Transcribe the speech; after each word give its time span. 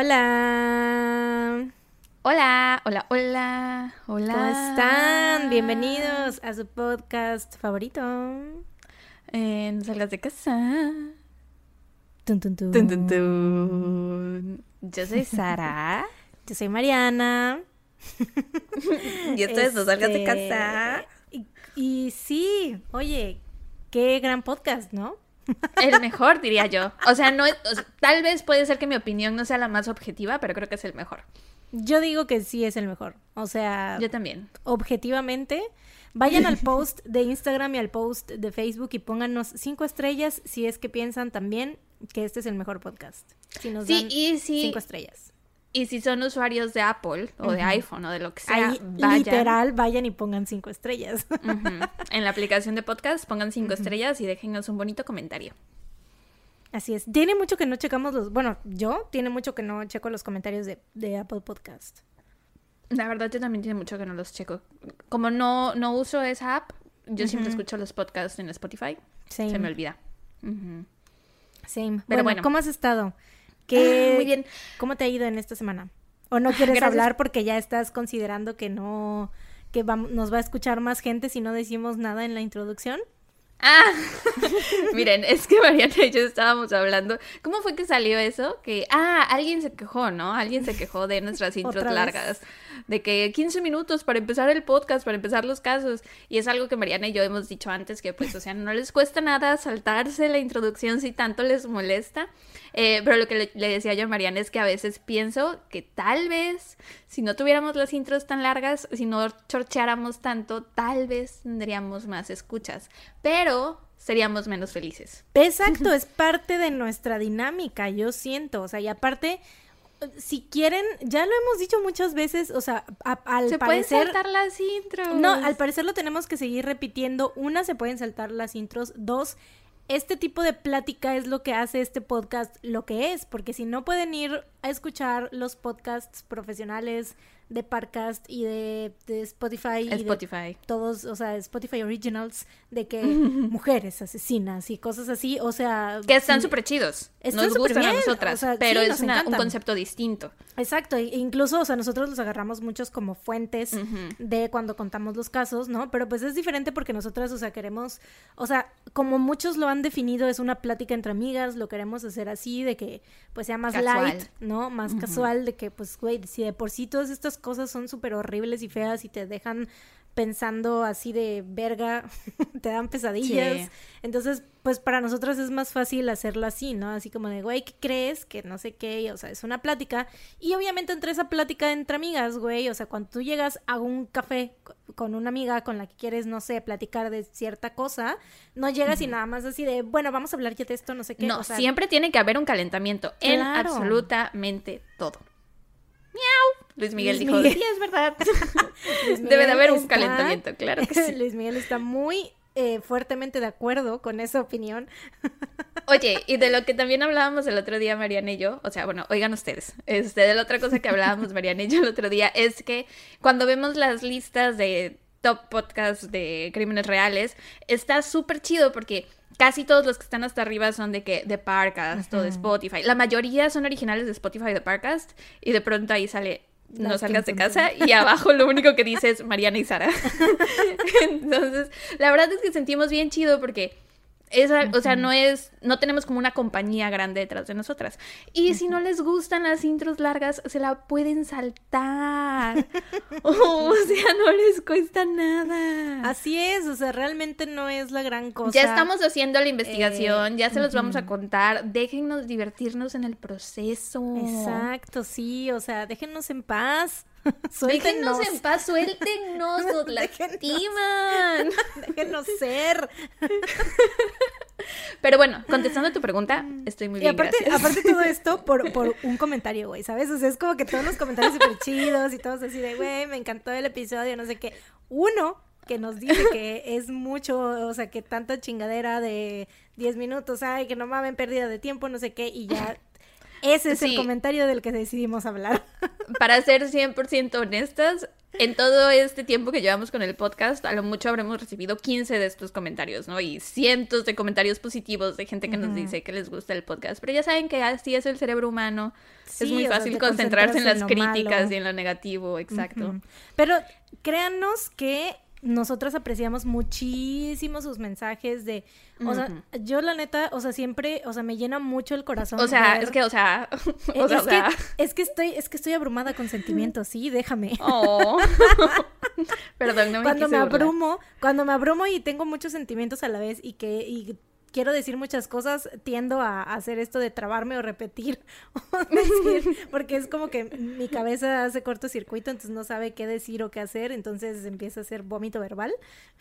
Hola. 0.00 1.66
Hola, 2.22 2.82
hola, 2.84 3.06
hola, 3.10 3.94
hola. 4.06 4.32
¿Cómo 4.32 4.46
están? 4.46 5.50
Bienvenidos 5.50 6.40
a 6.44 6.54
su 6.54 6.68
podcast 6.68 7.58
favorito. 7.58 8.00
Eh, 9.32 9.72
no 9.74 9.82
salgas 9.82 10.10
de 10.10 10.20
casa. 10.20 10.92
Tun, 12.22 12.38
tun, 12.38 12.54
tun. 12.54 12.70
Tun, 12.70 12.86
tun, 12.86 13.06
tun. 13.08 14.64
Yo 14.82 15.04
soy 15.04 15.24
Sara. 15.24 16.06
Yo 16.46 16.54
soy 16.54 16.68
Mariana. 16.68 17.60
y 19.36 19.42
esto 19.42 19.60
es 19.60 19.74
No 19.74 19.84
salgas 19.84 20.10
de 20.10 20.22
Este, 20.24 20.48
casa. 20.48 21.06
Y, 21.32 21.44
y 21.74 22.12
sí, 22.12 22.80
oye, 22.92 23.40
qué 23.90 24.20
gran 24.20 24.44
podcast, 24.44 24.92
¿no? 24.92 25.16
El 25.82 26.00
mejor, 26.00 26.40
diría 26.40 26.66
yo. 26.66 26.92
O 27.06 27.14
sea, 27.14 27.30
no 27.30 27.46
es, 27.46 27.54
o 27.70 27.74
sea, 27.74 27.84
tal 28.00 28.22
vez 28.22 28.42
puede 28.42 28.64
ser 28.66 28.78
que 28.78 28.86
mi 28.86 28.96
opinión 28.96 29.34
no 29.36 29.44
sea 29.44 29.58
la 29.58 29.68
más 29.68 29.88
objetiva, 29.88 30.38
pero 30.40 30.54
creo 30.54 30.68
que 30.68 30.74
es 30.76 30.84
el 30.84 30.94
mejor. 30.94 31.22
Yo 31.72 32.00
digo 32.00 32.26
que 32.26 32.40
sí 32.42 32.64
es 32.64 32.76
el 32.76 32.86
mejor. 32.88 33.14
O 33.34 33.46
sea, 33.46 33.98
Yo 34.00 34.08
también. 34.10 34.48
objetivamente, 34.64 35.62
vayan 36.14 36.46
al 36.46 36.56
post 36.58 37.00
de 37.04 37.22
Instagram 37.22 37.74
y 37.74 37.78
al 37.78 37.90
post 37.90 38.30
de 38.30 38.52
Facebook 38.52 38.90
y 38.92 38.98
pónganos 38.98 39.48
cinco 39.54 39.84
estrellas 39.84 40.40
si 40.44 40.66
es 40.66 40.78
que 40.78 40.88
piensan 40.88 41.30
también 41.30 41.78
que 42.12 42.24
este 42.24 42.40
es 42.40 42.46
el 42.46 42.54
mejor 42.54 42.80
podcast. 42.80 43.30
Si 43.60 43.70
nos 43.70 43.86
Sí, 43.86 44.02
dan 44.02 44.10
y 44.10 44.38
si, 44.38 44.62
cinco 44.62 44.78
estrellas. 44.78 45.32
Y 45.72 45.86
si 45.86 46.00
son 46.00 46.22
usuarios 46.22 46.72
de 46.74 46.80
Apple 46.80 47.30
o 47.38 47.52
de 47.52 47.62
iPhone 47.62 48.04
o 48.04 48.10
de 48.10 48.18
lo 48.18 48.34
que 48.34 48.42
sea, 48.42 48.70
Ahí, 48.70 48.80
vayan. 48.82 49.18
literal, 49.18 49.72
vayan 49.72 50.06
y 50.06 50.10
pongan 50.10 50.46
cinco 50.46 50.70
estrellas. 50.70 51.26
En 52.10 52.24
la 52.24 52.30
aplicación 52.30 52.74
de 52.74 52.82
podcast 52.82 53.26
pongan 53.26 53.52
cinco 53.52 53.74
estrellas 53.74 54.20
y 54.20 54.26
déjenos 54.26 54.68
un 54.68 54.78
bonito 54.78 55.04
comentario. 55.04 55.52
Así 56.72 56.94
es. 56.94 57.04
Tiene 57.10 57.34
mucho 57.34 57.56
que 57.56 57.66
no 57.66 57.76
checamos 57.76 58.12
los. 58.14 58.32
Bueno, 58.32 58.58
yo 58.64 59.08
tiene 59.10 59.30
mucho 59.30 59.54
que 59.54 59.62
no 59.62 59.84
checo 59.84 60.10
los 60.10 60.22
comentarios 60.22 60.66
de, 60.66 60.78
de 60.94 61.16
Apple 61.16 61.40
Podcast. 61.40 62.00
La 62.90 63.06
verdad, 63.08 63.30
yo 63.30 63.38
también 63.40 63.62
tiene 63.62 63.74
mucho 63.78 63.98
que 63.98 64.06
no 64.06 64.14
los 64.14 64.32
checo. 64.32 64.60
Como 65.08 65.30
no, 65.30 65.74
no 65.74 65.92
uso 65.94 66.22
esa 66.22 66.56
app, 66.56 66.70
yo 67.06 67.26
siempre 67.28 67.50
escucho 67.50 67.76
los 67.76 67.92
podcasts 67.92 68.38
en 68.38 68.48
Spotify. 68.50 68.96
Same. 69.28 69.50
Se 69.50 69.58
me 69.58 69.68
olvida. 69.68 69.96
Same. 71.66 72.02
Pero 72.06 72.22
bueno, 72.22 72.24
bueno. 72.24 72.42
¿cómo 72.42 72.58
has 72.58 72.66
estado? 72.66 73.12
¿Qué, 73.68 74.10
Ah, 74.10 74.14
muy 74.16 74.24
bien. 74.24 74.44
¿Cómo 74.78 74.96
te 74.96 75.04
ha 75.04 75.08
ido 75.08 75.24
en 75.26 75.38
esta 75.38 75.54
semana? 75.54 75.90
¿O 76.30 76.40
no 76.40 76.50
quieres 76.50 76.74
Gracias. 76.74 76.82
hablar 76.90 77.16
porque 77.16 77.44
ya 77.44 77.56
estás 77.56 77.92
considerando 77.92 78.56
que 78.56 78.68
no. 78.68 79.30
que 79.70 79.84
vam- 79.84 80.08
nos 80.08 80.32
va 80.32 80.38
a 80.38 80.40
escuchar 80.40 80.80
más 80.80 81.00
gente 81.00 81.28
si 81.28 81.40
no 81.42 81.52
decimos 81.52 81.96
nada 81.98 82.24
en 82.24 82.34
la 82.34 82.40
introducción? 82.40 82.98
Ah, 83.60 83.92
miren, 84.94 85.24
es 85.24 85.48
que 85.48 85.60
Mariana 85.60 85.94
y 86.04 86.10
yo 86.10 86.20
estábamos 86.20 86.72
hablando. 86.72 87.18
¿Cómo 87.42 87.60
fue 87.60 87.74
que 87.74 87.86
salió 87.86 88.16
eso? 88.18 88.60
Que, 88.62 88.86
ah, 88.90 89.22
alguien 89.22 89.62
se 89.62 89.72
quejó, 89.72 90.12
¿no? 90.12 90.32
Alguien 90.32 90.64
se 90.64 90.76
quejó 90.76 91.08
de 91.08 91.20
nuestras 91.20 91.56
intros 91.56 91.84
largas. 91.84 92.40
De 92.86 93.02
que 93.02 93.32
15 93.34 93.60
minutos 93.60 94.04
para 94.04 94.20
empezar 94.20 94.48
el 94.48 94.62
podcast, 94.62 95.04
para 95.04 95.16
empezar 95.16 95.44
los 95.44 95.60
casos. 95.60 96.02
Y 96.28 96.38
es 96.38 96.46
algo 96.46 96.68
que 96.68 96.76
Mariana 96.76 97.08
y 97.08 97.12
yo 97.12 97.22
hemos 97.24 97.48
dicho 97.48 97.70
antes, 97.70 98.00
que 98.00 98.12
pues, 98.12 98.34
o 98.36 98.40
sea, 98.40 98.54
no 98.54 98.72
les 98.72 98.92
cuesta 98.92 99.20
nada 99.20 99.56
saltarse 99.56 100.28
la 100.28 100.38
introducción 100.38 101.00
si 101.00 101.10
tanto 101.10 101.42
les 101.42 101.66
molesta. 101.66 102.28
Eh, 102.74 103.02
pero 103.04 103.16
lo 103.16 103.26
que 103.26 103.34
le, 103.34 103.50
le 103.54 103.68
decía 103.68 103.94
yo 103.94 104.04
a 104.04 104.08
Mariana 104.08 104.38
es 104.38 104.52
que 104.52 104.60
a 104.60 104.64
veces 104.64 105.00
pienso 105.00 105.60
que 105.68 105.82
tal 105.82 106.28
vez, 106.28 106.78
si 107.08 107.22
no 107.22 107.34
tuviéramos 107.34 107.74
las 107.74 107.92
intros 107.92 108.26
tan 108.26 108.42
largas, 108.42 108.86
si 108.92 109.06
no 109.06 109.26
chorcheáramos 109.48 110.20
tanto, 110.20 110.62
tal 110.62 111.06
vez 111.08 111.40
tendríamos 111.42 112.06
más 112.06 112.30
escuchas. 112.30 112.88
Pero 113.22 113.80
seríamos 113.96 114.46
menos 114.46 114.72
felices. 114.72 115.24
Exacto, 115.34 115.92
es 115.94 116.04
parte 116.06 116.58
de 116.58 116.70
nuestra 116.70 117.18
dinámica, 117.18 117.88
yo 117.88 118.12
siento. 118.12 118.62
O 118.62 118.68
sea, 118.68 118.80
y 118.80 118.88
aparte, 118.88 119.40
si 120.16 120.42
quieren, 120.42 120.84
ya 121.00 121.26
lo 121.26 121.32
hemos 121.42 121.58
dicho 121.58 121.80
muchas 121.82 122.14
veces, 122.14 122.50
o 122.52 122.60
sea, 122.60 122.84
a- 123.04 123.12
al 123.24 123.48
Se 123.48 123.58
pueden 123.58 123.82
parecer. 123.82 124.04
saltar 124.04 124.28
las 124.28 124.60
intros. 124.60 125.14
No, 125.16 125.32
al 125.32 125.56
parecer 125.56 125.84
lo 125.84 125.94
tenemos 125.94 126.26
que 126.26 126.36
seguir 126.36 126.64
repitiendo. 126.66 127.32
Una, 127.34 127.64
se 127.64 127.74
pueden 127.74 127.98
saltar 127.98 128.30
las 128.30 128.54
intros. 128.54 128.92
Dos, 128.96 129.36
este 129.88 130.18
tipo 130.18 130.42
de 130.42 130.52
plática 130.52 131.16
es 131.16 131.26
lo 131.26 131.42
que 131.42 131.54
hace 131.54 131.80
este 131.80 132.00
podcast 132.00 132.54
lo 132.62 132.84
que 132.84 133.12
es, 133.14 133.24
porque 133.24 133.54
si 133.54 133.64
no 133.64 133.84
pueden 133.84 134.12
ir 134.12 134.44
a 134.62 134.68
escuchar 134.68 135.30
los 135.32 135.56
podcasts 135.56 136.22
profesionales 136.22 137.16
de 137.48 137.62
Parcast 137.62 138.24
y 138.28 138.44
de, 138.44 138.92
de 139.06 139.22
Spotify 139.22 139.78
y 139.82 139.88
de 139.88 139.94
Spotify. 139.96 140.56
todos, 140.66 141.04
o 141.04 141.16
sea, 141.16 141.36
Spotify 141.36 141.82
Originals, 141.82 142.46
de 142.70 142.86
que 142.86 143.02
mujeres 143.52 144.02
asesinas 144.02 144.70
y 144.70 144.78
cosas 144.78 145.08
así, 145.08 145.38
o 145.40 145.52
sea... 145.52 146.00
Que 146.06 146.16
están 146.16 146.42
súper 146.42 146.62
chidos. 146.64 147.10
Están 147.20 147.46
Nos 147.48 147.58
gustan 147.58 147.78
a 147.84 147.90
bien, 147.90 147.96
nosotras. 147.96 148.34
o 148.34 148.36
sea, 148.36 148.56
pero 148.58 148.80
sí, 148.80 148.86
es 148.90 149.00
una- 149.00 149.24
un 149.26 149.34
concepto 149.34 149.74
distinto. 149.74 150.30
Exacto, 150.56 150.96
e 150.96 151.04
incluso, 151.16 151.60
o 151.60 151.64
sea, 151.64 151.76
nosotros 151.76 152.08
los 152.10 152.18
agarramos 152.18 152.60
muchos 152.60 152.90
como 152.90 153.14
fuentes 153.14 153.72
de 154.18 154.50
cuando 154.50 154.76
contamos 154.76 155.16
los 155.16 155.30
casos, 155.30 155.68
¿no? 155.68 155.90
Pero 155.90 156.08
pues 156.08 156.22
es 156.22 156.34
diferente 156.34 156.72
porque 156.72 156.92
nosotras, 156.92 157.32
o 157.32 157.38
sea, 157.38 157.50
queremos, 157.52 158.00
o 158.36 158.46
sea, 158.46 158.72
como 158.92 159.18
muchos 159.18 159.56
lo 159.56 159.68
han 159.68 159.82
definido, 159.82 160.28
es 160.28 160.38
una 160.38 160.56
plática 160.56 160.94
entre 160.94 161.12
amigas, 161.12 161.56
lo 161.56 161.68
queremos 161.68 162.04
hacer 162.04 162.28
así, 162.28 162.62
de 162.64 162.76
que 162.76 163.02
pues 163.32 163.46
sea 163.46 163.56
más 163.58 163.72
Casual. 163.74 164.02
light, 164.04 164.22
¿no? 164.40 164.68
Más 164.70 164.94
casual, 164.94 165.44
de 165.44 165.54
que 165.54 165.70
pues, 165.70 165.96
güey, 165.98 166.20
si 166.26 166.42
de 166.42 166.52
por 166.52 166.70
sí 166.70 166.86
todas 166.86 167.10
estas 167.10 167.37
cosas 167.38 167.70
son 167.70 167.88
súper 167.88 168.14
horribles 168.14 168.62
y 168.62 168.68
feas 168.68 169.04
y 169.04 169.08
te 169.08 169.26
dejan 169.26 169.68
pensando 170.14 170.82
así 170.82 171.12
de 171.12 171.44
verga, 171.46 172.04
te 172.60 172.70
dan 172.70 172.88
pesadillas. 172.88 173.56
Sí. 173.66 173.68
Entonces, 174.02 174.42
pues 174.64 174.80
para 174.80 175.00
nosotros 175.00 175.38
es 175.38 175.50
más 175.50 175.70
fácil 175.72 176.08
hacerlo 176.08 176.44
así, 176.44 176.74
¿no? 176.74 176.90
Así 176.90 177.08
como 177.08 177.28
de, 177.28 177.40
güey, 177.42 177.64
¿qué 177.64 177.74
crees? 177.78 178.24
Que 178.26 178.42
no 178.42 178.58
sé 178.58 178.74
qué, 178.74 179.02
y, 179.02 179.10
o 179.10 179.16
sea, 179.16 179.30
es 179.30 179.44
una 179.44 179.62
plática. 179.62 180.08
Y 180.40 180.54
obviamente 180.56 180.92
entre 180.92 181.12
esa 181.12 181.28
plática 181.28 181.70
entre 181.70 181.94
amigas, 181.94 182.36
güey, 182.38 182.68
o 182.68 182.74
sea, 182.74 182.86
cuando 182.86 183.08
tú 183.10 183.22
llegas 183.22 183.60
a 183.68 183.78
un 183.78 184.06
café 184.06 184.56
co- 184.64 184.74
con 184.96 185.14
una 185.14 185.28
amiga 185.28 185.62
con 185.62 185.78
la 185.78 185.86
que 185.86 185.94
quieres, 185.94 186.26
no 186.26 186.40
sé, 186.40 186.60
platicar 186.62 187.10
de 187.10 187.22
cierta 187.22 187.74
cosa, 187.74 188.18
no 188.56 188.68
llegas 188.70 189.00
y 189.00 189.06
nada 189.06 189.26
más 189.26 189.44
así 189.44 189.64
de, 189.64 189.82
bueno, 189.82 190.10
vamos 190.10 190.32
a 190.32 190.36
hablar 190.36 190.56
ya 190.56 190.64
de 190.64 190.74
esto, 190.74 190.94
no 190.94 191.04
sé 191.04 191.14
qué. 191.14 191.26
No, 191.28 191.38
o 191.38 191.44
sea, 191.44 191.54
siempre 191.56 191.86
tiene 191.86 192.10
que 192.10 192.18
haber 192.18 192.38
un 192.38 192.44
calentamiento 192.44 193.12
en 193.20 193.36
Claro. 193.38 193.70
absolutamente 193.70 194.82
todo. 194.98 195.20
Miau. 196.12 196.66
Luis 196.76 196.94
Miguel 196.94 197.16
Luis 197.16 197.26
dijo, 197.26 197.36
Miguel. 197.38 197.52
sí, 197.54 197.62
es 197.72 197.78
verdad. 197.78 198.16
Debe 199.20 199.46
de 199.46 199.52
haber 199.52 199.70
un 199.72 199.78
está- 199.78 199.94
calentamiento, 199.94 200.54
claro 200.56 200.86
que 200.86 200.94
sí. 200.94 201.12
Luis 201.16 201.34
Miguel 201.34 201.56
está 201.56 201.78
muy 201.78 202.32
eh, 202.54 202.80
fuertemente 202.80 203.40
de 203.40 203.46
acuerdo 203.46 204.00
con 204.02 204.20
esa 204.20 204.40
opinión. 204.40 204.88
Oye, 205.86 206.22
y 206.26 206.36
de 206.36 206.50
lo 206.50 206.64
que 206.64 206.74
también 206.74 207.02
hablábamos 207.02 207.46
el 207.46 207.56
otro 207.56 207.78
día, 207.78 207.96
Mariana 207.96 208.32
y 208.32 208.36
yo, 208.36 208.60
o 208.62 208.70
sea, 208.70 208.84
bueno, 208.84 209.06
oigan 209.10 209.32
ustedes, 209.32 209.74
este, 209.86 210.20
de 210.22 210.34
la 210.34 210.42
otra 210.42 210.58
cosa 210.58 210.80
que 210.80 210.88
hablábamos, 210.88 211.32
Mariana 211.32 211.62
y 211.62 211.68
yo 211.68 211.80
el 211.82 211.88
otro 211.88 212.10
día, 212.10 212.28
es 212.28 212.62
que 212.62 212.86
cuando 213.22 213.46
vemos 213.46 213.76
las 213.76 214.02
listas 214.02 214.58
de 214.58 214.98
top 215.20 215.48
podcasts 215.48 216.10
de 216.10 216.50
crímenes 216.54 216.86
reales, 216.86 217.36
está 217.66 218.02
súper 218.02 218.40
chido 218.40 218.72
porque 218.72 219.06
casi 219.38 219.64
todos 219.64 219.86
los 219.86 219.98
que 219.98 220.04
están 220.04 220.24
hasta 220.24 220.42
arriba 220.42 220.72
son 220.72 220.92
de 220.92 221.02
que 221.02 221.22
de 221.24 221.38
Parcast 221.38 222.12
o 222.14 222.22
de 222.22 222.28
Spotify. 222.28 222.82
La 222.82 222.94
mayoría 222.94 223.50
son 223.50 223.64
originales 223.64 224.06
de 224.06 224.12
Spotify 224.12 224.52
de 224.52 224.60
Parcast 224.60 225.12
y 225.40 225.52
de 225.52 225.60
pronto 225.60 225.94
ahí 225.94 226.08
sale 226.08 226.42
no 226.70 226.98
salgas 226.98 227.24
de 227.24 227.34
casa 227.34 227.70
y 227.72 227.92
abajo 227.92 228.32
lo 228.32 228.46
único 228.46 228.74
que 228.76 228.84
dice 228.84 229.10
es 229.10 229.24
Mariana 229.24 229.58
y 229.58 229.64
Sara. 229.64 229.90
Entonces, 231.02 231.70
la 231.98 232.10
verdad 232.10 232.30
es 232.32 232.40
que 232.42 232.52
sentimos 232.52 232.90
bien 232.90 233.10
chido 233.10 233.40
porque 233.40 233.76
esa, 234.30 234.70
o 234.74 234.80
sea, 234.80 234.96
no 234.96 235.12
es, 235.12 235.52
no 235.62 235.78
tenemos 235.78 236.06
como 236.06 236.18
una 236.18 236.32
compañía 236.32 236.90
grande 236.90 237.20
detrás 237.20 237.46
de 237.46 237.54
nosotras. 237.54 237.98
Y 238.32 238.54
si 238.54 238.68
no 238.68 238.80
les 238.80 239.00
gustan 239.00 239.44
las 239.44 239.64
intros 239.64 240.00
largas, 240.00 240.42
se 240.46 240.60
la 240.60 240.86
pueden 240.86 241.24
saltar. 241.24 242.66
o 243.22 243.74
sea, 243.86 244.14
no 244.18 244.32
les 244.32 244.60
cuesta 244.60 245.04
nada. 245.04 246.08
Así 246.08 246.38
es, 246.38 246.66
o 246.66 246.76
sea, 246.76 246.92
realmente 246.92 247.46
no 247.46 247.68
es 247.68 247.90
la 247.90 248.02
gran 248.02 248.32
cosa. 248.32 248.52
ya 248.52 248.62
estamos 248.62 249.02
haciendo 249.02 249.40
la 249.40 249.48
investigación, 249.48 250.36
ya 250.36 250.50
se 250.50 250.60
los 250.60 250.74
vamos 250.74 250.96
a 250.96 251.00
ujú. 251.00 251.08
contar. 251.08 251.64
Déjennos 251.64 252.26
divertirnos 252.26 252.94
en 252.94 253.04
el 253.04 253.16
proceso. 253.16 254.16
Exacto, 254.16 255.04
sí, 255.04 255.50
o 255.50 255.60
sea, 255.60 255.86
déjenos 255.86 256.30
en 256.30 256.42
paz. 256.42 257.06
Déjennos 257.34 257.50
Suéltenos. 258.18 258.28
en 258.28 258.38
paz, 258.40 258.66
suéltenos, 258.66 259.64
nos 259.66 259.88
lastiman. 259.92 261.50
Déjenos 261.86 262.26
ser. 262.38 262.88
Pero 265.00 265.16
bueno, 265.16 265.44
contestando 265.48 265.88
a 265.88 265.92
tu 265.92 266.00
pregunta, 266.00 266.44
estoy 266.66 266.88
muy 266.88 266.98
Y 266.98 267.02
bien. 267.02 267.14
aparte, 267.14 267.36
gracias. 267.40 267.60
aparte 267.60 267.82
todo 267.82 268.00
esto 268.02 268.44
por, 268.44 268.72
por 268.72 268.94
un 269.04 269.16
comentario, 269.16 269.68
güey, 269.68 269.82
¿sabes? 269.82 270.10
O 270.10 270.18
sea, 270.18 270.28
es 270.28 270.36
como 270.36 270.56
que 270.56 270.64
todos 270.64 270.84
los 270.84 270.96
comentarios 270.96 271.34
súper 271.34 271.58
chidos 271.58 272.12
y 272.12 272.18
todos 272.18 272.42
así 272.42 272.58
de, 272.58 272.74
güey, 272.74 273.06
me 273.06 273.16
encantó 273.16 273.52
el 273.52 273.64
episodio, 273.66 274.16
no 274.16 274.26
sé 274.26 274.36
qué. 274.36 274.52
Uno 274.88 275.40
que 275.66 275.78
nos 275.78 276.00
dice 276.00 276.24
que 276.32 276.62
es 276.76 276.88
mucho, 276.88 277.38
o 277.38 277.74
sea, 277.74 277.90
que 277.90 278.00
tanta 278.02 278.40
chingadera 278.40 279.00
de 279.00 279.48
10 279.76 279.96
minutos, 279.96 280.42
ay, 280.42 280.66
que 280.66 280.76
no 280.76 280.86
mamen 280.86 281.14
pérdida 281.14 281.46
de 281.46 281.58
tiempo, 281.58 281.88
no 281.90 281.98
sé 281.98 282.14
qué, 282.14 282.28
y 282.28 282.46
ya 282.46 282.78
Ese 283.42 283.72
es 283.72 283.82
el 283.82 283.94
comentario 283.96 284.46
del 284.46 284.62
que 284.62 284.72
decidimos 284.72 285.26
hablar. 285.26 285.64
Para 286.18 286.40
ser 286.42 286.70
100% 286.70 287.34
honestas, 287.36 288.08
en 288.34 288.54
todo 288.54 288.90
este 288.90 289.24
tiempo 289.24 289.52
que 289.52 289.60
llevamos 289.62 289.90
con 289.90 290.02
el 290.02 290.14
podcast, 290.14 290.64
a 290.64 290.72
lo 290.72 290.82
mucho 290.82 291.08
habremos 291.08 291.40
recibido 291.40 291.76
15 291.76 292.18
de 292.18 292.26
estos 292.26 292.52
comentarios, 292.52 293.08
¿no? 293.08 293.20
Y 293.20 293.40
cientos 293.40 294.04
de 294.04 294.14
comentarios 294.14 294.58
positivos 294.58 295.16
de 295.16 295.26
gente 295.26 295.50
que 295.50 295.56
nos 295.56 295.74
dice 295.74 296.02
que 296.02 296.12
les 296.12 296.30
gusta 296.30 296.52
el 296.52 296.62
podcast. 296.62 297.00
Pero 297.00 297.12
ya 297.12 297.22
saben 297.22 297.48
que 297.48 297.62
así 297.62 297.94
es 297.94 298.06
el 298.06 298.18
cerebro 298.18 298.48
humano. 298.48 298.92
es 299.26 299.32
Sí, 299.32 299.52
muy 299.52 299.64
o 299.64 299.68
sea, 299.68 299.78
fácil 299.78 299.98
concentrarse 299.98 300.58
en 300.58 300.64
las 300.64 300.80
en 300.82 300.86
críticas 300.86 301.42
malo. 301.44 301.52
y 301.52 301.54
en 301.56 301.64
lo 301.64 301.72
negativo, 301.72 302.38
exacto. 302.38 302.96
Pero 303.34 303.56
créannos 304.02 304.70
que 304.70 305.16
nosotras 305.40 305.94
apreciamos 305.94 306.44
muchísimo 306.44 307.62
sus 307.62 307.78
mensajes 307.78 308.44
de, 308.44 308.64
o 309.04 309.14
sea, 309.14 309.28
yo 309.60 309.80
la 309.80 309.94
neta, 309.94 310.28
o 310.32 310.40
sea, 310.40 310.52
siempre, 310.52 311.02
o 311.04 311.12
sea, 311.12 311.22
me 311.22 311.36
llena 311.36 311.58
mucho 311.58 311.94
el 311.94 312.04
corazón. 312.04 312.40
O 312.40 312.48
sea, 312.48 312.74
ver- 312.74 312.82
es 312.84 312.90
que, 312.90 313.02
o 313.04 313.10
sea, 313.10 313.48
Eh, 313.94 314.06
sea, 314.08 314.18
es, 314.18 314.22
o 314.22 314.24
sea, 314.24 314.48
que, 314.76 314.82
es 314.82 314.94
que 314.94 315.02
estoy, 315.02 315.28
es 315.30 315.48
que 315.48 315.56
estoy 315.56 315.72
abrumada 315.74 316.14
con 316.14 316.28
sentimientos, 316.28 316.88
sí, 316.88 317.10
déjame. 317.10 317.52
oh. 317.60 318.18
Perdón, 319.58 319.92
no 319.92 319.98
me 319.98 320.04
cuando 320.04 320.28
me 320.28 320.38
burlar. 320.40 320.54
abrumo, 320.62 320.98
cuando 321.20 321.44
me 321.44 321.52
abrumo 321.52 321.86
y 321.86 322.00
tengo 322.00 322.24
muchos 322.24 322.52
sentimientos 322.52 323.02
a 323.02 323.08
la 323.08 323.18
vez 323.18 323.38
y 323.42 323.54
que 323.54 323.80
y 323.86 324.16
quiero 324.52 324.72
decir 324.72 324.96
muchas 324.96 325.28
cosas, 325.28 325.68
tiendo 325.84 326.20
a 326.20 326.42
hacer 326.42 326.78
esto 326.78 326.98
de 326.98 327.10
trabarme 327.10 327.56
o 327.58 327.62
repetir 327.62 328.18
o 328.72 328.84
decir, 328.94 329.56
porque 329.70 329.96
es 329.96 330.06
como 330.06 330.28
que 330.28 330.44
mi 330.44 330.88
cabeza 330.88 331.44
hace 331.44 331.62
cortocircuito, 331.62 332.30
entonces 332.30 332.50
no 332.50 332.64
sabe 332.64 332.92
qué 332.92 333.06
decir 333.06 333.42
o 333.42 333.50
qué 333.50 333.60
hacer, 333.60 333.92
entonces 333.92 334.44
empieza 334.44 334.80
a 334.80 334.82
hacer 334.82 335.02
vómito 335.02 335.40
verbal. 335.40 335.72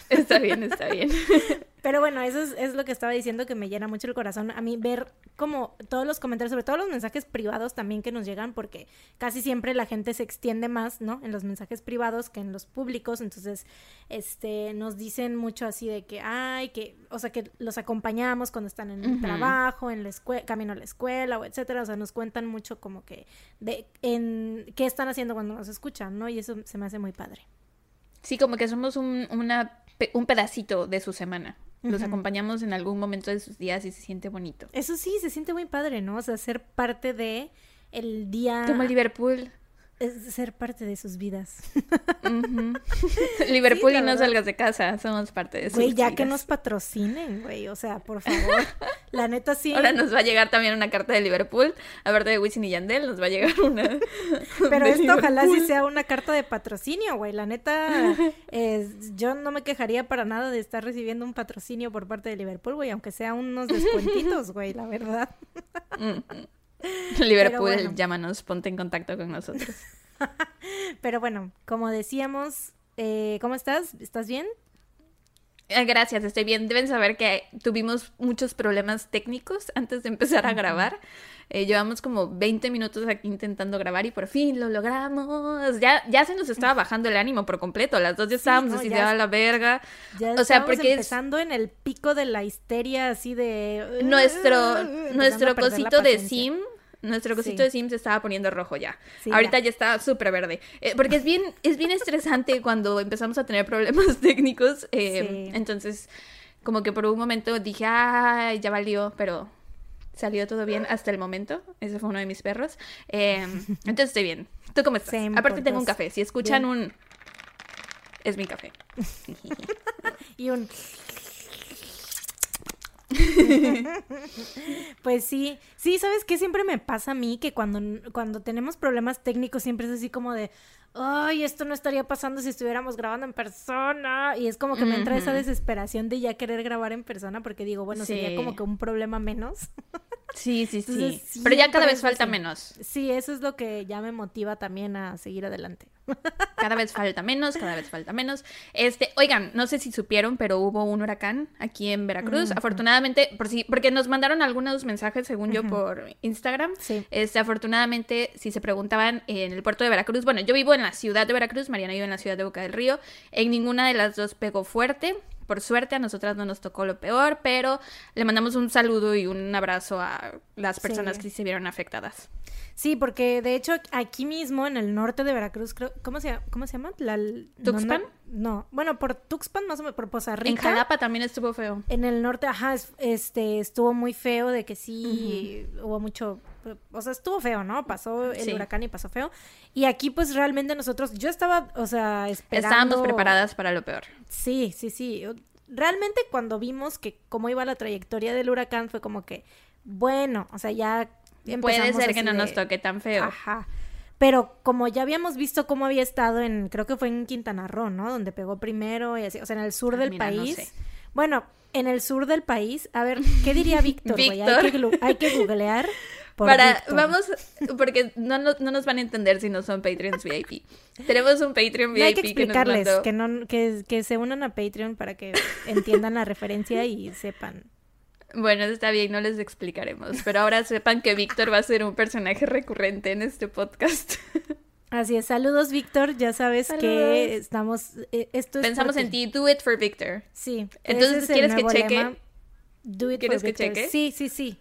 Está 0.10 0.40
bien, 0.40 0.64
está 0.64 0.90
bien. 0.90 1.10
Pero 1.88 2.02
bueno, 2.02 2.20
eso 2.20 2.42
es, 2.42 2.54
es 2.58 2.74
lo 2.74 2.84
que 2.84 2.92
estaba 2.92 3.14
diciendo 3.14 3.46
que 3.46 3.56
me 3.56 3.70
llena 3.70 3.88
mucho 3.88 4.08
el 4.08 4.14
corazón 4.14 4.52
a 4.52 4.60
mí 4.60 4.76
ver 4.76 5.14
como 5.38 5.78
todos 5.88 6.06
los 6.06 6.20
comentarios, 6.20 6.50
sobre 6.50 6.66
todo 6.66 6.76
los 6.76 6.90
mensajes 6.90 7.24
privados 7.24 7.76
también 7.76 8.02
que 8.02 8.12
nos 8.12 8.26
llegan, 8.26 8.52
porque 8.52 8.90
casi 9.18 9.42
siempre 9.42 9.74
la 9.74 9.86
gente 9.86 10.14
se 10.14 10.22
extiende 10.22 10.68
más, 10.68 11.00
¿no? 11.00 11.22
En 11.24 11.32
los 11.32 11.46
mensajes 11.46 11.82
privados 11.82 12.30
que 12.30 12.42
en 12.42 12.52
los 12.52 12.66
públicos, 12.66 13.22
entonces, 13.22 13.66
este, 14.10 14.74
nos 14.74 14.98
dicen 14.98 15.38
mucho 15.38 15.66
así 15.66 15.88
de 15.88 16.06
que, 16.06 16.20
ay, 16.20 16.72
que, 16.72 17.00
o 17.10 17.20
sea, 17.20 17.32
que 17.32 17.52
los 17.58 17.78
acompañamos 17.78 18.52
cuando 18.52 18.68
están 18.68 18.92
en 18.92 19.06
el 19.06 19.22
trabajo, 19.22 19.90
en 19.90 20.04
la 20.04 20.10
escuela, 20.10 20.46
camino 20.46 20.74
a 20.74 20.76
la 20.76 20.84
escuela, 20.84 21.40
o 21.40 21.46
etcétera, 21.46 21.84
o 21.84 21.86
sea, 21.86 21.96
nos 21.96 22.12
cuentan 22.12 22.48
mucho 22.48 22.82
como 22.82 23.06
que 23.06 23.28
de, 23.62 23.88
en, 24.02 24.66
qué 24.76 24.86
están 24.86 25.08
haciendo 25.08 25.36
cuando 25.36 25.56
nos 25.56 25.70
escuchan, 25.70 26.20
¿no? 26.20 26.28
Y 26.28 26.38
eso 26.38 26.58
se 26.66 26.78
me 26.78 26.86
hace 26.86 27.00
muy 27.00 27.14
padre. 27.14 27.48
Sí, 28.24 28.38
como 28.38 28.58
que 28.58 28.68
somos 28.68 28.98
un, 28.98 29.26
una, 29.32 29.86
un 30.12 30.26
pedacito 30.26 30.86
de 30.86 31.00
su 31.00 31.14
semana. 31.14 31.56
Los 31.84 32.02
acompañamos 32.02 32.64
en 32.64 32.74
algún 32.74 33.00
momento 33.00 33.32
de 33.32 33.40
sus 33.40 33.58
días 33.58 33.86
y 33.86 33.92
se 33.92 34.02
siente 34.02 34.30
bonito. 34.30 34.68
Eso 34.74 34.98
sí, 34.98 35.12
se 35.22 35.30
siente 35.30 35.54
muy 35.54 35.66
padre, 35.66 36.02
¿no? 36.02 36.18
O 36.18 36.22
sea, 36.22 36.38
ser 36.38 36.64
parte 36.64 37.14
de 37.14 37.52
el 37.92 38.30
día... 38.30 38.66
Como 38.68 38.84
Liverpool. 38.84 39.52
Es 40.00 40.34
ser 40.34 40.54
parte 40.54 40.86
de 40.86 40.96
sus 40.96 41.18
vidas. 41.18 41.58
Liverpool 43.50 43.92
y 43.92 43.96
no 43.96 44.06
verdad. 44.06 44.18
salgas 44.20 44.46
de 44.46 44.56
casa, 44.56 44.98
somos 45.00 45.32
parte 45.32 45.60
de 45.60 45.70
sus 45.70 45.76
Güey, 45.80 45.94
ya 45.94 46.10
que 46.10 46.24
vidas. 46.24 46.30
nos 46.30 46.46
patrocinen, 46.46 47.42
güey. 47.42 47.68
O 47.68 47.76
sea, 47.76 48.00
por 48.00 48.22
favor. 48.22 48.64
La 49.12 49.28
neta 49.28 49.56
sí. 49.56 49.74
Ahora 49.74 49.94
nos 49.94 50.14
va 50.14 50.20
a 50.20 50.22
llegar 50.22 50.50
también 50.50 50.74
una 50.76 50.90
carta 50.90 51.14
de 51.14 51.22
Liverpool. 51.22 51.74
Aparte 52.04 52.30
de 52.30 52.40
Wisin 52.40 52.64
y 52.64 52.70
Yandel, 52.70 53.08
nos 53.08 53.20
va 53.22 53.26
a 53.26 53.30
llegar 53.30 53.60
una. 53.62 53.98
Pero 54.70 54.86
esto 54.86 55.16
ojalá 55.18 55.46
sí 55.46 55.62
sea 55.62 55.86
una 55.86 56.04
carta 56.04 56.32
de 56.34 56.44
patrocinio, 56.44 57.16
güey. 57.16 57.32
La 57.34 57.46
neta, 57.46 58.16
yo 59.16 59.34
no 59.36 59.52
me 59.52 59.64
quejaría 59.64 60.08
para 60.08 60.26
nada 60.26 60.52
de 60.52 60.60
estar 60.60 60.84
recibiendo 60.84 61.26
un 61.26 61.34
patrocinio 61.34 61.92
por 61.92 62.08
parte 62.08 62.30
de 62.30 62.36
Liverpool, 62.36 62.76
güey. 62.76 62.90
Aunque 62.92 63.12
sea 63.12 63.34
unos 63.34 63.68
descuentitos, 63.68 64.52
güey, 64.52 64.74
la 64.74 64.86
verdad. 64.88 65.30
Liverpool, 67.20 67.60
bueno. 67.62 67.92
llámanos, 67.96 68.44
ponte 68.44 68.70
en 68.70 68.78
contacto 68.78 69.18
con 69.18 69.32
nosotros. 69.32 69.76
Pero 71.02 71.20
bueno, 71.20 71.52
como 71.66 71.90
decíamos, 71.90 72.74
eh, 72.98 73.38
¿cómo 73.42 73.56
estás? 73.56 73.94
¿Estás 74.00 74.28
bien? 74.28 74.46
Eh, 75.70 75.86
Gracias, 75.86 76.24
estoy 76.24 76.44
bien. 76.44 76.68
Deben 76.68 76.88
saber 76.88 77.18
que 77.18 77.44
tuvimos 77.62 78.14
muchos 78.18 78.54
problemas 78.54 79.10
técnicos 79.10 79.72
antes 79.76 80.04
de 80.04 80.10
empezar 80.10 80.46
a 80.46 80.54
grabar. 80.54 81.00
Eh, 81.50 81.66
llevamos 81.66 82.02
como 82.02 82.28
20 82.30 82.70
minutos 82.72 83.08
aquí 83.08 83.28
intentando 83.28 83.80
grabar 83.80 84.06
y 84.06 84.12
por 84.12 84.28
fin 84.28 84.60
lo 84.60 84.68
logramos. 84.70 85.80
Ya, 85.80 86.04
ya 86.10 86.26
se 86.26 86.36
nos 86.36 86.50
estaba 86.50 86.74
bajando 86.74 87.08
el 87.10 87.16
ánimo 87.18 87.46
por 87.46 87.58
completo. 87.60 88.00
Las 88.00 88.18
dos 88.18 88.28
ya 88.30 88.36
estábamos 88.36 88.72
no, 88.72 88.80
así 88.80 88.90
ya 88.90 88.96
de 88.98 89.02
a 89.04 89.14
la 89.16 89.28
verga. 89.28 89.82
Ya 90.20 90.34
O 90.34 90.44
sea, 90.44 90.66
porque 90.66 90.88
es- 90.90 90.94
empezando 90.94 91.40
en 91.40 91.52
el 91.54 91.70
pico 91.70 92.16
de 92.16 92.26
la 92.26 92.44
histeria, 92.44 93.10
así 93.10 93.34
de... 93.34 94.00
Nuestro, 94.04 94.84
nuestro 95.14 95.56
cosito 95.56 96.02
de 96.02 96.20
sim. 96.20 96.56
Nuestro 97.02 97.36
cosito 97.36 97.58
Sí. 97.58 97.64
de 97.64 97.72
sim 97.72 97.90
se 97.90 97.96
estaba 97.96 98.22
poniendo 98.22 98.50
rojo 98.50 98.76
ya. 98.76 98.98
Sí, 99.24 99.32
Ahorita 99.32 99.60
ya. 99.60 99.66
ya, 99.66 99.70
está 99.70 100.00
súper 100.00 100.32
verde. 100.32 100.60
Eh, 100.82 100.94
porque 100.98 101.16
es 101.18 101.24
bien, 101.24 101.42
es 101.64 101.78
bien 101.78 101.92
estresante 101.92 102.62
cuando 102.62 103.00
empezamos 103.00 103.38
a 103.38 103.46
tener 103.46 103.66
problemas 103.66 104.18
técnicos. 104.22 104.88
eh, 104.92 105.48
Sí. 105.50 105.52
Entonces, 105.56 106.10
como 106.64 106.84
que 106.84 106.92
por 106.92 107.06
un 107.06 107.18
momento 107.18 107.58
dije, 107.60 107.86
ay, 107.86 108.60
ya 108.60 108.70
valió, 108.72 109.14
pero 109.16 109.48
salió 110.18 110.48
todo 110.48 110.66
bien 110.66 110.86
hasta 110.90 111.12
el 111.12 111.18
momento. 111.18 111.62
Ese 111.80 112.00
fue 112.00 112.10
uno 112.10 112.20
de 112.20 112.26
mis 112.26 112.42
perros. 112.42 112.78
Eh, 113.10 113.42
entonces 113.86 114.10
estoy 114.10 114.24
bien. 114.24 114.48
¿Tú 114.74 114.84
cómo 114.84 114.98
estás? 114.98 115.12
Same 115.12 115.38
Aparte 115.38 115.62
tengo 115.62 115.80
un 115.80 115.86
café. 115.86 116.10
Si 116.10 116.22
escuchan 116.22 116.66
un... 116.66 116.94
Es 118.24 118.38
mi 118.38 118.46
café. 118.46 118.72
Y 120.38 120.52
un... 120.52 120.70
pues 125.02 125.24
sí, 125.24 125.58
sí, 125.78 125.98
¿sabes 125.98 126.26
qué? 126.26 126.38
Siempre 126.38 126.64
me 126.64 126.78
pasa 126.78 127.12
a 127.12 127.14
mí 127.16 127.38
que 127.38 127.54
cuando, 127.54 127.82
cuando 128.12 128.42
tenemos 128.42 128.78
problemas 128.78 129.24
técnicos 129.24 129.64
siempre 129.64 129.88
es 129.88 129.94
así 129.94 130.10
como 130.10 130.34
de, 130.34 130.52
ay, 131.00 131.44
esto 131.44 131.66
no 131.66 131.74
estaría 131.74 132.04
pasando 132.04 132.42
si 132.42 132.50
estuviéramos 132.50 132.98
grabando 132.98 133.26
en 133.26 133.34
persona. 133.34 134.36
Y 134.38 134.48
es 134.48 134.58
como 134.58 134.76
que 134.76 134.86
me 134.86 134.96
entra 134.96 135.18
esa 135.18 135.34
desesperación 135.34 136.10
de 136.10 136.20
ya 136.20 136.34
querer 136.36 136.64
grabar 136.64 136.92
en 136.92 137.04
persona 137.04 137.42
porque 137.42 137.66
digo, 137.66 137.86
bueno, 137.86 138.06
sería 138.06 138.36
como 138.36 138.56
que 138.56 138.64
un 138.64 138.78
problema 138.78 139.20
menos. 139.20 139.70
Sí, 140.36 140.68
sí, 140.68 140.82
sí. 140.82 140.92
Entonces, 140.92 141.40
pero 141.44 141.56
ya 141.56 141.72
cada 141.72 141.86
vez 141.86 142.02
falta 142.02 142.26
sí. 142.26 142.30
menos. 142.30 142.76
Sí, 142.82 143.12
eso 143.12 143.34
es 143.34 143.42
lo 143.42 143.56
que 143.56 143.86
ya 143.86 144.02
me 144.02 144.12
motiva 144.12 144.58
también 144.58 144.96
a 144.96 145.18
seguir 145.18 145.46
adelante. 145.46 145.88
Cada 146.56 146.76
vez 146.76 146.94
falta 146.94 147.22
menos, 147.22 147.56
cada 147.58 147.76
vez 147.76 147.90
falta 147.90 148.14
menos. 148.14 148.44
Este, 148.74 149.10
oigan, 149.16 149.52
no 149.54 149.68
sé 149.68 149.78
si 149.78 149.92
supieron, 149.92 150.38
pero 150.38 150.60
hubo 150.60 150.84
un 150.84 151.02
huracán 151.02 151.50
aquí 151.60 151.90
en 151.90 152.08
Veracruz. 152.08 152.52
Afortunadamente, 152.52 153.30
por 153.38 153.48
si, 153.48 153.64
porque 153.66 153.92
nos 153.92 154.08
mandaron 154.08 154.42
algunos 154.42 154.86
mensajes, 154.86 155.28
según 155.28 155.52
yo, 155.52 155.64
por 155.68 156.16
Instagram. 156.22 156.72
Sí. 156.80 157.06
Este, 157.12 157.40
afortunadamente, 157.40 158.32
si 158.36 158.52
se 158.52 158.60
preguntaban 158.60 159.22
en 159.28 159.52
el 159.52 159.62
puerto 159.62 159.84
de 159.84 159.90
Veracruz, 159.90 160.26
bueno, 160.26 160.42
yo 160.42 160.54
vivo 160.54 160.74
en 160.74 160.82
la 160.82 160.87
ciudad 160.92 161.28
de 161.28 161.34
Veracruz, 161.34 161.70
Mariana 161.70 161.94
vive 161.94 162.06
en 162.06 162.10
la 162.12 162.18
ciudad 162.18 162.38
de 162.38 162.44
Boca 162.44 162.62
del 162.62 162.74
Río. 162.74 163.00
En 163.32 163.52
ninguna 163.52 163.88
de 163.88 163.94
las 163.94 164.16
dos 164.16 164.36
pegó 164.36 164.64
fuerte. 164.64 165.16
Por 165.46 165.62
suerte, 165.62 165.96
a 165.96 166.00
nosotras 166.00 166.36
no 166.36 166.44
nos 166.44 166.60
tocó 166.60 166.86
lo 166.86 167.00
peor, 167.00 167.40
pero 167.42 167.80
le 168.16 168.26
mandamos 168.26 168.56
un 168.56 168.70
saludo 168.70 169.16
y 169.16 169.28
un 169.28 169.56
abrazo 169.56 170.02
a 170.02 170.34
las 170.58 170.80
personas 170.82 171.16
Sí. 171.16 171.22
que 171.24 171.30
sí 171.30 171.36
se 171.38 171.44
vieron 171.46 171.68
afectadas. 171.68 172.30
Sí, 172.76 172.96
porque 172.98 173.42
de 173.42 173.56
hecho 173.56 173.74
aquí 173.92 174.26
mismo 174.26 174.68
en 174.68 174.76
el 174.78 174.94
norte 174.94 175.24
de 175.24 175.34
Veracruz, 175.34 175.74
creo, 175.74 175.94
¿cómo 176.04 176.20
se, 176.20 176.28
llama- 176.28 176.44
cómo 176.52 176.68
se 176.68 176.74
llama? 176.74 176.92
La, 176.98 177.18
¿Tuxpan? 177.64 178.02
No, 178.28 178.50
no, 178.50 178.68
bueno, 178.72 179.00
por 179.00 179.16
Tuxpan 179.16 179.66
más 179.68 179.80
o 179.80 179.84
menos, 179.84 179.96
por 179.96 180.10
Poza 180.10 180.36
Rica. 180.36 180.50
En 180.50 180.58
Jalapa 180.58 180.98
también 180.98 181.24
estuvo 181.24 181.54
feo. 181.54 181.82
En 181.88 182.04
el 182.04 182.22
norte, 182.22 182.46
ajá, 182.46 182.74
es- 182.76 182.92
este, 183.00 183.60
estuvo 183.60 183.94
muy 183.94 184.14
feo 184.14 184.50
de 184.50 184.64
que 184.66 184.76
sí 184.76 185.66
hubo 185.82 186.00
mucho, 186.00 186.40
o 186.92 187.02
sea, 187.02 187.12
estuvo 187.12 187.40
feo, 187.42 187.64
¿no? 187.64 187.86
Pasó 187.88 188.32
el 188.34 188.42
Sí. 188.42 188.54
huracán 188.54 188.84
y 188.84 188.88
pasó 188.88 189.10
feo. 189.10 189.32
Y 189.74 189.86
aquí 189.86 190.10
pues 190.10 190.36
realmente 190.36 190.76
nosotros, 190.76 191.14
yo 191.14 191.30
estaba, 191.30 191.68
o 191.76 191.86
sea, 191.88 192.28
esperando. 192.30 192.68
Estábamos 192.68 193.02
preparadas 193.06 193.56
para 193.56 193.72
lo 193.72 193.84
peor. 193.84 194.04
Sí, 194.30 194.74
sí, 194.76 194.90
sí. 194.90 195.24
Realmente 195.68 196.22
cuando 196.32 196.60
vimos 196.60 196.98
que 196.98 197.20
cómo 197.30 197.50
iba 197.50 197.66
la 197.66 197.76
trayectoria 197.76 198.34
del 198.34 198.50
huracán 198.50 198.90
fue 198.90 199.02
como 199.02 199.26
que, 199.26 199.44
bueno, 199.84 200.48
o 200.52 200.60
sea, 200.60 200.72
ya 200.72 201.10
Puede 201.44 201.54
empezamos 201.78 202.04
ser 202.04 202.14
que 202.14 202.24
no 202.24 202.32
de- 202.32 202.38
nos 202.38 202.54
toque 202.54 202.78
tan 202.78 203.00
feo. 203.02 203.24
Ajá. 203.26 203.68
Pero 204.18 204.56
como 204.64 204.88
ya 204.88 205.04
habíamos 205.04 205.38
visto 205.38 205.68
cómo 205.68 205.86
había 205.86 206.02
estado 206.02 206.40
en, 206.42 206.70
creo 206.70 206.86
que 206.88 206.98
fue 206.98 207.08
en 207.08 207.26
Quintana 207.28 207.68
Roo, 207.68 207.90
¿no? 207.92 208.10
Donde 208.10 208.32
pegó 208.32 208.58
primero 208.58 209.18
y 209.18 209.26
así, 209.26 209.40
o 209.40 209.46
sea, 209.46 209.56
en 209.56 209.62
el 209.62 209.72
sur 209.72 209.94
Ah, 209.94 209.98
del 209.98 210.10
mira, 210.10 210.32
no 210.32 210.38
país. 210.42 210.56
sé. 210.56 210.70
Bueno, 211.14 211.44
en 211.74 211.88
el 211.88 212.02
sur 212.02 212.26
del 212.26 212.42
país, 212.42 212.90
a 212.94 213.04
ver, 213.04 213.20
¿qué 213.44 213.54
diría 213.54 213.80
Víctor? 213.82 214.16
güey? 214.16 214.42
Hay, 214.42 214.74
hay 215.02 215.16
que 215.16 215.38
googlear. 215.38 215.88
por 216.38 216.48
Para, 216.48 216.76
Víctor. 216.76 216.96
vamos, 216.96 217.26
porque 217.78 218.12
no, 218.16 218.38
no, 218.38 218.54
no 218.60 218.70
nos 218.70 218.86
van 218.86 219.00
a 219.00 219.02
entender 219.02 219.42
si 219.42 219.50
no 219.50 219.64
son 219.64 219.82
Patreons 219.82 220.24
VIP. 220.24 220.64
Tenemos 221.08 221.42
un 221.42 221.56
Patreon 221.56 221.96
No 221.96 222.06
hay 222.06 222.14
que 222.14 222.22
VIP 222.22 222.38
que, 222.38 222.46
nos 222.46 222.56
explicarles, 222.56 222.86
mandó. 222.86 223.02
que, 223.02 223.12
no, 223.12 223.48
que, 223.48 223.84
que 223.88 224.04
se 224.04 224.18
unan 224.18 224.44
a 224.44 224.54
Patreon 224.54 224.96
para 224.96 225.16
que 225.16 225.34
entiendan 225.66 226.14
la 226.14 226.26
referencia 226.26 226.86
y 226.86 227.12
sepan. 227.14 227.64
Bueno, 228.36 228.66
está 228.66 228.92
bien, 228.92 229.12
no 229.12 229.20
les 229.20 229.40
explicaremos. 229.40 230.18
Pero 230.24 230.42
ahora 230.42 230.64
sepan 230.64 231.02
que 231.02 231.16
Víctor 231.16 231.52
va 231.52 231.58
a 231.58 231.64
ser 231.64 231.84
un 231.84 231.96
personaje 231.96 232.46
recurrente 232.46 233.12
en 233.12 233.24
este 233.24 233.48
podcast. 233.48 234.14
Así 234.92 235.18
es, 235.18 235.26
saludos 235.26 235.72
Víctor, 235.72 236.16
ya 236.18 236.32
sabes 236.34 236.70
que 236.80 237.36
estamos, 237.36 237.98
eh, 238.12 238.30
esto 238.32 238.62
Pensamos 238.62 238.96
en 238.96 239.10
ti, 239.10 239.26
do 239.26 239.50
it 239.50 239.62
for 239.62 239.78
Victor. 239.78 240.24
Sí. 240.34 240.70
Entonces, 240.84 241.26
¿quieres 241.26 241.56
que 241.56 241.64
cheque? 241.64 242.16
Do 242.84 243.12
it 243.12 243.20
¿Quieres 243.20 243.42
for 243.42 243.50
que 243.50 243.54
cheque? 243.54 243.90
Sí, 243.90 244.14
sí, 244.16 244.30
sí. 244.30 244.58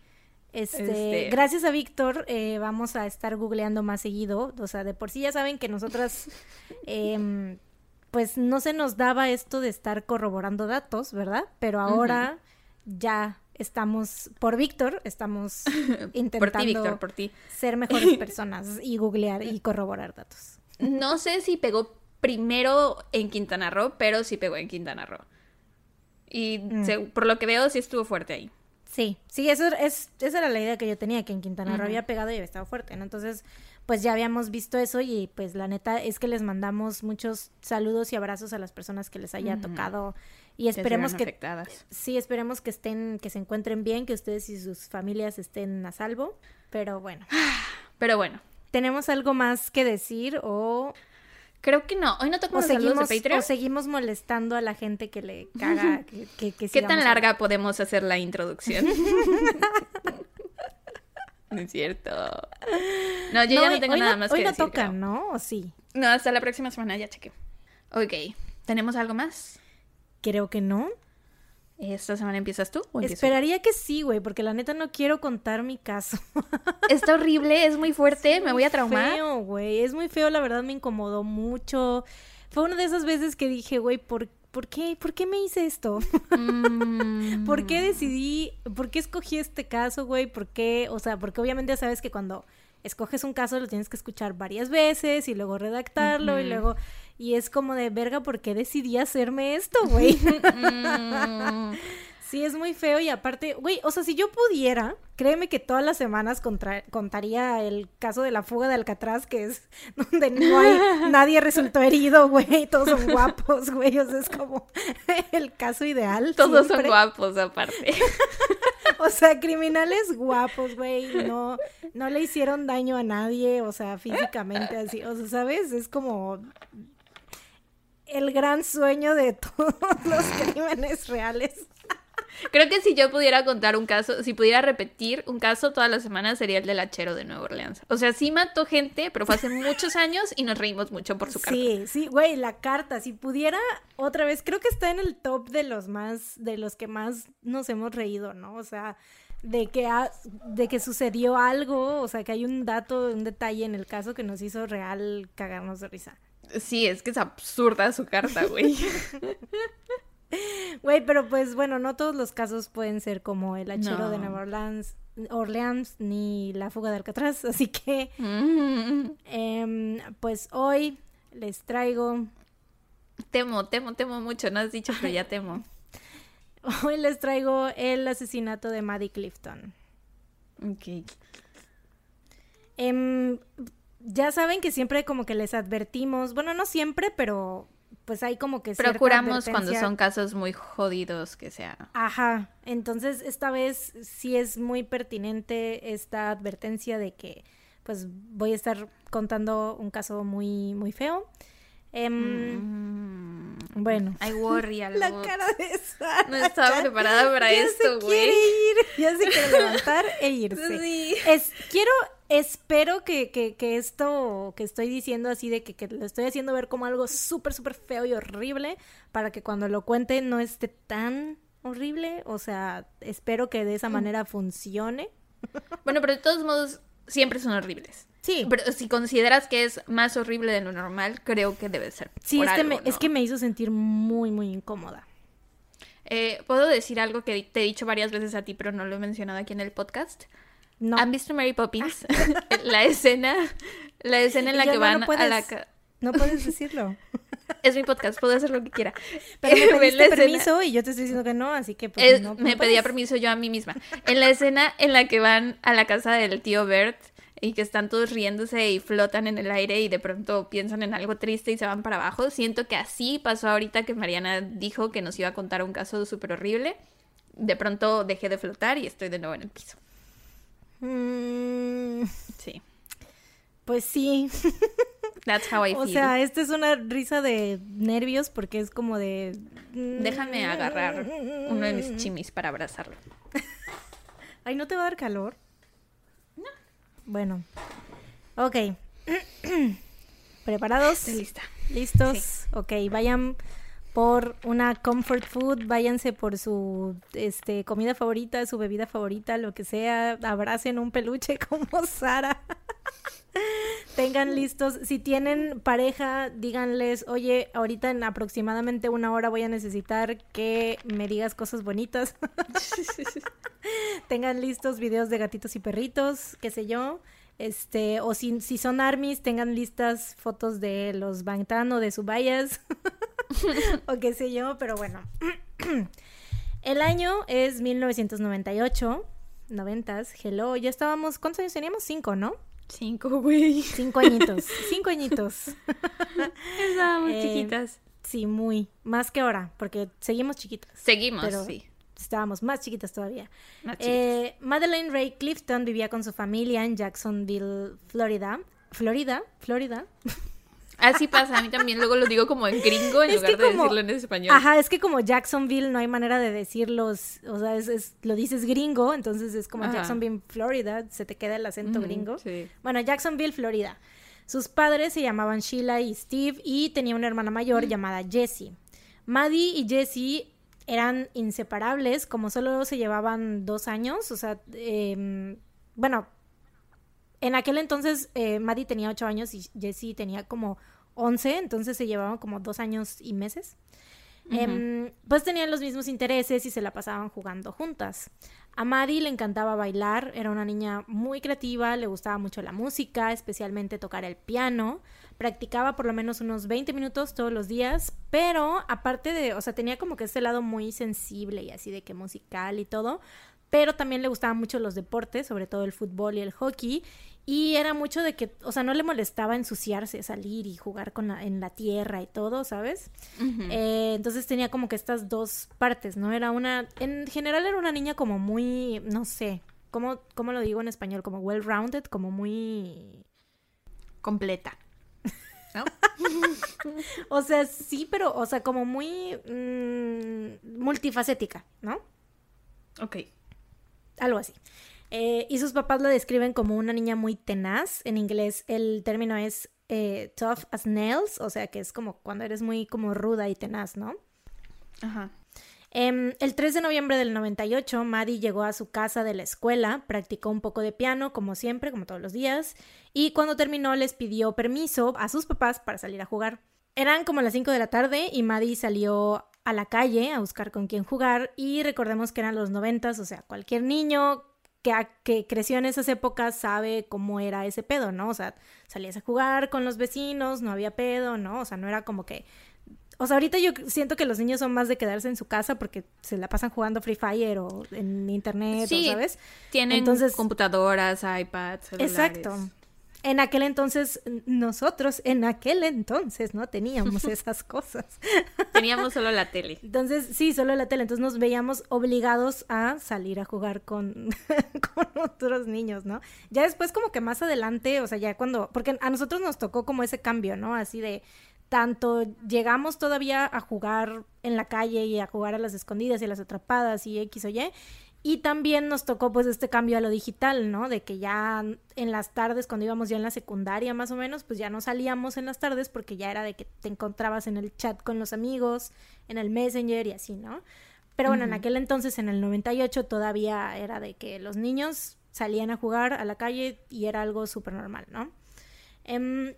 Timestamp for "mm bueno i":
202.56-204.32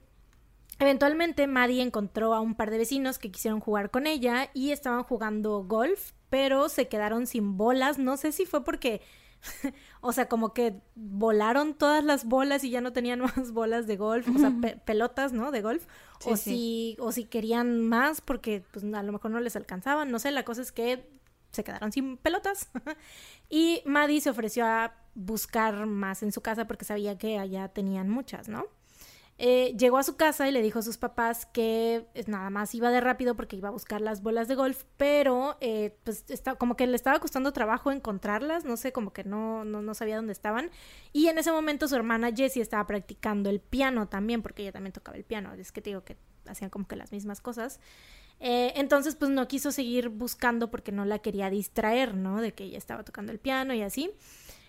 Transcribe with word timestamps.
eventualmente 0.78 1.46
Maddie 1.46 1.82
encontró 1.82 2.34
a 2.34 2.40
un 2.40 2.54
par 2.54 2.70
de 2.70 2.78
vecinos 2.78 3.18
que 3.18 3.30
quisieron 3.30 3.60
jugar 3.60 3.90
con 3.90 4.06
ella 4.06 4.50
y 4.54 4.70
estaban 4.70 5.02
jugando 5.02 5.64
golf 5.64 6.12
pero 6.30 6.68
se 6.68 6.88
quedaron 6.88 7.26
sin 7.26 7.56
bolas. 7.56 7.98
No 7.98 8.16
sé 8.16 8.32
si 8.32 8.46
fue 8.46 8.64
porque, 8.64 9.00
o 10.00 10.12
sea, 10.12 10.28
como 10.28 10.52
que 10.52 10.80
volaron 10.94 11.74
todas 11.74 12.04
las 12.04 12.24
bolas 12.24 12.64
y 12.64 12.70
ya 12.70 12.80
no 12.80 12.92
tenían 12.92 13.20
más 13.36 13.52
bolas 13.52 13.86
de 13.86 13.96
golf, 13.96 14.28
o 14.34 14.38
sea, 14.38 14.52
pelotas, 14.84 15.32
¿no? 15.32 15.50
De 15.50 15.62
golf. 15.62 15.86
o, 16.24 16.36
Si, 16.36 16.96
o 17.00 17.12
si 17.12 17.24
querían 17.24 17.80
más 17.80 18.20
porque 18.20 18.64
pues, 18.72 18.84
a 18.84 19.02
lo 19.02 19.12
mejor 19.12 19.30
no 19.30 19.40
les 19.40 19.56
alcanzaban. 19.56 20.10
No 20.10 20.18
sé, 20.18 20.30
la 20.30 20.44
cosa 20.44 20.62
es 20.62 20.72
que 20.72 21.08
se 21.50 21.64
quedaron 21.64 21.92
sin 21.92 22.16
pelotas. 22.18 22.68
y 23.48 23.82
Maddie 23.86 24.20
se 24.20 24.30
ofreció 24.30 24.66
a 24.66 24.94
buscar 25.14 25.86
más 25.86 26.22
en 26.22 26.32
su 26.32 26.42
casa 26.42 26.66
porque 26.66 26.84
sabía 26.84 27.18
que 27.18 27.38
allá 27.38 27.68
tenían 27.68 28.08
muchas, 28.08 28.48
¿no? 28.48 28.66
Eh, 29.40 29.76
llegó 29.78 29.98
a 29.98 30.02
su 30.02 30.16
casa 30.16 30.48
y 30.48 30.52
le 30.52 30.60
dijo 30.62 30.80
a 30.80 30.82
sus 30.82 30.98
papás 30.98 31.46
que 31.46 32.08
eh, 32.14 32.24
nada 32.26 32.50
más 32.50 32.74
iba 32.74 32.90
de 32.90 33.00
rápido 33.00 33.36
porque 33.36 33.54
iba 33.54 33.68
a 33.68 33.70
buscar 33.70 34.00
las 34.00 34.20
bolas 34.20 34.48
de 34.48 34.56
golf, 34.56 34.82
pero 34.96 35.56
eh, 35.60 35.96
pues 36.02 36.24
está, 36.28 36.56
como 36.56 36.74
que 36.74 36.88
le 36.88 36.96
estaba 36.96 37.20
costando 37.20 37.52
trabajo 37.52 37.92
encontrarlas, 37.92 38.64
no 38.64 38.76
sé, 38.76 38.90
como 38.90 39.12
que 39.12 39.22
no, 39.22 39.64
no, 39.64 39.80
no, 39.80 39.94
sabía 39.94 40.16
dónde 40.16 40.32
estaban. 40.32 40.72
Y 41.12 41.28
en 41.28 41.38
ese 41.38 41.52
momento 41.52 41.86
su 41.86 41.94
hermana 41.94 42.32
Jessie 42.34 42.60
estaba 42.60 42.84
practicando 42.88 43.48
el 43.48 43.60
piano 43.60 44.08
también, 44.08 44.42
porque 44.42 44.62
ella 44.62 44.72
también 44.72 44.92
tocaba 44.92 45.16
el 45.16 45.24
piano, 45.24 45.54
es 45.54 45.70
que 45.70 45.82
te 45.82 45.90
digo 45.90 46.02
que 46.02 46.16
hacían 46.46 46.70
como 46.70 46.88
que 46.88 46.96
las 46.96 47.12
mismas 47.12 47.40
cosas. 47.40 47.78
entonces 48.40 49.14
pues 49.14 49.30
no 49.30 49.46
quiso 49.46 49.70
seguir 49.70 50.08
buscando 50.08 50.68
porque 50.70 50.90
no 50.90 51.04
la 51.04 51.20
quería 51.20 51.48
distraer, 51.48 52.14
¿no? 52.14 52.40
De 52.40 52.54
que 52.54 52.64
ella 52.64 52.78
estaba 52.78 53.04
tocando 53.04 53.30
el 53.30 53.38
piano 53.38 53.72
y 53.72 53.82
así. 53.82 54.10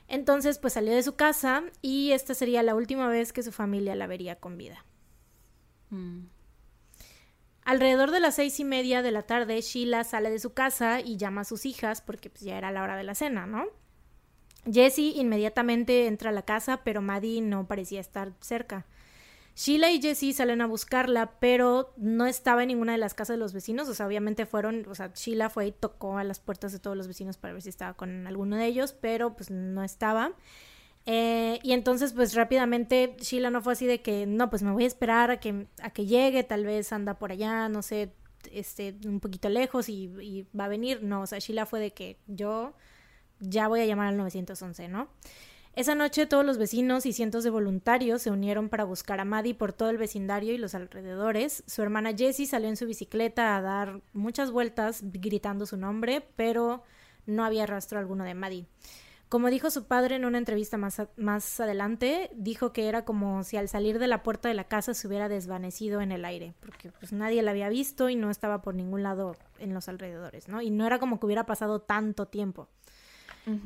Entonces, 0.09 0.57
pues 0.57 0.73
salió 0.73 0.93
de 0.93 1.03
su 1.03 1.15
casa 1.15 1.63
y 1.81 2.11
esta 2.11 2.33
sería 2.33 2.63
la 2.63 2.75
última 2.75 3.07
vez 3.07 3.31
que 3.31 3.43
su 3.43 3.51
familia 3.51 3.95
la 3.95 4.07
vería 4.07 4.35
con 4.35 4.57
vida. 4.57 4.83
Mm. 5.91 6.25
Alrededor 7.63 8.09
de 8.09 8.19
las 8.19 8.35
seis 8.35 8.59
y 8.59 8.63
media 8.63 9.03
de 9.03 9.11
la 9.11 9.21
tarde, 9.21 9.61
Sheila 9.61 10.03
sale 10.03 10.31
de 10.31 10.39
su 10.39 10.53
casa 10.53 10.99
y 10.99 11.17
llama 11.17 11.41
a 11.41 11.45
sus 11.45 11.67
hijas 11.67 12.01
porque 12.01 12.31
pues, 12.31 12.41
ya 12.41 12.57
era 12.57 12.71
la 12.71 12.81
hora 12.81 12.97
de 12.97 13.03
la 13.03 13.13
cena, 13.13 13.45
¿no? 13.45 13.65
Jessie 14.65 15.13
inmediatamente 15.15 16.07
entra 16.07 16.31
a 16.31 16.33
la 16.33 16.41
casa, 16.41 16.81
pero 16.83 17.01
Maddie 17.03 17.41
no 17.41 17.67
parecía 17.67 18.01
estar 18.01 18.33
cerca. 18.41 18.87
Sheila 19.59 19.91
y 19.91 20.01
Jessie 20.01 20.31
salen 20.31 20.61
a 20.61 20.67
buscarla, 20.67 21.33
pero 21.41 21.93
no 21.97 22.25
estaba 22.25 22.61
en 22.61 22.69
ninguna 22.69 22.93
de 22.93 22.97
las 22.97 23.13
casas 23.13 23.33
de 23.33 23.39
los 23.39 23.51
vecinos. 23.51 23.89
O 23.89 23.93
sea, 23.93 24.07
obviamente 24.07 24.45
fueron, 24.45 24.85
o 24.87 24.95
sea, 24.95 25.11
Sheila 25.13 25.49
fue 25.49 25.67
y 25.67 25.71
tocó 25.73 26.17
a 26.17 26.23
las 26.23 26.39
puertas 26.39 26.71
de 26.71 26.79
todos 26.79 26.95
los 26.95 27.09
vecinos 27.09 27.35
para 27.35 27.51
ver 27.51 27.61
si 27.61 27.67
estaba 27.67 27.93
con 27.93 28.25
alguno 28.25 28.55
de 28.55 28.65
ellos, 28.67 28.93
pero 28.93 29.35
pues 29.35 29.51
no 29.51 29.83
estaba. 29.83 30.31
Eh, 31.05 31.59
y 31.61 31.73
entonces, 31.73 32.13
pues 32.13 32.35
rápidamente, 32.35 33.17
Sheila 33.19 33.49
no 33.49 33.61
fue 33.61 33.73
así 33.73 33.85
de 33.85 34.01
que, 34.01 34.25
no, 34.25 34.49
pues 34.49 34.63
me 34.63 34.71
voy 34.71 34.85
a 34.85 34.87
esperar 34.87 35.29
a 35.29 35.41
que, 35.41 35.67
a 35.81 35.89
que 35.89 36.05
llegue, 36.05 36.43
tal 36.45 36.63
vez 36.63 36.93
anda 36.93 37.15
por 37.15 37.33
allá, 37.33 37.67
no 37.67 37.81
sé, 37.81 38.13
este, 38.53 38.95
un 39.05 39.19
poquito 39.19 39.49
lejos 39.49 39.89
y, 39.89 40.05
y 40.21 40.47
va 40.57 40.65
a 40.65 40.69
venir. 40.69 41.03
No, 41.03 41.23
o 41.23 41.27
sea, 41.27 41.39
Sheila 41.39 41.65
fue 41.65 41.81
de 41.81 41.91
que 41.91 42.17
yo 42.27 42.75
ya 43.41 43.67
voy 43.67 43.81
a 43.81 43.85
llamar 43.85 44.07
al 44.07 44.15
911, 44.15 44.87
¿no? 44.87 45.09
Esa 45.75 45.95
noche 45.95 46.25
todos 46.25 46.45
los 46.45 46.57
vecinos 46.57 47.05
y 47.05 47.13
cientos 47.13 47.43
de 47.43 47.49
voluntarios 47.49 48.21
se 48.21 48.31
unieron 48.31 48.69
para 48.69 48.83
buscar 48.83 49.19
a 49.19 49.25
Maddie 49.25 49.55
por 49.55 49.71
todo 49.71 49.89
el 49.89 49.97
vecindario 49.97 50.53
y 50.53 50.57
los 50.57 50.75
alrededores. 50.75 51.63
Su 51.67 51.81
hermana 51.81 52.13
Jessie 52.15 52.47
salió 52.47 52.67
en 52.67 52.75
su 52.75 52.85
bicicleta 52.85 53.55
a 53.55 53.61
dar 53.61 54.01
muchas 54.11 54.51
vueltas 54.51 55.01
gritando 55.03 55.65
su 55.65 55.77
nombre, 55.77 56.25
pero 56.35 56.83
no 57.25 57.45
había 57.45 57.65
rastro 57.65 57.99
alguno 57.99 58.23
de 58.23 58.33
Maddie. 58.33 58.65
Como 59.29 59.51
dijo 59.51 59.69
su 59.69 59.85
padre 59.85 60.15
en 60.15 60.25
una 60.25 60.39
entrevista 60.39 60.77
más, 60.77 61.03
más 61.15 61.59
adelante, 61.59 62.31
dijo 62.33 62.73
que 62.73 62.87
era 62.87 63.05
como 63.05 63.43
si 63.43 63.57
al 63.57 63.69
salir 63.69 63.99
de 63.99 64.07
la 64.07 64.23
puerta 64.23 64.49
de 64.49 64.55
la 64.55 64.63
casa 64.63 64.95
se 64.95 65.07
hubiera 65.07 65.29
desvanecido 65.29 66.01
en 66.01 66.11
el 66.11 66.25
aire, 66.25 66.55
porque 66.59 66.91
pues 66.91 67.13
nadie 67.13 67.43
la 67.43 67.51
había 67.51 67.69
visto 67.69 68.09
y 68.09 68.15
no 68.15 68.31
estaba 68.31 68.63
por 68.63 68.73
ningún 68.73 69.03
lado 69.03 69.35
en 69.59 69.75
los 69.75 69.87
alrededores, 69.87 70.47
¿no? 70.47 70.63
Y 70.63 70.71
no 70.71 70.87
era 70.87 70.97
como 70.97 71.19
que 71.19 71.27
hubiera 71.27 71.45
pasado 71.45 71.79
tanto 71.79 72.25
tiempo. 72.25 72.69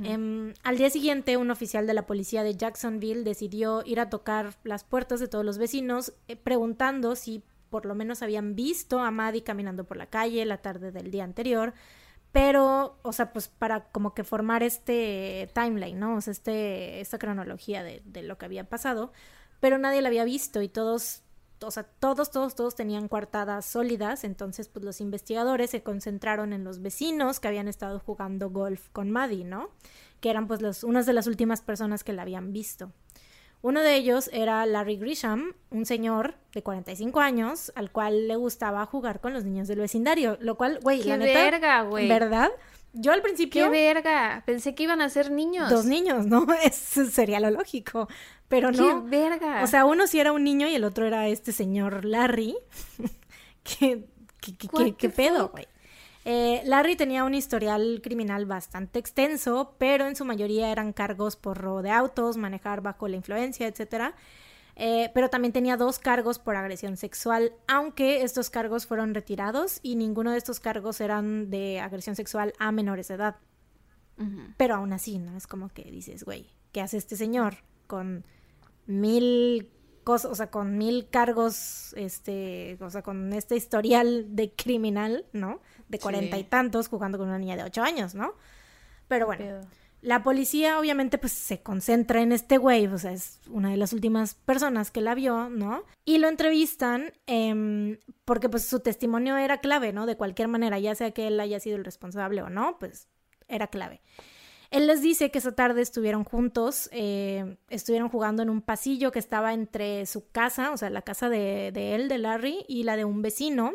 Em, 0.03 0.53
al 0.63 0.77
día 0.77 0.89
siguiente, 0.89 1.37
un 1.37 1.51
oficial 1.51 1.87
de 1.87 1.93
la 1.93 2.05
policía 2.05 2.43
de 2.43 2.55
Jacksonville 2.55 3.23
decidió 3.23 3.83
ir 3.85 3.99
a 3.99 4.09
tocar 4.09 4.55
las 4.63 4.83
puertas 4.83 5.19
de 5.19 5.27
todos 5.27 5.43
los 5.43 5.57
vecinos, 5.57 6.13
eh, 6.27 6.35
preguntando 6.35 7.15
si 7.15 7.43
por 7.69 7.85
lo 7.85 7.95
menos 7.95 8.21
habían 8.21 8.55
visto 8.55 8.99
a 8.99 9.11
Maddie 9.11 9.43
caminando 9.43 9.83
por 9.83 9.97
la 9.97 10.05
calle 10.05 10.45
la 10.45 10.57
tarde 10.57 10.91
del 10.91 11.09
día 11.11 11.23
anterior, 11.23 11.73
pero, 12.31 12.97
o 13.01 13.13
sea, 13.13 13.33
pues 13.33 13.47
para 13.47 13.85
como 13.91 14.13
que 14.13 14.23
formar 14.23 14.63
este 14.63 15.49
timeline, 15.53 15.99
¿no? 15.99 16.15
O 16.15 16.21
sea, 16.21 16.31
este, 16.31 16.99
esta 16.99 17.17
cronología 17.17 17.83
de, 17.83 18.01
de 18.05 18.23
lo 18.23 18.37
que 18.37 18.45
había 18.45 18.69
pasado, 18.69 19.11
pero 19.59 19.77
nadie 19.77 20.01
la 20.01 20.09
había 20.09 20.23
visto 20.23 20.61
y 20.61 20.69
todos 20.69 21.23
o 21.63 21.71
sea, 21.71 21.84
todos, 21.84 22.32
todos, 22.32 22.56
todos 22.56 22.76
tenían 22.76 23.08
coartadas 23.08 23.65
sólidas, 23.65 24.23
entonces 24.23 24.67
pues 24.67 24.86
los 24.86 25.02
investigadores 25.02 25.69
se 25.69 25.84
concentraron 25.84 26.54
en 26.54 26.63
los 26.63 26.82
vecinos 26.82 27.39
que 27.39 27.47
habían 27.47 27.67
estado 27.67 27.99
jugando 27.99 28.49
golf 28.49 28.89
con 28.89 29.12
Maddie, 29.12 29.45
¿no? 29.45 29.69
Que 30.19 30.30
eran 30.30 30.47
pues 30.47 30.62
los, 30.62 30.84
unas 30.84 31.06
de 31.06 31.13
las 31.13 31.28
últimas 31.28 31.62
personas 31.62 32.04
que 32.04 32.13
la 32.13 32.21
habían 32.23 32.54
visto. 32.54 32.91
Uno 33.63 33.80
de 33.80 33.95
ellos 33.95 34.30
era 34.34 34.65
Larry 34.65 34.97
Grisham, 34.97 35.54
un 35.69 35.86
señor 35.86 36.36
de 36.54 36.62
45 36.63 37.21
años 37.21 37.71
al 37.76 37.91
cual 37.91 38.28
le 38.28 38.36
gustaba 38.36 38.86
jugar 38.86 39.21
con 39.21 39.32
los 39.32 39.45
niños 39.45 39.69
del 39.69 39.80
vecindario, 39.80 40.38
lo 40.41 40.56
cual, 40.56 40.80
güey, 40.84 41.02
la 41.04 41.15
neta, 41.15 41.39
verga, 41.39 41.82
güey. 41.84 42.10
¿verdad? 42.10 42.52
Yo 42.91 43.13
al 43.13 43.21
principio... 43.21 43.63
¡Qué 43.63 43.69
verga! 43.69 44.43
Pensé 44.45 44.76
que 44.76 44.84
iban 44.84 45.02
a 45.02 45.08
ser 45.08 45.32
niños. 45.32 45.69
Dos 45.69 45.86
niños, 45.86 46.28
¿no? 46.28 46.45
Eso 46.63 47.06
sería 47.06 47.39
lo 47.39 47.49
lógico. 47.52 48.10
Pero 48.53 48.71
no. 48.71 49.03
¡Qué 49.03 49.09
verga! 49.09 49.63
O 49.63 49.67
sea, 49.67 49.83
uno 49.83 50.05
sí 50.05 50.19
era 50.19 50.31
un 50.31 50.43
niño 50.43 50.67
y 50.67 50.75
el 50.75 50.83
otro 50.83 51.07
era 51.07 51.27
este 51.27 51.51
señor 51.51 52.05
Larry. 52.05 52.55
¿Qué, 53.63 54.05
qué, 54.39 54.93
qué, 54.95 55.09
pedo, 55.09 55.49
güey? 55.49 55.67
Eh, 56.23 56.61
Larry 56.63 56.95
tenía 56.95 57.23
un 57.23 57.33
historial 57.33 57.99
criminal 58.03 58.45
bastante 58.45 58.99
extenso, 58.99 59.73
pero 59.79 60.05
en 60.05 60.15
su 60.15 60.23
mayoría 60.23 60.71
eran 60.71 60.93
cargos 60.93 61.35
por 61.35 61.57
robo 61.57 61.81
de 61.81 61.89
autos, 61.89 62.37
manejar 62.37 62.81
bajo 62.81 63.07
la 63.07 63.15
influencia, 63.15 63.65
etcétera. 63.65 64.13
Eh, 64.75 65.09
pero 65.15 65.31
también 65.31 65.51
tenía 65.51 65.75
dos 65.75 65.97
cargos 65.97 66.37
por 66.37 66.55
agresión 66.55 66.95
sexual, 66.95 67.53
aunque 67.67 68.21
estos 68.21 68.51
cargos 68.51 68.85
fueron 68.85 69.15
retirados 69.15 69.79
y 69.81 69.95
ninguno 69.95 70.29
de 70.29 70.37
estos 70.37 70.59
cargos 70.59 71.01
eran 71.01 71.49
de 71.49 71.79
agresión 71.79 72.15
sexual 72.15 72.53
a 72.59 72.71
menores 72.71 73.07
de 73.07 73.15
edad. 73.15 73.35
Pero 74.57 74.75
aún 74.75 74.93
así, 74.93 75.17
¿no? 75.17 75.35
Es 75.35 75.47
como 75.47 75.69
que 75.69 75.85
dices, 75.85 76.23
güey, 76.23 76.45
¿qué 76.71 76.81
hace 76.81 76.97
este 76.97 77.15
señor 77.15 77.55
con 77.87 78.23
mil 78.85 79.69
cosas, 80.03 80.31
o 80.31 80.35
sea, 80.35 80.51
con 80.51 80.77
mil 80.77 81.09
cargos, 81.09 81.93
este, 81.97 82.77
o 82.81 82.89
sea, 82.89 83.01
con 83.01 83.33
este 83.33 83.55
historial 83.55 84.35
de 84.35 84.51
criminal, 84.51 85.25
¿no? 85.33 85.61
De 85.87 85.99
cuarenta 85.99 86.37
y 86.37 86.43
tantos 86.43 86.87
jugando 86.87 87.17
con 87.17 87.27
una 87.27 87.39
niña 87.39 87.55
de 87.55 87.63
ocho 87.63 87.83
años, 87.83 88.15
¿no? 88.15 88.33
Pero 89.07 89.25
bueno. 89.25 89.61
La 90.01 90.21
policía 90.21 90.79
obviamente 90.79 91.17
pues 91.17 91.31
se 91.31 91.61
concentra 91.61 92.21
en 92.21 92.33
este 92.33 92.57
güey, 92.57 92.87
o 92.87 92.97
sea, 92.97 93.13
es 93.13 93.39
una 93.49 93.71
de 93.71 93.77
las 93.77 93.93
últimas 93.93 94.33
personas 94.33 94.91
que 94.91 94.99
la 94.99 95.15
vio, 95.15 95.49
¿no? 95.49 95.85
Y 96.03 96.17
lo 96.17 96.27
entrevistan 96.27 97.13
eh, 97.25 97.97
porque 98.25 98.49
pues 98.49 98.65
su 98.65 98.81
testimonio 98.81 99.37
era 99.37 99.59
clave, 99.59 99.93
¿no? 99.93 100.05
De 100.05 100.17
cualquier 100.17 100.49
manera, 100.49 100.77
ya 100.77 100.93
sea 100.93 101.11
que 101.11 101.27
él 101.27 101.39
haya 101.39 101.61
sido 101.61 101.77
el 101.77 101.85
responsable 101.85 102.41
o 102.41 102.49
no, 102.49 102.77
pues 102.79 103.07
era 103.47 103.67
clave. 103.67 104.01
Él 104.73 104.88
les 104.88 105.03
dice 105.03 105.29
que 105.29 105.38
esa 105.38 105.51
tarde 105.51 105.83
estuvieron 105.83 106.23
juntos, 106.23 106.89
eh, 106.91 107.57
estuvieron 107.69 108.09
jugando 108.09 108.41
en 108.41 108.49
un 108.49 108.63
pasillo 108.63 109.12
que 109.12 109.19
estaba 109.19 109.53
entre 109.53 110.07
su 110.07 110.31
casa, 110.31 110.71
o 110.71 110.77
sea, 110.77 110.89
la 110.89 111.03
casa 111.03 111.29
de, 111.29 111.71
de 111.71 111.93
él, 111.93 112.09
de 112.09 112.17
Larry, 112.17 112.65
y 112.67 112.81
la 112.81 112.97
de 112.97 113.05
un 113.05 113.21
vecino. 113.21 113.73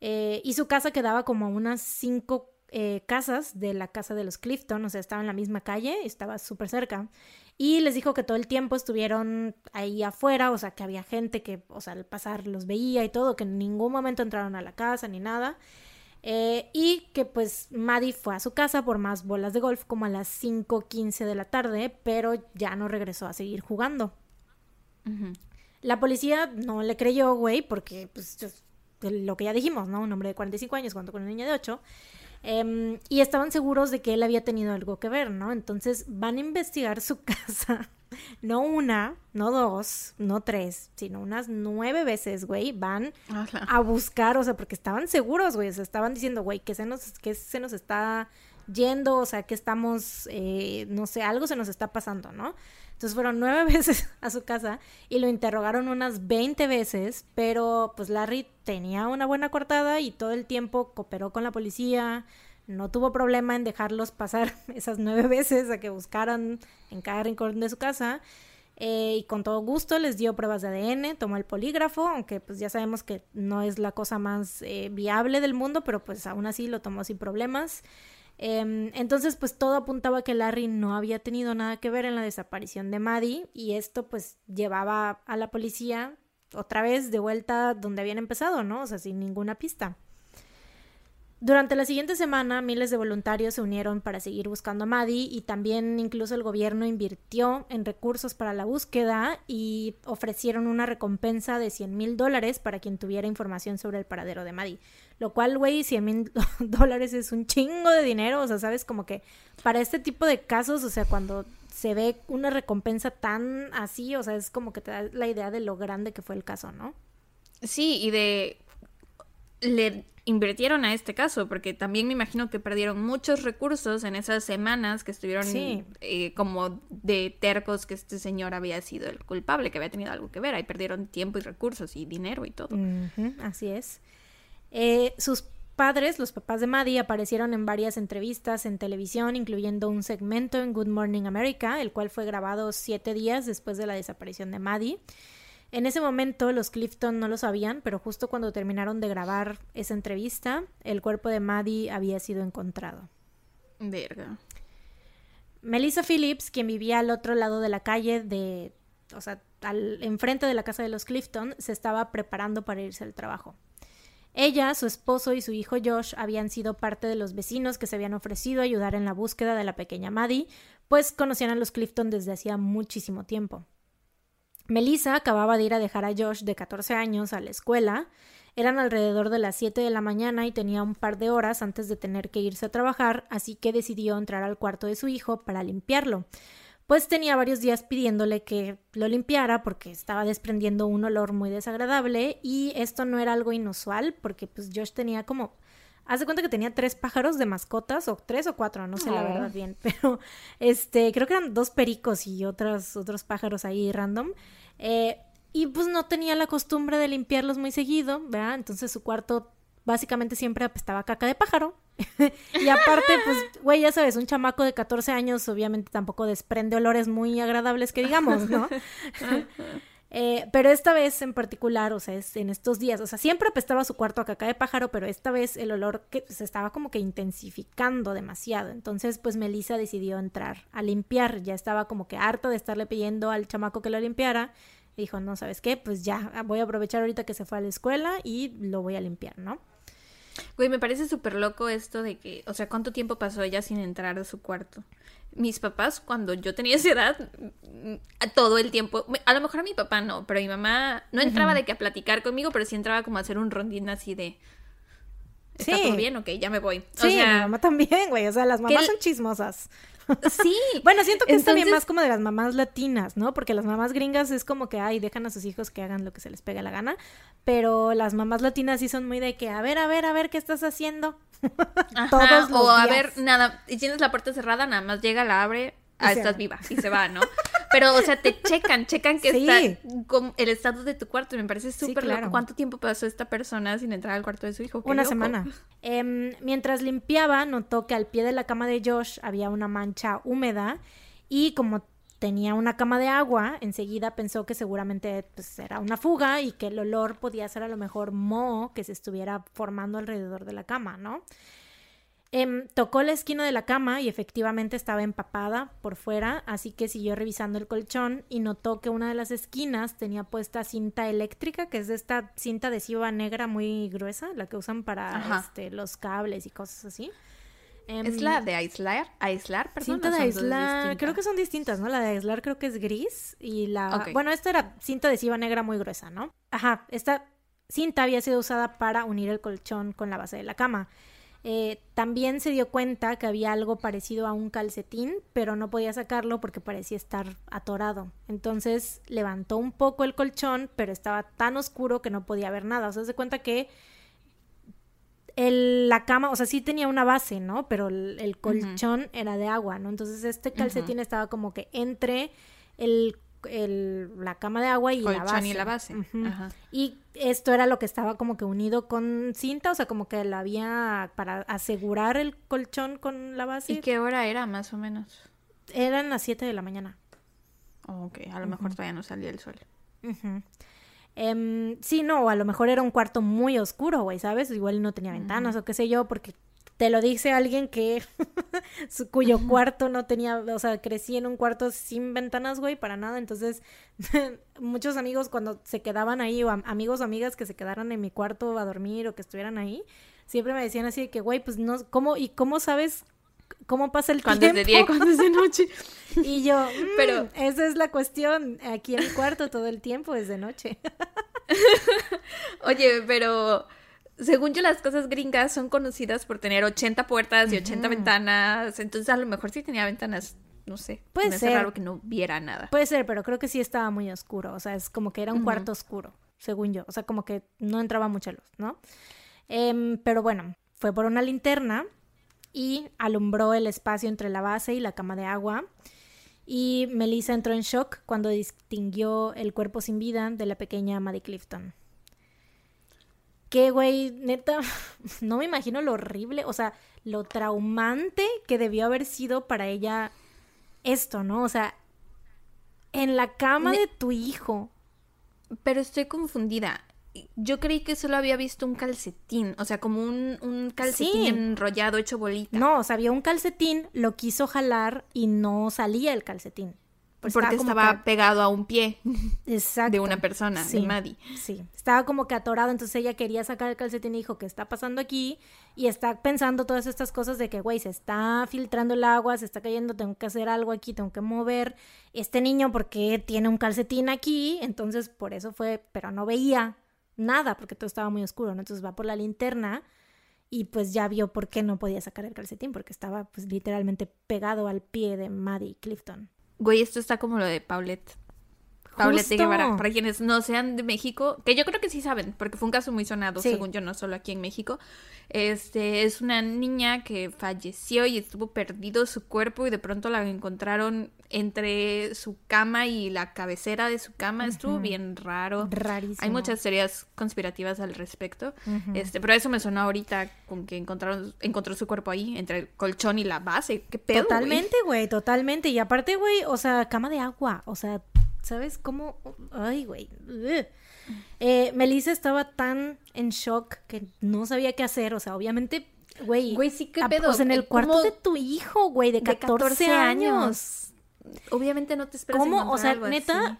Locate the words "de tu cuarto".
280.84-281.36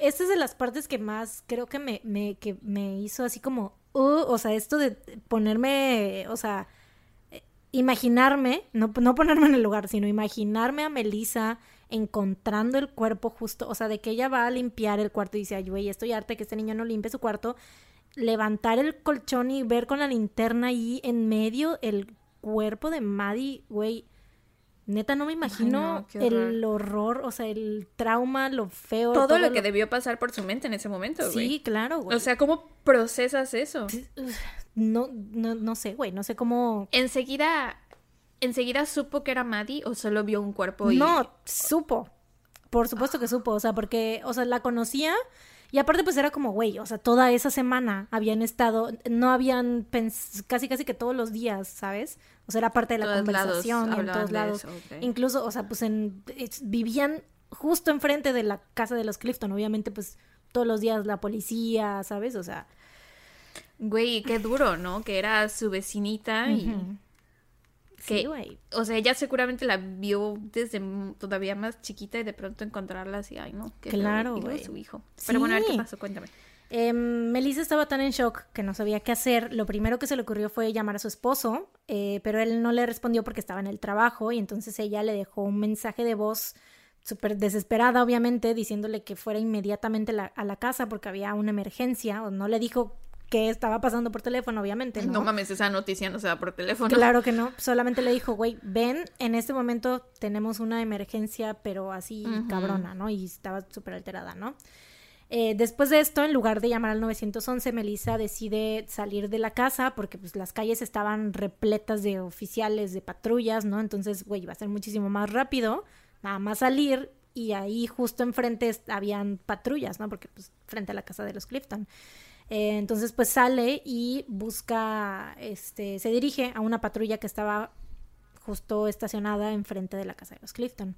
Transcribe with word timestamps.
esta 0.00 0.22
es 0.22 0.28
de 0.28 0.36
las 0.36 0.54
partes 0.54 0.86
que 0.86 0.98
más 0.98 1.42
creo 1.46 1.66
que 1.66 1.78
me, 1.78 2.00
me, 2.04 2.36
que 2.36 2.56
me 2.62 2.98
hizo 3.00 3.24
así 3.24 3.40
como. 3.40 3.76
Uh, 3.92 4.24
o 4.26 4.38
sea, 4.38 4.52
esto 4.52 4.78
de 4.78 4.92
ponerme. 5.28 6.26
O 6.28 6.36
sea, 6.36 6.68
imaginarme, 7.72 8.64
no, 8.72 8.92
no 9.00 9.14
ponerme 9.16 9.46
en 9.46 9.54
el 9.56 9.62
lugar, 9.62 9.88
sino 9.88 10.06
imaginarme 10.06 10.84
a 10.84 10.88
Melissa 10.88 11.58
encontrando 11.94 12.78
el 12.78 12.88
cuerpo 12.88 13.30
justo, 13.30 13.68
o 13.68 13.74
sea, 13.74 13.88
de 13.88 14.00
que 14.00 14.10
ella 14.10 14.28
va 14.28 14.46
a 14.46 14.50
limpiar 14.50 15.00
el 15.00 15.10
cuarto 15.10 15.36
y 15.36 15.40
dice, 15.40 15.54
ay, 15.54 15.68
güey, 15.68 15.88
estoy 15.88 16.12
harta 16.12 16.36
que 16.36 16.42
este 16.42 16.56
niño 16.56 16.74
no 16.74 16.84
limpie 16.84 17.10
su 17.10 17.18
cuarto, 17.18 17.56
levantar 18.14 18.78
el 18.78 18.96
colchón 18.96 19.50
y 19.50 19.62
ver 19.62 19.86
con 19.86 19.98
la 19.98 20.06
linterna 20.06 20.68
ahí 20.68 21.00
en 21.04 21.28
medio 21.28 21.78
el 21.82 22.14
cuerpo 22.40 22.90
de 22.90 23.00
Maddie, 23.00 23.64
güey, 23.68 24.06
neta 24.86 25.14
no 25.16 25.26
me 25.26 25.32
imagino 25.32 26.06
el 26.14 26.62
horror, 26.64 27.22
o 27.24 27.30
sea, 27.30 27.46
el 27.46 27.88
trauma, 27.96 28.48
lo 28.48 28.68
feo. 28.68 29.12
Todo, 29.12 29.38
lo 29.38 29.52
que 29.52 29.62
debió 29.62 29.88
pasar 29.88 30.18
por 30.18 30.32
su 30.32 30.42
mente 30.42 30.66
en 30.66 30.74
ese 30.74 30.88
momento, 30.88 31.30
güey. 31.32 31.48
Sí, 31.48 31.60
claro, 31.60 32.00
güey. 32.00 32.16
O 32.16 32.20
sea, 32.20 32.36
¿cómo 32.36 32.68
procesas 32.84 33.54
eso? 33.54 33.86
No, 34.74 35.08
no, 35.12 35.54
no 35.54 35.74
sé, 35.74 35.94
güey, 35.94 36.12
no 36.12 36.22
sé 36.22 36.36
cómo... 36.36 36.88
Enseguida 36.90 37.78
¿Enseguida 38.40 38.86
supo 38.86 39.24
que 39.24 39.30
era 39.30 39.44
Maddie 39.44 39.82
o 39.84 39.94
solo 39.94 40.24
vio 40.24 40.42
un 40.42 40.52
cuerpo 40.52 40.90
y... 40.90 40.96
No, 40.96 41.30
supo. 41.44 42.08
Por 42.70 42.88
supuesto 42.88 43.18
que 43.18 43.28
supo, 43.28 43.52
o 43.52 43.60
sea, 43.60 43.72
porque, 43.72 44.20
o 44.24 44.34
sea, 44.34 44.44
la 44.44 44.60
conocía 44.60 45.14
y 45.70 45.78
aparte 45.78 46.04
pues 46.04 46.16
era 46.16 46.30
como, 46.30 46.52
güey, 46.52 46.78
o 46.78 46.86
sea, 46.86 46.98
toda 46.98 47.32
esa 47.32 47.50
semana 47.50 48.06
habían 48.10 48.42
estado, 48.42 48.90
no 49.10 49.30
habían 49.30 49.86
casi 50.46 50.68
casi 50.68 50.84
que 50.84 50.94
todos 50.94 51.16
los 51.16 51.32
días, 51.32 51.66
¿sabes? 51.66 52.18
O 52.46 52.52
sea, 52.52 52.60
era 52.60 52.70
parte 52.70 52.94
de 52.94 53.04
la 53.04 53.16
conversación 53.16 53.92
y 53.92 54.00
en 54.00 54.06
todos 54.06 54.30
lados. 54.30 54.66
Incluso, 55.00 55.44
o 55.44 55.50
sea, 55.50 55.66
pues 55.66 55.82
en, 55.82 56.22
vivían 56.62 57.22
justo 57.50 57.90
enfrente 57.90 58.32
de 58.32 58.44
la 58.44 58.60
casa 58.74 58.94
de 58.94 59.02
los 59.02 59.18
Clifton, 59.18 59.50
obviamente 59.50 59.90
pues 59.90 60.16
todos 60.52 60.64
los 60.64 60.80
días 60.80 61.06
la 61.06 61.20
policía, 61.20 62.04
¿sabes? 62.04 62.36
O 62.36 62.42
sea... 62.42 62.66
Güey, 63.80 64.22
qué 64.22 64.38
duro, 64.38 64.76
¿no? 64.76 65.02
Que 65.02 65.18
era 65.18 65.48
su 65.48 65.70
vecinita 65.70 66.52
y 66.52 66.72
sí, 68.06 68.24
güey. 68.26 68.58
O 68.72 68.84
sea, 68.84 68.96
ella 68.96 69.14
seguramente 69.14 69.64
la 69.64 69.76
vio 69.76 70.38
desde 70.40 70.80
todavía 71.18 71.54
más 71.54 71.80
chiquita 71.82 72.18
y 72.18 72.22
de 72.22 72.32
pronto 72.32 72.64
encontrarla 72.64 73.18
así, 73.18 73.38
ay, 73.38 73.52
no. 73.52 73.72
claro, 73.80 74.36
güey. 74.40 74.62
su 74.62 74.76
hijo. 74.76 75.02
Pero 75.26 75.40
bueno, 75.40 75.56
a 75.56 75.58
ver 75.58 75.68
qué 75.68 75.76
pasó, 75.76 75.98
cuéntame. 75.98 76.26
Eh, 76.70 76.92
Melissa 76.92 77.60
estaba 77.60 77.86
tan 77.86 78.00
en 78.00 78.10
shock 78.10 78.46
que 78.52 78.62
no 78.62 78.74
sabía 78.74 79.00
qué 79.00 79.12
hacer. 79.12 79.52
Lo 79.52 79.66
primero 79.66 79.98
que 79.98 80.06
se 80.06 80.16
le 80.16 80.22
ocurrió 80.22 80.48
fue 80.48 80.72
llamar 80.72 80.96
a 80.96 80.98
su 80.98 81.08
esposo, 81.08 81.70
eh, 81.88 82.20
pero 82.24 82.40
él 82.40 82.62
no 82.62 82.72
le 82.72 82.84
respondió 82.86 83.22
porque 83.22 83.40
estaba 83.40 83.60
en 83.60 83.66
el 83.66 83.78
trabajo 83.78 84.32
y 84.32 84.38
entonces 84.38 84.78
ella 84.78 85.02
le 85.02 85.12
dejó 85.12 85.42
un 85.42 85.60
mensaje 85.60 86.04
de 86.04 86.14
voz 86.14 86.54
súper 87.04 87.36
desesperada, 87.36 88.02
obviamente, 88.02 88.54
diciéndole 88.54 89.04
que 89.04 89.14
fuera 89.14 89.38
inmediatamente 89.38 90.12
a 90.34 90.44
la 90.44 90.56
casa 90.56 90.88
porque 90.88 91.08
había 91.08 91.34
una 91.34 91.50
emergencia, 91.50 92.22
o 92.22 92.30
no 92.30 92.48
le 92.48 92.58
dijo 92.58 92.96
estaba 93.34 93.80
pasando 93.80 94.10
por 94.10 94.22
teléfono, 94.22 94.60
obviamente. 94.60 95.04
¿no? 95.04 95.22
mames, 95.22 95.50
esa 95.50 95.70
noticia 95.70 96.10
no 96.10 96.18
se 96.18 96.26
da 96.26 96.38
por 96.38 96.52
teléfono. 96.52 96.94
Claro 96.94 97.22
que 97.22 97.32
no, 97.32 97.52
solamente 97.56 98.02
le 98.02 98.12
dijo, 98.12 98.32
güey, 98.32 98.58
ven, 98.62 99.04
en 99.18 99.34
este 99.34 99.52
momento 99.52 100.00
tenemos 100.18 100.60
una 100.60 100.82
emergencia, 100.82 101.54
pero 101.54 101.92
así 101.92 102.26
cabrona, 102.48 102.94
¿no? 102.94 103.10
Y 103.10 103.24
estaba 103.24 103.66
súper 103.70 103.94
alterada, 103.94 104.34
¿no? 104.34 104.54
Eh, 105.30 105.54
después 105.56 105.90
de 105.90 106.00
esto, 106.00 106.22
en 106.22 106.32
lugar 106.32 106.60
de 106.60 106.68
llamar 106.68 106.92
al 106.92 107.00
911, 107.00 107.72
Melissa 107.72 108.18
decide 108.18 108.84
salir 108.88 109.28
de 109.28 109.38
la 109.38 109.50
casa 109.50 109.94
porque 109.94 110.18
pues 110.18 110.36
las 110.36 110.52
calles 110.52 110.82
estaban 110.82 111.32
repletas 111.32 112.02
de 112.02 112.20
oficiales, 112.20 112.92
de 112.92 113.00
patrullas, 113.00 113.64
¿no? 113.64 113.80
Entonces, 113.80 114.24
güey, 114.24 114.42
iba 114.42 114.52
a 114.52 114.56
ser 114.56 114.68
muchísimo 114.68 115.08
más 115.08 115.32
rápido, 115.32 115.84
nada 116.22 116.38
más 116.38 116.58
salir 116.58 117.10
y 117.32 117.52
ahí 117.52 117.86
justo 117.86 118.22
enfrente 118.22 118.70
habían 118.88 119.38
patrullas, 119.38 119.98
¿no? 119.98 120.08
Porque 120.08 120.28
pues 120.28 120.52
frente 120.66 120.92
a 120.92 120.94
la 120.94 121.02
casa 121.02 121.24
de 121.24 121.32
los 121.32 121.46
Clifton. 121.46 121.88
Eh, 122.50 122.76
entonces 122.76 123.12
pues 123.12 123.28
sale 123.28 123.82
y 123.84 124.24
busca, 124.28 125.34
este, 125.40 125.98
se 125.98 126.10
dirige 126.10 126.52
a 126.54 126.60
una 126.60 126.80
patrulla 126.80 127.18
que 127.18 127.26
estaba 127.26 127.72
justo 128.44 128.88
estacionada 128.88 129.52
enfrente 129.52 129.96
de 129.96 130.04
la 130.04 130.14
casa 130.14 130.34
de 130.34 130.40
los 130.42 130.52
Clifton. 130.52 130.94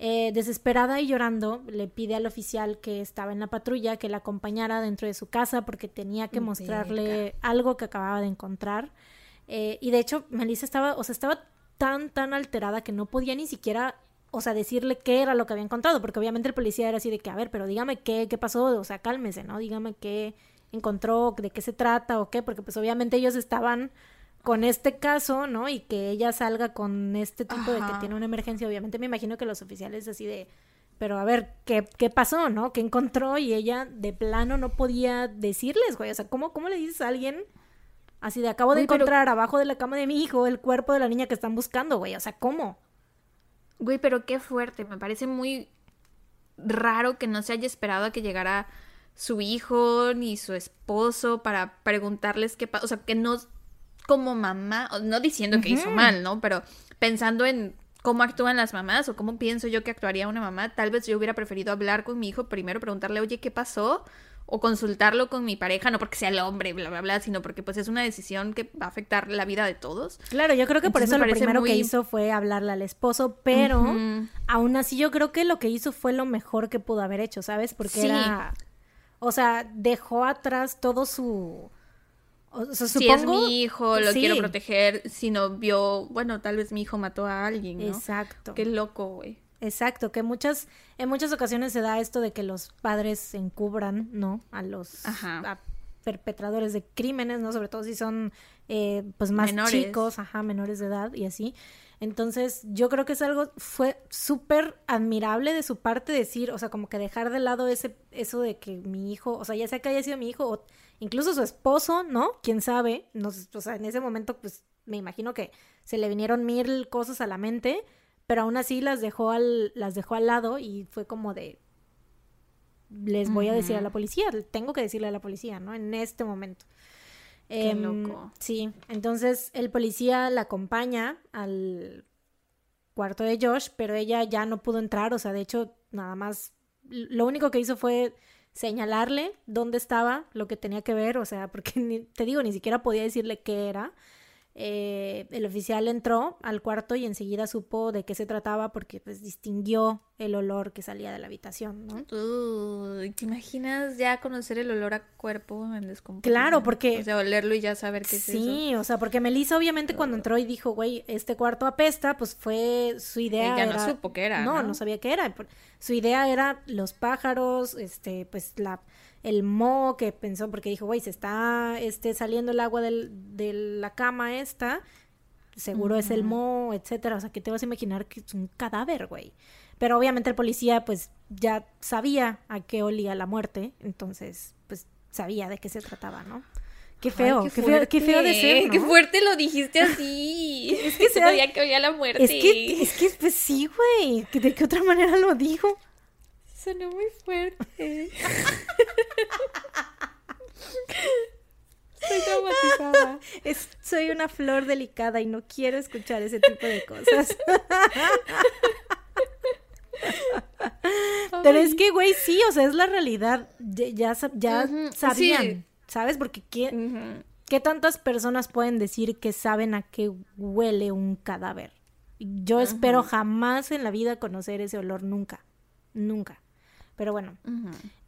Eh, 0.00 0.30
desesperada 0.32 1.00
y 1.00 1.08
llorando, 1.08 1.64
le 1.66 1.88
pide 1.88 2.14
al 2.14 2.26
oficial 2.26 2.78
que 2.78 3.00
estaba 3.00 3.32
en 3.32 3.40
la 3.40 3.48
patrulla 3.48 3.96
que 3.96 4.08
la 4.08 4.18
acompañara 4.18 4.80
dentro 4.80 5.08
de 5.08 5.14
su 5.14 5.28
casa 5.28 5.62
porque 5.62 5.88
tenía 5.88 6.28
que 6.28 6.40
mostrarle 6.40 7.34
algo 7.40 7.76
que 7.76 7.86
acababa 7.86 8.20
de 8.20 8.28
encontrar. 8.28 8.92
Eh, 9.48 9.78
y 9.80 9.90
de 9.90 9.98
hecho, 9.98 10.24
Melissa 10.30 10.66
estaba, 10.66 10.94
o 10.94 11.02
sea, 11.02 11.12
estaba 11.14 11.40
tan, 11.78 12.10
tan 12.10 12.32
alterada 12.32 12.82
que 12.82 12.92
no 12.92 13.06
podía 13.06 13.34
ni 13.34 13.48
siquiera, 13.48 13.96
o 14.30 14.40
sea, 14.40 14.54
decirle 14.54 14.98
qué 14.98 15.20
era 15.20 15.34
lo 15.34 15.46
que 15.46 15.54
había 15.54 15.64
encontrado, 15.64 16.00
porque 16.00 16.20
obviamente 16.20 16.48
el 16.48 16.54
policía 16.54 16.88
era 16.88 16.98
así 16.98 17.10
de 17.10 17.18
que, 17.18 17.30
a 17.30 17.34
ver, 17.34 17.50
pero 17.50 17.66
dígame 17.66 17.96
qué, 17.98 18.28
qué 18.28 18.38
pasó, 18.38 18.66
o 18.78 18.84
sea, 18.84 19.00
cálmese, 19.00 19.42
¿no? 19.42 19.58
Dígame 19.58 19.94
qué, 19.94 20.36
encontró, 20.72 21.34
de 21.36 21.50
qué 21.50 21.60
se 21.60 21.72
trata 21.72 22.20
o 22.20 22.30
qué, 22.30 22.42
porque 22.42 22.62
pues 22.62 22.76
obviamente 22.76 23.16
ellos 23.16 23.34
estaban 23.34 23.90
con 24.42 24.64
este 24.64 24.98
caso, 24.98 25.46
¿no? 25.46 25.68
Y 25.68 25.80
que 25.80 26.10
ella 26.10 26.32
salga 26.32 26.72
con 26.72 27.16
este 27.16 27.44
tipo 27.44 27.70
de 27.70 27.80
que 27.80 27.92
tiene 28.00 28.14
una 28.14 28.24
emergencia, 28.24 28.66
obviamente 28.66 28.98
me 28.98 29.06
imagino 29.06 29.36
que 29.36 29.44
los 29.44 29.62
oficiales 29.62 30.08
así 30.08 30.26
de, 30.26 30.48
pero 30.98 31.18
a 31.18 31.24
ver, 31.24 31.54
¿qué, 31.64 31.88
qué 31.96 32.10
pasó, 32.10 32.48
no? 32.50 32.72
¿Qué 32.72 32.80
encontró? 32.80 33.38
Y 33.38 33.52
ella 33.52 33.86
de 33.90 34.12
plano 34.12 34.58
no 34.58 34.70
podía 34.70 35.28
decirles, 35.28 35.96
güey, 35.96 36.10
o 36.10 36.14
sea, 36.14 36.28
¿cómo, 36.28 36.52
cómo 36.52 36.68
le 36.68 36.76
dices 36.76 37.00
a 37.00 37.08
alguien 37.08 37.44
así 38.20 38.40
de 38.40 38.48
acabo 38.48 38.74
de 38.74 38.82
encontrar 38.82 39.28
abajo 39.28 39.58
de 39.58 39.64
la 39.64 39.76
cama 39.76 39.96
de 39.96 40.06
mi 40.06 40.22
hijo 40.22 40.46
el 40.46 40.58
cuerpo 40.60 40.92
de 40.92 40.98
la 40.98 41.08
niña 41.08 41.26
que 41.26 41.34
están 41.34 41.54
buscando, 41.54 41.98
güey? 41.98 42.16
O 42.16 42.20
sea, 42.20 42.32
¿cómo? 42.32 42.78
Güey, 43.78 43.98
pero 43.98 44.26
qué 44.26 44.40
fuerte, 44.40 44.84
me 44.84 44.98
parece 44.98 45.26
muy 45.26 45.68
raro 46.56 47.18
que 47.18 47.28
no 47.28 47.42
se 47.42 47.52
haya 47.52 47.66
esperado 47.66 48.06
a 48.06 48.10
que 48.10 48.22
llegara 48.22 48.66
su 49.18 49.40
hijo 49.40 50.14
ni 50.14 50.36
su 50.36 50.54
esposo 50.54 51.42
para 51.42 51.82
preguntarles 51.82 52.56
qué 52.56 52.68
pasa, 52.68 52.84
o 52.84 52.88
sea, 52.88 52.98
que 52.98 53.16
no 53.16 53.36
como 54.06 54.36
mamá, 54.36 54.88
no 55.02 55.18
diciendo 55.18 55.60
que 55.60 55.70
hizo 55.70 55.90
mal, 55.90 56.22
¿no? 56.22 56.40
Pero 56.40 56.62
pensando 57.00 57.44
en 57.44 57.74
cómo 58.00 58.22
actúan 58.22 58.56
las 58.56 58.72
mamás 58.72 59.08
o 59.08 59.16
cómo 59.16 59.36
pienso 59.36 59.66
yo 59.66 59.82
que 59.82 59.90
actuaría 59.90 60.28
una 60.28 60.40
mamá, 60.40 60.72
tal 60.76 60.92
vez 60.92 61.04
yo 61.08 61.16
hubiera 61.18 61.34
preferido 61.34 61.72
hablar 61.72 62.04
con 62.04 62.20
mi 62.20 62.28
hijo 62.28 62.48
primero, 62.48 62.78
preguntarle, 62.78 63.18
oye, 63.18 63.40
¿qué 63.40 63.50
pasó? 63.50 64.04
O 64.46 64.60
consultarlo 64.60 65.28
con 65.28 65.44
mi 65.44 65.56
pareja, 65.56 65.90
no 65.90 65.98
porque 65.98 66.16
sea 66.16 66.28
el 66.28 66.38
hombre, 66.38 66.72
bla, 66.72 66.88
bla, 66.88 67.00
bla, 67.00 67.18
sino 67.18 67.42
porque 67.42 67.64
pues 67.64 67.76
es 67.76 67.88
una 67.88 68.02
decisión 68.02 68.54
que 68.54 68.70
va 68.80 68.86
a 68.86 68.88
afectar 68.88 69.28
la 69.32 69.44
vida 69.44 69.66
de 69.66 69.74
todos. 69.74 70.20
Claro, 70.28 70.54
yo 70.54 70.68
creo 70.68 70.80
que 70.80 70.90
por 70.90 71.02
eso 71.02 71.18
lo 71.18 71.24
primero 71.24 71.64
que 71.64 71.74
hizo 71.74 72.04
fue 72.04 72.30
hablarle 72.30 72.70
al 72.70 72.82
esposo, 72.82 73.40
pero 73.42 73.96
aún 74.46 74.76
así 74.76 74.96
yo 74.96 75.10
creo 75.10 75.32
que 75.32 75.44
lo 75.44 75.58
que 75.58 75.68
hizo 75.68 75.90
fue 75.90 76.12
lo 76.12 76.24
mejor 76.24 76.68
que 76.68 76.78
pudo 76.78 77.02
haber 77.02 77.18
hecho, 77.18 77.42
¿sabes? 77.42 77.74
Porque 77.74 78.06
era... 78.06 78.54
O 79.20 79.32
sea, 79.32 79.70
dejó 79.74 80.24
atrás 80.24 80.80
todo 80.80 81.06
su 81.06 81.70
si 82.72 83.08
es 83.08 83.26
mi 83.26 83.62
hijo, 83.62 84.00
lo 84.00 84.12
quiero 84.12 84.36
proteger. 84.36 85.08
Si 85.08 85.30
no 85.30 85.50
vio, 85.50 86.06
bueno, 86.06 86.40
tal 86.40 86.56
vez 86.56 86.72
mi 86.72 86.82
hijo 86.82 86.98
mató 86.98 87.26
a 87.26 87.46
alguien, 87.46 87.78
¿no? 87.78 87.86
Exacto. 87.86 88.54
Qué 88.54 88.64
loco, 88.64 89.06
güey. 89.16 89.38
Exacto, 89.60 90.12
que 90.12 90.22
muchas, 90.22 90.68
en 90.98 91.08
muchas 91.08 91.32
ocasiones 91.32 91.72
se 91.72 91.80
da 91.80 91.98
esto 91.98 92.20
de 92.20 92.32
que 92.32 92.44
los 92.44 92.70
padres 92.80 93.34
encubran, 93.34 94.08
¿no? 94.12 94.40
A 94.52 94.62
los 94.62 95.02
perpetradores 96.04 96.72
de 96.72 96.84
crímenes, 96.94 97.40
¿no? 97.40 97.52
Sobre 97.52 97.68
todo 97.68 97.82
si 97.82 97.94
son, 97.94 98.32
eh, 98.68 99.04
pues, 99.18 99.30
más 99.30 99.52
chicos, 99.68 100.18
ajá, 100.18 100.42
menores 100.42 100.78
de 100.78 100.86
edad 100.86 101.12
y 101.12 101.26
así. 101.26 101.54
Entonces, 102.00 102.62
yo 102.64 102.88
creo 102.88 103.04
que 103.04 103.14
es 103.14 103.22
algo, 103.22 103.50
fue 103.56 104.00
súper 104.08 104.78
admirable 104.86 105.52
de 105.52 105.64
su 105.64 105.80
parte 105.80 106.12
decir, 106.12 106.52
o 106.52 106.58
sea, 106.58 106.68
como 106.68 106.88
que 106.88 106.98
dejar 106.98 107.30
de 107.30 107.40
lado 107.40 107.66
ese, 107.66 107.96
eso 108.12 108.40
de 108.40 108.58
que 108.58 108.76
mi 108.76 109.12
hijo, 109.12 109.36
o 109.36 109.44
sea, 109.44 109.56
ya 109.56 109.66
sea 109.66 109.80
que 109.80 109.88
haya 109.88 110.02
sido 110.02 110.16
mi 110.16 110.28
hijo 110.28 110.48
o 110.48 110.64
incluso 111.00 111.34
su 111.34 111.42
esposo, 111.42 112.04
¿no? 112.04 112.40
Quién 112.42 112.60
sabe, 112.60 113.08
no, 113.14 113.28
o 113.28 113.60
sea, 113.60 113.74
en 113.74 113.84
ese 113.84 114.00
momento, 114.00 114.36
pues, 114.38 114.64
me 114.86 114.96
imagino 114.96 115.34
que 115.34 115.50
se 115.84 115.98
le 115.98 116.08
vinieron 116.08 116.44
mil 116.46 116.88
cosas 116.88 117.20
a 117.20 117.26
la 117.26 117.36
mente, 117.36 117.84
pero 118.26 118.42
aún 118.42 118.56
así 118.56 118.80
las 118.80 119.00
dejó 119.00 119.30
al, 119.30 119.72
las 119.74 119.94
dejó 119.94 120.14
al 120.14 120.26
lado 120.26 120.58
y 120.58 120.84
fue 120.90 121.06
como 121.06 121.34
de, 121.34 121.58
les 122.90 123.30
voy 123.30 123.48
a 123.48 123.52
decir 123.52 123.76
a 123.76 123.80
la 123.80 123.90
policía, 123.90 124.26
tengo 124.50 124.72
que 124.72 124.82
decirle 124.82 125.08
a 125.08 125.12
la 125.12 125.20
policía, 125.20 125.60
¿no? 125.60 125.74
En 125.74 125.92
este 125.94 126.24
momento. 126.24 126.64
Qué 127.48 127.70
em, 127.70 127.82
loco. 127.82 128.32
Sí, 128.38 128.70
entonces 128.88 129.50
el 129.54 129.70
policía 129.70 130.30
la 130.30 130.42
acompaña 130.42 131.18
al 131.32 132.04
cuarto 132.94 133.24
de 133.24 133.38
Josh, 133.40 133.68
pero 133.76 133.94
ella 133.94 134.24
ya 134.24 134.44
no 134.44 134.62
pudo 134.62 134.78
entrar, 134.78 135.14
o 135.14 135.18
sea, 135.18 135.32
de 135.32 135.40
hecho, 135.40 135.74
nada 135.90 136.14
más, 136.14 136.52
lo 136.88 137.26
único 137.26 137.50
que 137.50 137.60
hizo 137.60 137.76
fue 137.76 138.14
señalarle 138.52 139.34
dónde 139.46 139.78
estaba, 139.78 140.24
lo 140.32 140.48
que 140.48 140.56
tenía 140.56 140.82
que 140.82 140.94
ver, 140.94 141.16
o 141.18 141.24
sea, 141.24 141.48
porque 141.48 142.06
te 142.14 142.24
digo, 142.24 142.42
ni 142.42 142.52
siquiera 142.52 142.82
podía 142.82 143.02
decirle 143.02 143.40
qué 143.40 143.68
era. 143.68 143.92
Eh, 144.60 145.28
el 145.30 145.46
oficial 145.46 145.86
entró 145.86 146.36
al 146.42 146.62
cuarto 146.62 146.96
y 146.96 147.06
enseguida 147.06 147.46
supo 147.46 147.92
de 147.92 148.04
qué 148.04 148.16
se 148.16 148.26
trataba 148.26 148.72
porque 148.72 148.98
pues 148.98 149.22
distinguió 149.22 150.02
el 150.18 150.34
olor 150.34 150.72
que 150.72 150.82
salía 150.82 151.12
de 151.12 151.20
la 151.20 151.28
habitación, 151.28 151.86
¿no? 151.86 152.02
¿Te 153.12 153.24
imaginas 153.24 153.98
ya 153.98 154.20
conocer 154.20 154.58
el 154.58 154.68
olor 154.72 154.94
a 154.94 155.06
cuerpo 155.16 155.64
en 155.76 155.86
descomposición? 155.86 156.34
Claro, 156.34 156.64
porque... 156.64 156.98
O 156.98 157.04
sea, 157.04 157.18
olerlo 157.18 157.54
y 157.54 157.60
ya 157.60 157.76
saber 157.76 158.02
qué 158.02 158.16
es 158.16 158.28
eso. 158.28 158.36
Sí, 158.36 158.74
o 158.74 158.82
sea, 158.82 158.98
porque 158.98 159.20
Melissa 159.20 159.56
obviamente 159.56 159.94
cuando 159.94 160.16
entró 160.16 160.36
y 160.38 160.44
dijo, 160.44 160.72
güey, 160.72 161.04
este 161.06 161.36
cuarto 161.36 161.64
apesta, 161.64 162.16
pues 162.16 162.34
fue 162.34 162.96
su 162.98 163.20
idea 163.20 163.54
Ella 163.54 163.72
no 163.72 163.86
supo 163.86 164.12
qué 164.12 164.26
era, 164.26 164.44
no, 164.44 164.54
no, 164.54 164.64
no 164.64 164.74
sabía 164.74 164.98
qué 164.98 165.12
era. 165.12 165.32
Su 165.78 165.92
idea 165.92 166.28
era 166.28 166.62
los 166.66 166.94
pájaros, 166.94 167.74
este, 167.74 168.26
pues 168.26 168.54
la 168.56 168.80
el 169.22 169.42
mo 169.42 169.96
que 169.96 170.12
pensó, 170.12 170.50
porque 170.50 170.70
dijo, 170.70 170.86
güey, 170.86 171.00
se 171.00 171.10
está 171.10 171.78
este, 171.80 172.14
saliendo 172.14 172.52
el 172.52 172.60
agua 172.60 172.80
del, 172.80 173.10
de 173.36 173.52
la 173.52 173.94
cama 173.94 174.38
esta, 174.38 174.82
seguro 175.56 175.96
es 175.96 176.10
el 176.10 176.24
mo, 176.24 176.72
etcétera. 176.72 177.16
O 177.16 177.20
sea, 177.20 177.30
que 177.30 177.40
te 177.40 177.50
vas 177.50 177.62
a 177.62 177.66
imaginar 177.66 178.06
que 178.06 178.20
es 178.20 178.34
un 178.34 178.48
cadáver, 178.56 179.06
güey. 179.06 179.32
Pero 179.78 179.98
obviamente 179.98 180.30
el 180.30 180.36
policía, 180.36 180.84
pues, 180.84 181.10
ya 181.28 181.66
sabía 181.80 182.40
a 182.48 182.60
qué 182.60 182.82
olía 182.82 183.14
la 183.14 183.26
muerte, 183.26 183.72
entonces, 183.80 184.54
pues, 184.66 184.86
sabía 185.10 185.48
de 185.48 185.58
qué 185.58 185.68
se 185.68 185.80
trataba, 185.80 186.22
¿no? 186.24 186.42
Qué 187.00 187.12
feo, 187.12 187.44
qué, 187.44 187.62
feo, 187.62 187.88
qué 187.88 188.00
feo 188.00 188.22
de 188.24 188.34
ser. 188.34 188.70
Qué 188.70 188.80
fuerte 188.80 189.20
lo 189.22 189.36
dijiste 189.36 189.80
así. 189.80 190.76
es 190.84 190.96
que 190.96 191.08
se 191.10 191.20
sabía 191.20 191.52
que 191.52 191.60
olía 191.60 191.78
la 191.78 191.92
muerte. 191.92 192.24
Es 192.24 192.30
que, 192.30 192.82
es 192.82 192.92
que, 192.94 193.10
pues 193.20 193.34
sí, 193.34 193.68
güey. 193.68 194.26
¿De 194.32 194.52
qué 194.52 194.64
otra 194.64 194.82
manera 194.82 195.16
lo 195.16 195.34
dijo? 195.36 195.78
Sonó 196.58 196.90
muy 196.90 197.04
fuerte. 197.24 198.10
Estoy 202.00 202.20
traumatizada. 202.24 203.20
soy 203.80 204.10
una 204.10 204.28
flor 204.28 204.66
delicada 204.66 205.20
y 205.20 205.26
no 205.26 205.42
quiero 205.46 205.78
escuchar 205.78 206.22
ese 206.22 206.40
tipo 206.40 206.66
de 206.66 206.84
cosas. 206.84 207.36
Pero 211.44 211.58
es 211.58 211.76
que, 211.76 211.90
güey, 211.92 212.12
sí, 212.14 212.40
o 212.48 212.52
sea, 212.52 212.64
es 212.64 212.74
la 212.74 212.86
realidad. 212.86 213.48
Ya, 213.60 214.14
ya, 214.34 214.68
sabían, 214.92 215.64
¿sabes? 215.86 216.18
Porque 216.18 216.42
¿qué, 216.42 217.22
¿qué 217.46 217.60
tantas 217.60 217.98
personas 217.98 218.48
pueden 218.48 218.80
decir 218.80 219.20
que 219.20 219.32
saben 219.32 219.74
a 219.74 219.82
qué 219.82 220.10
huele 220.36 220.90
un 220.90 221.14
cadáver? 221.14 221.72
Yo 222.18 222.60
espero 222.60 223.04
jamás 223.04 223.70
en 223.70 223.84
la 223.84 223.92
vida 223.92 224.18
conocer 224.18 224.60
ese 224.60 224.76
olor, 224.76 225.04
nunca, 225.04 225.44
nunca. 225.94 226.42
Pero 226.98 227.12
bueno. 227.12 227.38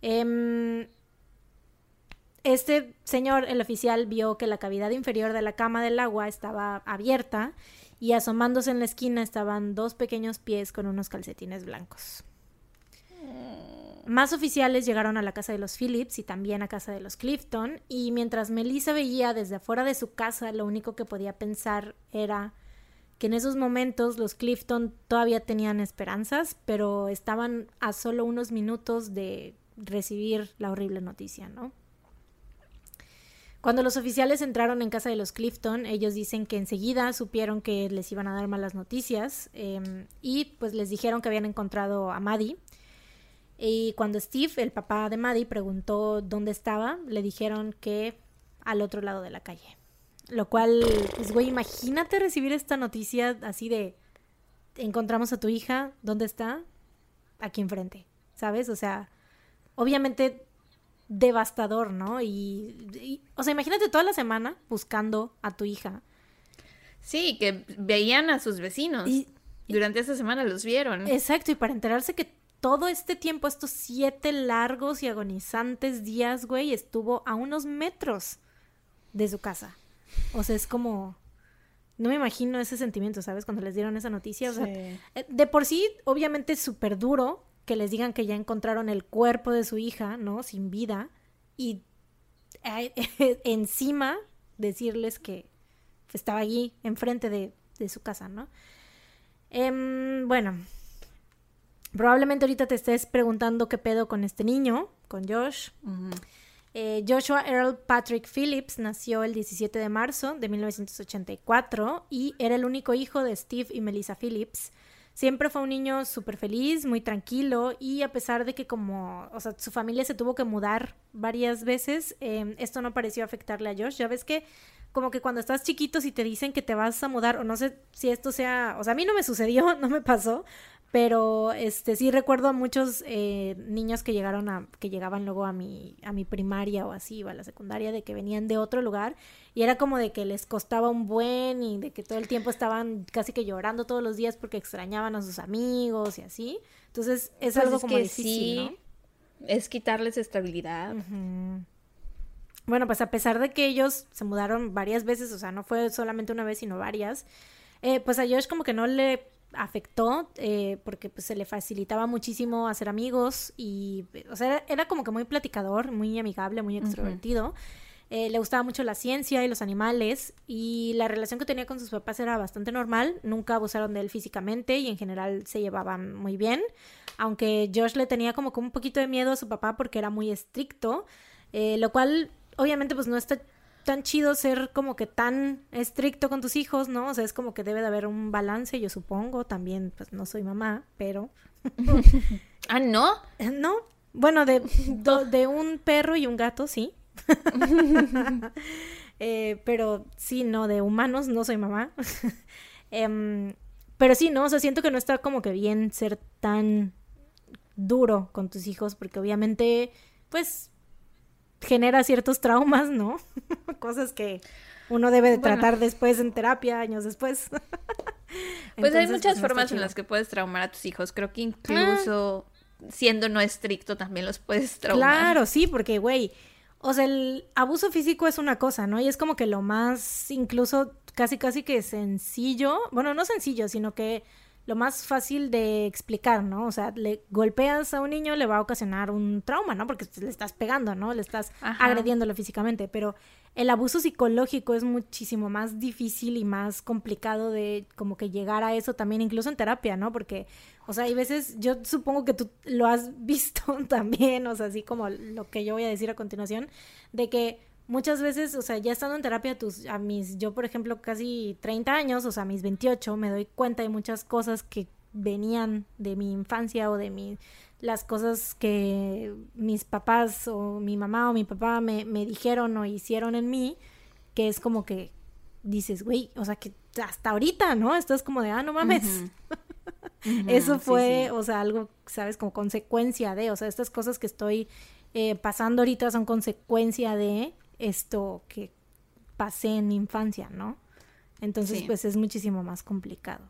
Em, 0.02 0.88
este 2.42 2.94
señor, 3.04 3.44
el 3.48 3.60
oficial, 3.60 4.06
vio 4.06 4.36
que 4.36 4.48
la 4.48 4.58
cavidad 4.58 4.90
inferior 4.90 5.32
de 5.32 5.40
la 5.40 5.52
cama 5.52 5.82
del 5.82 5.98
agua 6.00 6.26
estaba 6.26 6.82
abierta 6.84 7.52
y 8.00 8.12
asomándose 8.12 8.72
en 8.72 8.80
la 8.80 8.86
esquina 8.86 9.22
estaban 9.22 9.74
dos 9.74 9.94
pequeños 9.94 10.38
pies 10.38 10.72
con 10.72 10.86
unos 10.86 11.08
calcetines 11.08 11.64
blancos. 11.64 12.24
Mm. 13.22 14.10
Más 14.10 14.32
oficiales 14.32 14.86
llegaron 14.86 15.16
a 15.16 15.22
la 15.22 15.32
casa 15.32 15.52
de 15.52 15.58
los 15.58 15.76
Phillips 15.76 16.18
y 16.18 16.24
también 16.24 16.62
a 16.62 16.68
casa 16.68 16.90
de 16.90 17.00
los 17.00 17.16
Clifton, 17.16 17.80
y 17.88 18.10
mientras 18.10 18.50
Melissa 18.50 18.92
veía 18.92 19.34
desde 19.34 19.56
afuera 19.56 19.84
de 19.84 19.94
su 19.94 20.14
casa, 20.14 20.50
lo 20.50 20.66
único 20.66 20.96
que 20.96 21.04
podía 21.04 21.34
pensar 21.34 21.94
era 22.10 22.54
que 23.20 23.26
en 23.26 23.34
esos 23.34 23.54
momentos 23.54 24.18
los 24.18 24.34
Clifton 24.34 24.94
todavía 25.06 25.40
tenían 25.40 25.78
esperanzas, 25.78 26.56
pero 26.64 27.10
estaban 27.10 27.66
a 27.78 27.92
solo 27.92 28.24
unos 28.24 28.50
minutos 28.50 29.12
de 29.12 29.54
recibir 29.76 30.54
la 30.58 30.70
horrible 30.70 31.02
noticia, 31.02 31.50
¿no? 31.50 31.70
Cuando 33.60 33.82
los 33.82 33.98
oficiales 33.98 34.40
entraron 34.40 34.80
en 34.80 34.88
casa 34.88 35.10
de 35.10 35.16
los 35.16 35.32
Clifton, 35.32 35.84
ellos 35.84 36.14
dicen 36.14 36.46
que 36.46 36.56
enseguida 36.56 37.12
supieron 37.12 37.60
que 37.60 37.90
les 37.90 38.10
iban 38.10 38.26
a 38.26 38.34
dar 38.34 38.48
malas 38.48 38.74
noticias 38.74 39.50
em, 39.52 40.06
y 40.22 40.56
pues 40.58 40.72
les 40.72 40.88
dijeron 40.88 41.20
que 41.20 41.28
habían 41.28 41.44
encontrado 41.44 42.10
a 42.12 42.20
Maddie. 42.20 42.56
Y 43.58 43.92
cuando 43.98 44.18
Steve, 44.18 44.54
el 44.62 44.72
papá 44.72 45.10
de 45.10 45.18
Maddie, 45.18 45.44
preguntó 45.44 46.22
dónde 46.22 46.52
estaba, 46.52 46.98
le 47.06 47.20
dijeron 47.20 47.76
que 47.80 48.18
al 48.64 48.80
otro 48.80 49.02
lado 49.02 49.20
de 49.20 49.28
la 49.28 49.40
calle. 49.40 49.76
Lo 50.30 50.48
cual, 50.48 50.80
pues, 51.16 51.32
güey, 51.32 51.48
imagínate 51.48 52.18
recibir 52.18 52.52
esta 52.52 52.76
noticia 52.76 53.36
así 53.42 53.68
de, 53.68 53.96
encontramos 54.76 55.32
a 55.32 55.40
tu 55.40 55.48
hija, 55.48 55.92
¿dónde 56.02 56.24
está? 56.24 56.62
Aquí 57.38 57.60
enfrente, 57.60 58.06
¿sabes? 58.34 58.68
O 58.68 58.76
sea, 58.76 59.10
obviamente 59.74 60.46
devastador, 61.08 61.90
¿no? 61.90 62.22
Y, 62.22 63.20
o 63.34 63.42
sea, 63.42 63.52
imagínate 63.52 63.88
toda 63.88 64.04
la 64.04 64.12
semana 64.12 64.56
buscando 64.68 65.34
a 65.42 65.56
tu 65.56 65.64
hija. 65.64 66.02
Sí, 67.00 67.36
que 67.38 67.64
veían 67.78 68.30
a 68.30 68.38
sus 68.38 68.60
vecinos. 68.60 69.08
Y, 69.08 69.26
Durante 69.66 70.00
esa 70.00 70.16
semana 70.16 70.42
los 70.42 70.64
vieron. 70.64 71.06
Exacto, 71.06 71.52
y 71.52 71.54
para 71.54 71.72
enterarse 71.72 72.14
que 72.14 72.34
todo 72.60 72.88
este 72.88 73.14
tiempo, 73.14 73.46
estos 73.46 73.70
siete 73.70 74.32
largos 74.32 75.02
y 75.04 75.08
agonizantes 75.08 76.04
días, 76.04 76.46
güey, 76.46 76.72
estuvo 76.72 77.22
a 77.24 77.36
unos 77.36 77.66
metros 77.66 78.38
de 79.12 79.28
su 79.28 79.38
casa. 79.38 79.76
O 80.34 80.42
sea, 80.42 80.56
es 80.56 80.66
como... 80.66 81.16
No 81.98 82.08
me 82.08 82.14
imagino 82.14 82.58
ese 82.58 82.78
sentimiento, 82.78 83.20
¿sabes? 83.20 83.44
Cuando 83.44 83.62
les 83.62 83.74
dieron 83.74 83.96
esa 83.96 84.08
noticia. 84.08 84.50
O 84.50 84.54
sea, 84.54 84.66
eh, 84.66 84.98
de 85.28 85.46
por 85.46 85.66
sí, 85.66 85.86
obviamente 86.04 86.54
es 86.54 86.60
súper 86.60 86.98
duro 86.98 87.44
que 87.66 87.76
les 87.76 87.90
digan 87.90 88.14
que 88.14 88.24
ya 88.24 88.34
encontraron 88.34 88.88
el 88.88 89.04
cuerpo 89.04 89.50
de 89.52 89.64
su 89.64 89.76
hija, 89.76 90.16
¿no? 90.16 90.42
Sin 90.42 90.70
vida. 90.70 91.10
Y 91.58 91.82
encima 93.44 94.16
decirles 94.56 95.18
que 95.18 95.50
estaba 96.12 96.38
allí, 96.38 96.74
enfrente 96.82 97.30
de, 97.30 97.52
de 97.78 97.88
su 97.88 98.00
casa, 98.00 98.28
¿no? 98.28 98.48
Em, 99.50 100.28
bueno, 100.28 100.56
probablemente 101.96 102.44
ahorita 102.44 102.66
te 102.66 102.76
estés 102.76 103.06
preguntando 103.06 103.68
qué 103.68 103.78
pedo 103.78 104.08
con 104.08 104.24
este 104.24 104.44
niño, 104.44 104.88
con 105.08 105.26
Josh. 105.26 105.70
Eh, 106.72 107.04
Joshua 107.06 107.42
Earl 107.46 107.78
Patrick 107.78 108.28
Phillips 108.32 108.78
nació 108.78 109.24
el 109.24 109.34
17 109.34 109.78
de 109.78 109.88
marzo 109.88 110.34
de 110.34 110.48
1984 110.48 112.06
y 112.10 112.34
era 112.38 112.54
el 112.54 112.64
único 112.64 112.94
hijo 112.94 113.24
de 113.24 113.34
Steve 113.34 113.68
y 113.72 113.80
Melissa 113.80 114.14
Phillips. 114.14 114.72
Siempre 115.12 115.50
fue 115.50 115.62
un 115.62 115.68
niño 115.68 116.04
súper 116.04 116.36
feliz, 116.36 116.86
muy 116.86 117.00
tranquilo 117.00 117.74
y 117.80 118.02
a 118.02 118.12
pesar 118.12 118.44
de 118.44 118.54
que 118.54 118.66
como, 118.66 119.28
o 119.32 119.40
sea, 119.40 119.54
su 119.58 119.70
familia 119.72 120.04
se 120.04 120.14
tuvo 120.14 120.34
que 120.34 120.44
mudar 120.44 120.94
varias 121.12 121.64
veces, 121.64 122.16
em, 122.20 122.54
esto 122.58 122.80
no 122.80 122.94
pareció 122.94 123.24
afectarle 123.24 123.68
a 123.68 123.74
Josh. 123.76 123.96
Ya 123.96 124.08
ves 124.08 124.24
que 124.24 124.44
como 124.92 125.10
que 125.10 125.20
cuando 125.20 125.40
estás 125.40 125.62
chiquito 125.62 126.00
si 126.00 126.12
te 126.12 126.24
dicen 126.24 126.52
que 126.52 126.62
te 126.62 126.74
vas 126.74 127.02
a 127.02 127.08
mudar 127.08 127.36
o 127.36 127.44
no 127.44 127.56
sé 127.56 127.78
si 127.92 128.10
esto 128.10 128.32
sea, 128.32 128.76
o 128.78 128.84
sea, 128.84 128.92
a 128.92 128.96
mí 128.96 129.04
no 129.04 129.14
me 129.14 129.22
sucedió, 129.22 129.74
no 129.80 129.88
me 129.88 130.00
pasó, 130.00 130.44
pero 130.90 131.52
este 131.52 131.94
sí 131.94 132.10
recuerdo 132.10 132.48
a 132.48 132.52
muchos 132.52 133.04
eh, 133.06 133.54
niños 133.58 134.02
que 134.02 134.12
llegaron 134.12 134.48
a 134.48 134.66
que 134.80 134.90
llegaban 134.90 135.24
luego 135.24 135.44
a 135.44 135.52
mi 135.52 135.96
a 136.02 136.12
mi 136.12 136.24
primaria 136.24 136.84
o 136.84 136.92
así 136.92 137.22
o 137.22 137.28
a 137.28 137.34
la 137.34 137.44
secundaria 137.44 137.92
de 137.92 138.02
que 138.02 138.12
venían 138.12 138.48
de 138.48 138.58
otro 138.58 138.82
lugar 138.82 139.14
y 139.54 139.62
era 139.62 139.76
como 139.76 139.98
de 139.98 140.10
que 140.10 140.24
les 140.24 140.46
costaba 140.46 140.88
un 140.88 141.06
buen 141.06 141.62
y 141.62 141.78
de 141.78 141.92
que 141.92 142.02
todo 142.02 142.18
el 142.18 142.26
tiempo 142.26 142.50
estaban 142.50 143.04
casi 143.12 143.32
que 143.32 143.44
llorando 143.44 143.84
todos 143.84 144.02
los 144.02 144.16
días 144.16 144.36
porque 144.36 144.56
extrañaban 144.56 145.14
a 145.14 145.22
sus 145.22 145.38
amigos 145.38 146.18
y 146.18 146.22
así. 146.22 146.58
Entonces 146.88 147.32
es 147.40 147.54
pues 147.54 147.56
algo 147.56 147.78
como 147.78 147.96
difícil 147.96 148.76
es 149.46 149.68
quitarles 149.68 150.18
estabilidad. 150.18 150.96
Bueno 152.66 152.86
pues 152.86 153.00
a 153.00 153.10
pesar 153.12 153.38
de 153.38 153.52
que 153.52 153.66
ellos 153.66 154.06
se 154.10 154.24
mudaron 154.24 154.74
varias 154.74 155.04
veces 155.04 155.30
o 155.30 155.38
sea 155.38 155.52
no 155.52 155.62
fue 155.62 155.88
solamente 155.90 156.32
una 156.32 156.42
vez 156.42 156.58
sino 156.58 156.78
varias 156.78 157.26
eh, 157.82 158.00
pues 158.00 158.18
a 158.18 158.26
Josh 158.26 158.46
como 158.46 158.64
que 158.64 158.74
no 158.74 158.86
le 158.86 159.29
afectó 159.52 160.30
eh, 160.36 160.78
porque 160.84 161.10
pues 161.10 161.24
se 161.26 161.36
le 161.36 161.44
facilitaba 161.44 162.06
muchísimo 162.06 162.68
hacer 162.68 162.88
amigos 162.88 163.52
y 163.56 164.04
o 164.30 164.36
sea 164.36 164.64
era, 164.68 164.86
como 164.86 165.04
que 165.04 165.10
muy 165.10 165.24
platicador 165.24 165.92
muy 165.92 166.18
amigable 166.18 166.62
muy 166.62 166.76
extrovertido. 166.76 167.54
Eh, 168.12 168.28
le 168.28 168.38
gustaba 168.40 168.64
mucho 168.64 168.82
la 168.82 168.96
ciencia 168.96 169.44
y 169.44 169.48
los 169.48 169.62
animales 169.62 170.34
y 170.48 170.94
la 170.96 171.06
relación 171.06 171.38
que 171.38 171.46
tenía 171.46 171.66
con 171.66 171.78
sus 171.78 171.90
papás 171.90 172.18
era 172.18 172.36
bastante 172.38 172.72
normal 172.72 173.20
nunca 173.22 173.54
abusaron 173.54 173.94
de 173.94 174.00
él 174.00 174.10
físicamente 174.10 174.78
y 174.78 174.88
en 174.88 174.98
general 174.98 175.46
se 175.46 175.60
llevaban 175.60 176.14
muy 176.14 176.36
bien. 176.36 176.60
Aunque 177.18 177.70
Josh 177.72 177.94
le 177.94 178.06
tenía 178.06 178.32
como 178.32 178.52
que 178.52 178.58
un 178.58 178.72
poquito 178.72 178.98
de 178.98 179.06
miedo 179.06 179.30
a 179.30 179.36
su 179.36 179.46
papá 179.48 179.76
porque 179.76 180.00
era 180.00 180.10
muy 180.10 180.30
estricto 180.30 181.06
eh, 181.52 181.76
lo 181.78 181.90
cual 181.90 182.30
obviamente 182.56 182.94
pues 182.94 183.06
no 183.06 183.16
está 183.16 183.40
tan 183.84 184.02
chido 184.02 184.34
ser 184.34 184.70
como 184.72 184.96
que 184.96 185.06
tan 185.06 185.62
estricto 185.72 186.28
con 186.28 186.40
tus 186.40 186.56
hijos, 186.56 186.88
¿no? 186.88 187.08
O 187.08 187.14
sea, 187.14 187.24
es 187.24 187.32
como 187.32 187.54
que 187.54 187.64
debe 187.64 187.80
de 187.80 187.86
haber 187.86 188.06
un 188.06 188.30
balance, 188.30 188.78
yo 188.80 188.88
supongo. 188.88 189.44
También, 189.44 189.92
pues 189.96 190.12
no 190.12 190.26
soy 190.26 190.42
mamá, 190.42 190.84
pero. 190.96 191.30
ah, 192.68 192.80
¿no? 192.80 193.14
No. 193.52 193.74
Bueno, 194.12 194.44
de, 194.46 194.60
de 195.30 195.46
un 195.46 195.78
perro 195.78 196.16
y 196.16 196.26
un 196.26 196.36
gato, 196.36 196.66
sí. 196.66 196.94
Eh, 199.22 199.60
pero 199.66 200.06
sí, 200.16 200.44
no, 200.44 200.66
de 200.66 200.80
humanos 200.80 201.28
no 201.28 201.44
soy 201.44 201.58
mamá. 201.58 201.90
Em, 202.90 203.52
pero 203.98 204.14
sí, 204.14 204.30
¿no? 204.30 204.44
O 204.44 204.48
sea, 204.48 204.60
siento 204.60 204.80
que 204.80 204.90
no 204.90 204.96
está 204.96 205.18
como 205.18 205.42
que 205.42 205.52
bien 205.52 205.92
ser 205.92 206.18
tan 206.40 206.94
duro 207.76 208.30
con 208.32 208.48
tus 208.48 208.66
hijos, 208.66 208.94
porque 208.94 209.20
obviamente, 209.20 209.92
pues 210.30 210.69
genera 211.60 212.04
ciertos 212.04 212.40
traumas, 212.40 212.88
¿no? 212.88 213.18
Cosas 213.78 214.12
que 214.12 214.40
uno 214.88 215.10
debe 215.10 215.30
de 215.30 215.38
tratar 215.38 215.78
después 215.78 216.18
en 216.18 216.32
terapia, 216.32 216.80
años 216.80 217.04
después. 217.04 217.48
pues 218.76 218.94
hay 218.94 219.06
muchas 219.06 219.34
pues, 219.34 219.40
formas 219.40 219.72
en 219.72 219.80
las 219.80 219.94
que 219.94 220.04
puedes 220.04 220.28
traumar 220.28 220.62
a 220.62 220.70
tus 220.72 220.84
hijos. 220.84 221.12
Creo 221.12 221.32
que 221.32 221.42
incluso 221.42 222.46
siendo 222.88 223.28
no 223.28 223.40
estricto 223.40 223.96
también 223.96 224.26
los 224.26 224.38
puedes 224.38 224.78
traumar. 224.78 225.10
Claro, 225.10 225.46
sí, 225.46 225.66
porque, 225.66 225.98
güey, 225.98 226.32
o 226.80 226.94
sea, 226.94 227.04
el 227.04 227.44
abuso 227.54 227.90
físico 227.90 228.26
es 228.26 228.38
una 228.38 228.58
cosa, 228.58 228.86
¿no? 228.86 229.00
Y 229.00 229.08
es 229.08 229.16
como 229.16 229.36
que 229.36 229.46
lo 229.46 229.62
más, 229.62 230.30
incluso 230.30 230.94
casi, 231.14 231.36
casi 231.38 231.62
que 231.62 231.82
sencillo, 231.82 232.80
bueno, 232.90 233.14
no 233.14 233.24
sencillo, 233.24 233.68
sino 233.68 233.94
que 233.94 234.24
lo 234.66 234.76
más 234.76 235.06
fácil 235.06 235.50
de 235.50 235.86
explicar, 235.86 236.44
¿no? 236.44 236.66
O 236.66 236.72
sea, 236.72 236.92
le 236.94 237.22
golpeas 237.30 237.94
a 237.94 238.00
un 238.00 238.10
niño, 238.10 238.36
le 238.36 238.46
va 238.46 238.58
a 238.58 238.60
ocasionar 238.60 239.10
un 239.10 239.42
trauma, 239.42 239.74
¿no? 239.74 239.86
Porque 239.86 240.06
le 240.20 240.28
estás 240.28 240.52
pegando, 240.52 240.94
¿no? 240.94 241.12
Le 241.14 241.22
estás 241.22 241.52
agrediéndolo 241.60 242.34
físicamente, 242.34 242.86
pero 242.86 243.14
el 243.56 243.68
abuso 243.68 243.98
psicológico 243.98 244.74
es 244.74 244.84
muchísimo 244.84 245.50
más 245.50 245.80
difícil 245.80 246.36
y 246.36 246.44
más 246.44 246.82
complicado 246.82 247.50
de 247.50 247.84
como 247.96 248.16
que 248.16 248.30
llegar 248.30 248.62
a 248.62 248.74
eso 248.74 248.94
también, 248.94 249.22
incluso 249.22 249.48
en 249.48 249.56
terapia, 249.56 249.96
¿no? 249.96 250.12
Porque, 250.12 250.46
o 250.86 250.92
sea, 250.92 251.04
hay 251.04 251.14
veces, 251.14 251.56
yo 251.58 251.84
supongo 251.84 252.24
que 252.24 252.34
tú 252.34 252.50
lo 252.64 252.86
has 252.86 253.10
visto 253.24 253.76
también, 253.88 254.46
o 254.46 254.54
sea, 254.54 254.66
así 254.66 254.82
como 254.82 255.08
lo 255.08 255.50
que 255.50 255.64
yo 255.64 255.74
voy 255.74 255.84
a 255.84 255.88
decir 255.88 256.10
a 256.10 256.14
continuación, 256.14 256.68
de 257.12 257.28
que 257.28 257.58
muchas 257.90 258.22
veces, 258.22 258.54
o 258.54 258.62
sea, 258.62 258.78
ya 258.78 258.92
estando 258.92 259.16
en 259.16 259.22
terapia, 259.22 259.58
tus, 259.58 259.84
a 259.86 259.98
mis, 259.98 260.38
yo 260.38 260.54
por 260.54 260.64
ejemplo, 260.64 261.02
casi 261.02 261.58
30 261.60 261.92
años, 261.92 262.24
o 262.24 262.30
sea, 262.30 262.44
a 262.44 262.46
mis 262.46 262.62
28, 262.62 263.16
me 263.16 263.30
doy 263.30 263.46
cuenta 263.46 263.82
de 263.82 263.88
muchas 263.88 264.22
cosas 264.22 264.62
que 264.62 264.86
venían 265.12 265.86
de 265.98 266.14
mi 266.14 266.30
infancia 266.30 266.88
o 266.88 266.96
de 266.96 267.10
mi, 267.10 267.36
las 267.80 268.04
cosas 268.04 268.54
que 268.54 269.34
mis 269.54 269.82
papás 269.82 270.46
o 270.46 270.78
mi 270.78 270.96
mamá 270.96 271.30
o 271.30 271.32
mi 271.32 271.42
papá 271.42 271.80
me, 271.80 272.04
me 272.04 272.24
dijeron 272.24 272.76
o 272.76 272.86
hicieron 272.86 273.34
en 273.34 273.50
mí, 273.50 273.76
que 274.34 274.46
es 274.46 274.60
como 274.60 274.84
que 274.84 275.10
dices, 275.64 276.04
güey, 276.04 276.30
o 276.36 276.44
sea, 276.44 276.54
que 276.54 276.72
hasta 277.02 277.30
ahorita, 277.30 277.74
¿no? 277.74 277.96
Estás 277.96 278.22
como 278.22 278.40
de, 278.40 278.50
ah, 278.50 278.62
no 278.62 278.72
mames. 278.72 279.24
Eso 280.46 280.78
fue, 280.78 281.32
o 281.32 281.42
sea, 281.42 281.60
algo, 281.60 281.88
¿sabes? 282.06 282.36
Como 282.36 282.52
consecuencia 282.52 283.34
de, 283.34 283.50
o 283.50 283.56
sea, 283.56 283.66
estas 283.66 283.90
cosas 283.90 284.20
que 284.20 284.28
estoy 284.28 284.68
eh, 285.12 285.34
pasando 285.34 285.82
ahorita 285.82 286.08
son 286.12 286.24
consecuencia 286.24 287.16
de 287.16 287.52
esto 287.80 288.42
que 288.48 288.70
pasé 289.36 289.68
en 289.76 289.88
mi 289.88 289.96
infancia, 289.96 290.48
¿no? 290.50 290.76
Entonces, 291.40 291.82
pues 291.86 292.04
es 292.04 292.16
muchísimo 292.16 292.62
más 292.62 292.82
complicado. 292.82 293.44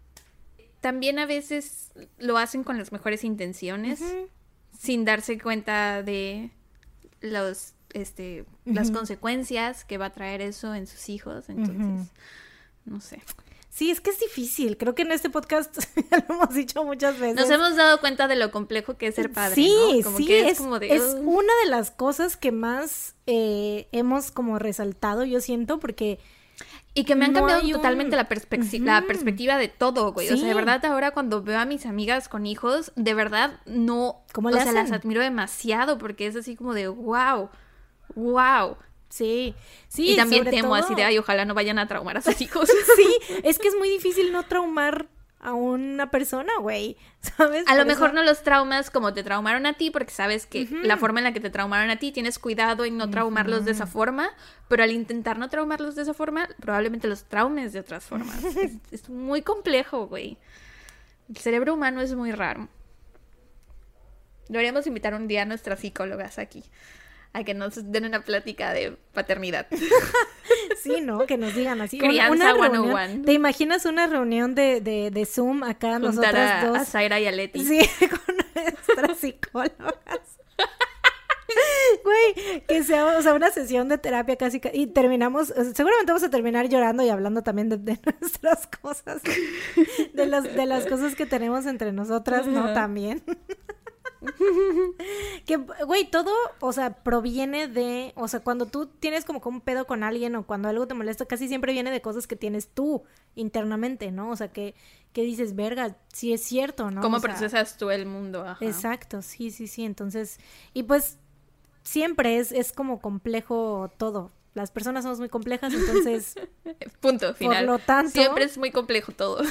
También 0.80 1.18
a 1.18 1.26
veces 1.26 1.90
lo 2.18 2.38
hacen 2.38 2.64
con 2.64 2.78
las 2.78 2.92
mejores 2.92 3.24
intenciones, 3.24 4.00
sin 4.78 5.04
darse 5.04 5.38
cuenta 5.38 6.02
de 6.02 6.52
los, 7.20 7.74
este, 7.92 8.46
las 8.64 8.90
consecuencias 8.90 9.84
que 9.84 9.98
va 9.98 10.06
a 10.06 10.12
traer 10.12 10.40
eso 10.40 10.74
en 10.74 10.86
sus 10.86 11.08
hijos. 11.08 11.48
Entonces, 11.48 12.08
no 12.84 13.00
sé. 13.00 13.20
Sí, 13.70 13.90
es 13.92 14.00
que 14.00 14.10
es 14.10 14.18
difícil. 14.18 14.76
Creo 14.76 14.96
que 14.96 15.02
en 15.02 15.12
este 15.12 15.30
podcast 15.30 15.78
ya 16.10 16.24
lo 16.28 16.34
hemos 16.34 16.54
dicho 16.54 16.84
muchas 16.84 17.18
veces. 17.18 17.36
Nos 17.36 17.50
hemos 17.50 17.76
dado 17.76 18.00
cuenta 18.00 18.26
de 18.26 18.34
lo 18.34 18.50
complejo 18.50 18.98
que 18.98 19.06
es 19.06 19.14
ser 19.14 19.32
padre. 19.32 19.54
Sí, 19.54 20.02
sí, 20.16 20.34
es, 20.34 20.58
como 20.58 20.80
de, 20.80 20.94
es 20.94 21.16
una 21.22 21.52
de 21.64 21.70
las 21.70 21.92
cosas 21.92 22.36
que 22.36 22.50
más 22.50 23.14
eh, 23.26 23.88
hemos 23.92 24.32
como 24.32 24.58
resaltado, 24.58 25.24
yo 25.24 25.40
siento, 25.40 25.78
porque... 25.78 26.18
Y 26.92 27.04
que 27.04 27.14
me 27.14 27.24
han 27.24 27.32
cambiado 27.32 27.62
totalmente 27.70 28.16
la, 28.16 28.26
la 28.80 29.06
perspectiva 29.06 29.56
de 29.56 29.68
todo, 29.68 30.12
güey. 30.12 30.28
O 30.28 30.36
sea, 30.36 30.48
de 30.48 30.54
verdad, 30.54 30.84
ahora 30.84 31.12
cuando 31.12 31.40
veo 31.40 31.60
a 31.60 31.64
mis 31.64 31.86
amigas 31.86 32.28
con 32.28 32.46
hijos, 32.46 32.92
de 32.96 33.14
verdad 33.14 33.60
no. 33.64 34.24
¿Cómo 34.32 34.48
o 34.48 34.52
sea, 34.52 34.72
las 34.72 34.90
admiro 34.90 35.22
demasiado 35.22 35.98
porque 35.98 36.26
es 36.26 36.34
así 36.34 36.56
como 36.56 36.74
de 36.74 36.88
wow, 36.88 37.48
wow. 38.16 38.76
Sí, 39.10 39.54
sí. 39.88 40.12
Y 40.12 40.16
también 40.16 40.48
temo 40.48 40.74
así 40.74 40.94
de, 40.94 41.02
ay, 41.02 41.18
ojalá 41.18 41.44
no 41.44 41.52
vayan 41.52 41.78
a 41.78 41.86
traumar 41.88 42.16
a 42.16 42.22
sus 42.22 42.40
hijos. 42.40 42.70
sí, 42.96 43.40
es 43.42 43.58
que 43.58 43.68
es 43.68 43.76
muy 43.76 43.88
difícil 43.90 44.32
no 44.32 44.44
traumar 44.44 45.06
a 45.40 45.52
una 45.52 46.10
persona, 46.10 46.52
güey, 46.60 46.96
¿sabes? 47.20 47.64
A 47.66 47.74
lo 47.74 47.84
mejor 47.86 48.14
no 48.14 48.22
los 48.22 48.42
traumas 48.42 48.90
como 48.90 49.12
te 49.12 49.24
traumaron 49.24 49.66
a 49.66 49.72
ti, 49.72 49.90
porque 49.90 50.12
sabes 50.12 50.46
que 50.46 50.68
la 50.82 50.96
forma 50.96 51.20
en 51.20 51.24
la 51.24 51.32
que 51.32 51.40
te 51.40 51.50
traumaron 51.50 51.90
a 51.90 51.98
ti, 51.98 52.12
tienes 52.12 52.38
cuidado 52.38 52.84
en 52.84 52.96
no 52.96 53.10
traumarlos 53.10 53.64
de 53.64 53.72
esa 53.72 53.86
forma, 53.86 54.30
pero 54.68 54.84
al 54.84 54.92
intentar 54.92 55.38
no 55.38 55.48
traumarlos 55.48 55.96
de 55.96 56.02
esa 56.02 56.14
forma, 56.14 56.48
probablemente 56.60 57.08
los 57.08 57.24
traumes 57.24 57.72
de 57.72 57.80
otras 57.80 58.04
formas. 58.04 58.44
es, 58.56 58.72
es 58.92 59.08
muy 59.08 59.42
complejo, 59.42 60.06
güey. 60.06 60.38
El 61.28 61.36
cerebro 61.38 61.74
humano 61.74 62.00
es 62.00 62.14
muy 62.14 62.32
raro. 62.32 62.68
Deberíamos 64.48 64.86
invitar 64.86 65.14
un 65.14 65.26
día 65.26 65.42
a 65.42 65.46
nuestras 65.46 65.80
psicólogas 65.80 66.38
aquí 66.38 66.64
a 67.32 67.44
que 67.44 67.54
nos 67.54 67.90
den 67.90 68.06
una 68.06 68.22
plática 68.22 68.72
de 68.72 68.96
paternidad. 69.12 69.66
Sí, 70.82 71.00
¿no? 71.00 71.26
Que 71.26 71.36
nos 71.36 71.54
digan 71.54 71.80
así. 71.80 71.98
Crianza 71.98 72.54
una, 72.54 72.68
reunión, 72.68 73.22
¿Te 73.22 73.32
imaginas 73.32 73.84
una 73.84 74.06
reunión 74.06 74.54
de, 74.54 74.80
de, 74.80 75.10
de 75.10 75.26
Zoom 75.26 75.62
acá 75.62 76.00
Juntar 76.00 76.00
nosotras 76.00 76.64
a, 76.64 76.66
dos? 76.66 76.78
a 76.78 76.84
Zaira 76.84 77.20
y 77.20 77.26
a 77.26 77.32
Leti. 77.32 77.64
Sí, 77.64 77.80
con 78.08 78.36
nuestras 78.54 79.18
psicólogas. 79.18 79.94
Güey, 82.04 82.62
que 82.66 82.82
sea, 82.82 83.18
o 83.18 83.22
sea, 83.22 83.34
una 83.34 83.50
sesión 83.50 83.88
de 83.88 83.98
terapia 83.98 84.36
casi, 84.36 84.60
y 84.72 84.86
terminamos, 84.86 85.48
seguramente 85.48 86.06
vamos 86.06 86.22
a 86.22 86.30
terminar 86.30 86.68
llorando 86.68 87.02
y 87.02 87.08
hablando 87.10 87.42
también 87.42 87.68
de, 87.68 87.76
de 87.76 87.98
nuestras 88.20 88.66
cosas, 88.66 89.20
de 90.14 90.26
las, 90.26 90.44
de 90.44 90.66
las 90.66 90.86
cosas 90.86 91.14
que 91.14 91.26
tenemos 91.26 91.66
entre 91.66 91.92
nosotras, 91.92 92.46
¿no? 92.46 92.72
También. 92.72 93.22
que, 95.46 95.56
güey, 95.56 96.10
todo, 96.10 96.32
o 96.60 96.72
sea, 96.72 97.02
proviene 97.02 97.68
de, 97.68 98.12
o 98.16 98.28
sea, 98.28 98.40
cuando 98.40 98.66
tú 98.66 98.86
tienes 98.86 99.24
como 99.24 99.40
un 99.44 99.60
pedo 99.60 99.86
con 99.86 100.02
alguien 100.02 100.36
o 100.36 100.46
cuando 100.46 100.68
algo 100.68 100.86
te 100.86 100.94
molesta, 100.94 101.24
casi 101.26 101.48
siempre 101.48 101.72
viene 101.72 101.90
de 101.90 102.00
cosas 102.00 102.26
que 102.26 102.36
tienes 102.36 102.68
tú 102.68 103.02
internamente, 103.34 104.10
¿no? 104.10 104.30
O 104.30 104.36
sea, 104.36 104.48
que, 104.48 104.74
que 105.12 105.22
dices, 105.22 105.56
verga, 105.56 105.96
sí 106.12 106.32
es 106.32 106.42
cierto, 106.42 106.90
¿no? 106.90 107.00
¿Cómo 107.00 107.20
procesas 107.20 107.76
tú 107.76 107.90
el 107.90 108.06
mundo? 108.06 108.44
Exacto, 108.60 109.22
sí, 109.22 109.50
sí, 109.50 109.66
sí. 109.66 109.84
Entonces, 109.84 110.38
y 110.74 110.82
pues 110.82 111.18
siempre 111.82 112.38
es, 112.38 112.52
es 112.52 112.72
como 112.72 113.00
complejo 113.00 113.90
todo, 113.96 114.30
las 114.54 114.70
personas 114.72 115.04
somos 115.04 115.20
muy 115.20 115.28
complejas, 115.28 115.72
entonces... 115.72 116.34
Punto, 117.00 117.34
final. 117.34 117.66
Por 117.66 117.74
lo 117.74 117.78
tanto... 117.78 118.10
Siempre 118.10 118.44
es 118.44 118.58
muy 118.58 118.70
complejo 118.72 119.12
todo. 119.12 119.42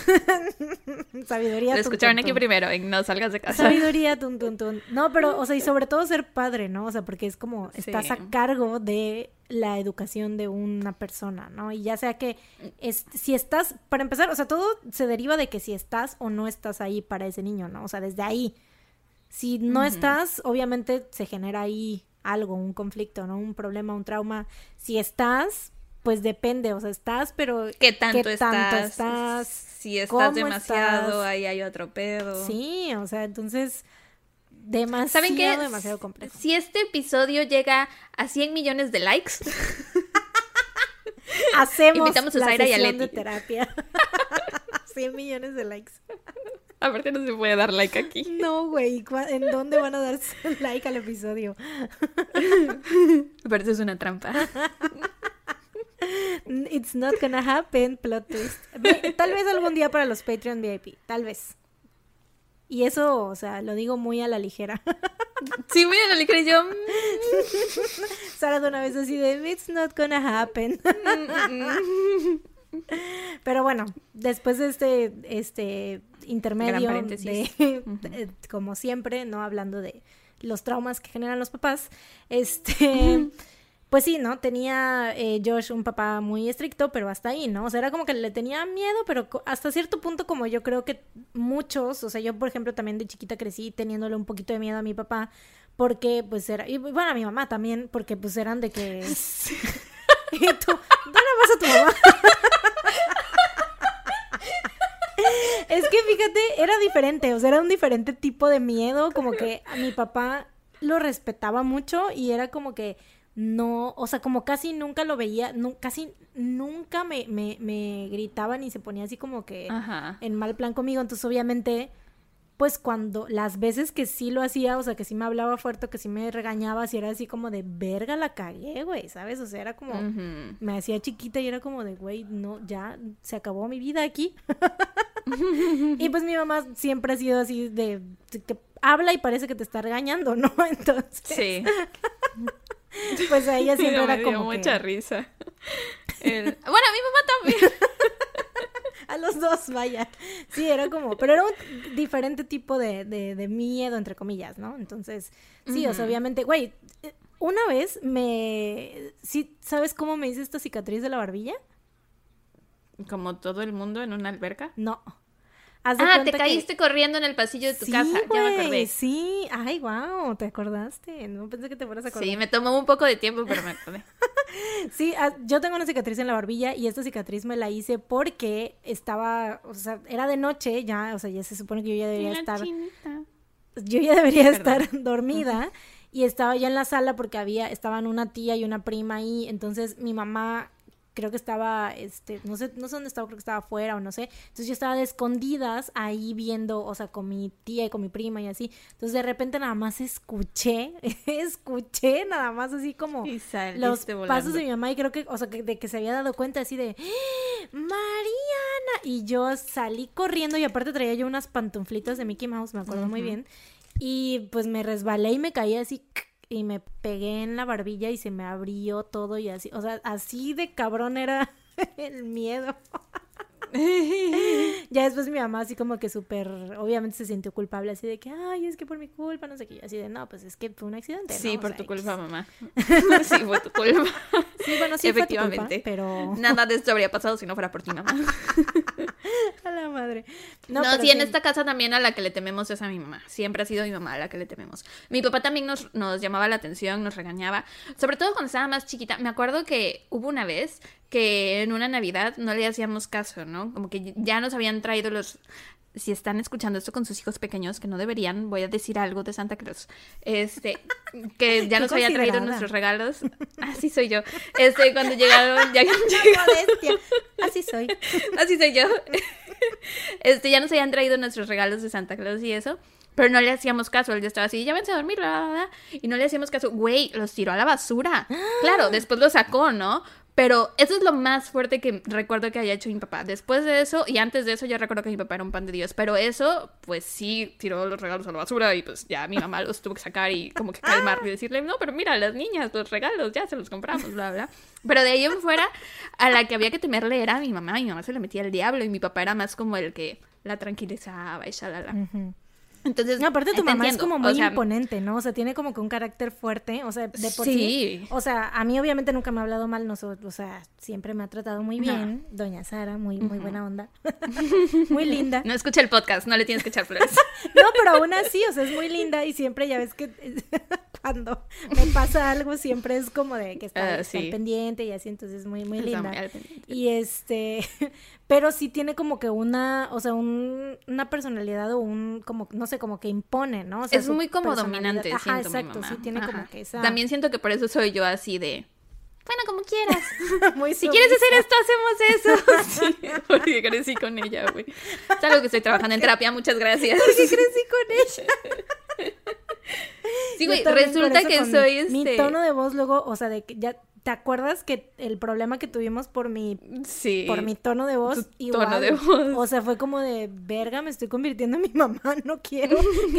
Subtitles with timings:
[1.26, 1.74] sabiduría.
[1.74, 3.64] Lo escucharon aquí primero, en No Salgas de Casa.
[3.64, 4.82] Sabiduría, tun, tun.
[4.91, 6.86] No, pero, o sea, y sobre todo ser padre, ¿no?
[6.86, 11.72] O sea, porque es como, estás a cargo de la educación de una persona, ¿no?
[11.72, 12.38] Y ya sea que
[12.80, 16.30] es, si estás, para empezar, o sea, todo se deriva de que si estás o
[16.30, 17.84] no estás ahí para ese niño, ¿no?
[17.84, 18.56] O sea, desde ahí.
[19.30, 23.38] Si no estás, obviamente se genera ahí algo, un conflicto, ¿no?
[23.38, 24.47] Un problema, un trauma.
[24.77, 25.71] Si estás,
[26.03, 29.47] pues depende, o sea, estás, pero ¿qué tanto, estás?
[29.47, 32.45] Si estás demasiado, ahí hay otro pedo.
[32.45, 33.86] Sí, o sea, entonces
[34.51, 35.57] demasiado, ¿Saben qué?
[35.57, 36.38] demasiado complejo.
[36.38, 39.34] Si este episodio llega a 100 millones de likes,
[41.55, 42.99] hacemos Invitamos a Zaira y a Leti.
[42.99, 43.75] de terapia.
[44.93, 45.93] 100 millones de likes.
[46.82, 48.23] A ver no se puede dar like aquí.
[48.39, 49.03] No, güey.
[49.30, 50.19] ¿En dónde van a dar
[50.61, 51.55] like al episodio?
[53.49, 54.34] Pero eso es una trampa.
[56.71, 58.63] It's not gonna happen, plot twist.
[59.17, 60.95] Tal vez algún día para los Patreon VIP.
[61.05, 61.57] Tal vez.
[62.69, 64.82] Y eso, o sea, lo digo muy a la ligera.
[65.71, 66.41] Sí, muy a la ligera.
[66.41, 66.63] yo.
[66.63, 66.73] Mm.
[68.38, 70.80] Sara de una vez así de, It's not gonna happen.
[73.43, 80.03] Pero bueno, después de este, este intermedio de, como siempre, no hablando de
[80.41, 81.89] los traumas que generan los papás,
[82.30, 83.30] este,
[83.89, 84.39] pues sí, ¿no?
[84.39, 87.65] Tenía eh, Josh un papá muy estricto, pero hasta ahí, ¿no?
[87.65, 90.86] O sea, era como que le tenía miedo, pero hasta cierto punto como yo creo
[90.86, 91.03] que
[91.34, 94.78] muchos, o sea, yo por ejemplo también de chiquita crecí teniéndole un poquito de miedo
[94.78, 95.32] a mi papá,
[95.76, 98.99] porque pues era, y bueno, a mi mamá también, porque pues eran de que...
[100.32, 100.72] ¿Y tú?
[101.05, 101.93] ¿Dónde vas a tu mamá?
[105.69, 109.63] Es que fíjate, era diferente, o sea, era un diferente tipo de miedo, como que
[109.65, 110.47] a mi papá
[110.81, 112.97] lo respetaba mucho y era como que
[113.35, 118.71] no, o sea, como casi nunca lo veía, casi nunca me, me, me gritaba ni
[118.71, 119.67] se ponía así como que
[120.21, 121.91] en mal plan conmigo, entonces obviamente
[122.60, 125.88] pues cuando las veces que sí lo hacía, o sea, que sí me hablaba fuerte,
[125.88, 129.39] que sí me regañaba, si era así como de verga la cagué, güey, ¿sabes?
[129.39, 129.93] O sea, era como,
[130.60, 134.36] me hacía chiquita y era como de, güey, no, ya se acabó mi vida aquí.
[135.99, 139.64] y pues mi mamá siempre ha sido así de, que habla y parece que te
[139.64, 140.51] está regañando, ¿no?
[140.70, 141.22] Entonces.
[141.24, 141.64] Sí.
[143.30, 144.43] pues a ella siempre era como.
[144.43, 145.30] mucha risa.
[146.22, 147.72] Bueno, a mi mamá también
[149.10, 150.07] a los dos, vaya.
[150.49, 154.76] Sí, era como, pero era un diferente tipo de, de, miedo, entre comillas, ¿no?
[154.78, 155.32] Entonces,
[155.66, 156.74] sí, o sea, obviamente, güey,
[157.39, 159.14] una vez me...
[159.24, 161.53] ¿Sí, ¿Sabes cómo me hice esta cicatriz de la barbilla?
[163.10, 164.74] ¿Como todo el mundo en una alberca?
[164.76, 165.01] No.
[165.84, 168.19] Ah, te caíste corriendo en el pasillo de tu casa.
[168.34, 168.86] Ya me acordé.
[168.86, 171.27] Sí, ay, wow, te acordaste.
[171.27, 172.30] No pensé que te fueras a acordar.
[172.30, 174.03] Sí, me tomó un poco de tiempo, pero me acordé.
[174.91, 177.97] sí, ah, yo tengo una cicatriz en la barbilla y esta cicatriz me la hice
[177.97, 181.95] porque estaba, o sea, era de noche ya, o sea, ya se supone que yo
[181.95, 182.61] ya debería estar.
[183.75, 185.71] Yo ya debería estar dormida.
[186.11, 189.47] Y estaba ya en la sala porque había, estaban una tía y una prima ahí.
[189.47, 190.71] Entonces mi mamá
[191.14, 193.99] creo que estaba, este, no sé, no sé dónde estaba, creo que estaba afuera o
[193.99, 194.30] no sé.
[194.43, 198.10] Entonces yo estaba de escondidas ahí viendo, o sea, con mi tía y con mi
[198.10, 198.72] prima y así.
[198.91, 200.93] Entonces de repente nada más escuché,
[201.26, 203.26] escuché nada más así como
[203.78, 206.14] los pasos de mi mamá y creo que, o sea, que, de que se había
[206.14, 207.89] dado cuenta así de, ¡Ah, Mariana.
[209.03, 213.07] Y yo salí corriendo y aparte traía yo unas pantuflitas de Mickey Mouse, me acuerdo
[213.07, 213.45] muy bien.
[213.99, 216.01] Y pues me resbalé y me caí así
[216.50, 220.02] y me pegué en la barbilla y se me abrió todo y así, o sea,
[220.04, 221.54] así de cabrón era
[221.97, 222.76] el miedo.
[224.89, 226.47] ya después mi mamá así como que súper,
[226.78, 229.67] obviamente se sintió culpable, así de que, ay, es que por mi culpa, no sé
[229.67, 231.34] qué, así de, no, pues es que fue un accidente.
[231.34, 232.47] Sí, por tu culpa, mamá.
[233.24, 234.09] sí, fue tu culpa.
[234.63, 235.82] Sí, bueno, sí Efectivamente.
[235.84, 236.36] pero...
[236.38, 238.09] Nada de esto habría pasado si no fuera por ti, mamá.
[239.63, 240.26] a la madre.
[240.67, 243.22] No, sí, en esta casa también a la que le tememos es a mi mamá.
[243.28, 244.86] Siempre ha sido mi mamá a la que le tememos.
[245.09, 247.65] Mi papá también nos, nos llamaba la atención, nos regañaba.
[247.97, 249.17] Sobre todo cuando estaba más chiquita.
[249.17, 253.74] Me acuerdo que hubo una vez que en una Navidad no le hacíamos caso, ¿no?
[253.74, 255.39] Como que ya nos habían traído los...
[255.95, 259.24] Si están escuchando esto con sus hijos pequeños, que no deberían, voy a decir algo
[259.24, 259.88] de Santa Cruz.
[260.22, 260.78] Este,
[261.39, 263.22] que ya nos habían traído nuestros regalos.
[263.60, 264.22] Así soy yo.
[264.60, 265.82] Este, cuando llegaron, ya
[267.43, 267.88] Así soy.
[268.38, 268.84] Así soy yo.
[270.22, 272.78] Este, ya nos habían traído nuestros regalos de Santa Claus y eso.
[273.16, 275.49] Pero no le hacíamos caso, él ya estaba así, ya vence a dormir, bla, bla,
[275.49, 276.72] bla, y no le hacíamos caso.
[276.72, 278.28] Güey, los tiró a la basura.
[278.62, 280.03] Claro, después lo sacó, ¿no?
[280.39, 283.25] Pero eso es lo más fuerte que recuerdo que haya hecho mi papá.
[283.25, 285.65] Después de eso, y antes de eso, yo recuerdo que mi papá era un pan
[285.65, 285.93] de Dios.
[285.93, 289.61] Pero eso, pues sí, tiró los regalos a la basura y pues ya mi mamá
[289.63, 292.71] los tuvo que sacar y como que calmar y decirle, no, pero mira, las niñas,
[292.73, 294.49] los regalos, ya se los compramos, bla, bla.
[294.87, 295.67] Pero de ahí en fuera,
[296.17, 297.73] a la que había que temerle era mi mamá.
[297.73, 300.21] Mi mamá se le metía el diablo y mi papá era más como el que
[300.45, 301.93] la tranquilizaba y shalala.
[302.84, 305.15] Entonces, No, aparte tu mamá es como o muy sea, imponente, ¿no?
[305.17, 307.53] O sea, tiene como que un carácter fuerte, o sea, de por sí.
[307.53, 308.07] Sí.
[308.09, 311.23] O sea, a mí obviamente nunca me ha hablado mal, nosotros, o sea, siempre me
[311.23, 311.84] ha tratado muy No.
[311.93, 312.25] bien.
[312.32, 313.89] Doña Sara, muy, muy buena onda.
[314.89, 315.41] muy linda.
[315.45, 317.11] No escucha el podcast, no le tienes que echar flores.
[317.55, 320.09] No, pero aún así, o sea, es muy linda y siempre ya ves que
[321.02, 321.43] cuando
[321.76, 324.30] me pasa algo siempre es como de que está, Ah, sí.
[324.32, 326.12] pendiente y así, entonces es muy, muy Está linda.
[326.12, 326.64] muy.
[326.68, 327.60] Y este,
[328.28, 332.68] pero sí tiene como que una, o sea, un, una personalidad o un, como, no
[332.68, 333.82] sé, como que impone, ¿no?
[333.82, 336.32] O sea, es muy como dominante, Ajá, exacto, sí tiene Ajá.
[336.32, 336.82] como que esa...
[336.82, 338.66] También siento que por eso soy yo así de...
[339.26, 340.04] Bueno, como quieras.
[340.56, 342.89] muy Si quieres hacer esto, hacemos eso.
[343.02, 344.66] Sí, porque crecí con ella, güey.
[344.68, 347.00] Es algo que estoy trabajando en terapia, muchas gracias.
[347.00, 348.64] Porque crecí con ella.
[350.38, 352.12] Sí, güey, resulta que soy mi, este...
[352.12, 353.76] Mi tono de voz luego, o sea, de que ya...
[354.02, 357.26] ¿Te acuerdas que el problema que tuvimos por mi Sí.
[357.28, 358.30] por mi tono de voz.
[358.30, 358.66] Tu igual.
[358.68, 359.36] tono de voz.
[359.36, 362.78] O sea, fue como de, verga, me estoy convirtiendo en mi mamá, no quiero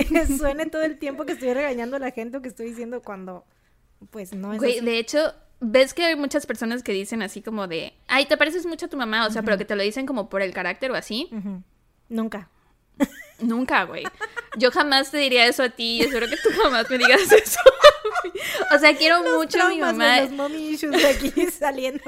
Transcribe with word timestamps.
que 0.09 0.27
suene 0.39 0.67
todo 0.67 0.83
el 0.83 0.99
tiempo 0.99 1.27
que 1.27 1.33
estoy 1.33 1.53
regañando 1.53 1.97
a 1.97 2.01
la 2.01 2.11
gente 2.11 2.39
o 2.39 2.43
que 2.43 2.49
estoy 2.49 2.71
diciendo 2.71 3.03
cuando, 3.03 3.45
pues 4.09 4.35
no 4.35 4.55
es 4.55 4.59
Güey, 4.59 4.79
así. 4.79 4.85
de 4.85 4.99
hecho, 4.99 5.35
ves 5.61 5.93
que 5.93 6.03
hay 6.03 6.17
muchas 6.17 6.47
personas 6.47 6.83
que 6.83 6.93
dicen 6.93 7.21
así 7.23 7.43
como 7.43 7.69
de... 7.69 7.93
Ay, 8.09 8.25
te 8.25 8.39
pareces 8.39 8.65
mucho 8.65 8.87
a 8.87 8.89
tu 8.89 8.97
mamá, 8.97 9.27
o 9.27 9.31
sea, 9.31 9.43
pero 9.43 9.59
que 9.59 9.67
te 9.67 9.77
lo 9.77 9.83
dicen 9.83 10.07
como 10.07 10.31
por 10.31 10.41
el 10.41 10.55
carácter 10.55 10.91
o 10.91 10.95
así. 10.95 11.29
Ujú. 11.31 11.63
Nunca. 12.09 12.49
Nunca, 13.41 13.85
güey. 13.85 14.05
Yo 14.59 14.71
jamás 14.71 15.11
te 15.11 15.19
diría 15.19 15.47
eso 15.47 15.63
a 15.63 15.71
ti 15.71 15.99
y 15.99 16.03
espero 16.03 16.29
que 16.29 16.37
tú 16.37 16.51
jamás 16.63 16.89
me 16.91 16.99
digas 16.99 17.21
eso. 17.33 17.61
o 18.75 18.79
sea, 18.79 18.97
quiero 18.97 19.23
mucho 19.23 19.63
a 19.63 19.69
mi 19.69 19.79
mamá. 19.79 20.21
los 20.23 20.31
mommy 20.33 20.71
issues 20.71 20.93
de 20.93 21.07
aquí 21.09 21.33
saliendo. 21.51 22.03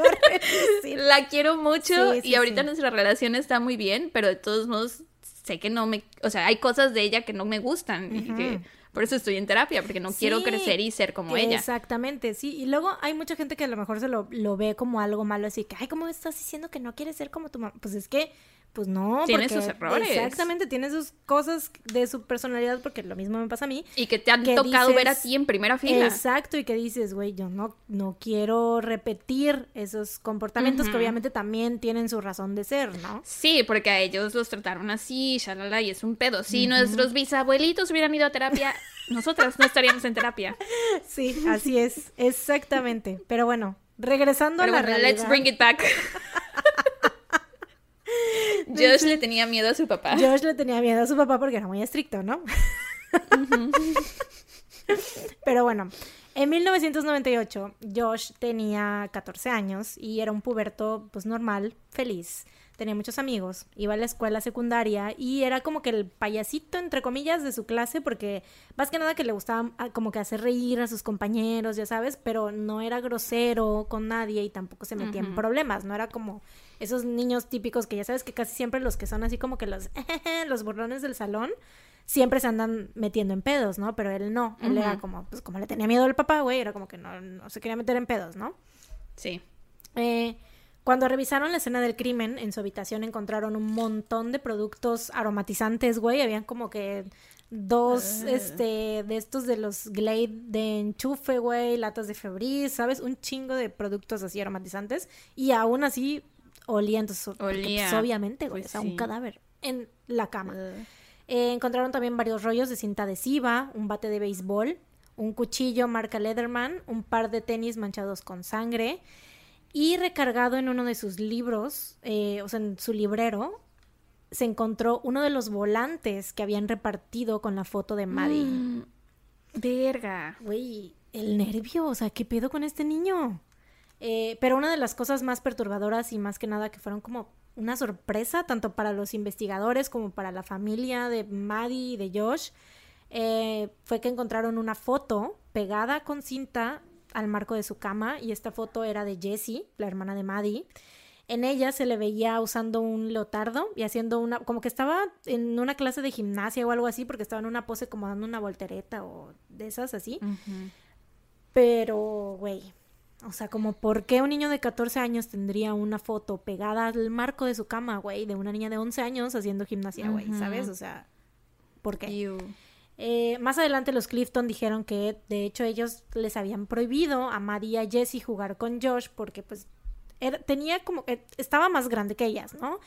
La 0.84 1.28
quiero 1.28 1.56
mucho 1.56 2.12
Sí, 2.14 2.20
sí, 2.22 2.28
y 2.28 2.34
ahorita 2.34 2.60
sí. 2.62 2.66
nuestra 2.66 2.90
relación 2.90 3.34
está 3.34 3.60
muy 3.60 3.76
bien, 3.76 4.10
pero 4.12 4.28
de 4.28 4.36
todos 4.36 4.66
modos 4.66 5.02
sé 5.44 5.58
que 5.58 5.70
no 5.70 5.86
me... 5.86 6.04
O 6.22 6.30
sea, 6.30 6.46
hay 6.46 6.56
cosas 6.56 6.92
de 6.94 7.00
ella 7.02 7.22
que 7.22 7.32
no 7.32 7.44
me 7.44 7.58
gustan 7.58 8.14
y 8.14 8.34
que 8.34 8.60
por 8.92 9.02
eso 9.02 9.16
estoy 9.16 9.36
en 9.38 9.46
terapia, 9.46 9.82
porque 9.82 10.00
no 10.00 10.12
quiero 10.12 10.42
crecer 10.42 10.78
y 10.80 10.90
ser 10.90 11.14
como 11.14 11.36
ella. 11.36 11.56
Exactamente, 11.56 12.34
sí. 12.34 12.54
Y 12.56 12.66
luego 12.66 12.90
hay 13.00 13.14
mucha 13.14 13.36
gente 13.36 13.56
que 13.56 13.64
a 13.64 13.68
lo 13.68 13.76
mejor 13.78 14.00
se 14.00 14.08
lo, 14.08 14.28
lo 14.30 14.56
ve 14.58 14.76
como 14.76 15.00
algo 15.00 15.24
malo, 15.24 15.46
así 15.46 15.64
que, 15.64 15.76
ay, 15.80 15.88
¿cómo 15.88 16.08
estás 16.08 16.36
diciendo 16.36 16.70
que 16.70 16.78
no 16.78 16.94
quieres 16.94 17.16
ser 17.16 17.30
como 17.30 17.48
tu 17.48 17.58
mamá? 17.58 17.72
Pues 17.80 17.94
es 17.94 18.06
que, 18.06 18.32
pues 18.72 18.88
no. 18.88 19.24
Tiene 19.26 19.48
sus 19.48 19.66
errores. 19.66 20.08
Exactamente, 20.10 20.66
tiene 20.66 20.90
sus 20.90 21.12
cosas 21.26 21.70
de 21.84 22.06
su 22.06 22.22
personalidad, 22.22 22.80
porque 22.80 23.02
lo 23.02 23.16
mismo 23.16 23.38
me 23.38 23.48
pasa 23.48 23.66
a 23.66 23.68
mí. 23.68 23.84
Y 23.96 24.06
que 24.06 24.18
te 24.18 24.30
han 24.30 24.42
que 24.42 24.54
tocado 24.54 24.94
ver 24.94 25.08
a 25.08 25.14
ti 25.14 25.34
en 25.34 25.46
primera 25.46 25.78
fila. 25.78 26.06
Exacto, 26.06 26.56
y 26.56 26.64
que 26.64 26.74
dices, 26.74 27.14
güey, 27.14 27.34
yo 27.34 27.48
no, 27.48 27.76
no 27.88 28.16
quiero 28.20 28.80
repetir 28.80 29.68
esos 29.74 30.18
comportamientos 30.18 30.88
que 30.88 30.96
obviamente 30.96 31.30
también 31.30 31.78
tienen 31.78 32.08
su 32.08 32.20
razón 32.20 32.54
de 32.54 32.64
ser, 32.64 32.96
¿no? 32.98 33.20
Sí, 33.24 33.62
porque 33.62 33.90
a 33.90 34.00
ellos 34.00 34.34
los 34.34 34.48
trataron 34.48 34.90
así, 34.90 35.38
shalala, 35.38 35.80
y 35.82 35.90
es 35.90 36.02
un 36.02 36.16
pedo. 36.16 36.42
Si 36.42 36.66
nuestros 36.66 37.12
bisabuelitos 37.12 37.90
hubieran 37.90 38.14
ido 38.14 38.26
a 38.26 38.30
terapia, 38.30 38.74
nosotras 39.08 39.58
no 39.58 39.66
estaríamos 39.66 40.04
en 40.04 40.14
terapia. 40.14 40.56
Sí, 41.06 41.44
así 41.48 41.78
es, 41.78 42.12
exactamente. 42.16 43.20
Pero 43.26 43.44
bueno, 43.44 43.76
regresando 43.98 44.62
Pero 44.62 44.72
a 44.72 44.76
la 44.76 44.82
bueno, 44.82 44.96
realidad. 44.98 45.18
let's 45.18 45.28
bring 45.28 45.46
it 45.46 45.58
back. 45.58 45.82
Josh 48.68 49.02
le 49.02 49.18
tenía 49.18 49.46
miedo 49.46 49.68
a 49.68 49.74
su 49.74 49.86
papá. 49.86 50.16
Josh 50.18 50.42
le 50.42 50.54
tenía 50.54 50.80
miedo 50.80 51.02
a 51.02 51.06
su 51.06 51.16
papá 51.16 51.38
porque 51.38 51.56
era 51.56 51.66
muy 51.66 51.82
estricto, 51.82 52.22
¿no? 52.22 52.42
Pero 55.44 55.64
bueno, 55.64 55.88
en 56.34 56.48
1998 56.48 57.74
Josh 57.94 58.32
tenía 58.38 59.10
14 59.12 59.50
años 59.50 59.98
y 59.98 60.20
era 60.20 60.32
un 60.32 60.40
puberto 60.40 61.08
pues 61.12 61.26
normal, 61.26 61.74
feliz. 61.90 62.46
Tenía 62.76 62.94
muchos 62.94 63.18
amigos, 63.18 63.66
iba 63.76 63.94
a 63.94 63.96
la 63.98 64.06
escuela 64.06 64.40
secundaria 64.40 65.14
y 65.16 65.44
era 65.44 65.60
como 65.60 65.82
que 65.82 65.90
el 65.90 66.06
payasito, 66.06 66.78
entre 66.78 67.02
comillas, 67.02 67.42
de 67.42 67.52
su 67.52 67.66
clase 67.66 68.00
porque 68.00 68.42
más 68.76 68.90
que 68.90 68.98
nada 68.98 69.14
que 69.14 69.24
le 69.24 69.32
gustaba 69.32 69.70
ah, 69.76 69.90
como 69.90 70.10
que 70.10 70.18
hacer 70.18 70.40
reír 70.40 70.80
a 70.80 70.88
sus 70.88 71.02
compañeros, 71.02 71.76
ya 71.76 71.84
sabes, 71.84 72.16
pero 72.16 72.50
no 72.50 72.80
era 72.80 73.00
grosero 73.00 73.86
con 73.88 74.08
nadie 74.08 74.42
y 74.42 74.50
tampoco 74.50 74.86
se 74.86 74.96
metía 74.96 75.20
en 75.20 75.34
problemas, 75.34 75.84
no 75.84 75.94
era 75.94 76.08
como 76.08 76.42
esos 76.82 77.04
niños 77.04 77.48
típicos 77.48 77.86
que 77.86 77.96
ya 77.96 78.04
sabes 78.04 78.24
que 78.24 78.32
casi 78.34 78.54
siempre 78.54 78.80
los 78.80 78.96
que 78.96 79.06
son 79.06 79.22
así 79.24 79.38
como 79.38 79.58
que 79.58 79.66
los, 79.66 79.90
los 80.48 80.64
burlones 80.64 81.02
del 81.02 81.14
salón 81.14 81.50
siempre 82.04 82.40
se 82.40 82.48
andan 82.48 82.90
metiendo 82.94 83.32
en 83.32 83.42
pedos, 83.42 83.78
¿no? 83.78 83.94
Pero 83.94 84.10
él 84.10 84.32
no, 84.34 84.56
él 84.60 84.76
era 84.76 84.98
como, 84.98 85.24
pues 85.30 85.40
como 85.40 85.58
le 85.60 85.66
tenía 85.66 85.86
miedo 85.86 86.04
al 86.04 86.14
papá, 86.14 86.40
güey, 86.40 86.60
era 86.60 86.72
como 86.72 86.88
que 86.88 86.98
no, 86.98 87.20
no 87.20 87.48
se 87.48 87.60
quería 87.60 87.76
meter 87.76 87.96
en 87.96 88.06
pedos, 88.06 88.36
¿no? 88.36 88.54
Sí. 89.16 89.40
Eh, 89.94 90.36
cuando 90.84 91.06
revisaron 91.06 91.52
la 91.52 91.58
escena 91.58 91.80
del 91.80 91.94
crimen, 91.94 92.38
en 92.38 92.52
su 92.52 92.58
habitación 92.58 93.04
encontraron 93.04 93.54
un 93.54 93.66
montón 93.72 94.32
de 94.32 94.40
productos 94.40 95.12
aromatizantes, 95.14 96.00
güey. 96.00 96.20
Habían 96.22 96.42
como 96.42 96.70
que 96.70 97.04
dos, 97.50 98.22
Ah. 98.24 98.30
este, 98.30 99.04
de 99.06 99.16
estos 99.16 99.46
de 99.46 99.58
los 99.58 99.88
Glade 99.90 100.30
de 100.32 100.80
enchufe, 100.80 101.38
güey, 101.38 101.76
latas 101.76 102.08
de 102.08 102.14
Febreze, 102.14 102.70
¿sabes? 102.74 102.98
Un 102.98 103.16
chingo 103.20 103.54
de 103.54 103.68
productos 103.70 104.24
así 104.24 104.40
aromatizantes. 104.40 105.08
Y 105.36 105.52
aún 105.52 105.84
así 105.84 106.24
olía, 106.66 107.00
entonces, 107.00 107.28
Olía. 107.40 107.88
pues, 107.90 107.92
obviamente, 108.00 108.48
güey, 108.48 108.62
Pues 108.62 108.74
o 108.74 108.78
sea, 108.78 108.80
un 108.80 108.96
cadáver 108.96 109.40
en 109.62 109.88
la 110.06 110.28
cama. 110.28 110.54
Uh, 110.54 110.84
Eh, 111.28 111.52
encontraron 111.54 111.92
también 111.92 112.16
varios 112.16 112.42
rollos 112.42 112.68
de 112.68 112.76
cinta 112.76 113.04
adhesiva, 113.04 113.70
un 113.74 113.88
bate 113.88 114.08
de 114.08 114.18
béisbol, 114.18 114.76
un 115.16 115.32
cuchillo 115.32 115.88
marca 115.88 116.18
Leatherman, 116.18 116.82
un 116.86 117.02
par 117.04 117.30
de 117.30 117.40
tenis 117.40 117.76
manchados 117.76 118.20
con 118.22 118.42
sangre 118.44 119.00
y 119.72 119.96
recargado 119.96 120.56
en 120.56 120.68
uno 120.68 120.84
de 120.84 120.94
sus 120.94 121.18
libros, 121.20 121.96
eh, 122.02 122.42
o 122.42 122.48
sea, 122.48 122.58
en 122.60 122.78
su 122.78 122.92
librero, 122.92 123.60
se 124.30 124.44
encontró 124.44 125.00
uno 125.04 125.22
de 125.22 125.30
los 125.30 125.48
volantes 125.48 126.32
que 126.32 126.42
habían 126.42 126.68
repartido 126.68 127.40
con 127.40 127.54
la 127.54 127.64
foto 127.64 127.96
de 127.96 128.06
Maddie. 128.06 128.44
mm, 128.44 128.84
verga. 129.54 130.36
Güey, 130.40 130.94
el 131.12 131.38
nervio, 131.38 131.86
o 131.86 131.94
sea, 131.94 132.10
¿qué 132.10 132.24
pedo 132.24 132.50
con 132.50 132.64
este 132.64 132.84
niño? 132.84 133.40
Eh, 134.04 134.36
pero 134.40 134.56
una 134.56 134.68
de 134.68 134.76
las 134.76 134.96
cosas 134.96 135.22
más 135.22 135.40
perturbadoras 135.40 136.12
y 136.12 136.18
más 136.18 136.40
que 136.40 136.48
nada 136.48 136.72
que 136.72 136.80
fueron 136.80 137.00
como 137.00 137.28
una 137.54 137.76
sorpresa, 137.76 138.42
tanto 138.42 138.74
para 138.74 138.92
los 138.92 139.14
investigadores 139.14 139.88
como 139.88 140.10
para 140.10 140.32
la 140.32 140.42
familia 140.42 141.08
de 141.08 141.22
Maddie 141.22 141.92
y 141.92 141.96
de 141.96 142.10
Josh, 142.12 142.50
eh, 143.10 143.68
fue 143.84 144.00
que 144.00 144.08
encontraron 144.08 144.58
una 144.58 144.74
foto 144.74 145.38
pegada 145.52 146.00
con 146.02 146.22
cinta 146.22 146.82
al 147.14 147.28
marco 147.28 147.54
de 147.54 147.62
su 147.62 147.78
cama 147.78 148.18
y 148.18 148.32
esta 148.32 148.50
foto 148.50 148.82
era 148.82 149.04
de 149.04 149.18
Jessie, 149.22 149.68
la 149.78 149.86
hermana 149.86 150.16
de 150.16 150.24
Maddie. 150.24 150.66
En 151.28 151.44
ella 151.44 151.70
se 151.70 151.86
le 151.86 151.96
veía 151.96 152.40
usando 152.40 152.80
un 152.80 153.12
leotardo 153.12 153.68
y 153.76 153.84
haciendo 153.84 154.18
una, 154.18 154.40
como 154.40 154.60
que 154.60 154.66
estaba 154.66 155.04
en 155.26 155.60
una 155.60 155.76
clase 155.76 156.02
de 156.02 156.10
gimnasia 156.10 156.66
o 156.66 156.72
algo 156.72 156.88
así, 156.88 157.04
porque 157.04 157.22
estaba 157.22 157.38
en 157.38 157.46
una 157.46 157.66
pose 157.66 157.88
como 157.88 158.08
dando 158.08 158.26
una 158.26 158.40
voltereta 158.40 159.04
o 159.04 159.32
de 159.48 159.68
esas 159.68 159.94
así. 159.94 160.18
Pero, 161.52 162.36
güey, 162.40 162.74
o 163.26 163.32
sea, 163.32 163.48
como 163.48 163.72
por 163.72 164.04
qué 164.04 164.22
un 164.22 164.28
niño 164.30 164.48
de 164.48 164.60
14 164.60 164.98
años 165.00 165.28
tendría 165.28 165.74
una 165.74 165.98
foto 165.98 166.38
pegada 166.38 166.86
al 166.88 167.10
marco 167.10 167.44
de 167.46 167.54
su 167.54 167.66
cama, 167.66 167.98
güey, 167.98 168.26
de 168.26 168.34
una 168.34 168.52
niña 168.52 168.68
de 168.70 168.78
11 168.78 169.00
años 169.02 169.34
haciendo 169.34 169.64
gimnasia, 169.66 170.08
güey. 170.10 170.26
¿sabes? 170.38 170.68
O 170.68 170.74
sea, 170.74 171.06
¿por 171.82 171.98
qué? 171.98 172.06
Eh, 172.98 173.38
más 173.40 173.58
adelante 173.58 173.90
los 173.92 174.06
Clifton 174.06 174.46
dijeron 174.46 174.84
que 174.84 175.16
de 175.28 175.44
hecho 175.44 175.64
ellos 175.64 176.04
les 176.14 176.36
habían 176.36 176.66
prohibido 176.66 177.28
a 177.30 177.40
Maddie 177.40 177.70
y 177.70 177.76
a 177.78 177.88
Jessie 177.90 178.20
jugar 178.20 178.58
con 178.58 178.80
Josh 178.80 179.08
porque 179.14 179.42
pues 179.42 179.66
era- 180.20 180.38
tenía 180.38 180.84
como 180.84 181.02
eh, 181.06 181.24
estaba 181.38 181.68
más 181.68 181.88
grande 181.88 182.14
que 182.16 182.26
ellas, 182.26 182.54
¿no? 182.60 182.78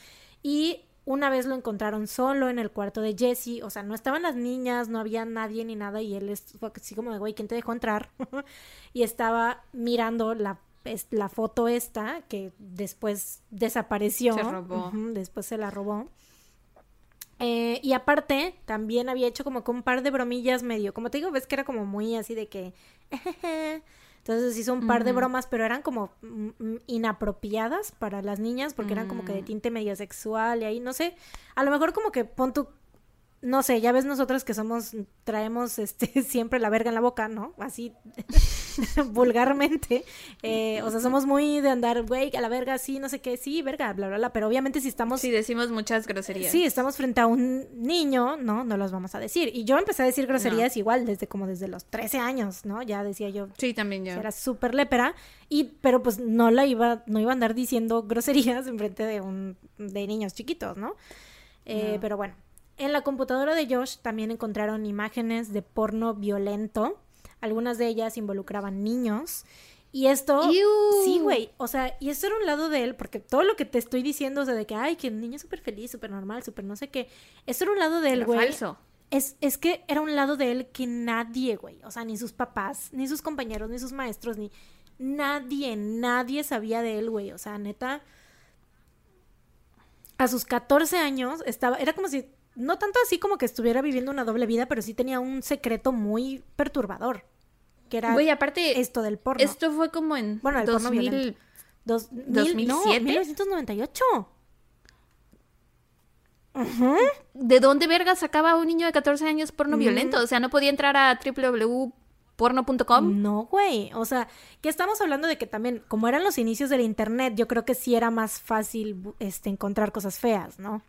Y 0.43 0.85
una 1.05 1.29
vez 1.29 1.45
lo 1.45 1.55
encontraron 1.55 2.07
solo 2.07 2.49
en 2.49 2.59
el 2.59 2.71
cuarto 2.71 3.01
de 3.01 3.15
Jessie, 3.17 3.61
o 3.63 3.69
sea, 3.69 3.83
no 3.83 3.93
estaban 3.93 4.23
las 4.23 4.35
niñas, 4.35 4.89
no 4.89 4.99
había 4.99 5.23
nadie 5.25 5.63
ni 5.63 5.75
nada 5.75 6.01
y 6.01 6.15
él 6.15 6.35
fue 6.59 6.71
así 6.75 6.95
como 6.95 7.13
de, 7.13 7.19
güey, 7.19 7.33
¿quién 7.33 7.47
te 7.47 7.55
dejó 7.55 7.73
entrar? 7.73 8.09
y 8.93 9.03
estaba 9.03 9.63
mirando 9.71 10.33
la 10.33 10.59
la 11.09 11.29
foto 11.29 11.67
esta 11.67 12.21
que 12.27 12.51
después 12.59 13.41
desapareció. 13.49 14.35
Se 14.35 14.43
robó. 14.43 14.91
Después 14.93 15.45
se 15.45 15.57
la 15.57 15.71
robó. 15.71 16.07
Eh, 17.39 17.79
y 17.83 17.93
aparte, 17.93 18.55
también 18.65 19.09
había 19.09 19.27
hecho 19.27 19.43
como 19.43 19.63
que 19.63 19.71
un 19.71 19.83
par 19.83 20.03
de 20.03 20.11
bromillas 20.11 20.63
medio, 20.63 20.93
como 20.93 21.09
te 21.09 21.17
digo, 21.17 21.31
ves 21.31 21.47
que 21.47 21.55
era 21.55 21.65
como 21.65 21.85
muy 21.85 22.15
así 22.15 22.35
de 22.35 22.47
que... 22.47 22.73
Entonces 24.27 24.57
hizo 24.57 24.73
un 24.73 24.87
par 24.87 25.03
de 25.03 25.11
bromas, 25.11 25.45
pero 25.45 25.65
eran 25.65 25.83
como 25.83 26.09
mm, 26.23 26.47
mm, 26.57 26.77
inapropiadas 26.87 27.91
para 27.91 28.23
las 28.23 28.39
niñas, 28.39 28.73
porque 28.73 28.93
eran 28.93 29.07
como 29.07 29.23
que 29.23 29.33
de 29.33 29.43
Mm. 29.43 29.45
tinte 29.45 29.69
medio 29.69 29.95
sexual 29.95 30.61
y 30.61 30.65
ahí, 30.65 30.79
no 30.79 30.93
sé, 30.93 31.15
a 31.53 31.63
lo 31.63 31.69
mejor 31.69 31.93
como 31.93 32.11
que 32.11 32.25
pon 32.25 32.51
tu, 32.51 32.67
no 33.41 33.61
sé, 33.63 33.79
ya 33.79 33.91
ves 33.91 34.05
nosotros 34.05 34.43
que 34.43 34.53
somos, 34.53 34.95
traemos 35.23 35.77
este 35.79 36.07
siempre 36.23 36.59
la 36.59 36.69
verga 36.69 36.89
en 36.89 36.95
la 36.95 37.01
boca, 37.01 37.27
¿no? 37.27 37.53
Así 37.59 37.93
vulgarmente. 39.11 40.03
Eh, 40.43 40.81
o 40.83 40.91
sea, 40.91 40.99
somos 40.99 41.25
muy 41.25 41.61
de 41.61 41.69
andar, 41.69 42.03
güey, 42.03 42.35
a 42.35 42.41
la 42.41 42.49
verga, 42.49 42.77
sí, 42.77 42.99
no 42.99 43.09
sé 43.09 43.19
qué, 43.21 43.37
sí, 43.37 43.61
verga, 43.61 43.93
bla, 43.93 44.07
bla, 44.07 44.17
bla. 44.17 44.33
Pero 44.33 44.47
obviamente 44.47 44.81
si 44.81 44.87
estamos 44.87 45.21
Sí, 45.21 45.31
decimos 45.31 45.69
muchas 45.69 46.07
groserías. 46.07 46.51
Sí, 46.51 46.63
estamos 46.65 46.97
frente 46.97 47.21
a 47.21 47.27
un 47.27 47.65
niño, 47.75 48.37
¿no? 48.37 48.63
No 48.63 48.77
los 48.77 48.91
vamos 48.91 49.15
a 49.15 49.19
decir. 49.19 49.51
Y 49.53 49.63
yo 49.65 49.77
empecé 49.77 50.03
a 50.03 50.05
decir 50.05 50.27
groserías 50.27 50.75
igual 50.77 51.05
desde 51.05 51.27
como 51.27 51.47
desde 51.47 51.67
los 51.67 51.85
13 51.85 52.17
años, 52.19 52.65
¿no? 52.65 52.81
Ya 52.81 53.03
decía 53.03 53.29
yo, 53.29 53.47
Sí, 53.57 53.73
también 53.73 54.05
yo. 54.05 54.13
era 54.13 54.31
súper 54.31 54.73
lépera. 54.75 55.15
Y, 55.49 55.75
pero 55.81 56.01
pues 56.01 56.19
no 56.19 56.49
la 56.51 56.65
iba, 56.65 57.03
no 57.05 57.19
iba 57.19 57.31
a 57.31 57.33
andar 57.33 57.53
diciendo 57.53 58.03
groserías 58.03 58.65
en 58.67 58.77
frente 58.77 59.03
de 59.03 59.21
un, 59.21 59.57
de 59.77 60.07
niños 60.07 60.33
chiquitos, 60.33 60.77
¿no? 60.77 60.95
Eh, 61.65 61.93
No. 61.95 62.01
Pero 62.01 62.17
bueno. 62.17 62.33
En 62.77 62.91
la 62.91 63.01
computadora 63.01 63.55
de 63.55 63.73
Josh 63.73 63.97
también 63.97 64.31
encontraron 64.31 64.85
imágenes 64.85 65.53
de 65.53 65.61
porno 65.61 66.13
violento. 66.13 66.99
Algunas 67.41 67.77
de 67.77 67.87
ellas 67.87 68.17
involucraban 68.17 68.83
niños. 68.83 69.45
Y 69.95 70.07
esto, 70.07 70.51
¡Iu! 70.51 70.67
sí, 71.05 71.19
güey, 71.19 71.51
o 71.55 71.67
sea, 71.69 71.95
y 72.01 72.09
esto 72.09 72.27
era 72.27 72.35
un 72.35 72.45
lado 72.45 72.67
de 72.67 72.83
él, 72.83 72.95
porque 72.95 73.21
todo 73.21 73.43
lo 73.43 73.55
que 73.55 73.63
te 73.63 73.77
estoy 73.77 74.03
diciendo, 74.03 74.41
o 74.41 74.45
sea, 74.45 74.53
de 74.53 74.65
que, 74.65 74.75
ay, 74.75 74.97
que 74.97 75.07
el 75.07 75.21
niño 75.21 75.37
es 75.37 75.43
súper 75.43 75.61
feliz, 75.61 75.89
súper 75.89 76.11
normal, 76.11 76.43
súper 76.43 76.65
no 76.65 76.75
sé 76.75 76.89
qué, 76.89 77.07
esto 77.45 77.63
era 77.63 77.71
un 77.71 77.79
lado 77.79 78.01
de 78.01 78.11
él, 78.11 78.25
güey. 78.25 78.37
falso. 78.37 78.77
Es, 79.09 79.37
es 79.39 79.57
que 79.57 79.85
era 79.87 80.01
un 80.01 80.13
lado 80.13 80.35
de 80.35 80.51
él 80.51 80.67
que 80.73 80.85
nadie, 80.85 81.55
güey, 81.55 81.81
o 81.85 81.91
sea, 81.91 82.03
ni 82.03 82.17
sus 82.17 82.33
papás, 82.33 82.89
ni 82.91 83.07
sus 83.07 83.21
compañeros, 83.21 83.69
ni 83.69 83.79
sus 83.79 83.93
maestros, 83.93 84.37
ni 84.37 84.51
nadie, 84.97 85.77
nadie 85.77 86.43
sabía 86.43 86.81
de 86.81 86.99
él, 86.99 87.09
güey, 87.09 87.31
o 87.31 87.37
sea, 87.37 87.57
neta, 87.57 88.01
a 90.17 90.27
sus 90.27 90.43
14 90.43 90.97
años 90.97 91.41
estaba, 91.45 91.77
era 91.77 91.93
como 91.93 92.09
si, 92.09 92.25
no 92.55 92.77
tanto 92.77 92.99
así 93.05 93.19
como 93.19 93.37
que 93.37 93.45
estuviera 93.45 93.81
viviendo 93.81 94.11
una 94.11 94.23
doble 94.25 94.45
vida, 94.45 94.65
pero 94.67 94.81
sí 94.81 94.93
tenía 94.93 95.19
un 95.19 95.41
secreto 95.43 95.91
muy 95.91 96.43
perturbador, 96.55 97.23
que 97.89 97.97
era 97.97 98.13
Güey, 98.13 98.29
aparte, 98.29 98.79
esto 98.79 99.01
del 99.01 99.17
porno. 99.17 99.43
esto 99.43 99.71
fue 99.71 99.91
como 99.91 100.15
en 100.17 100.39
Bueno, 100.41 100.59
el 100.59 100.65
porno 100.65 100.79
2000. 100.89 100.99
violento. 101.09 101.39
Dos, 101.85 102.11
mil- 102.11 102.25
2007. 102.33 102.99
No, 102.99 103.05
1998. 103.05 104.03
Ujú. 106.55 106.95
¿De 107.33 107.59
dónde 107.59 107.85
verga 107.87 108.15
sacaba 108.15 108.55
un 108.55 108.67
niño 108.67 108.85
de 108.87 108.93
14 108.93 109.27
años 109.27 109.51
porno 109.51 109.75
Mm. 109.75 109.79
violento? 109.79 110.23
O 110.23 110.27
sea, 110.27 110.39
no 110.39 110.49
podía 110.49 110.69
entrar 110.69 110.95
a 110.95 111.19
www.porno.com. 111.23 113.21
No, 113.21 113.43
güey. 113.51 113.91
O 113.93 114.05
sea, 114.05 114.27
que 114.61 114.69
estamos 114.69 115.01
hablando 115.01 115.27
de 115.27 115.37
que 115.37 115.47
también, 115.47 115.83
como 115.89 116.07
eran 116.07 116.23
los 116.23 116.37
inicios 116.37 116.69
del 116.69 116.81
internet, 116.81 117.33
yo 117.35 117.47
creo 117.47 117.65
que 117.65 117.75
sí 117.75 117.93
era 117.95 118.09
más 118.09 118.39
fácil 118.39 119.13
este, 119.19 119.49
encontrar 119.49 119.91
cosas 119.91 120.17
feas, 120.19 120.57
¿no? 120.59 120.81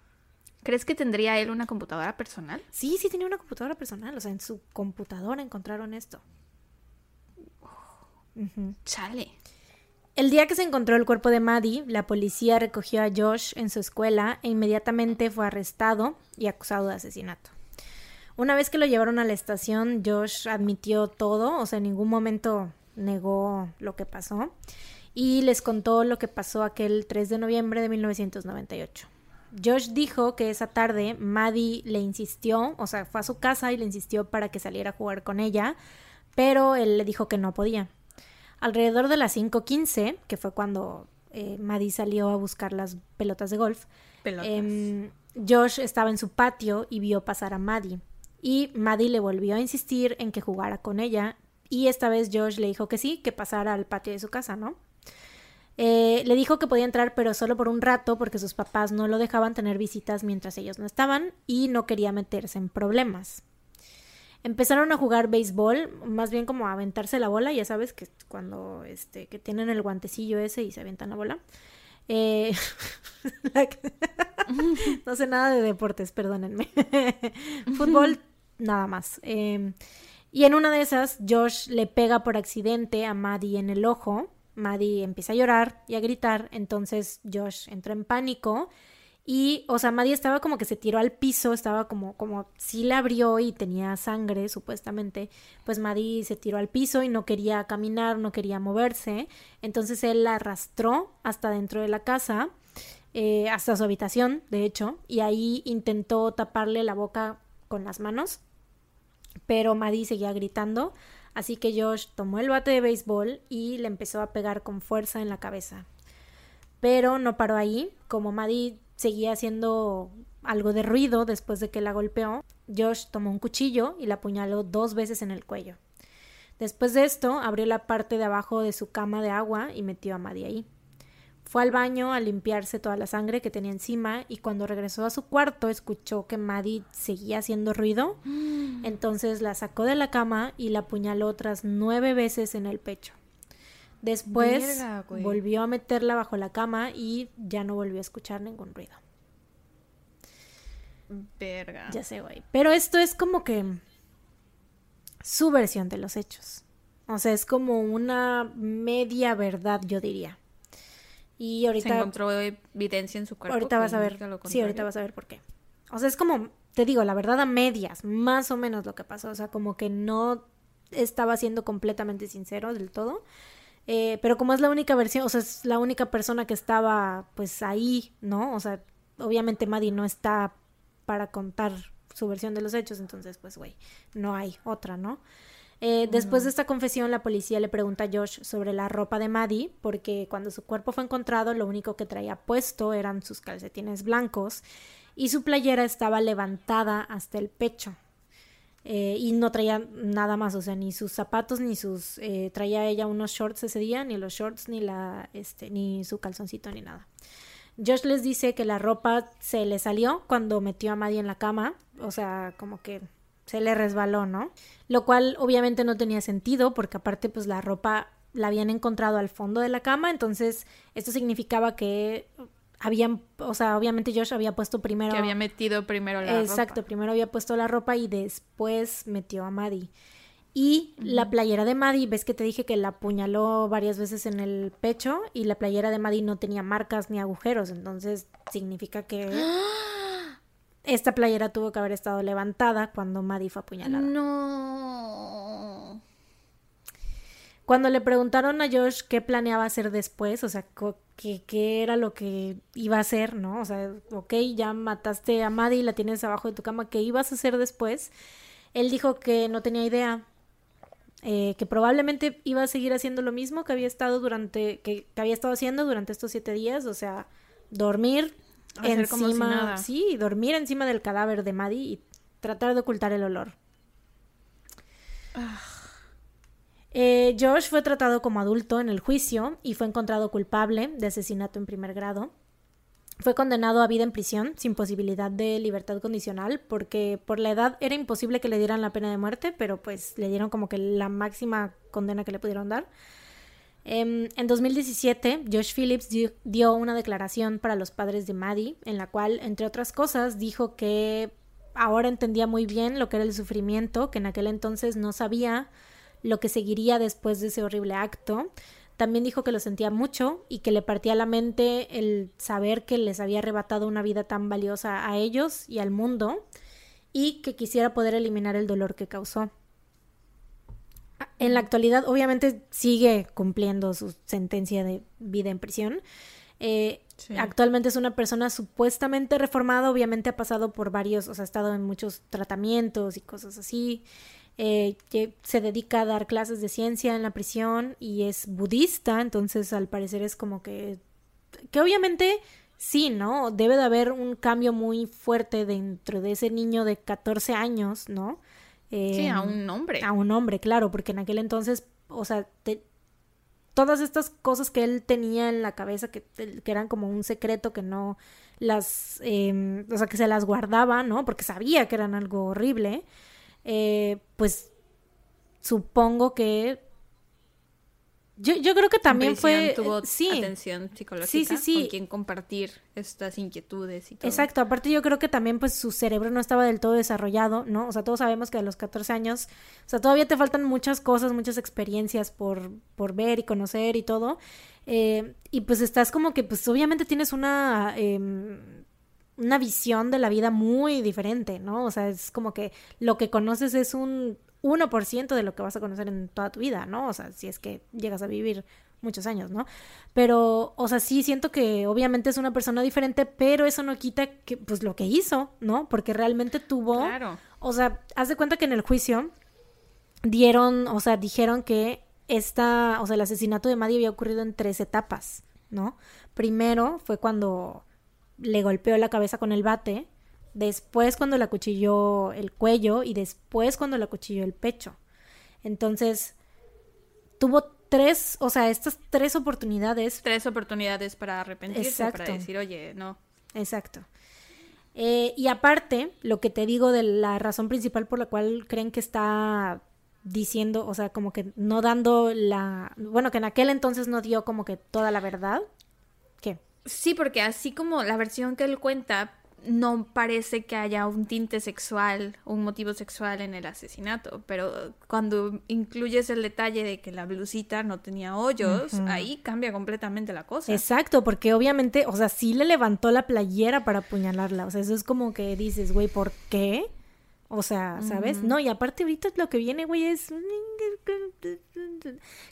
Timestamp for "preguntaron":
248.01-248.63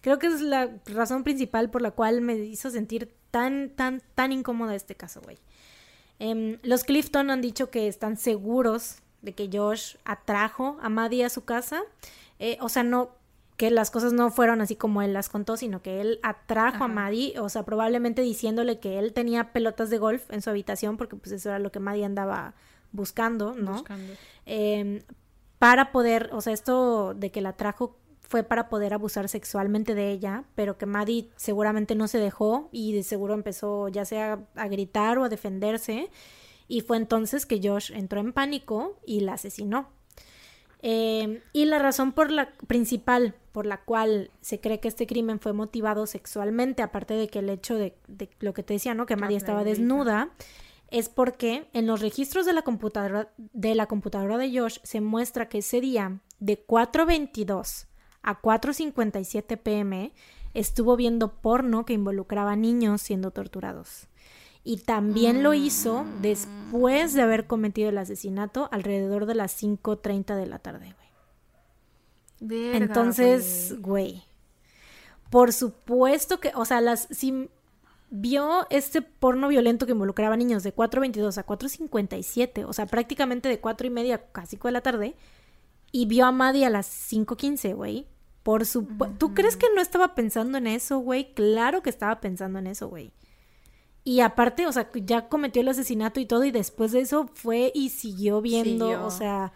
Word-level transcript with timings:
Creo 0.03 0.19
que 0.21 0.29
es 0.29 0.41
la 0.41 0.71
razón 0.87 1.25
principal 1.25 1.69
por 1.71 1.83
la 1.83 1.91
cual 1.91 2.21
me 2.21 2.37
hizo 2.37 2.71
sentir 2.71 3.13
tan, 3.33 3.71
tan, 3.71 4.03
tan 4.15 4.31
incómoda 4.31 4.75
este 4.77 4.95
caso, 4.95 5.21
güey. 5.21 5.39
Em, 6.25 6.59
los 6.63 6.85
Clifton 6.85 7.29
han 7.29 7.43
dicho 7.43 7.71
que 7.71 7.87
están 7.87 8.17
seguros 8.17 8.97
de 9.21 9.35
que 9.35 9.51
Josh 9.53 9.97
atrajo 10.07 10.79
a 10.81 10.89
Maddie 10.89 11.25
a 11.25 11.29
su 11.29 11.45
casa. 11.45 11.83
eh, 12.39 12.57
o 12.61 12.69
sea, 12.71 12.83
no, 12.83 13.11
que 13.59 13.71
las 13.71 13.91
cosas 13.91 14.13
no 14.15 14.31
fueron 14.31 14.63
así 14.63 14.75
como 14.75 15.03
él 15.03 15.13
las 15.13 15.29
contó, 15.29 15.57
sino 15.59 15.83
que 15.83 16.01
él 16.01 16.19
atrajo 16.23 16.85
a 16.85 16.89
Maddie, 16.89 17.39
o 17.39 17.49
sea, 17.49 17.63
probablemente 17.63 18.23
diciéndole 18.23 18.81
que 18.81 18.99
él 18.99 19.13
tenía 19.13 19.53
pelotas 19.53 19.91
de 19.91 19.99
golf 19.99 20.29
en 20.31 20.41
su 20.41 20.49
habitación, 20.49 20.97
porque 20.97 21.15
pues 21.15 21.31
eso 21.31 21.51
era 21.51 21.59
lo 21.59 21.71
que 21.71 21.79
Maddie 21.79 22.07
andaba 22.07 22.55
buscando, 22.91 23.55
¿no? 23.55 23.73
Buscando. 23.75 24.15
Em, 24.47 25.03
para 25.59 25.93
poder, 25.93 26.31
o 26.33 26.41
sea, 26.41 26.55
esto 26.55 27.15
de 27.15 27.31
que 27.31 27.43
la 27.43 27.51
atrajo 27.51 27.97
fue 28.29 28.43
para 28.43 28.69
poder 28.69 28.95
abusar 28.95 29.29
sexualmente 29.29 29.95
de 29.95 30.11
ella, 30.11 30.45
pero 30.55 30.79
que 30.79 30.87
Maddie 30.87 31.31
seguramente 31.37 31.95
no 31.95 32.09
se 32.09 32.19
dejó 32.19 32.69
y 32.73 32.93
de 32.93 33.03
seguro 33.03 33.35
empezó 33.35 33.89
ya 33.89 34.05
sea 34.05 34.41
a 34.55 34.69
gritar 34.69 35.19
o 35.19 35.25
a 35.25 35.29
defenderse. 35.29 36.11
Y 36.67 36.81
fue 36.81 36.97
entonces 36.97 37.45
que 37.45 37.61
Josh 37.63 37.93
entró 37.93 38.21
en 38.21 38.33
pánico 38.33 38.99
y 39.07 39.21
la 39.21 39.35
asesinó. 39.35 39.91
Em, 40.81 41.41
y 41.53 41.67
la 41.67 41.79
razón 41.79 42.13
por 42.13 42.31
la 42.31 42.53
principal 42.67 43.35
por 43.53 43.67
la 43.67 43.85
cual 43.85 44.31
se 44.41 44.61
cree 44.61 44.81
que 44.81 44.89
este 44.89 45.07
crimen 45.07 45.39
fue 45.39 45.53
motivado 45.53 46.07
sexualmente, 46.07 46.83
aparte 46.83 47.15
de 47.15 47.29
que 47.29 47.39
el 47.39 47.49
hecho 47.49 47.77
de, 47.77 47.97
lo 48.41 48.53
que 48.53 48.65
te 48.65 48.75
decía, 48.75 48.95
¿no? 48.95 49.07
Que 49.07 49.17
Maddie 49.17 49.37
estaba 49.37 49.63
desnuda, 49.63 50.31
es 50.91 51.09
porque 51.09 51.69
en 51.73 51.87
los 51.87 52.01
registros 52.01 52.47
de 52.47 52.53
la 52.53 52.63
computadora 52.63 53.33
de 53.37 53.75
la 53.75 53.87
computadora 53.87 54.39
de 54.39 54.59
Josh 54.59 54.79
se 54.83 55.01
muestra 55.01 55.49
que 55.49 55.59
ese 55.59 55.81
día 55.81 56.21
de 56.41 56.67
4:22 56.67 57.87
a 58.25 58.41
4:57 58.41 59.57
pm 59.57 60.13
estuvo 60.55 60.97
viendo 60.97 61.33
porno 61.33 61.85
que 61.85 61.93
involucraba 61.93 62.57
niños 62.57 63.03
siendo 63.03 63.31
torturados 63.31 64.09
y 64.65 64.79
también 64.79 65.43
lo 65.43 65.53
hizo 65.53 66.07
después 66.23 67.13
de 67.13 67.23
haber 67.23 67.47
cometido 67.47 67.91
el 67.91 67.99
asesinato 67.99 68.69
alrededor 68.73 69.27
de 69.27 69.35
las 69.35 69.63
5.30 69.63 70.37
de 70.37 70.47
la 70.47 70.59
tarde, 70.59 70.95
güey. 72.41 72.75
Entonces, 72.75 73.77
güey. 73.81 74.25
Por 75.29 75.53
supuesto 75.53 76.41
que, 76.41 76.53
o 76.55 76.65
sea, 76.65 76.81
las 76.81 77.09
si 77.11 77.51
vio 78.11 78.67
este 78.71 79.03
porno 79.03 79.49
violento 79.49 79.87
que 79.87 79.93
involucraba 79.93 80.37
niños 80.37 80.63
de 80.63 80.75
4.22 80.75 81.37
a 81.37 81.47
4.57, 81.47 82.65
o 82.67 82.73
sea, 82.73 82.87
prácticamente 82.87 83.49
de 83.49 83.61
4 83.61 83.87
y 83.87 83.91
media 83.91 84.25
a 84.33 84.47
5 84.47 84.69
de 84.69 84.73
la 84.73 84.81
tarde, 84.81 85.15
y 85.93 86.07
vio 86.07 86.25
a 86.25 86.33
Maddie 86.33 86.65
a 86.65 86.71
las 86.71 86.87
5.15, 87.13 87.75
güey. 87.75 88.07
Por 88.45 88.67
supuesto. 88.67 89.17
¿Tú 89.19 89.35
crees 89.35 89.57
que 89.57 89.67
no 89.75 89.81
estaba 89.81 90.15
pensando 90.15 90.59
en 90.59 90.69
eso, 90.69 90.99
güey? 90.99 91.33
Claro 91.35 91.83
que 91.83 91.91
estaba 91.91 92.21
pensando 92.21 92.61
en 92.61 92.69
eso, 92.69 92.89
güey. 92.89 93.13
Y 94.05 94.21
aparte, 94.21 94.67
o 94.67 94.73
sea, 94.73 94.91
ya 94.95 95.29
cometió 95.29 95.63
el 95.63 95.69
asesinato 95.69 96.21
y 96.21 96.27
todo, 96.27 96.45
y 96.45 96.51
después 96.51 96.93
de 96.93 97.01
eso 97.01 97.27
fue 97.33 97.73
y 97.75 97.89
siguió 97.89 98.43
viendo, 98.43 99.03
o 99.03 99.11
sea, 99.11 99.55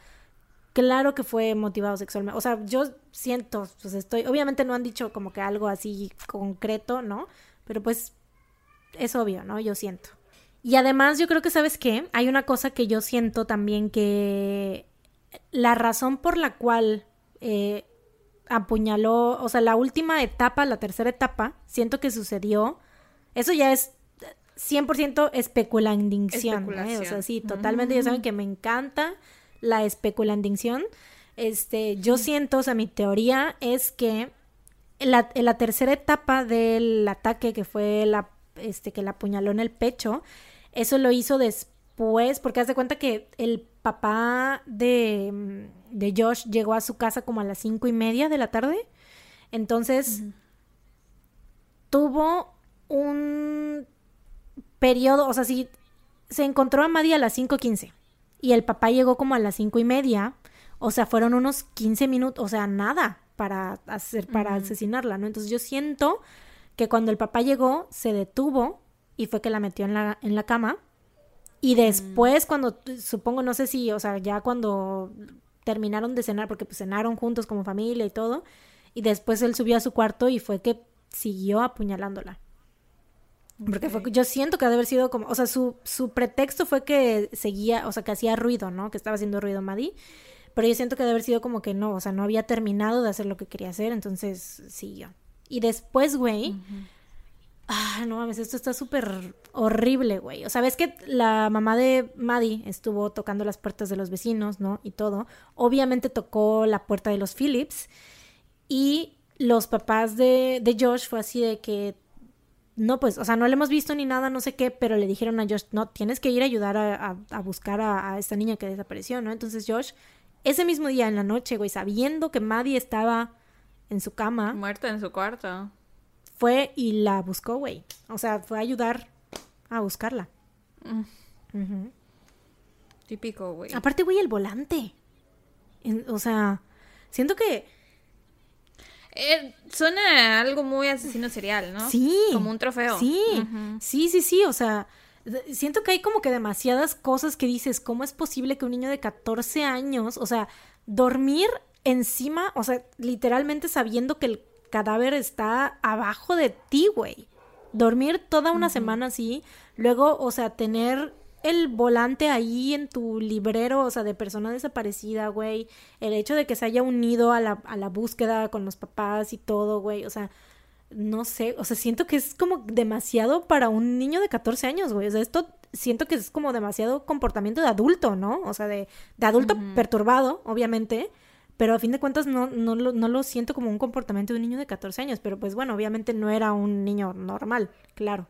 claro 0.73 1.15
que 1.15 1.23
fue 1.23 1.55
motivado 1.55 1.99
sexualmente. 1.99 2.39
O 2.39 2.41
sea, 2.41 2.65
yo 2.65 2.85
siento, 3.11 3.69
pues 3.83 3.93
estoy, 3.93 4.25
obviamente 4.25 4.65
no 4.65 4.73
han 4.73 4.83
dicho 4.83 5.13
como 5.13 5.35
que 5.35 5.43
algo 5.43 5.69
así 5.69 6.11
concreto, 6.27 7.03
¿no? 7.03 7.29
Pero 7.67 7.83
pues 7.83 8.15
es 8.99 9.15
obvio, 9.17 9.45
¿no? 9.45 9.61
Yo 9.61 9.75
siento. 9.75 10.09
Y 10.63 10.77
además 10.77 11.19
yo 11.19 11.29
creo 11.29 11.43
que, 11.43 11.51
¿sabes 11.51 11.77
qué? 11.77 12.09
Hay 12.15 12.27
una 12.27 12.45
cosa 12.45 12.71
que 12.71 12.87
yo 12.87 13.03
siento 13.03 13.45
también 13.45 13.91
que 13.91 14.87
la 15.51 15.75
razón 15.75 16.17
por 16.17 16.39
la 16.39 16.57
cual 16.57 17.05
eh, 17.41 17.85
apuñaló, 18.49 19.43
o 19.43 19.49
sea, 19.49 19.61
la 19.61 19.77
última 19.77 20.23
etapa, 20.23 20.65
la 20.65 20.79
tercera 20.79 21.11
etapa, 21.11 21.55
siento 21.67 22.01
que 22.01 22.11
sucedió, 22.11 22.79
eso 23.35 23.53
ya 23.53 23.73
es 23.73 23.93
100% 24.57 25.31
especulandinción, 25.33 26.73
¿eh? 26.79 26.99
o 26.99 27.05
sea, 27.05 27.23
sí, 27.23 27.41
totalmente, 27.41 27.95
ya 27.95 28.03
saben 28.03 28.23
que 28.23 28.33
me 28.33 28.43
encanta 28.43 29.15
la 29.61 29.85
especulandinción. 29.85 30.85
Este, 31.37 31.97
yo 31.97 32.19
siento, 32.19 32.59
o 32.59 32.63
sea, 32.63 32.75
mi 32.75 32.89
teoría 32.89 33.57
es 33.61 33.93
que 33.93 34.31
en 34.99 35.11
la, 35.13 35.31
la, 35.35 35.57
tercera 35.57 35.93
etapa 35.93 36.45
del 36.45 37.07
ataque, 37.07 37.53
que 37.53 37.65
fue 37.65 38.05
la, 38.07 38.31
este, 38.57 38.93
que 38.93 39.03
la 39.03 39.13
apuñaló 39.13 39.53
en 39.53 39.61
el 39.61 39.71
pecho, 39.71 40.25
eso 40.73 40.99
lo 40.99 41.13
hizo 41.13 41.39
después, 41.39 42.41
porque 42.41 42.61
haz 42.61 42.67
de 42.67 42.75
cuenta 42.75 42.97
que 42.97 43.29
el 43.39 43.67
papá 43.83 44.63
de, 44.67 45.69
de 45.91 46.15
Josh 46.17 46.45
llegó 46.45 46.75
a 46.75 46.81
su 46.81 46.97
casa 46.97 47.23
como 47.23 47.41
a 47.41 47.45
las 47.45 47.59
cinco 47.59 47.87
y 47.87 47.93
media 47.93 48.29
de 48.29 48.39
la 48.39 48.51
tarde, 48.51 48.77
entonces 49.51 50.23
tuvo 51.91 52.55
un 52.89 53.87
periodo, 54.79 55.29
o 55.29 55.33
sea, 55.33 55.45
si 55.45 55.69
se 56.29 56.45
encontró 56.45 56.83
a 56.83 56.89
Maddie 56.89 57.15
a 57.15 57.19
las 57.19 57.37
5.15 57.39 57.93
y 58.41 58.53
el 58.53 58.65
papá 58.65 58.91
llegó 58.91 59.17
como 59.17 59.35
a 59.35 59.39
las 59.39 59.57
cinco 59.57 59.79
y 59.79 59.85
media, 59.85 60.35
o 60.79 60.91
sea, 60.91 61.07
fueron 61.07 61.35
unos 61.35 61.65
15 61.65 62.09
minutos, 62.09 62.45
o 62.45 62.49
sea, 62.49 62.67
nada 62.67 63.21
para 63.37 63.81
hacer, 63.87 64.27
para 64.27 64.55
asesinarla, 64.55 65.19
¿no? 65.19 65.27
Entonces 65.27 65.51
yo 65.51 65.59
siento 65.59 66.21
que 66.77 66.89
cuando 66.89 67.11
el 67.11 67.17
papá 67.17 67.41
llegó, 67.41 67.89
se 67.91 68.13
detuvo 68.13 68.81
y 69.17 69.27
fue 69.27 69.41
que 69.41 69.51
la 69.51 69.61
metió 69.61 69.85
en 69.85 69.95
la, 69.95 70.19
en 70.23 70.35
la 70.35 70.45
cama. 70.45 70.77
Y 71.61 71.75
después, 71.75 72.47
cuando, 72.47 72.79
supongo, 73.01 73.43
no 73.43 73.53
sé 73.53 73.67
si, 73.67 73.91
o 73.91 73.99
sea, 73.99 74.19
ya 74.19 74.41
cuando 74.43 75.13
terminaron 75.69 76.15
de 76.15 76.23
cenar, 76.23 76.49
porque 76.49 76.65
pues 76.65 76.79
cenaron 76.79 77.15
juntos 77.15 77.45
como 77.45 77.63
familia 77.63 78.07
y 78.07 78.11
todo, 78.11 78.43
y 78.95 79.03
después 79.03 79.43
él 79.43 79.55
subió 79.55 79.77
a 79.77 79.81
su 79.81 79.93
cuarto 79.93 80.31
y 80.31 80.39
fue 80.39 80.63
que 80.63 80.81
siguió 81.11 81.61
apuñalándola. 81.61 82.39
Porque 83.63 83.91
fue, 83.91 84.01
yo 84.11 84.25
siento 84.25 84.57
que 84.57 84.65
ha 84.65 84.69
de 84.71 84.77
haber 84.77 84.87
sido 84.87 85.11
como, 85.11 85.27
o 85.27 85.35
sea, 85.35 85.47
su, 85.47 85.77
su 85.83 86.15
pretexto 86.15 86.65
fue 86.65 86.85
que 86.85 87.29
seguía, 87.35 87.87
o 87.87 87.93
sea, 87.93 88.03
que 88.03 88.13
hacía 88.13 88.35
ruido, 88.35 88.71
¿no? 88.71 88.91
Que 88.91 88.97
estaba 88.97 89.17
haciendo 89.17 89.43
ruido 89.43 89.61
Maddie. 89.61 89.93
Pero 90.55 90.69
yo 90.69 90.75
siento 90.75 90.97
que 90.97 91.03
ha 91.03 91.07
de 91.07 91.11
haber 91.11 91.23
sido 91.23 91.43
como 91.43 91.61
que 91.61 91.75
no, 91.75 91.93
o 91.93 92.01
sea, 92.01 92.13
no 92.13 92.23
había 92.23 92.45
terminado 92.45 93.03
de 93.03 93.11
hacer 93.11 93.27
lo 93.27 93.37
que 93.37 93.45
quería 93.45 93.69
hacer, 93.69 93.93
entonces 93.93 94.63
siguió. 94.71 95.13
Y 95.51 95.61
después, 95.61 96.17
güey, 96.17 96.57
ah, 97.69 98.05
no 98.07 98.17
mames, 98.17 98.39
esto 98.39 98.57
está 98.57 98.73
súper 98.73 99.35
horrible, 99.53 100.19
güey. 100.19 100.45
O 100.45 100.51
sea, 100.51 100.63
ves 100.63 100.77
que 100.77 100.95
la 101.07 101.51
mamá 101.51 101.77
de 101.77 102.13
Maddie 102.17 102.63
estuvo 102.67 103.13
tocando 103.13 103.45
las 103.45 103.59
puertas 103.59 103.89
de 103.89 103.97
los 103.97 104.11
vecinos, 104.11 104.59
¿no? 104.59 104.81
Y 104.83 104.93
todo. 104.93 105.27
Obviamente 105.55 106.11
tocó 106.11 106.67
la 106.67 106.87
puerta 106.87 107.11
de 107.11 107.19
los 107.19 107.35
Phillips. 107.35 107.89
Y 108.69 109.19
los 109.39 109.67
papás 109.67 110.17
de, 110.17 110.61
de 110.63 110.77
Josh 110.79 111.07
fue 111.07 111.21
así 111.21 111.41
de 111.41 111.61
que 111.61 111.95
no, 112.79 113.01
pues, 113.01 113.19
o 113.19 113.25
sea, 113.25 113.37
no 113.37 113.47
le 113.47 113.55
hemos 113.55 113.69
visto 113.69 113.95
ni 113.95 114.07
nada, 114.07 114.31
no 114.31 114.41
sé 114.41 114.55
qué, 114.55 114.71
pero 114.71 114.97
le 114.97 115.07
dijeron 115.07 115.41
a 115.41 115.47
Josh, 115.49 115.65
no, 115.73 115.89
tienes 115.89 116.21
que 116.21 116.31
ir 116.31 116.43
a 116.43 116.45
ayudar 116.45 116.77
a, 116.77 117.41
buscar 117.41 117.81
a, 117.81 118.19
esta 118.19 118.37
niña 118.37 118.57
que 118.57 118.67
desapareció, 118.67 119.21
¿no? 119.21 119.33
Entonces 119.33 119.65
Josh, 119.67 119.93
ese 120.45 120.65
mismo 120.65 120.87
día 120.89 121.09
en 121.09 121.17
la 121.17 121.25
noche, 121.25 121.57
güey, 121.57 121.71
sabiendo 121.71 122.31
que 122.31 122.41
Maddie 122.41 122.77
estaba 122.77 123.33
en 123.91 124.01
su 124.01 124.15
cama. 124.15 124.55
Muerta 124.55 124.89
en 124.89 125.01
su 125.01 125.11
cuarto. 125.11 125.71
Fue 126.39 126.73
y 126.77 126.93
la 126.93 127.21
buscó, 127.23 127.57
güey. 127.57 127.85
O 128.09 128.17
sea, 128.17 128.41
fue 128.41 128.59
a 128.59 128.63
ayudar 128.63 129.09
a 129.69 129.81
buscarla. 129.81 130.29
Mm. 130.85 131.87
Típico, 133.07 133.53
güey. 133.55 133.75
Aparte, 133.75 134.05
güey, 134.05 134.19
el 134.19 134.29
volante. 134.29 134.95
o 136.09 136.19
sea, 136.19 136.63
siento 137.11 137.35
que 137.37 137.67
eh, 139.21 139.53
suena 139.73 140.41
algo 140.41 140.63
muy 140.63 140.87
asesino 140.87 141.29
serial, 141.29 141.73
¿no? 141.73 141.91
Sí. 141.91 142.17
Como 142.33 142.51
un 142.51 142.59
trofeo. 142.59 142.99
Sí, 143.01 143.21
sí, 143.81 144.09
sí, 144.09 144.23
sí, 144.23 144.45
o 144.45 144.53
sea, 144.53 144.87
siento 145.53 145.83
que 145.83 145.91
hay 145.91 146.01
como 146.01 146.21
que 146.21 146.31
demasiadas 146.31 146.95
cosas 146.95 147.37
que 147.37 147.47
dices, 147.47 147.81
¿cómo 147.81 148.05
es 148.05 148.13
posible 148.13 148.57
que 148.57 148.65
un 148.65 148.71
niño 148.71 148.89
de 148.89 149.01
14 149.01 149.65
años, 149.65 150.19
o 150.19 150.27
sea, 150.27 150.49
dormir 150.87 151.49
encima, 151.83 152.53
o 152.55 152.63
sea, 152.63 152.85
literalmente 152.97 153.67
sabiendo 153.67 154.19
que 154.19 154.27
el 154.27 154.45
cadáver 154.71 155.15
está 155.15 155.79
abajo 155.83 156.37
de 156.37 156.51
ti, 156.51 156.89
güey? 156.95 157.29
Dormir 157.73 158.21
toda 158.29 158.53
una 158.53 158.71
semana 158.71 159.07
así, 159.07 159.43
luego, 159.77 160.17
o 160.19 160.31
sea, 160.31 160.51
tener 160.51 161.15
el 161.43 161.69
volante 161.69 162.31
ahí 162.31 162.75
en 162.75 162.89
tu 162.89 163.21
librero, 163.21 163.83
o 163.83 163.91
sea, 163.91 164.03
de 164.03 164.15
persona 164.15 164.51
desaparecida, 164.51 165.29
güey. 165.29 165.69
El 166.01 166.13
hecho 166.13 166.35
de 166.35 166.47
que 166.47 166.57
se 166.57 166.65
haya 166.65 166.83
unido 166.83 167.33
a 167.33 167.41
la, 167.41 167.63
a 167.65 167.77
la 167.77 167.89
búsqueda 167.89 168.49
con 168.49 168.65
los 168.65 168.77
papás 168.77 169.33
y 169.33 169.39
todo, 169.39 169.81
güey. 169.81 170.05
O 170.05 170.11
sea, 170.11 170.31
no 170.91 171.25
sé, 171.25 171.55
o 171.59 171.65
sea, 171.65 171.77
siento 171.77 172.07
que 172.07 172.17
es 172.17 172.35
como 172.35 172.59
demasiado 172.59 173.47
para 173.47 173.69
un 173.69 173.99
niño 173.99 174.21
de 174.21 174.29
14 174.29 174.67
años, 174.67 174.93
güey. 174.93 175.07
O 175.09 175.11
sea, 175.11 175.21
esto 175.21 175.49
siento 175.73 176.07
que 176.07 176.15
es 176.15 176.31
como 176.31 176.53
demasiado 176.53 177.05
comportamiento 177.05 177.61
de 177.61 177.69
adulto, 177.69 178.17
¿no? 178.17 178.41
O 178.45 178.55
sea, 178.55 178.67
de, 178.67 178.89
de 179.17 179.27
adulto 179.27 179.57
perturbado, 179.75 180.43
obviamente. 180.45 181.11
Pero 181.59 181.75
a 181.75 181.79
fin 181.79 181.91
de 181.93 181.99
cuentas 181.99 182.27
no, 182.27 182.47
no, 182.47 182.77
lo, 182.77 182.93
no 182.93 183.09
lo 183.09 183.23
siento 183.25 183.53
como 183.53 183.69
un 183.69 183.79
comportamiento 183.79 184.33
de 184.33 184.39
un 184.39 184.43
niño 184.43 184.59
de 184.59 184.67
14 184.67 185.03
años. 185.03 185.19
Pero 185.19 185.39
pues 185.39 185.55
bueno, 185.55 185.75
obviamente 185.75 186.15
no 186.15 186.31
era 186.31 186.53
un 186.53 186.85
niño 186.85 187.13
normal, 187.13 187.69
claro. 187.95 188.29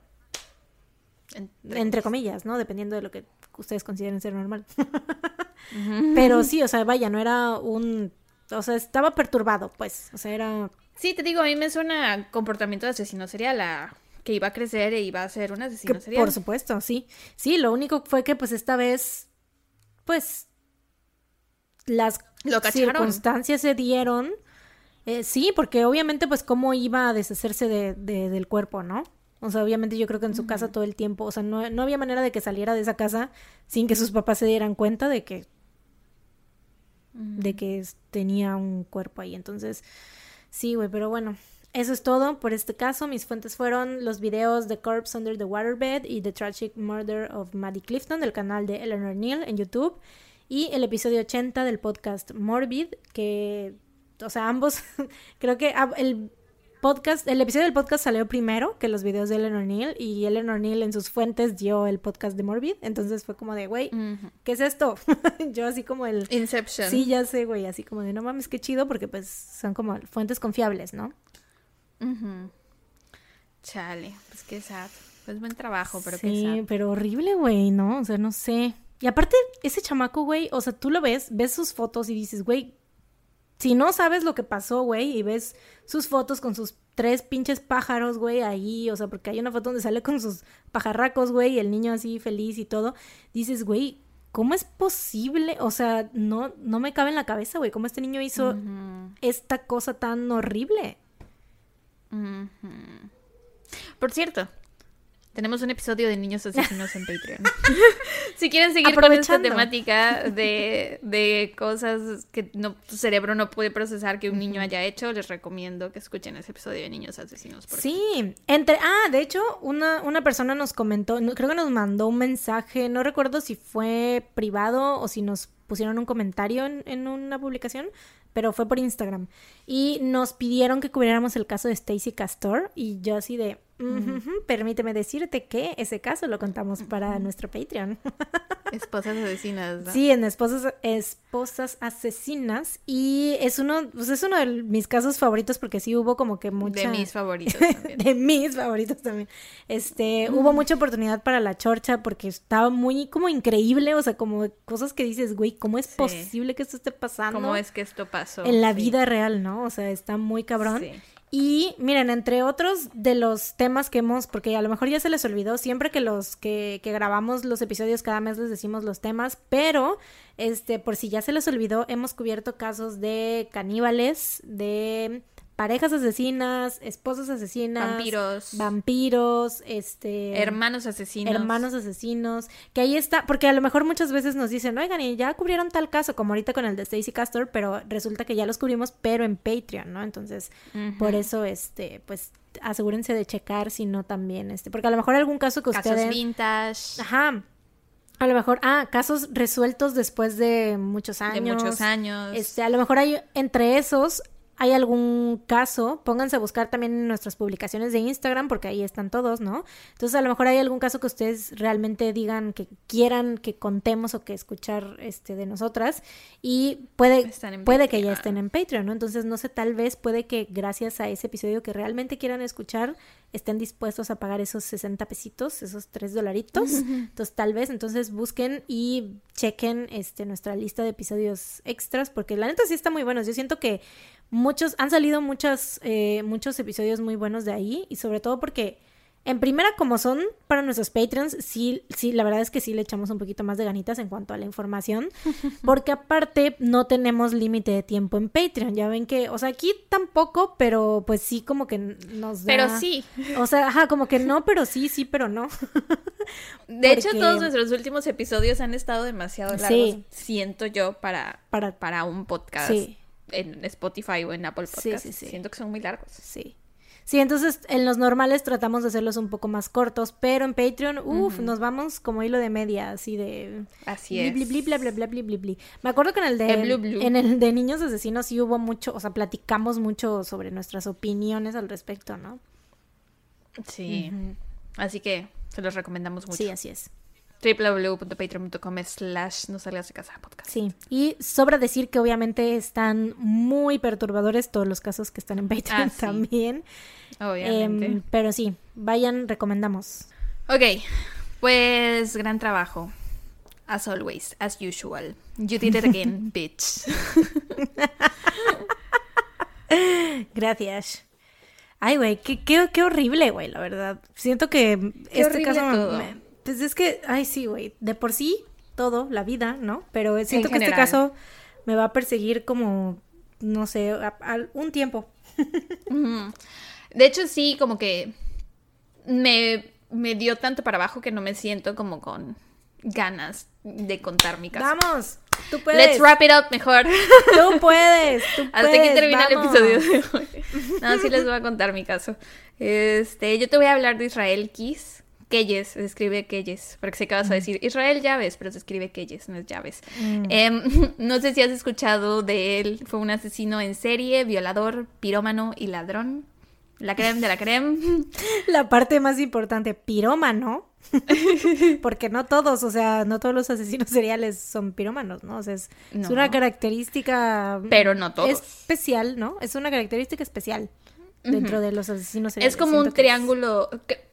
Entre, 1.70 2.02
comillas, 2.02 2.46
¿no? 2.46 2.56
Dependiendo 2.56 2.96
de 2.96 3.02
lo 3.02 3.10
que 3.10 3.26
ustedes 3.58 3.84
consideren 3.84 4.22
ser 4.22 4.32
normal. 4.32 4.64
Pero 6.14 6.42
sí, 6.42 6.62
o 6.62 6.68
sea, 6.68 6.84
vaya, 6.84 7.10
no 7.10 7.18
era 7.18 7.58
un... 7.58 8.12
O 8.50 8.62
sea, 8.62 8.74
estaba 8.76 9.14
perturbado, 9.14 9.74
pues. 9.76 10.10
O 10.14 10.18
sea, 10.18 10.32
era... 10.32 10.70
Sí, 10.94 11.12
te 11.12 11.22
digo, 11.22 11.42
a 11.42 11.44
mí 11.44 11.54
me 11.54 11.68
suena 11.68 12.30
comportamiento 12.30 12.86
de 12.86 12.90
asesino 12.90 13.28
serial 13.28 13.60
a 13.60 13.94
que 14.24 14.32
iba 14.32 14.48
a 14.48 14.52
crecer 14.52 14.94
e 14.94 15.02
iba 15.02 15.22
a 15.22 15.28
ser 15.28 15.52
un 15.52 15.62
asesino 15.62 16.00
serial. 16.00 16.22
Por 16.22 16.32
supuesto, 16.32 16.80
sí. 16.80 17.06
Sí, 17.36 17.58
lo 17.58 17.72
único 17.72 18.02
fue 18.06 18.24
que 18.24 18.34
pues 18.36 18.52
esta 18.52 18.76
vez, 18.76 19.28
pues, 20.06 20.47
las 21.88 22.20
Lo 22.44 22.60
circunstancias 22.60 23.60
se 23.60 23.74
dieron. 23.74 24.30
eh, 25.06 25.24
sí, 25.24 25.52
porque 25.56 25.84
obviamente, 25.84 26.28
pues, 26.28 26.42
cómo 26.42 26.74
iba 26.74 27.08
a 27.08 27.12
deshacerse 27.12 27.66
de, 27.68 27.94
de- 27.94 28.28
del 28.30 28.46
cuerpo, 28.46 28.82
¿no? 28.82 29.04
O 29.40 29.50
sea, 29.50 29.62
obviamente 29.64 29.96
yo 29.96 30.06
creo 30.06 30.20
que 30.20 30.26
en 30.26 30.34
su 30.34 30.46
casa 30.46 30.72
todo 30.72 30.84
el 30.84 30.96
tiempo, 30.96 31.24
o 31.24 31.30
sea, 31.32 31.42
no, 31.44 31.68
no 31.70 31.82
había 31.82 31.96
manera 31.98 32.22
de 32.22 32.32
que 32.32 32.40
saliera 32.40 32.74
de 32.74 32.80
esa 32.80 32.94
casa 32.94 33.30
sin 33.68 33.86
que 33.86 33.94
sus 33.96 34.10
papás 34.10 34.38
se 34.38 34.46
dieran 34.46 34.74
cuenta 34.74 35.08
de 35.08 35.22
que, 35.24 35.46
de 37.12 37.54
que 37.56 37.84
tenía 38.10 38.56
un 38.56 38.84
cuerpo 38.84 39.22
ahí. 39.22 39.34
Entonces, 39.34 39.82
sí, 40.50 40.74
güey, 40.74 40.88
pero 40.88 41.08
bueno, 41.08 41.36
eso 41.72 41.92
es 41.92 42.02
todo 42.02 42.38
por 42.40 42.52
este 42.52 42.74
caso. 42.74 43.06
Mis 43.06 43.26
fuentes 43.26 43.56
fueron 43.56 44.04
los 44.04 44.20
videos 44.20 44.68
de 44.68 44.78
Corpse 44.80 45.16
Under 45.16 45.36
the 45.38 45.44
Waterbed 45.44 46.04
y 46.04 46.20
The 46.20 46.32
Tragic 46.32 46.76
Murder 46.76 47.32
of 47.34 47.54
Maddie 47.54 47.82
Clifton 47.82 48.20
del 48.20 48.32
canal 48.32 48.66
de 48.66 48.82
Eleanor 48.82 49.14
Neal 49.14 49.44
en 49.46 49.56
YouTube 49.56 49.98
y 50.48 50.70
el 50.72 50.82
episodio 50.82 51.20
80 51.20 51.64
del 51.64 51.78
podcast 51.78 52.32
Morbid, 52.32 52.88
que, 53.12 53.74
o 54.24 54.30
sea, 54.30 54.48
ambos, 54.48 54.82
creo 55.38 55.58
que 55.58 55.72
ah, 55.74 55.90
el 55.96 56.30
podcast, 56.80 57.28
el 57.28 57.40
episodio 57.40 57.64
del 57.64 57.74
podcast 57.74 58.04
salió 58.04 58.26
primero 58.26 58.78
que 58.78 58.88
los 58.88 59.02
videos 59.02 59.28
de 59.28 59.36
Eleanor 59.36 59.64
Neal 59.64 59.94
y 59.98 60.24
Eleanor 60.24 60.60
Neal 60.60 60.82
en 60.82 60.92
sus 60.92 61.10
fuentes 61.10 61.56
dio 61.56 61.86
el 61.86 61.98
podcast 61.98 62.36
de 62.36 62.42
Morbid, 62.44 62.76
entonces 62.80 63.24
fue 63.24 63.36
como 63.36 63.54
de, 63.54 63.66
güey. 63.66 63.90
¿qué 64.44 64.52
es 64.52 64.60
esto? 64.60 64.94
Yo 65.52 65.66
así 65.66 65.82
como 65.82 66.06
el... 66.06 66.26
Inception. 66.30 66.88
Sí, 66.90 67.04
ya 67.04 67.24
sé, 67.24 67.44
güey, 67.44 67.66
así 67.66 67.84
como 67.84 68.02
de, 68.02 68.12
no 68.12 68.22
mames, 68.22 68.48
qué 68.48 68.58
chido, 68.58 68.88
porque 68.88 69.08
pues 69.08 69.28
son 69.28 69.74
como 69.74 69.98
fuentes 70.10 70.40
confiables, 70.40 70.94
¿no? 70.94 71.12
Chale, 73.62 74.14
pues 74.28 74.44
qué 74.44 74.60
sad. 74.60 74.88
Pues 75.26 75.40
buen 75.40 75.54
trabajo, 75.54 76.00
pero 76.02 76.16
sí, 76.16 76.26
qué 76.26 76.60
sad. 76.60 76.64
pero 76.66 76.90
horrible, 76.90 77.34
güey, 77.34 77.70
¿no? 77.70 77.98
O 77.98 78.04
sea, 78.04 78.16
no 78.16 78.32
sé. 78.32 78.74
Y 79.00 79.06
aparte, 79.06 79.36
ese 79.62 79.80
chamaco, 79.80 80.22
güey, 80.22 80.48
o 80.52 80.60
sea, 80.60 80.72
tú 80.72 80.90
lo 80.90 81.00
ves, 81.00 81.28
ves 81.30 81.52
sus 81.52 81.72
fotos 81.72 82.08
y 82.08 82.14
dices, 82.14 82.44
güey, 82.44 82.74
si 83.58 83.74
no 83.74 83.92
sabes 83.92 84.24
lo 84.24 84.34
que 84.34 84.42
pasó, 84.42 84.82
güey, 84.82 85.16
y 85.16 85.22
ves 85.22 85.56
sus 85.84 86.08
fotos 86.08 86.40
con 86.40 86.54
sus 86.54 86.74
tres 86.94 87.22
pinches 87.22 87.60
pájaros, 87.60 88.18
güey, 88.18 88.42
ahí, 88.42 88.90
o 88.90 88.96
sea, 88.96 89.08
porque 89.08 89.30
hay 89.30 89.40
una 89.40 89.52
foto 89.52 89.70
donde 89.70 89.82
sale 89.82 90.02
con 90.02 90.20
sus 90.20 90.42
pajarracos, 90.72 91.32
güey, 91.32 91.54
y 91.54 91.58
el 91.58 91.70
niño 91.70 91.92
así 91.92 92.18
feliz 92.18 92.58
y 92.58 92.64
todo, 92.64 92.94
dices, 93.32 93.64
güey, 93.64 94.02
¿cómo 94.32 94.54
es 94.54 94.64
posible? 94.64 95.56
O 95.60 95.70
sea, 95.70 96.10
no, 96.12 96.52
no 96.58 96.80
me 96.80 96.92
cabe 96.92 97.10
en 97.10 97.16
la 97.16 97.26
cabeza, 97.26 97.58
güey, 97.58 97.70
cómo 97.70 97.86
este 97.86 98.00
niño 98.00 98.20
hizo 98.20 98.56
esta 99.20 99.66
cosa 99.66 99.94
tan 99.94 100.30
horrible. 100.30 100.98
Por 103.98 104.12
cierto, 104.12 104.48
tenemos 105.38 105.62
un 105.62 105.70
episodio 105.70 106.08
de 106.08 106.16
niños 106.16 106.44
asesinos 106.46 106.96
en 106.96 107.06
Patreon. 107.06 107.38
si 108.36 108.50
quieren 108.50 108.72
seguir 108.72 108.92
con 108.92 109.12
esta 109.12 109.40
temática 109.40 110.24
de, 110.24 110.98
de 111.02 111.54
cosas 111.56 112.26
que 112.32 112.50
no, 112.54 112.74
tu 112.74 112.96
cerebro 112.96 113.36
no 113.36 113.48
puede 113.48 113.70
procesar 113.70 114.18
que 114.18 114.30
un 114.30 114.40
niño 114.40 114.60
haya 114.60 114.82
hecho, 114.82 115.12
les 115.12 115.28
recomiendo 115.28 115.92
que 115.92 116.00
escuchen 116.00 116.36
ese 116.36 116.50
episodio 116.50 116.80
de 116.82 116.90
niños 116.90 117.20
asesinos. 117.20 117.68
por 117.68 117.78
Sí, 117.80 118.34
entre, 118.48 118.78
ah, 118.82 119.10
de 119.12 119.20
hecho, 119.20 119.40
una, 119.62 120.02
una 120.02 120.22
persona 120.22 120.56
nos 120.56 120.72
comentó, 120.72 121.20
no- 121.20 121.36
creo 121.36 121.48
que 121.48 121.54
nos 121.54 121.70
mandó 121.70 122.08
un 122.08 122.18
mensaje, 122.18 122.88
no 122.88 123.04
recuerdo 123.04 123.40
si 123.40 123.54
fue 123.54 124.26
privado 124.34 124.98
o 124.98 125.06
si 125.06 125.22
nos 125.22 125.46
pusieron 125.68 126.00
un 126.00 126.04
comentario 126.04 126.66
en, 126.66 126.82
en 126.84 127.06
una 127.06 127.38
publicación, 127.38 127.86
pero 128.32 128.52
fue 128.52 128.66
por 128.66 128.80
Instagram. 128.80 129.28
Y 129.66 130.00
nos 130.02 130.32
pidieron 130.32 130.80
que 130.80 130.90
cubriéramos 130.90 131.36
el 131.36 131.46
caso 131.46 131.68
de 131.68 131.74
Stacy 131.74 132.10
Castor 132.10 132.72
y 132.74 133.00
yo 133.02 133.14
así 133.14 133.36
de, 133.36 133.58
"Ujú, 133.80 134.16
ujú, 134.16 134.30
permíteme 134.46 134.92
decirte 134.92 135.44
que 135.46 135.74
ese 135.78 136.00
caso 136.00 136.26
lo 136.26 136.38
contamos 136.38 136.82
para 136.82 137.18
nuestro 137.18 137.48
Patreon. 137.50 137.98
Esposas 138.72 139.16
asesinas. 139.16 139.82
¿no? 139.84 139.92
Sí, 139.92 140.10
en 140.10 140.24
Esposas, 140.24 140.74
Esposas 140.82 141.78
Asesinas 141.80 142.80
y 142.86 143.36
es 143.40 143.58
uno, 143.58 143.88
pues 143.94 144.08
es 144.10 144.22
uno 144.22 144.36
de 144.38 144.46
mis 144.62 144.86
casos 144.86 145.18
favoritos 145.18 145.58
porque 145.58 145.80
sí 145.80 145.96
hubo 145.96 146.16
como 146.16 146.38
que 146.38 146.50
mucha... 146.50 146.80
De 146.82 146.88
mis 146.88 147.12
favoritos 147.12 147.54
también. 147.58 147.98
de 147.98 148.14
mis 148.14 148.56
favoritos 148.56 148.98
también. 149.02 149.28
Este, 149.68 150.28
hubo 150.30 150.52
mucha 150.52 150.74
oportunidad 150.74 151.22
para 151.22 151.40
la 151.40 151.56
chorcha 151.56 152.02
porque 152.02 152.28
estaba 152.28 152.68
muy 152.70 153.06
como 153.08 153.28
increíble, 153.28 153.94
o 153.94 154.02
sea, 154.02 154.16
como 154.16 154.48
cosas 154.64 154.92
que 154.92 155.04
dices, 155.04 155.34
güey, 155.34 155.52
¿cómo 155.52 155.78
es 155.78 155.86
Sí. 155.86 155.94
posible 155.96 156.54
que 156.54 156.62
esto 156.62 156.76
esté 156.76 156.92
pasando 156.92 157.40
¿Cómo 157.40 157.56
es 157.56 157.72
que 157.72 157.80
esto 157.80 158.06
pasó? 158.06 158.44
en 158.44 158.60
la 158.60 158.74
Sí. 158.74 158.82
vida 158.82 159.04
real, 159.06 159.42
no? 159.42 159.62
O 159.64 159.70
sea, 159.70 159.90
está 159.90 160.16
muy 160.18 160.44
cabrón. 160.44 160.80
Sí. 160.80 160.92
Y 161.30 161.74
miren, 161.78 162.08
entre 162.08 162.42
otros 162.42 162.88
de 162.94 163.14
los 163.14 163.54
temas 163.54 163.90
que 163.90 163.98
hemos, 163.98 164.26
porque 164.26 164.56
a 164.56 164.62
lo 164.62 164.68
mejor 164.68 164.88
ya 164.88 164.98
se 164.98 165.10
les 165.10 165.24
olvidó, 165.24 165.58
siempre 165.58 165.90
que 165.90 166.00
los 166.00 166.36
que, 166.36 166.80
que 166.82 166.92
grabamos 166.92 167.44
los 167.44 167.60
episodios 167.60 168.02
cada 168.02 168.20
mes 168.20 168.38
les 168.38 168.48
decimos 168.48 168.82
los 168.82 169.00
temas, 169.00 169.36
pero 169.50 169.98
este, 170.38 170.78
por 170.78 170.96
si 170.96 171.10
ya 171.10 171.20
se 171.20 171.32
les 171.32 171.46
olvidó, 171.46 171.84
hemos 171.88 172.14
cubierto 172.14 172.56
casos 172.56 173.00
de 173.00 173.48
caníbales, 173.52 174.40
de 174.44 175.22
parejas 175.58 175.92
asesinas, 175.92 176.78
esposas 176.82 177.28
asesinas, 177.28 177.90
Vampiros. 177.90 178.50
vampiros, 178.52 179.64
este 179.66 180.40
Hermanos 180.40 180.86
asesinos. 180.86 181.34
hermanos 181.34 181.74
asesinos, 181.74 182.46
que 182.72 182.80
ahí 182.80 182.96
está, 182.96 183.26
porque 183.26 183.48
a 183.48 183.52
lo 183.52 183.60
mejor 183.60 183.82
muchas 183.84 184.12
veces 184.12 184.36
nos 184.36 184.50
dicen, 184.50 184.78
oigan, 184.78 185.00
y 185.00 185.16
ya 185.16 185.34
cubrieron 185.34 185.68
tal 185.70 185.90
caso, 185.90 186.14
como 186.14 186.32
ahorita 186.32 186.52
con 186.52 186.64
el 186.64 186.76
de 186.76 186.82
Stacy 186.84 187.10
Castor, 187.10 187.50
pero 187.50 187.82
resulta 187.88 188.24
que 188.24 188.36
ya 188.36 188.46
los 188.46 188.56
cubrimos, 188.56 188.92
pero 188.92 189.24
en 189.24 189.34
Patreon, 189.34 189.92
¿no? 189.92 190.04
Entonces, 190.04 190.52
por 190.96 191.16
eso, 191.16 191.42
este, 191.44 192.02
pues, 192.06 192.30
asegúrense 192.62 193.12
de 193.12 193.26
checar, 193.26 193.72
si 193.72 193.84
no 193.84 194.04
también, 194.04 194.52
este, 194.52 194.70
porque 194.70 194.86
a 194.86 194.92
lo 194.92 194.96
mejor 194.96 195.16
algún 195.16 195.38
caso 195.38 195.64
que 195.64 195.72
Casos 195.72 195.90
ustedes... 195.90 196.08
vintage. 196.08 197.00
Ajá. 197.02 197.42
A 198.20 198.26
lo 198.28 198.34
mejor, 198.34 198.60
ah, 198.62 198.86
casos 198.92 199.30
resueltos 199.32 199.96
después 199.96 200.36
de 200.36 200.76
muchos 200.78 201.20
años. 201.20 201.34
De 201.34 201.40
muchos 201.52 201.80
años. 201.80 202.30
Este, 202.36 202.62
a 202.62 202.68
lo 202.68 202.78
mejor 202.78 203.00
hay 203.00 203.16
entre 203.34 203.76
esos 203.78 204.22
hay 204.60 204.72
algún 204.72 205.40
caso, 205.46 206.02
pónganse 206.04 206.34
a 206.34 206.40
buscar 206.40 206.68
también 206.68 206.92
en 206.92 207.08
nuestras 207.08 207.36
publicaciones 207.36 207.92
de 207.92 208.00
Instagram 208.00 208.48
porque 208.48 208.66
ahí 208.66 208.82
están 208.82 209.08
todos, 209.08 209.40
¿no? 209.40 209.64
Entonces 209.92 210.16
a 210.16 210.20
lo 210.20 210.28
mejor 210.28 210.48
hay 210.48 210.58
algún 210.58 210.80
caso 210.80 210.98
que 210.98 211.06
ustedes 211.06 211.56
realmente 211.58 212.12
digan 212.12 212.52
que 212.52 212.66
quieran 212.88 213.38
que 213.38 213.54
contemos 213.54 214.14
o 214.14 214.24
que 214.24 214.34
escuchar 214.34 214.96
este 214.98 215.36
de 215.36 215.46
nosotras 215.46 216.02
y 216.42 216.88
puede 216.96 217.30
puede 217.64 217.88
que 217.88 218.02
ya 218.02 218.12
estén 218.12 218.36
en 218.36 218.50
Patreon, 218.50 218.86
¿no? 218.86 218.92
Entonces 218.92 219.24
no 219.24 219.36
sé, 219.36 219.48
tal 219.48 219.74
vez 219.74 219.94
puede 219.94 220.26
que 220.26 220.48
gracias 220.50 221.00
a 221.00 221.08
ese 221.08 221.28
episodio 221.28 221.62
que 221.62 221.72
realmente 221.72 222.18
quieran 222.18 222.42
escuchar 222.42 222.96
estén 223.32 223.58
dispuestos 223.58 224.10
a 224.10 224.16
pagar 224.16 224.40
esos 224.40 224.64
60 224.64 225.06
pesitos, 225.06 225.62
esos 225.62 225.88
3 225.88 226.14
dolaritos. 226.14 226.72
Entonces 226.72 227.34
tal 227.34 227.52
vez 227.52 227.70
entonces 227.70 228.10
busquen 228.10 228.64
y 228.66 229.20
chequen 229.34 229.86
este 229.90 230.26
nuestra 230.26 230.56
lista 230.56 230.82
de 230.82 230.88
episodios 230.88 231.62
extras 231.64 232.10
porque 232.10 232.36
la 232.36 232.48
neta 232.48 232.64
sí 232.66 232.74
está 232.74 232.90
muy 232.90 233.04
buenos. 233.04 233.26
Yo 233.26 233.34
siento 233.34 233.60
que 233.60 233.82
muchos 234.30 234.74
han 234.78 234.90
salido 234.90 235.20
muchas 235.20 235.80
eh, 235.82 236.22
muchos 236.24 236.58
episodios 236.58 237.00
muy 237.00 237.16
buenos 237.16 237.44
de 237.44 237.52
ahí 237.52 237.86
y 237.88 237.96
sobre 237.96 238.20
todo 238.20 238.40
porque 238.40 238.78
en 239.24 239.40
primera 239.40 239.68
como 239.76 239.98
son 239.98 240.20
para 240.46 240.62
nuestros 240.62 240.90
Patreons 240.90 241.36
sí 241.40 241.82
sí 241.94 242.12
la 242.12 242.24
verdad 242.24 242.40
es 242.40 242.50
que 242.50 242.60
sí 242.60 242.72
le 242.72 242.82
echamos 242.82 243.10
un 243.10 243.18
poquito 243.18 243.42
más 243.42 243.58
de 243.58 243.64
ganitas 243.64 243.98
en 243.98 244.08
cuanto 244.08 244.32
a 244.32 244.38
la 244.38 244.44
información 244.44 245.08
porque 245.64 245.92
aparte 245.92 246.56
no 246.60 246.86
tenemos 246.86 247.32
límite 247.34 247.72
de 247.72 247.82
tiempo 247.82 248.16
en 248.16 248.28
Patreon 248.28 248.74
ya 248.74 248.88
ven 248.88 249.06
que 249.06 249.28
o 249.28 249.36
sea 249.38 249.48
aquí 249.48 249.72
tampoco 249.88 250.54
pero 250.56 251.04
pues 251.06 251.20
sí 251.20 251.42
como 251.42 251.66
que 251.66 251.78
nos 251.78 252.44
da 252.44 252.46
Pero 252.46 252.78
sí. 252.78 253.04
o 253.38 253.46
sea 253.46 253.68
ajá 253.68 253.88
como 253.88 254.06
que 254.06 254.18
no 254.18 254.44
pero 254.44 254.64
sí 254.66 254.88
sí 254.88 255.04
pero 255.04 255.28
no 255.28 255.48
De 256.68 256.92
hecho, 256.92 257.08
todos 257.12 257.40
nuestros 257.40 257.72
últimos 257.72 258.06
episodios 258.06 258.60
han 258.60 258.74
estado 258.74 259.04
demasiado 259.04 259.52
largos, 259.56 259.68
Sí. 259.68 260.04
siento 260.10 260.66
yo, 260.66 260.92
para, 261.00 261.40
para 261.48 261.78
para 261.78 262.04
un 262.04 262.26
podcast 262.26 262.68
Sí. 262.70 262.98
En 263.32 263.64
Spotify 263.64 264.24
o 264.24 264.32
en 264.32 264.44
Apple 264.46 264.66
Sí, 264.66 264.74
Podcast. 264.90 265.04
sí, 265.04 265.12
sí. 265.12 265.26
Siento 265.26 265.50
que 265.50 265.58
son 265.58 265.70
muy 265.70 265.80
largos. 265.80 266.08
Sí. 266.10 266.56
Sí, 267.04 267.20
entonces 267.20 267.60
en 267.70 267.86
los 267.86 267.96
normales 267.96 268.42
tratamos 268.42 268.82
de 268.82 268.88
hacerlos 268.88 269.16
un 269.16 269.30
poco 269.30 269.48
más 269.48 269.70
cortos, 269.70 270.12
pero 270.12 270.44
en 270.44 270.52
Patreon, 270.52 270.98
uff, 270.98 271.38
nos 271.38 271.58
vamos 271.58 272.00
como 272.00 272.22
hilo 272.22 272.36
de 272.36 272.50
media, 272.50 272.90
así 272.90 273.16
de... 273.16 273.64
Así 273.86 274.20
es. 274.20 274.34
bli, 274.34 274.44
bli, 274.44 274.60
bla, 274.60 274.76
bla, 274.76 274.90
bla. 274.90 275.06
Me 275.06 275.56
acuerdo 275.88 276.12
que 276.12 276.20
en 276.20 276.26
el 276.26 276.36
de 276.36 276.50
El 276.52 276.62
blu, 276.64 276.76
blu. 276.76 277.00
en 277.00 277.16
el 277.16 277.40
de 277.40 277.50
niños 277.54 277.80
asesinos 277.80 278.26
sí 278.26 278.38
hubo 278.42 278.58
mucho, 278.58 278.92
o 278.94 279.00
sea, 279.00 279.14
platicamos 279.14 279.78
mucho 279.78 280.22
sobre 280.22 280.50
nuestras 280.50 280.86
opiniones 280.86 281.54
al 281.54 281.70
respecto, 281.70 282.18
¿no? 282.18 282.40
Sí. 283.66 284.12
Así 284.76 285.00
que 285.00 285.28
se 285.48 285.62
los 285.62 285.74
recomendamos 285.74 286.26
mucho. 286.26 286.36
Sí, 286.36 286.50
así 286.50 286.68
es. 286.68 286.90
www.patreon.com 287.42 288.76
slash 288.84 289.48
no 289.48 289.58
salgas 289.58 289.88
de 289.88 289.94
casa 289.94 290.14
podcast. 290.20 290.50
Sí. 290.50 290.72
Y 290.90 291.16
sobra 291.20 291.58
decir 291.58 291.88
que 291.88 291.98
obviamente 292.00 292.56
están 292.56 293.14
muy 293.16 293.78
perturbadores 293.78 294.50
todos 294.50 294.66
los 294.66 294.80
casos 294.80 295.10
que 295.10 295.20
están 295.20 295.38
en 295.38 295.48
Patreon 295.48 295.82
Ah, 295.82 295.88
sí. 295.90 296.00
también. 296.00 296.64
Obviamente. 297.20 297.86
Em, 297.86 298.02
pero 298.10 298.32
sí, 298.32 298.54
vayan, 298.74 299.28
recomendamos. 299.28 300.06
Ok, 300.48 300.62
pues 301.40 302.16
gran 302.16 302.38
trabajo. 302.38 302.90
As 303.66 303.86
always, 303.86 304.34
as 304.38 304.58
usual. 304.62 305.14
You 305.36 305.58
did 305.58 305.74
it 305.76 305.84
again, 305.84 306.30
bitch. 306.34 306.84
Gracias. 310.34 311.04
Ay, 311.80 311.96
güey, 311.96 312.16
qué, 312.20 312.42
qué, 312.42 312.68
qué 312.72 312.82
horrible, 312.82 313.30
güey, 313.30 313.48
la 313.48 313.60
verdad. 313.60 314.00
Siento 314.14 314.50
que 314.50 314.92
este 315.12 315.42
caso... 315.42 315.92
me- 315.98 316.27
pues 316.48 316.62
es 316.62 316.74
que, 316.74 317.02
ay, 317.06 317.26
sí, 317.26 317.44
güey, 317.44 317.74
de 317.80 317.94
por 317.94 318.14
sí, 318.14 318.42
todo, 318.74 319.06
la 319.10 319.22
vida, 319.22 319.58
¿no? 319.60 319.84
Pero 319.92 320.16
siento 320.24 320.48
En 320.48 320.54
que 320.54 320.64
este 320.64 320.74
caso 320.74 321.12
me 321.66 321.74
va 321.74 321.84
a 321.84 321.92
perseguir 321.92 322.46
como, 322.46 322.96
no 323.40 323.66
sé, 323.66 323.94
un 324.54 324.72
tiempo. 324.72 325.06
De 326.94 327.04
hecho, 327.04 327.26
sí, 327.26 327.56
como 327.58 327.76
que 327.76 328.14
me, 329.04 329.74
me 329.90 330.14
dio 330.14 330.36
tanto 330.36 330.62
para 330.62 330.78
abajo 330.78 331.02
que 331.02 331.10
no 331.10 331.20
me 331.20 331.34
siento 331.34 331.74
como 331.74 332.00
con 332.00 332.34
ganas 332.82 333.48
de 333.62 334.00
contar 334.00 334.40
mi 334.40 334.48
caso. 334.48 334.74
¡Vamos! 334.80 335.18
Tú 335.50 335.60
puedes. 335.60 335.86
Let's 335.86 336.00
wrap 336.00 336.22
it 336.22 336.30
up 336.30 336.46
mejor. 336.50 336.86
Tú 337.34 337.60
puedes. 337.60 338.22
Tú 338.36 338.42
Hasta 338.54 338.70
puedes, 338.70 338.80
aquí 338.80 338.94
termina 338.94 339.24
el 339.24 339.38
episodio 339.38 339.80
de 339.80 340.02
hoy. 340.14 340.28
No, 340.80 340.98
sí 340.98 341.10
les 341.10 341.24
voy 341.24 341.34
a 341.34 341.42
contar 341.42 341.74
mi 341.74 341.84
caso. 341.84 342.16
Este, 342.58 343.38
yo 343.38 343.50
te 343.50 343.58
voy 343.58 343.66
a 343.66 343.74
hablar 343.74 343.98
de 343.98 344.06
Israel 344.06 344.50
Kiss. 344.50 344.97
Keyes, 345.28 345.68
se 345.68 345.84
escribe 345.84 346.26
Keyes, 346.26 346.78
porque 346.80 346.96
sé 346.96 347.06
que 347.06 347.14
vas 347.14 347.30
a 347.30 347.34
decir 347.34 347.58
Israel 347.62 348.00
Llaves, 348.00 348.36
pero 348.38 348.50
se 348.50 348.58
escribe 348.58 348.90
Keyes, 348.90 349.28
no 349.28 349.36
es 349.36 349.46
Llaves. 349.46 349.80
Mm. 350.00 350.22
Em, 350.30 350.62
no 350.98 351.20
sé 351.20 351.34
si 351.34 351.42
has 351.42 351.50
escuchado 351.50 352.22
de 352.22 352.60
él, 352.60 352.80
fue 352.86 352.98
un 352.98 353.10
asesino 353.10 353.60
en 353.60 353.74
serie, 353.74 354.24
violador, 354.24 354.86
pirómano 355.00 355.52
y 355.56 355.66
ladrón. 355.68 356.24
La 356.78 356.94
creme 356.94 357.20
de 357.20 357.26
la 357.28 357.36
creme. 357.36 357.76
La 358.46 358.68
parte 358.68 359.00
más 359.00 359.18
importante, 359.18 359.74
pirómano. 359.74 360.64
Porque 361.82 362.08
no 362.08 362.24
todos, 362.26 362.62
o 362.62 362.70
sea, 362.70 363.04
no 363.04 363.18
todos 363.18 363.34
los 363.34 363.50
asesinos 363.50 363.88
seriales 363.90 364.38
son 364.38 364.72
pirómanos, 364.72 365.24
¿no? 365.24 365.38
O 365.38 365.42
sea, 365.42 365.54
es, 365.54 365.70
es 365.92 365.98
No. 365.98 366.10
una 366.10 366.30
característica 366.30 367.60
Pero 367.68 367.94
no 367.94 368.14
todos. 368.14 368.30
especial, 368.30 369.18
¿no? 369.18 369.36
Es 369.40 369.54
una 369.56 369.70
característica 369.70 370.22
especial 370.22 370.70
dentro 371.30 371.60
de 371.60 371.72
los 371.72 371.88
asesinos. 371.90 372.36
Es 372.36 372.56
como 372.56 372.78
un 372.78 372.88
es- 372.88 372.94
triángulo. 372.94 373.70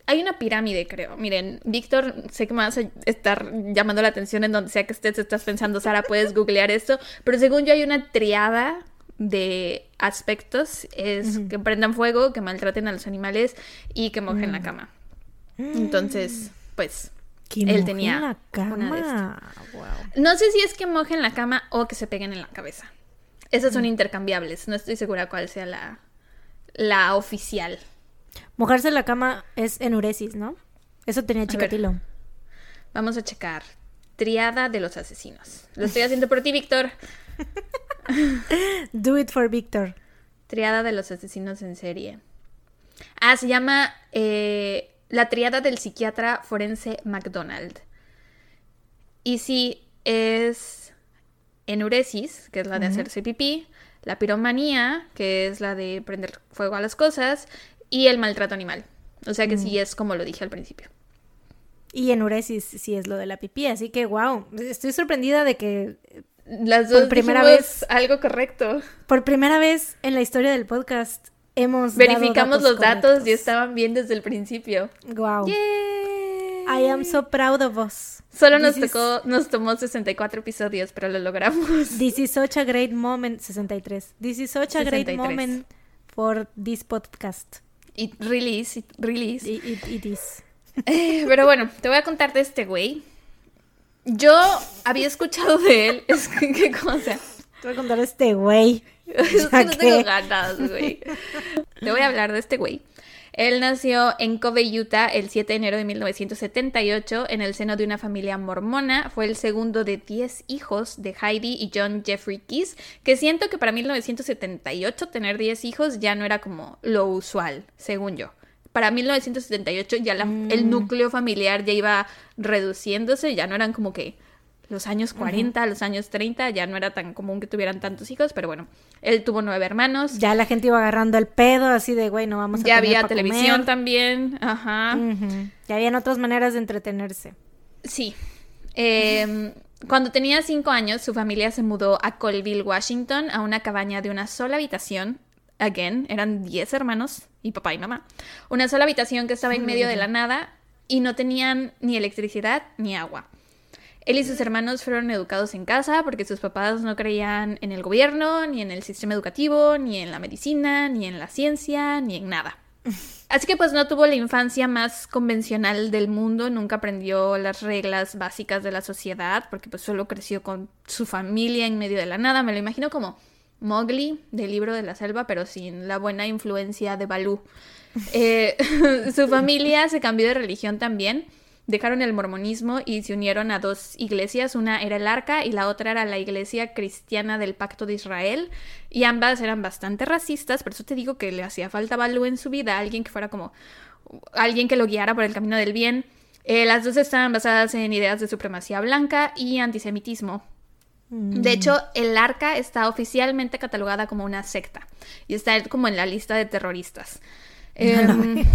Hay 0.08 0.22
una 0.22 0.38
pirámide, 0.38 0.88
creo. 0.88 1.18
Miren, 1.18 1.60
Víctor, 1.66 2.14
sé 2.32 2.48
que 2.48 2.54
me 2.54 2.64
vas 2.64 2.78
a 2.78 2.82
estar 3.06 3.52
llamando 3.74 4.02
la 4.02 4.10
atención 4.10 4.44
en 4.44 4.52
donde 4.52 4.70
sea 4.70 4.86
que 4.86 4.94
estés, 4.94 5.18
estás 5.18 5.44
pensando, 5.44 5.80
Sara, 5.82 6.04
puedes 6.04 6.34
googlear 6.34 6.70
esto. 6.70 7.00
Pero 7.24 7.40
según 7.40 7.66
yo, 7.66 7.74
hay 7.74 7.84
una 7.84 8.12
triada 8.12 8.78
de 9.18 9.88
aspectos: 9.98 10.88
es 10.96 11.40
que 11.50 11.58
prendan 11.58 11.94
fuego, 11.94 12.34
que 12.34 12.42
maltraten 12.42 12.88
a 12.88 12.92
los 12.92 13.08
animales 13.08 13.56
y 13.94 14.12
que 14.12 14.22
mojen 14.22 14.52
la 14.52 14.62
cama. 14.62 14.90
Entonces, 15.58 16.52
pues. 16.76 17.12
Que 17.48 17.62
él 17.62 17.86
tenía 17.86 18.14
la 18.14 18.18
una 18.20 18.34
de 18.34 19.02
cama. 19.02 19.54
Wow. 19.74 19.84
No 20.24 20.36
sé 20.36 20.52
si 20.52 20.62
es 20.62 20.74
que 20.74 20.88
mojen 20.88 21.22
la 21.22 21.32
cama 21.32 21.64
o 21.70 21.88
que 21.88 21.94
se 21.94 22.08
peguen 22.08 22.34
en 22.34 22.42
la 22.42 22.48
cabeza. 22.48 22.92
Esas 23.52 23.72
son 23.74 23.86
intercambiables. 23.86 24.68
No 24.68 24.76
estoy 24.76 24.96
segura 24.96 25.30
cuál 25.30 25.48
sea 25.48 25.68
la, 25.68 26.00
la 26.76 27.16
oficial. 27.16 27.80
Mojarse 28.58 28.92
la 28.92 29.04
cama 29.04 29.46
es 29.56 29.82
enuresis, 29.82 30.36
¿no? 30.36 30.56
Eso 31.06 31.24
tenía 31.24 31.44
ver. 31.44 31.50
Chikatilo. 31.50 32.00
Vamos 32.94 33.18
a 33.18 33.24
checar. 33.24 33.64
Triada 34.16 34.70
de 34.70 34.80
los 34.80 34.96
asesinos. 34.98 35.68
Lo 35.76 35.86
estoy 35.86 36.04
haciendo 36.04 36.28
por 36.28 36.42
ti, 36.42 36.52
Víctor. 36.52 36.92
Do 38.94 39.18
it 39.18 39.30
for 39.30 39.50
Victor. 39.50 39.96
Triada 40.48 40.84
de 40.84 40.94
los 40.94 41.12
asesinos 41.12 41.62
en 41.62 41.76
serie. 41.76 42.20
Ah, 43.20 43.36
se 43.36 43.48
llama 43.48 43.94
eh, 44.14 44.96
la 45.10 45.28
triada 45.30 45.60
del 45.60 45.78
psiquiatra 45.78 46.42
forense 46.44 46.98
McDonald. 47.04 47.80
Y 49.24 49.40
sí, 49.40 49.84
es 50.06 50.94
enuresis, 51.68 52.50
que 52.52 52.62
es 52.62 52.68
la 52.68 52.80
de 52.80 52.86
hacerse 52.86 53.22
pipí, 53.24 53.68
la 54.06 54.18
piromanía, 54.18 55.08
que 55.14 55.48
es 55.48 55.60
la 55.60 55.76
de 55.76 56.02
prender 56.06 56.40
fuego 56.52 56.76
a 56.76 56.82
las 56.82 56.96
cosas, 56.96 57.48
y 57.90 58.08
el 58.08 58.18
maltrato 58.18 58.54
animal. 58.54 58.86
O 59.28 59.34
sea 59.34 59.48
que 59.48 59.58
sí 59.58 59.78
es 59.80 59.96
como 59.96 60.16
lo 60.16 60.24
dije 60.24 60.44
al 60.44 60.50
principio. 60.50 60.88
Y 61.92 62.12
enuresis 62.12 62.64
sí 62.64 62.96
es 62.96 63.08
lo 63.08 63.18
de 63.18 63.26
la 63.26 63.38
pipí, 63.38 63.68
así 63.68 63.90
que 63.90 64.06
wow, 64.06 64.46
estoy 64.60 64.92
sorprendida 64.92 65.44
de 65.44 65.56
que 65.58 65.96
Las 66.46 66.90
Por 66.90 67.00
dos 67.02 67.10
primera 67.10 67.42
dijimos 67.42 67.80
vez. 67.80 67.86
algo 67.90 68.20
correcto. 68.20 68.82
por 69.08 69.24
primera 69.24 69.58
vez 69.60 69.98
en 70.04 70.14
la 70.14 70.22
historia 70.22 70.52
del 70.52 70.66
podcast 70.66 71.30
hemos 71.56 71.96
Verificamos 71.96 72.62
dado 72.62 72.72
los 72.74 72.80
datos 72.80 73.26
y 73.26 73.32
estaban 73.32 73.74
bien 73.76 73.94
desde 73.94 74.14
el 74.14 74.22
principio. 74.22 74.90
Wow. 75.08 75.48
Yay. 75.48 75.95
I 76.68 76.88
am 76.90 77.04
so 77.04 77.24
proud 77.30 77.62
of 77.62 77.78
us. 77.78 78.22
Solo 78.34 78.60
nos 78.60 78.78
is- 78.78 78.92
tocó, 78.92 79.22
nos 79.26 79.48
tomó 79.50 79.76
64 79.78 80.40
episodios, 80.42 80.92
pero 80.92 81.10
lo 81.10 81.20
logramos. 81.20 81.90
This 81.98 82.20
is 82.20 82.32
such 82.32 82.58
a 82.58 82.64
great 82.66 82.92
moment 82.92 83.42
63. 83.42 84.14
This 84.22 84.40
is 84.40 84.52
such 84.52 84.76
a 84.76 84.84
great 84.84 85.08
63. 85.08 85.18
moment 85.18 85.66
for 86.14 86.48
this 86.62 86.84
podcast. 86.84 87.58
Y 87.96 88.14
release, 88.20 88.80
y 88.80 88.84
release. 88.98 89.48
It, 89.50 89.64
it- 89.64 89.88
it 89.88 90.06
is. 90.06 90.44
Eh, 90.86 91.24
pero 91.28 91.46
bueno, 91.46 91.70
te 91.82 91.88
voy 91.88 91.98
a 91.98 92.04
contar 92.04 92.34
de 92.34 92.42
este 92.42 92.66
güey. 92.66 93.04
Yo 94.04 94.34
había 94.84 95.08
escuchado 95.08 95.58
de 95.58 95.90
él. 95.90 96.04
Es 96.08 96.28
que, 96.28 96.52
¿qué 96.52 96.72
cosa? 96.72 97.18
Te 97.62 97.68
voy 97.68 97.74
a 97.74 97.76
contar 97.76 98.00
este 98.00 98.34
güey. 98.34 98.84
Es 99.08 99.48
que 99.48 99.64
no 99.66 99.72
tengo 99.78 100.04
ganas, 100.04 100.58
güey. 100.60 101.00
Te 101.80 101.92
voy 101.92 102.02
a 102.02 102.08
hablar 102.08 102.32
de 102.34 102.40
este 102.40 102.58
güey. 102.58 102.82
Él 103.38 103.60
nació 103.60 104.14
en 104.18 104.38
Kobe, 104.38 104.64
Utah, 104.80 105.08
el 105.08 105.30
7 105.30 105.52
de 105.54 105.58
enero 105.58 105.76
de 105.78 105.84
1978, 105.84 107.26
en 107.30 107.42
el 107.42 107.54
seno 107.54 107.76
de 107.76 107.84
una 107.84 107.98
familia 107.98 108.38
mormona. 108.38 109.10
Fue 109.10 109.26
el 109.26 109.36
segundo 109.36 109.84
de 109.84 109.98
10 109.98 110.46
hijos 110.48 111.02
de 111.02 111.14
Heidi 111.22 111.54
y 111.60 111.70
John 111.74 112.04
Jeffrey 112.06 112.38
Keys, 112.40 112.78
que 113.04 113.18
siento 113.18 113.50
que 113.50 113.58
para 113.58 113.74
1978 113.74 115.08
tener 115.08 115.38
10 115.38 115.66
hijos 115.66 116.00
ya 116.00 116.16
no 116.16 116.24
era 116.26 116.40
como 116.40 116.78
lo 116.82 117.08
usual, 117.08 117.66
según 117.78 118.16
yo. 118.18 118.32
Para 118.72 118.92
1978 118.92 119.98
ya 119.98 120.14
la- 120.16 120.24
el 120.50 120.70
núcleo 120.70 121.10
familiar 121.10 121.64
ya 121.66 121.74
iba 121.74 122.08
reduciéndose, 122.38 123.36
ya 123.36 123.48
no 123.48 123.56
eran 123.56 123.74
como 123.74 123.94
que 123.94 124.16
los 124.70 124.88
años 124.88 125.14
40, 125.14 125.66
los 125.68 125.82
años 125.82 126.10
30, 126.10 126.50
ya 126.50 126.66
no 126.68 126.76
era 126.78 126.92
tan 126.94 127.14
común 127.14 127.40
que 127.40 127.48
tuvieran 127.48 127.80
tantos 127.80 128.10
hijos, 128.12 128.34
pero 128.34 128.48
bueno, 128.48 128.68
él 129.02 129.24
tuvo 129.24 129.42
nueve 129.42 129.66
hermanos. 129.66 130.18
Ya 130.18 130.34
la 130.36 130.46
gente 130.46 130.68
iba 130.68 130.78
agarrando 130.80 131.18
el 131.18 131.28
pedo 131.28 131.68
así 131.68 131.94
de, 131.94 132.10
güey, 132.10 132.28
no 132.28 132.38
vamos 132.38 132.62
a 132.62 132.64
Ya 132.64 132.78
había 132.78 133.04
televisión 133.08 133.52
comer. 133.52 133.66
también, 133.66 134.38
ajá. 134.42 134.96
Ujú. 134.98 135.50
Ya 135.68 135.76
habían 135.76 135.96
otras 135.96 136.18
maneras 136.18 136.54
de 136.54 136.60
entretenerse. 136.60 137.34
Sí. 137.84 138.16
Eh, 138.74 139.54
cuando 139.88 140.12
tenía 140.12 140.42
cinco 140.42 140.72
años, 140.72 141.02
su 141.02 141.14
familia 141.14 141.52
se 141.52 141.62
mudó 141.64 142.00
a 142.02 142.18
Colville, 142.18 142.62
Washington, 142.64 143.30
a 143.32 143.42
una 143.42 143.60
cabaña 143.60 144.02
de 144.02 144.10
una 144.10 144.28
sola 144.28 144.56
habitación. 144.56 145.20
Again, 145.60 146.06
eran 146.10 146.44
10 146.44 146.74
hermanos 146.74 147.24
y 147.42 147.52
papá 147.52 147.74
y 147.74 147.78
mamá. 147.78 148.06
Una 148.50 148.68
sola 148.68 148.84
habitación 148.84 149.28
que 149.28 149.34
estaba 149.34 149.56
en 149.56 149.66
medio 149.66 149.88
de 149.88 149.96
la 149.96 150.08
nada 150.08 150.50
y 150.88 151.00
no 151.00 151.16
tenían 151.16 151.72
ni 151.80 151.96
electricidad 151.96 152.64
ni 152.78 152.96
agua. 152.96 153.28
Él 154.06 154.20
y 154.20 154.24
sus 154.24 154.40
hermanos 154.40 154.84
fueron 154.84 155.10
educados 155.10 155.56
en 155.56 155.66
casa 155.66 156.04
porque 156.04 156.26
sus 156.26 156.40
papás 156.40 156.82
no 156.82 156.96
creían 156.96 157.58
en 157.62 157.72
el 157.72 157.82
gobierno, 157.82 158.46
ni 158.46 158.62
en 158.62 158.70
el 158.70 158.84
sistema 158.84 159.16
educativo, 159.16 159.80
ni 159.80 159.98
en 159.98 160.12
la 160.12 160.20
medicina, 160.20 160.90
ni 160.90 161.08
en 161.08 161.18
la 161.18 161.28
ciencia, 161.28 162.02
ni 162.02 162.18
en 162.18 162.30
nada. 162.30 162.58
Así 163.30 163.48
que 163.48 163.58
pues 163.58 163.74
no 163.74 163.88
tuvo 163.88 164.06
la 164.06 164.14
infancia 164.14 164.68
más 164.68 165.08
convencional 165.08 165.90
del 165.90 166.08
mundo, 166.08 166.52
nunca 166.52 166.76
aprendió 166.76 167.40
las 167.40 167.64
reglas 167.64 168.18
básicas 168.18 168.62
de 168.62 168.72
la 168.72 168.82
sociedad, 168.82 169.46
porque 169.50 169.70
pues 169.70 169.82
solo 169.82 170.08
creció 170.08 170.44
con 170.44 170.70
su 170.86 171.08
familia 171.08 171.66
en 171.66 171.80
medio 171.80 171.98
de 171.98 172.06
la 172.06 172.20
nada. 172.20 172.44
Me 172.44 172.52
lo 172.52 172.60
imagino 172.60 172.92
como 172.92 173.18
Mowgli 173.60 174.20
del 174.32 174.52
libro 174.52 174.76
de 174.76 174.84
la 174.84 174.94
selva, 174.94 175.26
pero 175.26 175.48
sin 175.48 175.88
la 175.88 175.98
buena 175.98 176.28
influencia 176.28 176.98
de 176.98 177.06
Balú. 177.06 177.42
Eh, 178.12 178.58
su 179.16 179.30
familia 179.30 179.88
se 179.88 180.02
cambió 180.02 180.28
de 180.28 180.34
religión 180.34 180.80
también. 180.80 181.28
Dejaron 181.68 182.04
el 182.04 182.14
mormonismo 182.14 182.82
y 182.86 183.02
se 183.02 183.14
unieron 183.14 183.50
a 183.50 183.60
dos 183.60 183.96
iglesias. 183.98 184.56
Una 184.56 184.82
era 184.84 184.98
el 184.98 185.08
Arca 185.08 185.44
y 185.44 185.52
la 185.52 185.68
otra 185.68 185.92
era 185.92 186.06
la 186.06 186.20
Iglesia 186.20 186.74
Cristiana 186.74 187.40
del 187.40 187.56
Pacto 187.56 187.88
de 187.88 187.96
Israel. 187.96 188.52
Y 188.92 189.04
ambas 189.04 189.42
eran 189.42 189.62
bastante 189.64 190.06
racistas, 190.06 190.62
por 190.62 190.74
eso 190.74 190.84
te 190.84 190.94
digo 190.94 191.18
que 191.18 191.32
le 191.32 191.44
hacía 191.44 191.70
falta 191.70 191.98
Balú 191.98 192.26
en 192.26 192.38
su 192.38 192.52
vida, 192.52 192.78
alguien 192.78 193.04
que 193.04 193.12
fuera 193.12 193.30
como 193.30 193.52
alguien 194.34 194.68
que 194.68 194.76
lo 194.76 194.86
guiara 194.86 195.16
por 195.16 195.24
el 195.24 195.34
camino 195.34 195.58
del 195.58 195.74
bien. 195.74 196.06
Eh, 196.44 196.66
las 196.66 196.84
dos 196.84 196.96
estaban 196.98 197.34
basadas 197.34 197.74
en 197.74 197.92
ideas 197.92 198.20
de 198.20 198.28
supremacía 198.28 198.80
blanca 198.80 199.34
y 199.36 199.58
antisemitismo. 199.58 200.44
De 201.10 201.52
hecho, 201.52 201.78
el 201.94 202.18
Arca 202.18 202.58
está 202.58 202.90
oficialmente 202.90 203.60
catalogada 203.60 204.08
como 204.08 204.26
una 204.26 204.44
secta 204.44 204.88
y 205.28 205.36
está 205.36 205.62
como 205.64 205.88
en 205.88 205.96
la 205.96 206.06
lista 206.06 206.36
de 206.36 206.46
terroristas. 206.46 207.22
Em, 207.78 208.46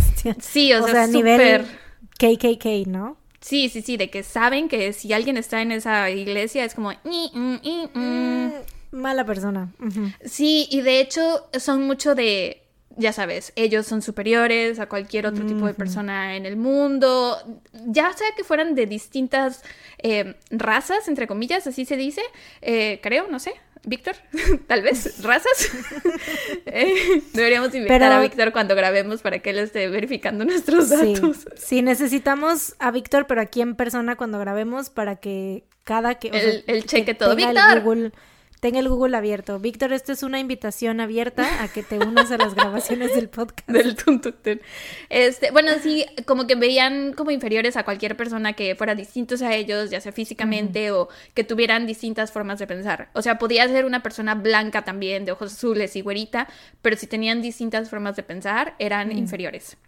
sí, 0.40 0.72
o, 0.72 0.86
sea, 0.88 1.06
nivel 1.06 1.60
súper- 1.60 1.89
KKK, 2.20 2.86
¿no? 2.86 3.16
Sí, 3.40 3.70
sí, 3.70 3.80
sí, 3.80 3.96
de 3.96 4.10
que 4.10 4.22
saben 4.22 4.68
que 4.68 4.92
si 4.92 5.12
alguien 5.14 5.38
está 5.38 5.62
en 5.62 5.72
esa 5.72 6.10
iglesia 6.10 6.64
es 6.64 6.74
como... 6.74 6.92
"Ni, 7.04 7.30
mm, 7.32 7.54
mm, 7.64 7.98
mm". 7.98 8.52
Mala 8.92 9.24
persona. 9.24 9.72
Sí, 10.24 10.66
y 10.70 10.82
de 10.82 11.00
hecho 11.00 11.48
son 11.58 11.86
mucho 11.86 12.14
de, 12.14 12.62
ya 12.96 13.12
sabes, 13.12 13.52
ellos 13.56 13.86
son 13.86 14.02
superiores 14.02 14.78
a 14.80 14.88
cualquier 14.88 15.26
otro 15.26 15.46
tipo 15.46 15.66
de 15.66 15.74
persona 15.74 16.36
en 16.36 16.44
el 16.44 16.56
mundo, 16.56 17.38
ya 17.86 18.12
sea 18.12 18.26
que 18.36 18.44
fueran 18.44 18.74
de 18.74 18.86
distintas 18.86 19.62
eh, 19.98 20.34
razas, 20.50 21.06
entre 21.08 21.26
comillas, 21.28 21.66
así 21.68 21.84
se 21.84 21.96
dice, 21.96 22.20
eh, 22.62 22.98
creo, 23.02 23.28
no 23.30 23.38
sé. 23.38 23.52
Víctor, 23.84 24.14
tal 24.66 24.82
vez, 24.82 25.22
razas. 25.22 25.70
Eh, 26.66 27.22
deberíamos 27.32 27.74
invitar 27.74 27.98
Pero- 28.00 28.12
a 28.14 28.20
Víctor 28.20 28.52
cuando 28.52 28.74
grabemos 28.74 29.22
para 29.22 29.38
que 29.40 29.50
él 29.50 29.58
esté 29.58 29.88
verificando 29.88 30.44
nuestros 30.44 30.88
datos. 30.90 31.46
sí, 31.56 31.82
necesitamos 31.82 32.74
a 32.78 32.90
Víctor, 32.90 33.26
pero 33.26 33.40
aquí 33.40 33.60
en 33.60 33.74
persona 33.74 34.16
cuando 34.16 34.38
grabemos 34.38 34.90
para 34.90 35.16
que 35.16 35.64
cada 35.84 36.16
que... 36.16 36.30
o 36.30 36.34
Él- 36.34 36.64
él 36.66 36.82
que 36.82 36.88
cheque 36.88 37.14
todo. 37.14 37.34
tenga 37.34 37.50
el 37.50 37.56
¡Víctor! 37.56 37.80
Google 37.82 38.12
Tenga 38.60 38.78
el 38.78 38.90
Google 38.90 39.16
abierto. 39.16 39.58
Víctor, 39.58 39.94
esto 39.94 40.12
es 40.12 40.22
una 40.22 40.38
invitación 40.38 41.00
abierta 41.00 41.62
a 41.62 41.68
que 41.68 41.82
te 41.82 41.98
unas 41.98 42.30
a 42.30 42.36
las 42.36 42.54
grabaciones 42.54 43.14
del 43.14 43.30
podcast. 43.30 43.68
Del 43.70 43.96
tuntutun. 43.96 44.60
Este, 45.08 45.50
bueno, 45.50 45.70
sí, 45.82 46.04
como 46.26 46.46
que 46.46 46.56
veían 46.56 47.14
como 47.14 47.30
inferiores 47.30 47.78
a 47.78 47.84
cualquier 47.84 48.18
persona 48.18 48.52
que 48.52 48.74
fuera 48.74 48.94
distintos 48.94 49.40
a 49.40 49.54
ellos, 49.54 49.88
ya 49.88 50.02
sea 50.02 50.12
físicamente 50.12 50.90
o 50.92 51.08
que 51.32 51.42
tuvieran 51.42 51.86
distintas 51.86 52.32
formas 52.32 52.58
de 52.58 52.66
pensar. 52.66 53.08
O 53.14 53.22
sea, 53.22 53.38
podía 53.38 53.66
ser 53.66 53.86
una 53.86 54.02
persona 54.02 54.34
blanca 54.34 54.84
también, 54.84 55.24
de 55.24 55.32
ojos 55.32 55.54
azules 55.54 55.96
y 55.96 56.02
güerita, 56.02 56.46
pero 56.82 56.96
si 56.96 57.06
tenían 57.06 57.40
distintas 57.40 57.88
formas 57.88 58.14
de 58.16 58.24
pensar, 58.24 58.74
eran 58.78 59.10
inferiores. 59.10 59.78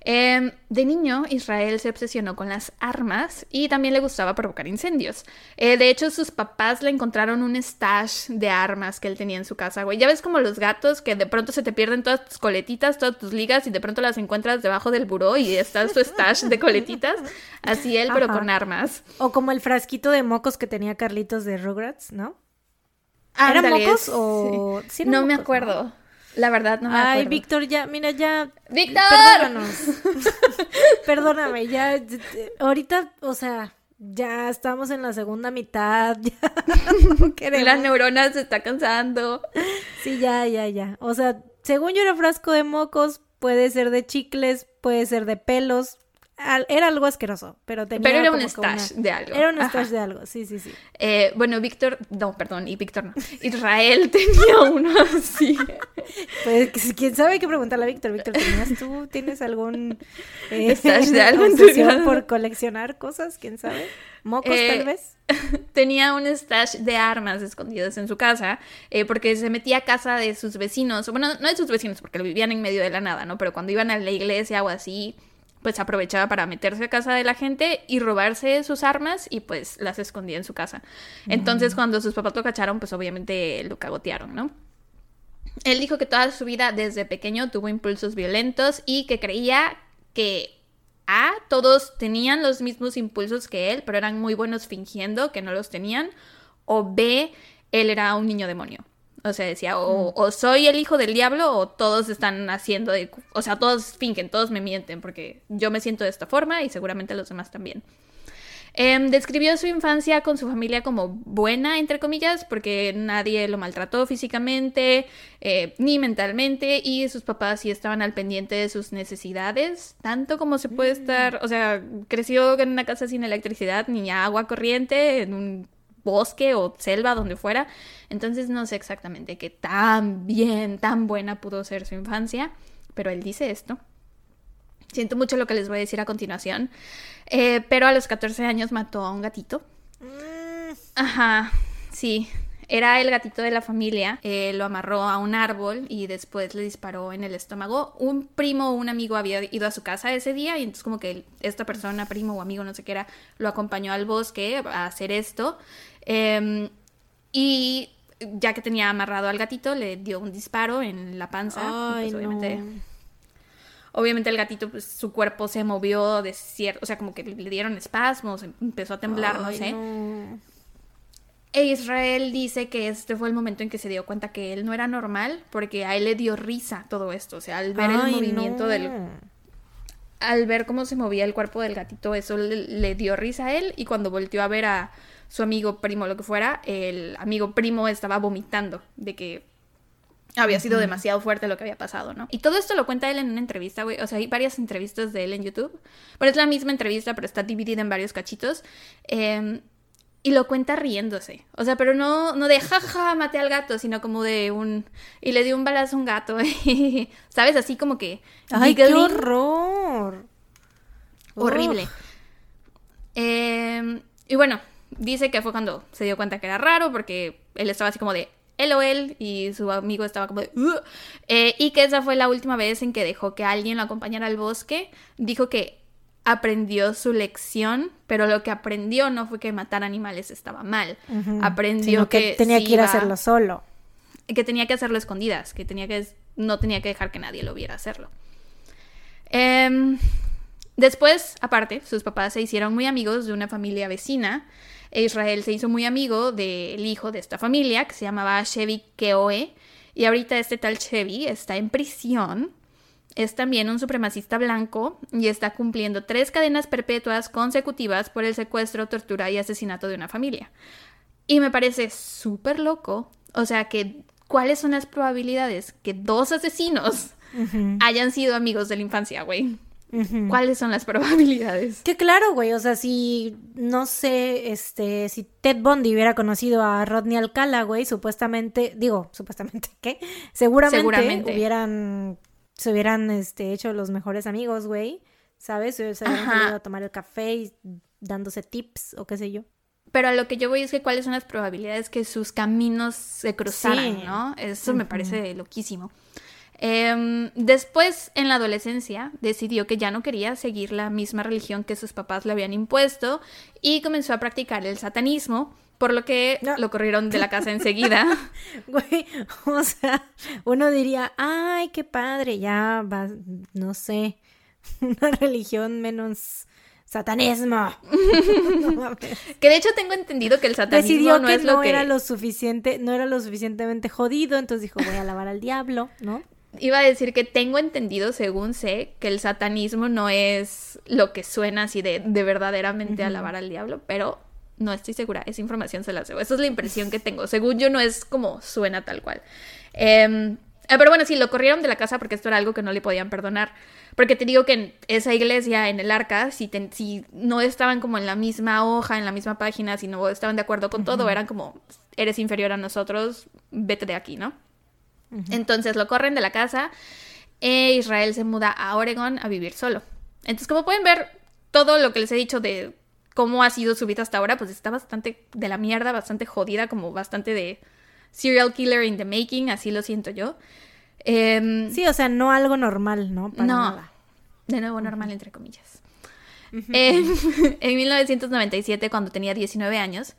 Em, 0.00 0.52
de 0.68 0.84
niño, 0.84 1.24
Israel 1.28 1.80
se 1.80 1.90
obsesionó 1.90 2.36
con 2.36 2.48
las 2.48 2.72
armas 2.78 3.46
y 3.50 3.68
también 3.68 3.94
le 3.94 4.00
gustaba 4.00 4.34
provocar 4.34 4.66
incendios. 4.66 5.24
Eh, 5.56 5.76
de 5.76 5.90
hecho, 5.90 6.10
sus 6.10 6.30
papás 6.30 6.82
le 6.82 6.90
encontraron 6.90 7.42
un 7.42 7.60
stash 7.60 8.28
de 8.28 8.48
armas 8.48 9.00
que 9.00 9.08
él 9.08 9.16
tenía 9.16 9.38
en 9.38 9.44
su 9.44 9.56
casa, 9.56 9.82
güey. 9.82 9.98
Ya 9.98 10.06
ves 10.06 10.22
como 10.22 10.38
los 10.40 10.58
gatos 10.58 11.02
que 11.02 11.16
de 11.16 11.26
pronto 11.26 11.52
se 11.52 11.62
te 11.62 11.72
pierden 11.72 12.02
todas 12.02 12.24
tus 12.24 12.38
coletitas, 12.38 12.98
todas 12.98 13.18
tus 13.18 13.32
ligas 13.32 13.66
y 13.66 13.70
de 13.70 13.80
pronto 13.80 14.00
las 14.00 14.18
encuentras 14.18 14.62
debajo 14.62 14.90
del 14.90 15.04
buró 15.04 15.36
y 15.36 15.56
está 15.56 15.88
su 15.88 16.00
stash 16.00 16.44
de 16.44 16.58
coletitas. 16.58 17.16
Así 17.62 17.96
él, 17.96 18.10
pero 18.14 18.28
con 18.28 18.50
armas. 18.50 19.02
O 19.18 19.32
como 19.32 19.52
el 19.52 19.60
frasquito 19.60 20.10
de 20.10 20.22
mocos 20.22 20.56
que 20.56 20.66
tenía 20.66 20.94
Carlitos 20.94 21.44
de 21.44 21.58
Rugrats, 21.58 22.12
¿no? 22.12 22.36
¿Eran 23.38 23.70
mocos 23.70 24.08
o...? 24.12 24.82
no 25.06 25.26
me 25.26 25.34
acuerdo. 25.34 25.92
La 26.36 26.50
verdad, 26.50 26.80
no 26.80 26.90
me 26.90 26.96
Ay, 26.96 27.26
Víctor, 27.26 27.66
ya, 27.66 27.86
mira, 27.86 28.10
ya. 28.10 28.50
¡Víctor! 28.70 29.02
Perdónanos. 29.08 29.68
Perdóname, 31.06 31.66
ya. 31.66 32.00
Ahorita, 32.60 33.12
o 33.20 33.34
sea, 33.34 33.74
ya 33.98 34.48
estamos 34.48 34.90
en 34.90 35.02
la 35.02 35.12
segunda 35.12 35.50
mitad. 35.50 36.16
Ya 37.40 37.50
La 37.50 37.76
neurona 37.76 38.32
se 38.32 38.40
está 38.40 38.62
cansando. 38.62 39.42
Sí, 40.02 40.18
ya, 40.18 40.46
ya, 40.46 40.68
ya. 40.68 40.96
O 41.00 41.14
sea, 41.14 41.42
según 41.62 41.92
yo 41.94 42.02
era 42.02 42.14
frasco 42.14 42.52
de 42.52 42.64
mocos, 42.64 43.20
puede 43.38 43.70
ser 43.70 43.90
de 43.90 44.04
chicles, 44.04 44.66
puede 44.80 45.06
ser 45.06 45.24
de 45.24 45.36
pelos, 45.36 45.98
era 46.68 46.88
algo 46.88 47.06
asqueroso, 47.06 47.56
pero 47.64 47.86
tenía 47.86 48.02
Pero 48.02 48.18
era 48.18 48.30
un 48.30 48.40
stash 48.48 48.92
de 48.92 49.10
algo. 49.10 49.34
Era 49.34 49.50
un 49.50 49.60
stash 49.68 49.88
de 49.88 49.98
algo, 49.98 50.26
sí, 50.26 50.46
sí, 50.46 50.58
sí. 50.58 50.72
Eh, 50.98 51.32
bueno, 51.34 51.60
Víctor, 51.60 51.98
no, 52.10 52.36
perdón, 52.36 52.68
y 52.68 52.76
Víctor 52.76 53.04
no. 53.06 53.14
Israel 53.42 54.10
tenía 54.12 54.60
uno 54.70 54.90
así. 55.16 55.58
Pues 56.44 56.70
quién 56.96 57.16
sabe 57.16 57.40
qué 57.40 57.48
preguntarle 57.48 57.86
a 57.86 57.88
Víctor. 57.88 58.12
Víctor, 58.12 58.34
¿tenías 58.34 58.78
tú? 58.78 59.08
¿Tienes 59.08 59.42
algún 59.42 59.98
eh, 60.50 60.74
stash 60.76 61.08
de 61.08 61.22
algo 61.22 61.44
en 61.44 62.04
por 62.04 62.26
coleccionar 62.26 62.98
cosas? 62.98 63.36
¿Quién 63.38 63.58
sabe? 63.58 63.86
¿Mocos 64.22 64.50
tal 64.50 64.80
eh, 64.80 64.84
vez? 64.84 65.16
Tenía 65.72 66.14
un 66.14 66.26
stash 66.26 66.76
de 66.76 66.96
armas 66.96 67.42
escondidas 67.42 67.98
en 67.98 68.06
su 68.08 68.16
casa, 68.16 68.60
porque 69.06 69.36
se 69.36 69.50
metía 69.50 69.78
a 69.78 69.80
casa 69.82 70.16
de 70.16 70.34
sus 70.34 70.56
vecinos, 70.56 71.08
bueno, 71.10 71.28
no 71.40 71.48
de 71.48 71.56
sus 71.56 71.68
vecinos, 71.68 72.00
porque 72.00 72.22
vivían 72.22 72.52
en 72.52 72.62
medio 72.62 72.82
de 72.82 72.90
la 72.90 73.00
nada, 73.00 73.24
¿no? 73.26 73.38
Pero 73.38 73.52
cuando 73.52 73.72
iban 73.72 73.90
a 73.90 73.98
la 73.98 74.10
iglesia 74.10 74.62
o 74.62 74.68
así, 74.68 75.16
pues 75.68 75.80
aprovechaba 75.80 76.30
para 76.30 76.46
meterse 76.46 76.84
a 76.84 76.88
casa 76.88 77.12
de 77.12 77.24
la 77.24 77.34
gente 77.34 77.82
y 77.88 77.98
robarse 77.98 78.64
sus 78.64 78.82
armas 78.82 79.26
y 79.28 79.40
pues 79.40 79.76
las 79.78 79.98
escondía 79.98 80.38
en 80.38 80.44
su 80.44 80.54
casa. 80.54 80.80
Entonces 81.26 81.74
cuando 81.74 82.00
sus 82.00 82.14
papás 82.14 82.34
lo 82.34 82.42
cacharon, 82.42 82.78
pues 82.78 82.94
obviamente 82.94 83.62
lo 83.64 83.78
cagotearon, 83.78 84.34
¿no? 84.34 84.50
Él 85.64 85.78
dijo 85.78 85.98
que 85.98 86.06
toda 86.06 86.30
su 86.30 86.46
vida 86.46 86.72
desde 86.72 87.04
pequeño 87.04 87.50
tuvo 87.50 87.68
impulsos 87.68 88.14
violentos 88.14 88.82
y 88.86 89.06
que 89.06 89.20
creía 89.20 89.76
que 90.14 90.58
A, 91.06 91.32
todos 91.50 91.98
tenían 91.98 92.42
los 92.42 92.62
mismos 92.62 92.96
impulsos 92.96 93.46
que 93.46 93.70
él, 93.72 93.82
pero 93.84 93.98
eran 93.98 94.18
muy 94.18 94.32
buenos 94.32 94.68
fingiendo 94.68 95.32
que 95.32 95.42
no 95.42 95.52
los 95.52 95.68
tenían, 95.68 96.08
o 96.64 96.94
B, 96.94 97.30
él 97.72 97.90
era 97.90 98.14
un 98.14 98.26
niño 98.26 98.46
demonio. 98.46 98.86
O 99.24 99.32
sea, 99.32 99.46
decía, 99.46 99.78
o, 99.78 100.30
soy 100.30 100.68
el 100.68 100.76
hijo 100.76 100.96
del 100.96 101.12
diablo 101.12 101.56
o 101.56 101.68
todos 101.68 102.08
están 102.08 102.48
haciendo, 102.50 102.92
de, 102.92 103.10
o 103.32 103.42
sea, 103.42 103.58
todos 103.58 103.96
fingen, 103.98 104.30
todos 104.30 104.50
me 104.50 104.60
mienten 104.60 105.00
porque 105.00 105.42
yo 105.48 105.70
me 105.70 105.80
siento 105.80 106.04
de 106.04 106.10
esta 106.10 106.26
forma 106.26 106.62
y 106.62 106.68
seguramente 106.68 107.14
los 107.14 107.28
demás 107.28 107.50
también. 107.50 107.82
Em, 108.74 109.10
describió 109.10 109.56
su 109.56 109.66
infancia 109.66 110.20
con 110.20 110.38
su 110.38 110.46
familia 110.46 110.82
como 110.82 111.08
buena, 111.08 111.80
entre 111.80 111.98
comillas, 111.98 112.44
porque 112.44 112.92
nadie 112.94 113.48
lo 113.48 113.58
maltrató 113.58 114.06
físicamente 114.06 115.06
eh, 115.40 115.74
ni 115.78 115.98
mentalmente 115.98 116.80
y 116.84 117.08
sus 117.08 117.22
papás 117.22 117.62
sí 117.62 117.72
estaban 117.72 118.02
al 118.02 118.14
pendiente 118.14 118.54
de 118.54 118.68
sus 118.68 118.92
necesidades, 118.92 119.96
tanto 120.00 120.38
como 120.38 120.58
se 120.58 120.68
puede 120.68 120.90
mm. 120.94 121.00
estar, 121.00 121.40
o 121.42 121.48
sea, 121.48 121.82
creció 122.06 122.56
en 122.60 122.68
una 122.68 122.84
casa 122.84 123.08
sin 123.08 123.24
electricidad 123.24 123.88
ni 123.88 124.10
agua 124.10 124.46
corriente, 124.46 125.22
en 125.22 125.34
un 125.34 125.68
bosque 126.08 126.54
o 126.54 126.74
selva, 126.78 127.14
donde 127.14 127.36
fuera. 127.36 127.66
Entonces 128.08 128.48
no 128.48 128.64
sé 128.66 128.76
exactamente 128.76 129.36
qué 129.36 129.50
tan 129.50 130.26
bien, 130.26 130.78
tan 130.78 131.06
buena 131.06 131.40
pudo 131.40 131.64
ser 131.64 131.84
su 131.84 131.94
infancia, 131.94 132.50
pero 132.94 133.10
él 133.10 133.22
dice 133.22 133.50
esto. 133.50 133.78
Siento 134.92 135.16
mucho 135.16 135.36
lo 135.36 135.46
que 135.46 135.54
les 135.54 135.68
voy 135.68 135.76
a 135.76 135.80
decir 135.80 136.00
a 136.00 136.06
continuación, 136.06 136.70
eh, 137.26 137.60
pero 137.68 137.86
a 137.86 137.92
los 137.92 138.06
14 138.06 138.44
años 138.44 138.72
mató 138.72 139.04
a 139.04 139.12
un 139.12 139.20
gatito. 139.20 139.60
Mm. 140.00 140.72
Ajá, 140.94 141.52
sí, 141.92 142.28
era 142.70 143.00
el 143.00 143.10
gatito 143.10 143.40
de 143.40 143.50
la 143.50 143.62
familia, 143.62 144.20
eh, 144.22 144.52
lo 144.54 144.66
amarró 144.66 145.02
a 145.02 145.16
un 145.16 145.34
árbol 145.34 145.86
y 145.88 146.06
después 146.06 146.54
le 146.54 146.60
disparó 146.62 147.14
en 147.14 147.24
el 147.24 147.34
estómago. 147.34 147.94
Un 147.98 148.26
primo 148.26 148.68
o 148.68 148.72
un 148.72 148.90
amigo 148.90 149.16
había 149.16 149.42
ido 149.42 149.66
a 149.66 149.70
su 149.70 149.82
casa 149.82 150.12
ese 150.12 150.34
día 150.34 150.58
y 150.58 150.64
entonces 150.64 150.84
como 150.84 151.00
que 151.00 151.24
esta 151.40 151.64
persona, 151.64 152.04
primo 152.04 152.34
o 152.34 152.42
amigo, 152.42 152.64
no 152.64 152.74
sé 152.74 152.82
qué 152.84 152.92
era, 152.92 153.06
lo 153.38 153.48
acompañó 153.48 153.94
al 153.94 154.04
bosque 154.04 154.62
a 154.66 154.84
hacer 154.84 155.12
esto. 155.12 155.56
Em, 156.10 156.70
y 157.32 157.90
ya 158.18 158.54
que 158.54 158.62
tenía 158.62 158.88
amarrado 158.88 159.28
al 159.28 159.36
gatito, 159.36 159.74
le 159.74 159.98
dio 159.98 160.18
un 160.18 160.32
disparo 160.32 160.80
en 160.80 161.18
la 161.18 161.30
panza. 161.30 161.60
Pues, 162.00 162.14
obviamente, 162.14 162.58
obviamente 163.92 164.30
el 164.30 164.38
gatito, 164.38 164.70
pues 164.70 164.84
su 164.84 165.12
cuerpo 165.12 165.48
se 165.48 165.62
movió 165.64 166.22
de 166.22 166.32
cierto, 166.32 166.80
o 166.82 166.86
sea, 166.86 166.96
como 166.96 167.12
que 167.12 167.22
le 167.22 167.50
dieron 167.50 167.76
espasmos, 167.76 168.42
empezó 168.42 168.94
a 168.94 169.00
temblar, 169.00 169.38
no 169.40 169.52
sé. 169.52 169.74
E 171.52 171.64
Israel 171.64 172.32
dice 172.32 172.68
que 172.70 172.88
este 172.88 173.14
fue 173.14 173.28
el 173.28 173.34
momento 173.34 173.62
en 173.62 173.68
que 173.68 173.78
se 173.78 173.90
dio 173.90 174.06
cuenta 174.06 174.32
que 174.32 174.54
él 174.54 174.64
no 174.64 174.72
era 174.72 174.88
normal, 174.88 175.44
porque 175.50 175.84
a 175.84 175.94
él 175.94 176.04
le 176.04 176.14
dio 176.14 176.36
risa 176.36 176.86
todo 176.88 177.12
esto, 177.12 177.36
o 177.36 177.40
sea, 177.42 177.58
al 177.58 177.74
ver 177.74 177.90
el 177.90 178.12
movimiento 178.12 178.66
del... 178.66 178.90
Al 180.20 180.46
ver 180.46 180.66
cómo 180.66 180.84
se 180.84 180.96
movía 180.96 181.24
el 181.24 181.34
cuerpo 181.34 181.60
del 181.60 181.74
gatito, 181.74 182.14
eso 182.14 182.36
le, 182.36 182.94
dio 182.94 183.16
risa 183.16 183.46
a 183.46 183.54
él 183.54 183.72
y 183.76 183.84
cuando 183.84 184.10
volteó 184.10 184.42
a 184.42 184.48
ver 184.48 184.64
a 184.64 184.90
su 185.28 185.42
amigo 185.42 185.80
primo, 185.80 186.06
lo 186.06 186.16
que 186.16 186.22
fuera, 186.22 186.60
el 186.64 187.16
amigo 187.18 187.54
primo 187.54 187.86
estaba 187.86 188.18
vomitando 188.18 188.82
de 188.96 189.14
que 189.14 189.44
había 190.36 190.60
sido 190.60 190.78
demasiado 190.78 191.20
fuerte 191.20 191.48
lo 191.48 191.56
que 191.56 191.64
había 191.64 191.78
pasado, 191.78 192.14
¿no? 192.14 192.28
Y 192.30 192.38
todo 192.38 192.58
esto 192.58 192.74
lo 192.74 192.86
cuenta 192.86 193.10
él 193.10 193.18
en 193.18 193.30
una 193.30 193.40
entrevista, 193.40 193.82
güey. 193.82 194.00
O 194.00 194.06
sea, 194.06 194.18
hay 194.18 194.26
varias 194.26 194.58
entrevistas 194.58 195.12
de 195.12 195.24
él 195.24 195.32
en 195.32 195.42
YouTube. 195.42 195.80
Pero 196.18 196.30
es 196.30 196.36
la 196.36 196.46
misma 196.46 196.70
entrevista, 196.70 197.14
pero 197.14 197.24
está 197.24 197.42
dividida 197.42 197.80
en 197.80 197.88
varios 197.88 198.12
cachitos. 198.12 198.62
Eh, 199.08 199.60
y 200.22 200.32
lo 200.32 200.46
cuenta 200.46 200.76
riéndose. 200.76 201.44
O 201.56 201.64
sea, 201.64 201.76
pero 201.76 201.94
no, 201.94 202.34
no 202.34 202.48
de 202.48 202.60
jaja, 202.60 203.14
maté 203.14 203.38
al 203.38 203.48
gato, 203.48 203.78
sino 203.78 204.00
como 204.00 204.22
de 204.22 204.50
un. 204.50 204.84
Y 205.20 205.32
le 205.32 205.44
dio 205.44 205.56
un 205.56 205.64
balazo 205.64 205.96
a 205.96 205.98
un 205.98 206.04
gato. 206.04 206.36
¿Sabes? 207.28 207.56
Así 207.56 207.76
como 207.76 207.98
que. 207.98 208.20
¡Ay, 208.50 208.74
qué 208.74 208.92
horror! 208.92 210.26
Horrible. 211.34 211.88
Em, 213.14 214.02
y 214.26 214.34
bueno, 214.34 214.60
dice 214.90 215.30
que 215.30 215.40
fue 215.40 215.52
cuando 215.52 215.84
se 215.92 216.04
dio 216.04 216.16
cuenta 216.16 216.40
que 216.40 216.46
era 216.46 216.58
raro, 216.58 216.90
porque 216.90 217.40
él 217.54 217.70
estaba 217.70 217.88
así 217.88 217.98
como 217.98 218.12
de. 218.12 218.28
Él 218.58 218.72
o 218.72 218.82
él, 218.82 219.14
y 219.20 219.52
su 219.54 219.70
amigo 219.70 220.04
estaba 220.04 220.26
como 220.26 220.40
de. 220.40 220.50
Eh, 221.28 221.54
y 221.58 221.70
que 221.70 221.84
esa 221.84 222.02
fue 222.02 222.16
la 222.16 222.28
última 222.28 222.56
vez 222.56 222.82
en 222.82 222.92
que 222.92 223.04
dejó 223.04 223.36
que 223.36 223.44
alguien 223.44 223.76
lo 223.76 223.84
acompañara 223.84 224.26
al 224.26 224.36
bosque. 224.36 224.90
Dijo 225.16 225.48
que 225.48 225.78
aprendió 226.30 226.92
su 226.92 227.14
lección, 227.14 227.90
pero 228.06 228.26
lo 228.26 228.42
que 228.42 228.50
aprendió 228.50 229.08
no 229.08 229.26
fue 229.26 229.38
que 229.38 229.50
matar 229.50 229.82
animales 229.82 230.30
estaba 230.30 230.62
mal. 230.62 230.98
Aprendió 231.40 232.08
que, 232.08 232.34
tenía 232.36 232.58
que 232.58 232.72
ir 232.72 232.80
a 232.80 232.84
hacerlo 232.84 233.16
solo. 233.16 233.62
Que 234.26 234.44
tenía 234.44 234.66
que 234.66 234.74
hacerlo 234.74 234.98
escondidas, 234.98 235.54
que 235.54 235.64
tenía 235.64 235.88
que 235.88 236.06
no 236.36 236.58
tenía 236.58 236.82
que 236.82 236.90
dejar 236.90 237.10
que 237.10 237.18
nadie 237.18 237.42
lo 237.42 237.54
viera 237.54 237.74
hacerlo. 237.74 238.10
Em, 239.30 239.98
después, 240.76 241.36
aparte, 241.40 241.80
sus 241.84 242.02
papás 242.02 242.34
se 242.34 242.42
hicieron 242.42 242.74
muy 242.74 242.84
amigos 242.84 243.26
de 243.26 243.32
una 243.32 243.48
familia 243.48 243.88
vecina. 243.88 244.46
E 244.90 245.02
Israel 245.02 245.42
se 245.42 245.52
hizo 245.52 245.70
muy 245.70 245.86
amigo 245.86 246.30
del 246.32 246.84
hijo 246.84 247.10
de 247.10 247.20
esta 247.20 247.38
familia, 247.38 247.86
que 247.86 247.94
se 247.94 248.04
llamaba 248.04 248.42
Chevy 248.44 248.82
Keoe. 248.96 249.54
Y 249.94 250.04
ahorita 250.04 250.38
este 250.38 250.58
tal 250.58 250.78
Chevy 250.78 251.26
está 251.26 251.56
en 251.56 251.70
prisión 251.70 252.52
es 253.18 253.34
también 253.34 253.68
un 253.68 253.80
supremacista 253.80 254.38
blanco 254.38 255.00
y 255.12 255.26
está 255.26 255.52
cumpliendo 255.52 256.04
tres 256.04 256.30
cadenas 256.30 256.68
perpetuas 256.68 257.28
consecutivas 257.28 258.10
por 258.10 258.24
el 258.24 258.32
secuestro, 258.32 258.86
tortura 258.86 259.28
y 259.28 259.38
asesinato 259.38 259.88
de 259.88 259.96
una 259.96 260.06
familia. 260.06 260.52
Y 261.26 261.40
me 261.40 261.50
parece 261.50 261.90
súper 261.90 262.60
loco, 262.60 263.10
o 263.34 263.44
sea, 263.44 263.64
que 263.64 264.04
cuáles 264.28 264.60
son 264.60 264.70
las 264.70 264.86
probabilidades 264.86 265.74
que 265.82 265.94
dos 265.94 266.30
asesinos 266.30 267.10
hayan 267.80 268.12
sido 268.12 268.36
amigos 268.36 268.68
de 268.68 268.76
la 268.76 268.82
infancia, 268.82 269.22
güey. 269.24 269.58
¿Cuáles 270.28 270.58
son 270.58 270.70
las 270.70 270.84
probabilidades? 270.84 271.82
Que 271.82 271.96
claro, 271.96 272.34
güey, 272.34 272.52
o 272.52 272.60
sea, 272.60 272.76
si, 272.76 273.36
no 273.54 273.86
sé, 273.86 274.52
este, 274.52 275.08
si 275.08 275.24
Ted 275.24 275.56
Bundy 275.56 275.92
hubiera 275.92 276.14
conocido 276.14 276.62
a 276.62 276.84
Rodney 276.84 277.16
Alcala, 277.16 277.62
güey, 277.62 277.84
supuestamente, 277.84 278.74
digo, 278.76 279.08
supuestamente, 279.12 279.70
¿qué? 279.80 279.98
Seguramente, 280.32 281.34
hubieran, 281.34 282.18
se 282.58 282.72
hubieran, 282.72 283.10
este, 283.10 283.52
hecho 283.52 283.72
los 283.72 283.88
mejores 283.88 284.26
amigos, 284.26 284.66
güey, 284.66 285.00
¿sabes? 285.38 285.76
Se 285.76 285.84
hubieran 285.90 286.48
ido 286.48 286.56
a 286.56 286.60
tomar 286.60 286.82
el 286.82 286.90
café 286.90 287.34
y 287.34 287.52
dándose 288.00 288.42
tips 288.42 288.94
o 288.98 289.06
qué 289.06 289.16
sé 289.16 289.30
yo. 289.30 289.44
Pero 289.92 290.08
a 290.08 290.12
lo 290.12 290.28
que 290.28 290.36
yo 290.36 290.48
voy 290.50 290.62
es 290.62 290.70
que 290.70 290.82
cuáles 290.82 291.04
son 291.04 291.14
las 291.14 291.24
probabilidades 291.24 291.88
que 291.88 292.04
sus 292.04 292.32
caminos 292.32 292.94
se 292.94 293.34
cruzaran, 293.34 294.04
¿no? 294.04 294.34
Eso 294.36 294.74
me 294.74 294.84
parece 294.84 295.34
loquísimo. 295.34 295.90
Em, 296.58 297.30
después, 297.36 298.10
en 298.14 298.28
la 298.28 298.34
adolescencia, 298.34 299.12
decidió 299.20 299.66
que 299.66 299.76
ya 299.76 299.90
no 299.90 300.02
quería 300.02 300.34
seguir 300.34 300.72
la 300.72 300.90
misma 300.90 301.22
religión 301.22 301.62
que 301.64 301.76
sus 301.76 301.92
papás 301.92 302.26
le 302.26 302.32
habían 302.32 302.52
impuesto 302.52 303.20
y 303.62 303.80
comenzó 303.80 304.12
a 304.12 304.18
practicar 304.18 304.66
el 304.66 304.76
satanismo, 304.76 305.54
por 305.78 305.94
lo 305.94 306.04
que 306.04 306.40
lo 306.58 306.70
corrieron 306.70 307.08
de 307.08 307.18
la 307.18 307.30
casa 307.30 307.50
enseguida. 307.50 308.06
Güey, 308.66 309.06
o 309.46 309.62
sea, 309.62 310.04
uno 310.44 310.70
diría, 310.70 311.12
ay, 311.16 311.68
qué 311.68 311.84
padre, 311.84 312.38
ya 312.38 312.84
va, 312.84 313.08
no 313.54 313.74
sé, 313.74 314.18
una 314.80 315.12
religión 315.12 315.80
menos 315.80 316.46
satanismo. 316.84 317.70
que 319.40 319.48
de 319.48 319.56
hecho 319.56 319.68
tengo 319.76 319.92
entendido 319.92 320.40
que 320.40 320.48
el 320.48 320.56
satanismo 320.56 321.18
no 321.18 321.28
es 321.28 321.44
lo 321.44 321.60
que 321.60 321.68
era 321.68 321.84
lo 321.84 322.00
suficiente, 322.00 322.78
no 322.78 322.92
era 322.92 323.06
lo 323.06 323.20
suficientemente 323.20 323.88
jodido, 323.88 324.38
entonces 324.38 324.62
dijo, 324.62 324.80
voy 324.84 324.96
a 324.96 325.02
alabar 325.02 325.28
al 325.28 325.40
diablo, 325.40 325.90
¿no? 326.00 326.22
Iba 326.58 326.78
a 326.78 326.82
decir 326.82 327.12
que 327.12 327.24
tengo 327.24 327.58
entendido, 327.58 328.12
según 328.12 328.54
sé, 328.54 328.94
que 329.00 329.08
el 329.08 329.20
satanismo 329.20 329.90
no 329.90 330.08
es 330.08 330.80
lo 330.86 331.12
que 331.12 331.22
suena 331.22 331.64
así 331.64 331.82
de, 331.82 332.02
de 332.04 332.22
verdaderamente 332.22 333.04
alabar 333.04 333.36
al 333.36 333.50
diablo, 333.50 333.82
pero 333.86 334.18
no 334.58 334.72
estoy 334.72 334.94
segura, 334.94 335.22
esa 335.26 335.40
información 335.40 335.84
se 335.84 335.92
la 335.92 336.02
debo. 336.02 336.20
Esa 336.20 336.34
es 336.34 336.40
la 336.40 336.46
impresión 336.46 336.90
que 336.90 336.98
tengo. 336.98 337.26
Según 337.26 337.58
yo, 337.58 337.70
no 337.70 337.80
es 337.80 338.04
como 338.04 338.40
suena 338.42 338.84
tal 338.84 339.02
cual. 339.02 339.22
Em, 339.72 340.36
eh, 340.68 340.76
pero 340.76 340.90
bueno, 340.90 341.04
sí, 341.04 341.16
lo 341.16 341.30
corrieron 341.30 341.62
de 341.62 341.68
la 341.68 341.76
casa 341.76 341.98
porque 341.98 342.14
esto 342.14 342.28
era 342.28 342.36
algo 342.36 342.52
que 342.52 342.62
no 342.62 342.72
le 342.72 342.80
podían 342.80 343.10
perdonar. 343.10 343.52
Porque 343.94 344.16
te 344.16 344.24
digo 344.24 344.44
que 344.44 344.52
en 344.52 344.74
esa 344.88 345.14
iglesia, 345.14 345.68
en 345.68 345.80
el 345.80 345.90
arca, 345.90 346.30
si, 346.30 346.50
si 346.72 347.04
no 347.12 347.40
estaban 347.40 347.80
como 347.80 347.98
en 347.98 348.06
la 348.06 348.16
misma 348.16 348.64
hoja, 348.64 348.98
en 348.98 349.04
la 349.04 349.12
misma 349.12 349.38
página, 349.38 349.76
si 349.78 349.88
no 349.88 350.08
estaban 350.08 350.36
de 350.36 350.42
acuerdo 350.42 350.70
con 350.70 350.84
todo, 350.84 351.08
eran 351.08 351.26
como, 351.26 351.60
eres 351.96 352.18
inferior 352.18 352.52
a 352.52 352.56
nosotros, 352.56 353.26
vete 353.50 353.86
de 353.86 353.94
aquí, 353.94 354.16
¿no? 354.16 354.32
Entonces 355.30 355.74
lo 355.74 355.88
corren 355.88 356.14
de 356.14 356.20
la 356.20 356.32
casa 356.32 356.70
e 357.40 357.72
Israel 357.72 358.12
se 358.12 358.24
muda 358.24 358.50
a 358.50 358.76
Oregon 358.76 359.18
a 359.22 359.28
vivir 359.28 359.54
solo. 359.54 359.82
Entonces, 360.24 360.48
como 360.48 360.64
pueden 360.64 360.84
ver, 360.84 361.08
todo 361.50 361.78
lo 361.78 361.92
que 361.92 362.00
les 362.00 362.12
he 362.12 362.16
dicho 362.16 362.40
de 362.40 362.74
cómo 363.18 363.42
ha 363.42 363.50
sido 363.50 363.74
su 363.74 363.84
vida 363.84 364.02
hasta 364.02 364.18
ahora, 364.18 364.36
pues 364.36 364.48
está 364.48 364.70
bastante 364.70 365.24
de 365.34 365.48
la 365.48 365.58
mierda, 365.58 365.90
bastante 365.90 366.24
jodida, 366.24 366.68
como 366.68 366.92
bastante 366.92 367.34
de 367.34 367.58
serial 368.12 368.52
killer 368.52 368.84
in 368.84 368.96
the 368.96 369.04
making, 369.04 369.50
así 369.50 369.72
lo 369.72 369.82
siento 369.82 370.10
yo. 370.10 370.36
Em, 371.00 371.68
sí, 371.72 371.84
o 371.88 371.92
sea, 371.92 372.08
no 372.08 372.30
algo 372.30 372.56
normal, 372.56 373.12
¿no? 373.12 373.32
no, 373.36 373.76
de 374.46 374.60
nuevo 374.60 374.80
normal, 374.80 375.10
entre 375.10 375.32
comillas. 375.32 375.82
en 376.52 377.76
1997, 377.76 378.88
cuando 378.88 379.10
tenía 379.10 379.34
19 379.34 379.78
años, 379.78 380.14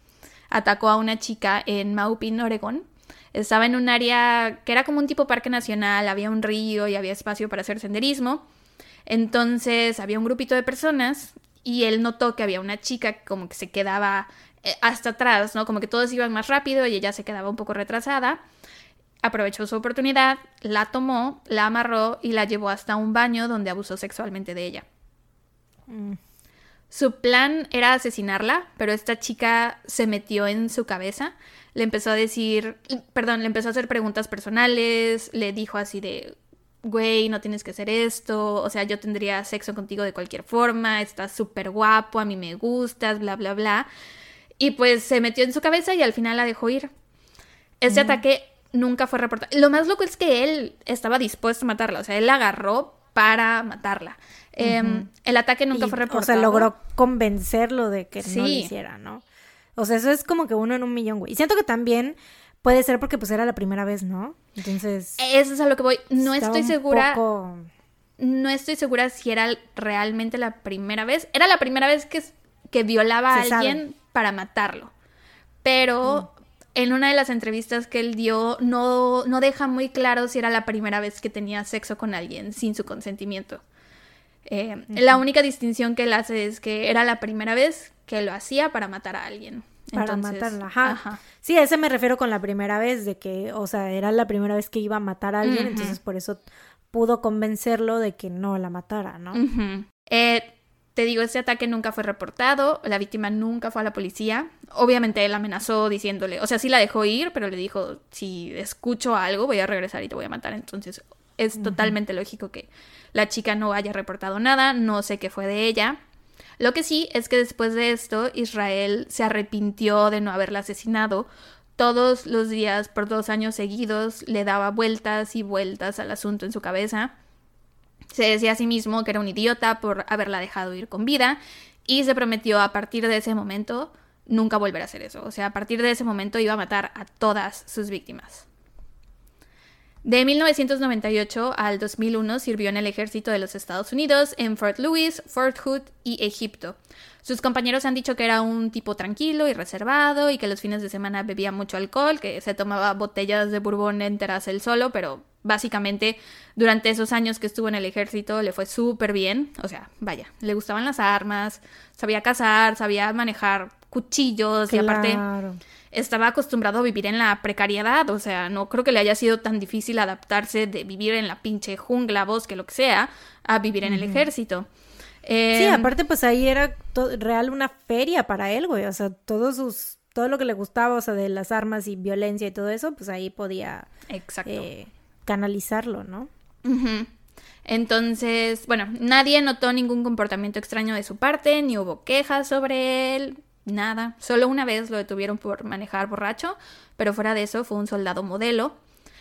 atacó 0.50 0.90
a 0.90 0.98
una 0.98 1.20
chica 1.20 1.64
en 1.66 1.96
Maupin, 1.96 2.42
Oregon, 2.42 2.84
estaba 3.32 3.66
en 3.66 3.78
un 3.78 3.88
área 3.88 4.60
que 4.66 4.74
era 4.74 4.84
como 4.84 5.00
un 5.00 5.08
tipo 5.08 5.26
parque 5.26 5.50
nacional, 5.50 6.10
había 6.10 6.30
un 6.30 6.42
río 6.42 6.90
y 6.90 6.98
había 6.98 7.14
espacio 7.14 7.48
para 7.48 7.62
hacer 7.62 7.80
senderismo. 7.80 8.46
Entonces 9.06 10.02
había 10.02 10.20
un 10.20 10.26
grupito 10.26 10.54
de 10.54 10.64
personas 10.64 11.34
y 11.64 11.84
él 11.84 12.02
notó 12.02 12.36
que 12.36 12.44
había 12.44 12.62
una 12.62 12.80
chica 12.80 13.24
como 13.24 13.50
que 13.50 13.56
se 13.56 13.70
quedaba 13.70 14.28
eh, 14.64 14.74
hasta 14.82 15.12
atrás, 15.12 15.56
¿no? 15.56 15.66
Como 15.66 15.80
que 15.80 15.88
todos 15.88 16.12
iban 16.14 16.32
más 16.32 16.48
rápido 16.48 16.86
y 16.86 16.96
ella 16.96 17.12
se 17.12 17.24
quedaba 17.24 17.50
un 17.50 17.56
poco 17.56 17.74
retrasada. 17.74 18.40
Aprovechó 19.22 19.68
su 19.68 19.76
oportunidad, 19.76 20.38
la 20.62 20.86
tomó, 20.86 21.44
la 21.48 21.66
amarró 21.66 22.20
y 22.22 22.32
la 22.32 22.46
llevó 22.46 22.70
hasta 22.70 22.96
un 22.96 23.14
baño 23.14 23.48
donde 23.48 23.70
abusó 23.70 23.98
sexualmente 23.98 24.54
de 24.54 24.66
ella. 24.66 24.84
Mm. 25.88 26.14
Su 26.90 27.20
plan 27.20 27.68
era 27.72 27.94
asesinarla, 27.94 28.68
pero 28.78 28.92
esta 28.92 29.20
chica 29.20 29.80
se 29.86 30.08
metió 30.08 30.48
en 30.48 30.70
su 30.70 30.86
cabeza 30.86 31.36
le 31.74 31.84
empezó 31.84 32.12
a 32.12 32.16
decir, 32.16 32.78
perdón, 33.14 33.40
le 33.40 33.46
empezó 33.46 33.70
a 33.70 33.72
hacer 33.72 33.88
preguntas 33.88 34.28
personales, 34.28 35.30
le 35.34 35.54
dijo 35.54 35.78
así 35.78 36.02
de, 36.02 36.36
güey, 36.84 37.30
no 37.30 37.42
tienes 37.42 37.64
que 37.64 37.72
hacer 37.72 37.90
esto, 37.90 38.56
o 38.56 38.70
sea, 38.70 38.84
yo 38.84 39.00
tendría 39.00 39.44
sexo 39.44 39.76
contigo 39.76 40.04
de 40.04 40.14
cualquier 40.14 40.44
forma, 40.44 41.02
estás 41.02 41.32
súper 41.32 41.70
guapo, 41.70 42.20
a 42.20 42.26
mí 42.26 42.36
me 42.36 42.56
gustas, 42.56 43.20
bla, 43.20 43.36
bla, 43.36 43.54
bla. 43.54 43.88
Y 44.58 44.72
pues 44.72 45.04
se 45.04 45.22
metió 45.22 45.44
en 45.44 45.54
su 45.54 45.62
cabeza 45.62 45.94
y 45.94 46.02
al 46.02 46.14
final 46.14 46.38
la 46.38 46.46
dejó 46.46 46.70
ir. 46.70 46.90
Este 47.80 48.02
ataque 48.02 48.44
nunca 48.74 49.08
fue 49.08 49.20
reportado. 49.20 49.58
Lo 49.58 49.70
más 49.70 49.88
loco 49.88 50.04
es 50.04 50.18
que 50.18 50.44
él 50.44 50.76
estaba 50.86 51.18
dispuesto 51.18 51.66
a 51.66 51.68
matarla, 51.68 52.00
o 52.00 52.04
sea, 52.04 52.18
él 52.18 52.26
la 52.26 52.36
agarró 52.36 52.96
para 53.14 53.64
matarla. 53.64 54.18
Em, 54.54 55.08
el 55.24 55.38
ataque 55.38 55.66
nunca 55.66 55.88
fue 55.88 56.00
reportado. 56.00 56.22
O 56.22 56.26
sea, 56.26 56.36
logró 56.36 56.78
convencerlo 56.96 57.90
de 57.90 58.08
que 58.08 58.22
no 58.22 58.44
lo 58.44 58.48
hiciera, 58.48 58.98
¿no? 58.98 59.22
O 59.76 59.86
sea, 59.86 59.96
eso 59.96 60.12
es 60.12 60.26
como 60.26 60.48
que 60.48 60.56
uno 60.56 60.76
en 60.76 60.84
un 60.84 60.94
millón, 60.94 61.20
güey. 61.20 61.32
Y 61.32 61.36
siento 61.36 61.56
que 61.56 61.64
también 61.64 62.18
puede 62.62 62.84
ser 62.84 63.00
porque 63.00 63.18
pues 63.18 63.32
era 63.32 63.46
la 63.46 63.54
primera 63.54 63.86
vez, 63.86 64.04
¿no? 64.04 64.36
Entonces... 64.56 65.16
Eso 65.20 65.54
es 65.54 65.60
a 65.60 65.68
lo 65.68 65.76
que 65.76 65.84
voy. 65.84 66.00
No 66.10 66.34
estoy 66.34 66.64
segura... 66.64 67.16
No 68.18 68.50
estoy 68.50 68.76
segura 68.76 69.10
si 69.10 69.32
era 69.32 69.48
realmente 69.78 70.38
la 70.38 70.56
primera 70.56 71.06
vez. 71.06 71.30
Era 71.32 71.48
la 71.48 71.58
primera 71.58 71.88
vez 71.88 72.06
que, 72.06 72.22
que 72.70 72.84
violaba 72.84 73.36
a 73.36 73.42
alguien 73.44 73.96
para 74.12 74.34
matarlo. 74.34 74.92
Pero 75.64 76.34
mm. 76.36 76.42
en 76.76 76.94
una 76.94 77.08
de 77.10 77.16
las 77.16 77.30
entrevistas 77.30 77.88
que 77.88 78.02
él 78.02 78.16
dio 78.16 78.58
no, 78.60 79.24
no 79.26 79.40
deja 79.40 79.68
muy 79.68 79.88
claro 79.88 80.28
si 80.28 80.40
era 80.40 80.50
la 80.50 80.66
primera 80.66 81.00
vez 81.00 81.22
que 81.22 81.30
tenía 81.30 81.64
sexo 81.64 81.98
con 81.98 82.14
alguien 82.14 82.52
sin 82.52 82.76
su 82.76 82.84
consentimiento. 82.84 83.62
Eh, 84.46 84.84
la 84.90 85.18
única 85.18 85.42
distinción 85.42 85.96
que 85.96 86.04
él 86.04 86.14
hace 86.14 86.46
es 86.46 86.60
que 86.60 86.90
era 86.90 87.06
la 87.06 87.20
primera 87.20 87.56
vez 87.56 87.94
que 88.06 88.22
lo 88.22 88.34
hacía 88.34 88.72
para 88.72 88.88
matar 88.88 89.16
a 89.16 89.26
alguien. 89.26 89.64
Para 89.92 90.16
matarla, 90.16 90.68
ajá. 90.68 91.20
Sí, 91.42 91.58
a 91.58 91.64
ese 91.64 91.78
me 91.78 91.90
refiero 91.90 92.18
con 92.18 92.30
la 92.30 92.40
primera 92.42 92.80
vez, 92.80 93.06
de 93.06 93.18
que, 93.18 93.54
o 93.54 93.68
sea, 93.68 93.92
era 93.92 94.12
la 94.12 94.28
primera 94.28 94.56
vez 94.56 94.70
que 94.70 94.80
iba 94.80 94.98
a 94.98 95.00
matar 95.00 95.36
a 95.36 95.42
alguien, 95.42 95.68
entonces 95.68 96.00
por 96.00 96.16
eso 96.16 96.40
pudo 96.92 97.22
convencerlo 97.22 98.00
de 98.00 98.16
que 98.16 98.30
no 98.30 98.58
la 98.58 98.70
matara, 98.70 99.18
¿no? 99.20 99.34
eh, 100.10 100.54
te 100.94 101.06
digo, 101.06 101.22
ese 101.22 101.40
ataque 101.40 101.66
nunca 101.66 101.94
fue 101.94 102.04
reportado, 102.04 102.82
la 102.84 102.98
víctima 102.98 103.30
nunca 103.30 103.72
fue 103.72 103.82
a 103.82 103.86
la 103.86 103.94
policía. 103.94 104.50
Obviamente 104.74 105.24
él 105.24 105.34
amenazó 105.34 105.88
diciéndole, 105.88 106.42
o 106.42 106.48
sea, 106.48 106.60
sí 106.60 106.68
la 106.68 106.78
dejó 106.78 107.06
ir, 107.06 107.32
pero 107.32 107.50
le 107.50 107.56
dijo, 107.56 108.00
si 108.12 108.52
escucho 108.58 109.16
algo 109.16 109.48
voy 109.48 109.60
a 109.60 109.68
regresar 109.68 110.04
y 110.04 110.10
te 110.10 110.16
voy 110.16 110.26
a 110.26 110.30
matar. 110.30 110.52
Entonces 110.52 111.02
es 111.38 111.64
totalmente 111.64 112.12
lógico 112.12 112.52
que 112.52 112.68
la 113.14 113.30
chica 113.30 113.56
no 113.56 113.72
haya 113.72 113.94
reportado 113.94 114.40
nada, 114.42 114.74
no 114.74 115.02
sé 115.02 115.20
qué 115.20 115.30
fue 115.30 115.48
de 115.48 115.68
ella. 115.68 116.00
Lo 116.60 116.74
que 116.74 116.84
sí 116.84 117.08
es 117.14 117.30
que 117.30 117.38
después 117.38 117.74
de 117.74 117.92
esto 117.92 118.30
Israel 118.34 119.08
se 119.10 119.24
arrepintió 119.24 120.10
de 120.10 120.20
no 120.20 120.32
haberla 120.32 120.60
asesinado. 120.60 121.26
Todos 121.78 122.26
los 122.26 122.50
días 122.50 122.90
por 122.90 123.08
dos 123.08 123.30
años 123.30 123.56
seguidos 123.56 124.28
le 124.28 124.44
daba 124.44 124.70
vueltas 124.70 125.38
y 125.38 125.42
vueltas 125.42 126.00
al 126.00 126.12
asunto 126.12 126.46
en 126.46 126.52
su 126.52 126.60
cabeza. 126.60 127.14
Se 128.14 128.24
decía 128.24 128.52
a 128.52 128.56
sí 128.56 128.68
mismo 128.68 129.06
que 129.06 129.12
era 129.12 129.22
un 129.22 129.30
idiota 129.30 129.80
por 129.80 130.06
haberla 130.10 130.40
dejado 130.40 130.74
ir 130.74 130.90
con 130.90 131.06
vida 131.06 131.40
y 131.88 132.04
se 132.04 132.14
prometió 132.14 132.60
a 132.60 132.74
partir 132.74 133.08
de 133.08 133.16
ese 133.16 133.34
momento 133.34 133.94
nunca 134.26 134.58
volver 134.58 134.82
a 134.82 134.86
hacer 134.86 135.02
eso. 135.02 135.24
O 135.24 135.32
sea, 135.32 135.46
a 135.46 135.54
partir 135.54 135.82
de 135.82 135.92
ese 135.92 136.04
momento 136.04 136.40
iba 136.40 136.54
a 136.54 136.58
matar 136.58 136.92
a 136.94 137.06
todas 137.06 137.64
sus 137.68 137.90
víctimas. 137.90 138.49
De 140.04 140.24
1998 140.24 141.54
al 141.58 141.78
2001 141.78 142.40
sirvió 142.40 142.70
en 142.70 142.78
el 142.78 142.88
ejército 142.88 143.32
de 143.32 143.40
los 143.40 143.54
Estados 143.54 143.92
Unidos 143.92 144.34
en 144.38 144.56
Fort 144.56 144.80
Lewis, 144.80 145.22
Fort 145.28 145.60
Hood 145.60 145.82
y 146.06 146.24
Egipto. 146.24 146.78
Sus 147.22 147.42
compañeros 147.42 147.84
han 147.84 147.96
dicho 147.96 148.16
que 148.16 148.24
era 148.24 148.42
un 148.42 148.72
tipo 148.72 148.96
tranquilo 148.96 149.48
y 149.48 149.54
reservado 149.54 150.30
y 150.30 150.38
que 150.38 150.48
los 150.48 150.62
fines 150.62 150.82
de 150.82 150.90
semana 150.90 151.24
bebía 151.24 151.52
mucho 151.52 151.76
alcohol, 151.76 152.20
que 152.20 152.40
se 152.40 152.54
tomaba 152.54 152.94
botellas 152.94 153.52
de 153.52 153.60
bourbon 153.60 154.02
enteras 154.02 154.48
él 154.48 154.62
solo, 154.62 154.92
pero 154.92 155.22
básicamente 155.44 156.18
durante 156.56 156.90
esos 156.90 157.12
años 157.12 157.38
que 157.38 157.48
estuvo 157.48 157.68
en 157.68 157.76
el 157.76 157.86
ejército 157.86 158.42
le 158.42 158.54
fue 158.54 158.66
súper 158.66 159.12
bien. 159.12 159.52
O 159.62 159.68
sea, 159.68 159.90
vaya, 160.00 160.28
le 160.40 160.54
gustaban 160.54 160.86
las 160.86 161.00
armas, 161.00 161.62
sabía 161.96 162.22
cazar, 162.22 162.78
sabía 162.78 163.12
manejar 163.12 163.70
cuchillos 163.90 164.72
y 164.72 164.78
aparte 164.78 165.18
estaba 165.92 166.28
acostumbrado 166.28 166.80
a 166.80 166.82
vivir 166.84 167.06
en 167.06 167.18
la 167.18 167.42
precariedad, 167.42 168.10
o 168.10 168.20
sea, 168.20 168.50
no 168.50 168.70
creo 168.70 168.84
que 168.84 168.92
le 168.92 169.00
haya 169.00 169.16
sido 169.16 169.40
tan 169.40 169.60
difícil 169.60 170.00
adaptarse 170.00 170.68
de 170.68 170.84
vivir 170.84 171.14
en 171.14 171.28
la 171.28 171.42
pinche 171.42 171.78
jungla, 171.78 172.26
bosque, 172.26 172.56
lo 172.56 172.66
que 172.66 172.76
sea, 172.76 173.10
a 173.44 173.60
vivir 173.60 173.84
en 173.84 173.94
el 173.94 174.04
ejército. 174.04 174.68
sí, 175.24 175.64
em, 175.64 175.74
aparte 175.74 176.06
pues 176.06 176.24
ahí 176.24 176.48
era 176.48 176.76
real 177.18 177.50
una 177.50 177.70
feria 177.70 178.24
para 178.24 178.52
él, 178.52 178.68
güey, 178.68 178.86
o 178.86 178.94
sea, 178.94 179.10
todos 179.10 179.56
sus 179.56 180.00
todo 180.14 180.28
lo 180.28 180.38
que 180.38 180.46
le 180.46 180.54
gustaba, 180.54 180.96
o 180.96 181.02
sea, 181.02 181.14
de 181.14 181.30
las 181.30 181.52
armas 181.52 181.88
y 181.88 181.96
violencia 181.96 182.48
y 182.48 182.52
todo 182.52 182.70
eso, 182.70 182.94
pues 182.94 183.10
ahí 183.10 183.30
podía 183.30 183.88
Exacto. 184.10 184.52
Eh, 184.52 184.88
canalizarlo, 185.24 186.04
¿no? 186.04 186.28
Entonces, 187.64 188.66
bueno, 188.68 188.88
nadie 189.00 189.42
notó 189.42 189.72
ningún 189.72 190.04
comportamiento 190.04 190.60
extraño 190.60 190.96
de 190.96 191.04
su 191.04 191.18
parte, 191.18 191.62
ni 191.62 191.78
hubo 191.78 192.04
quejas 192.04 192.48
sobre 192.48 193.16
él, 193.16 193.38
nada. 193.72 194.16
Solo 194.20 194.48
una 194.48 194.66
vez 194.66 194.90
lo 194.90 194.98
detuvieron 194.98 195.38
por 195.38 195.64
manejar 195.64 196.08
borracho, 196.08 196.58
pero 196.98 197.14
fuera 197.14 197.34
de 197.34 197.44
eso 197.44 197.64
fue 197.64 197.78
un 197.78 197.88
soldado 197.88 198.24
modelo. 198.24 198.74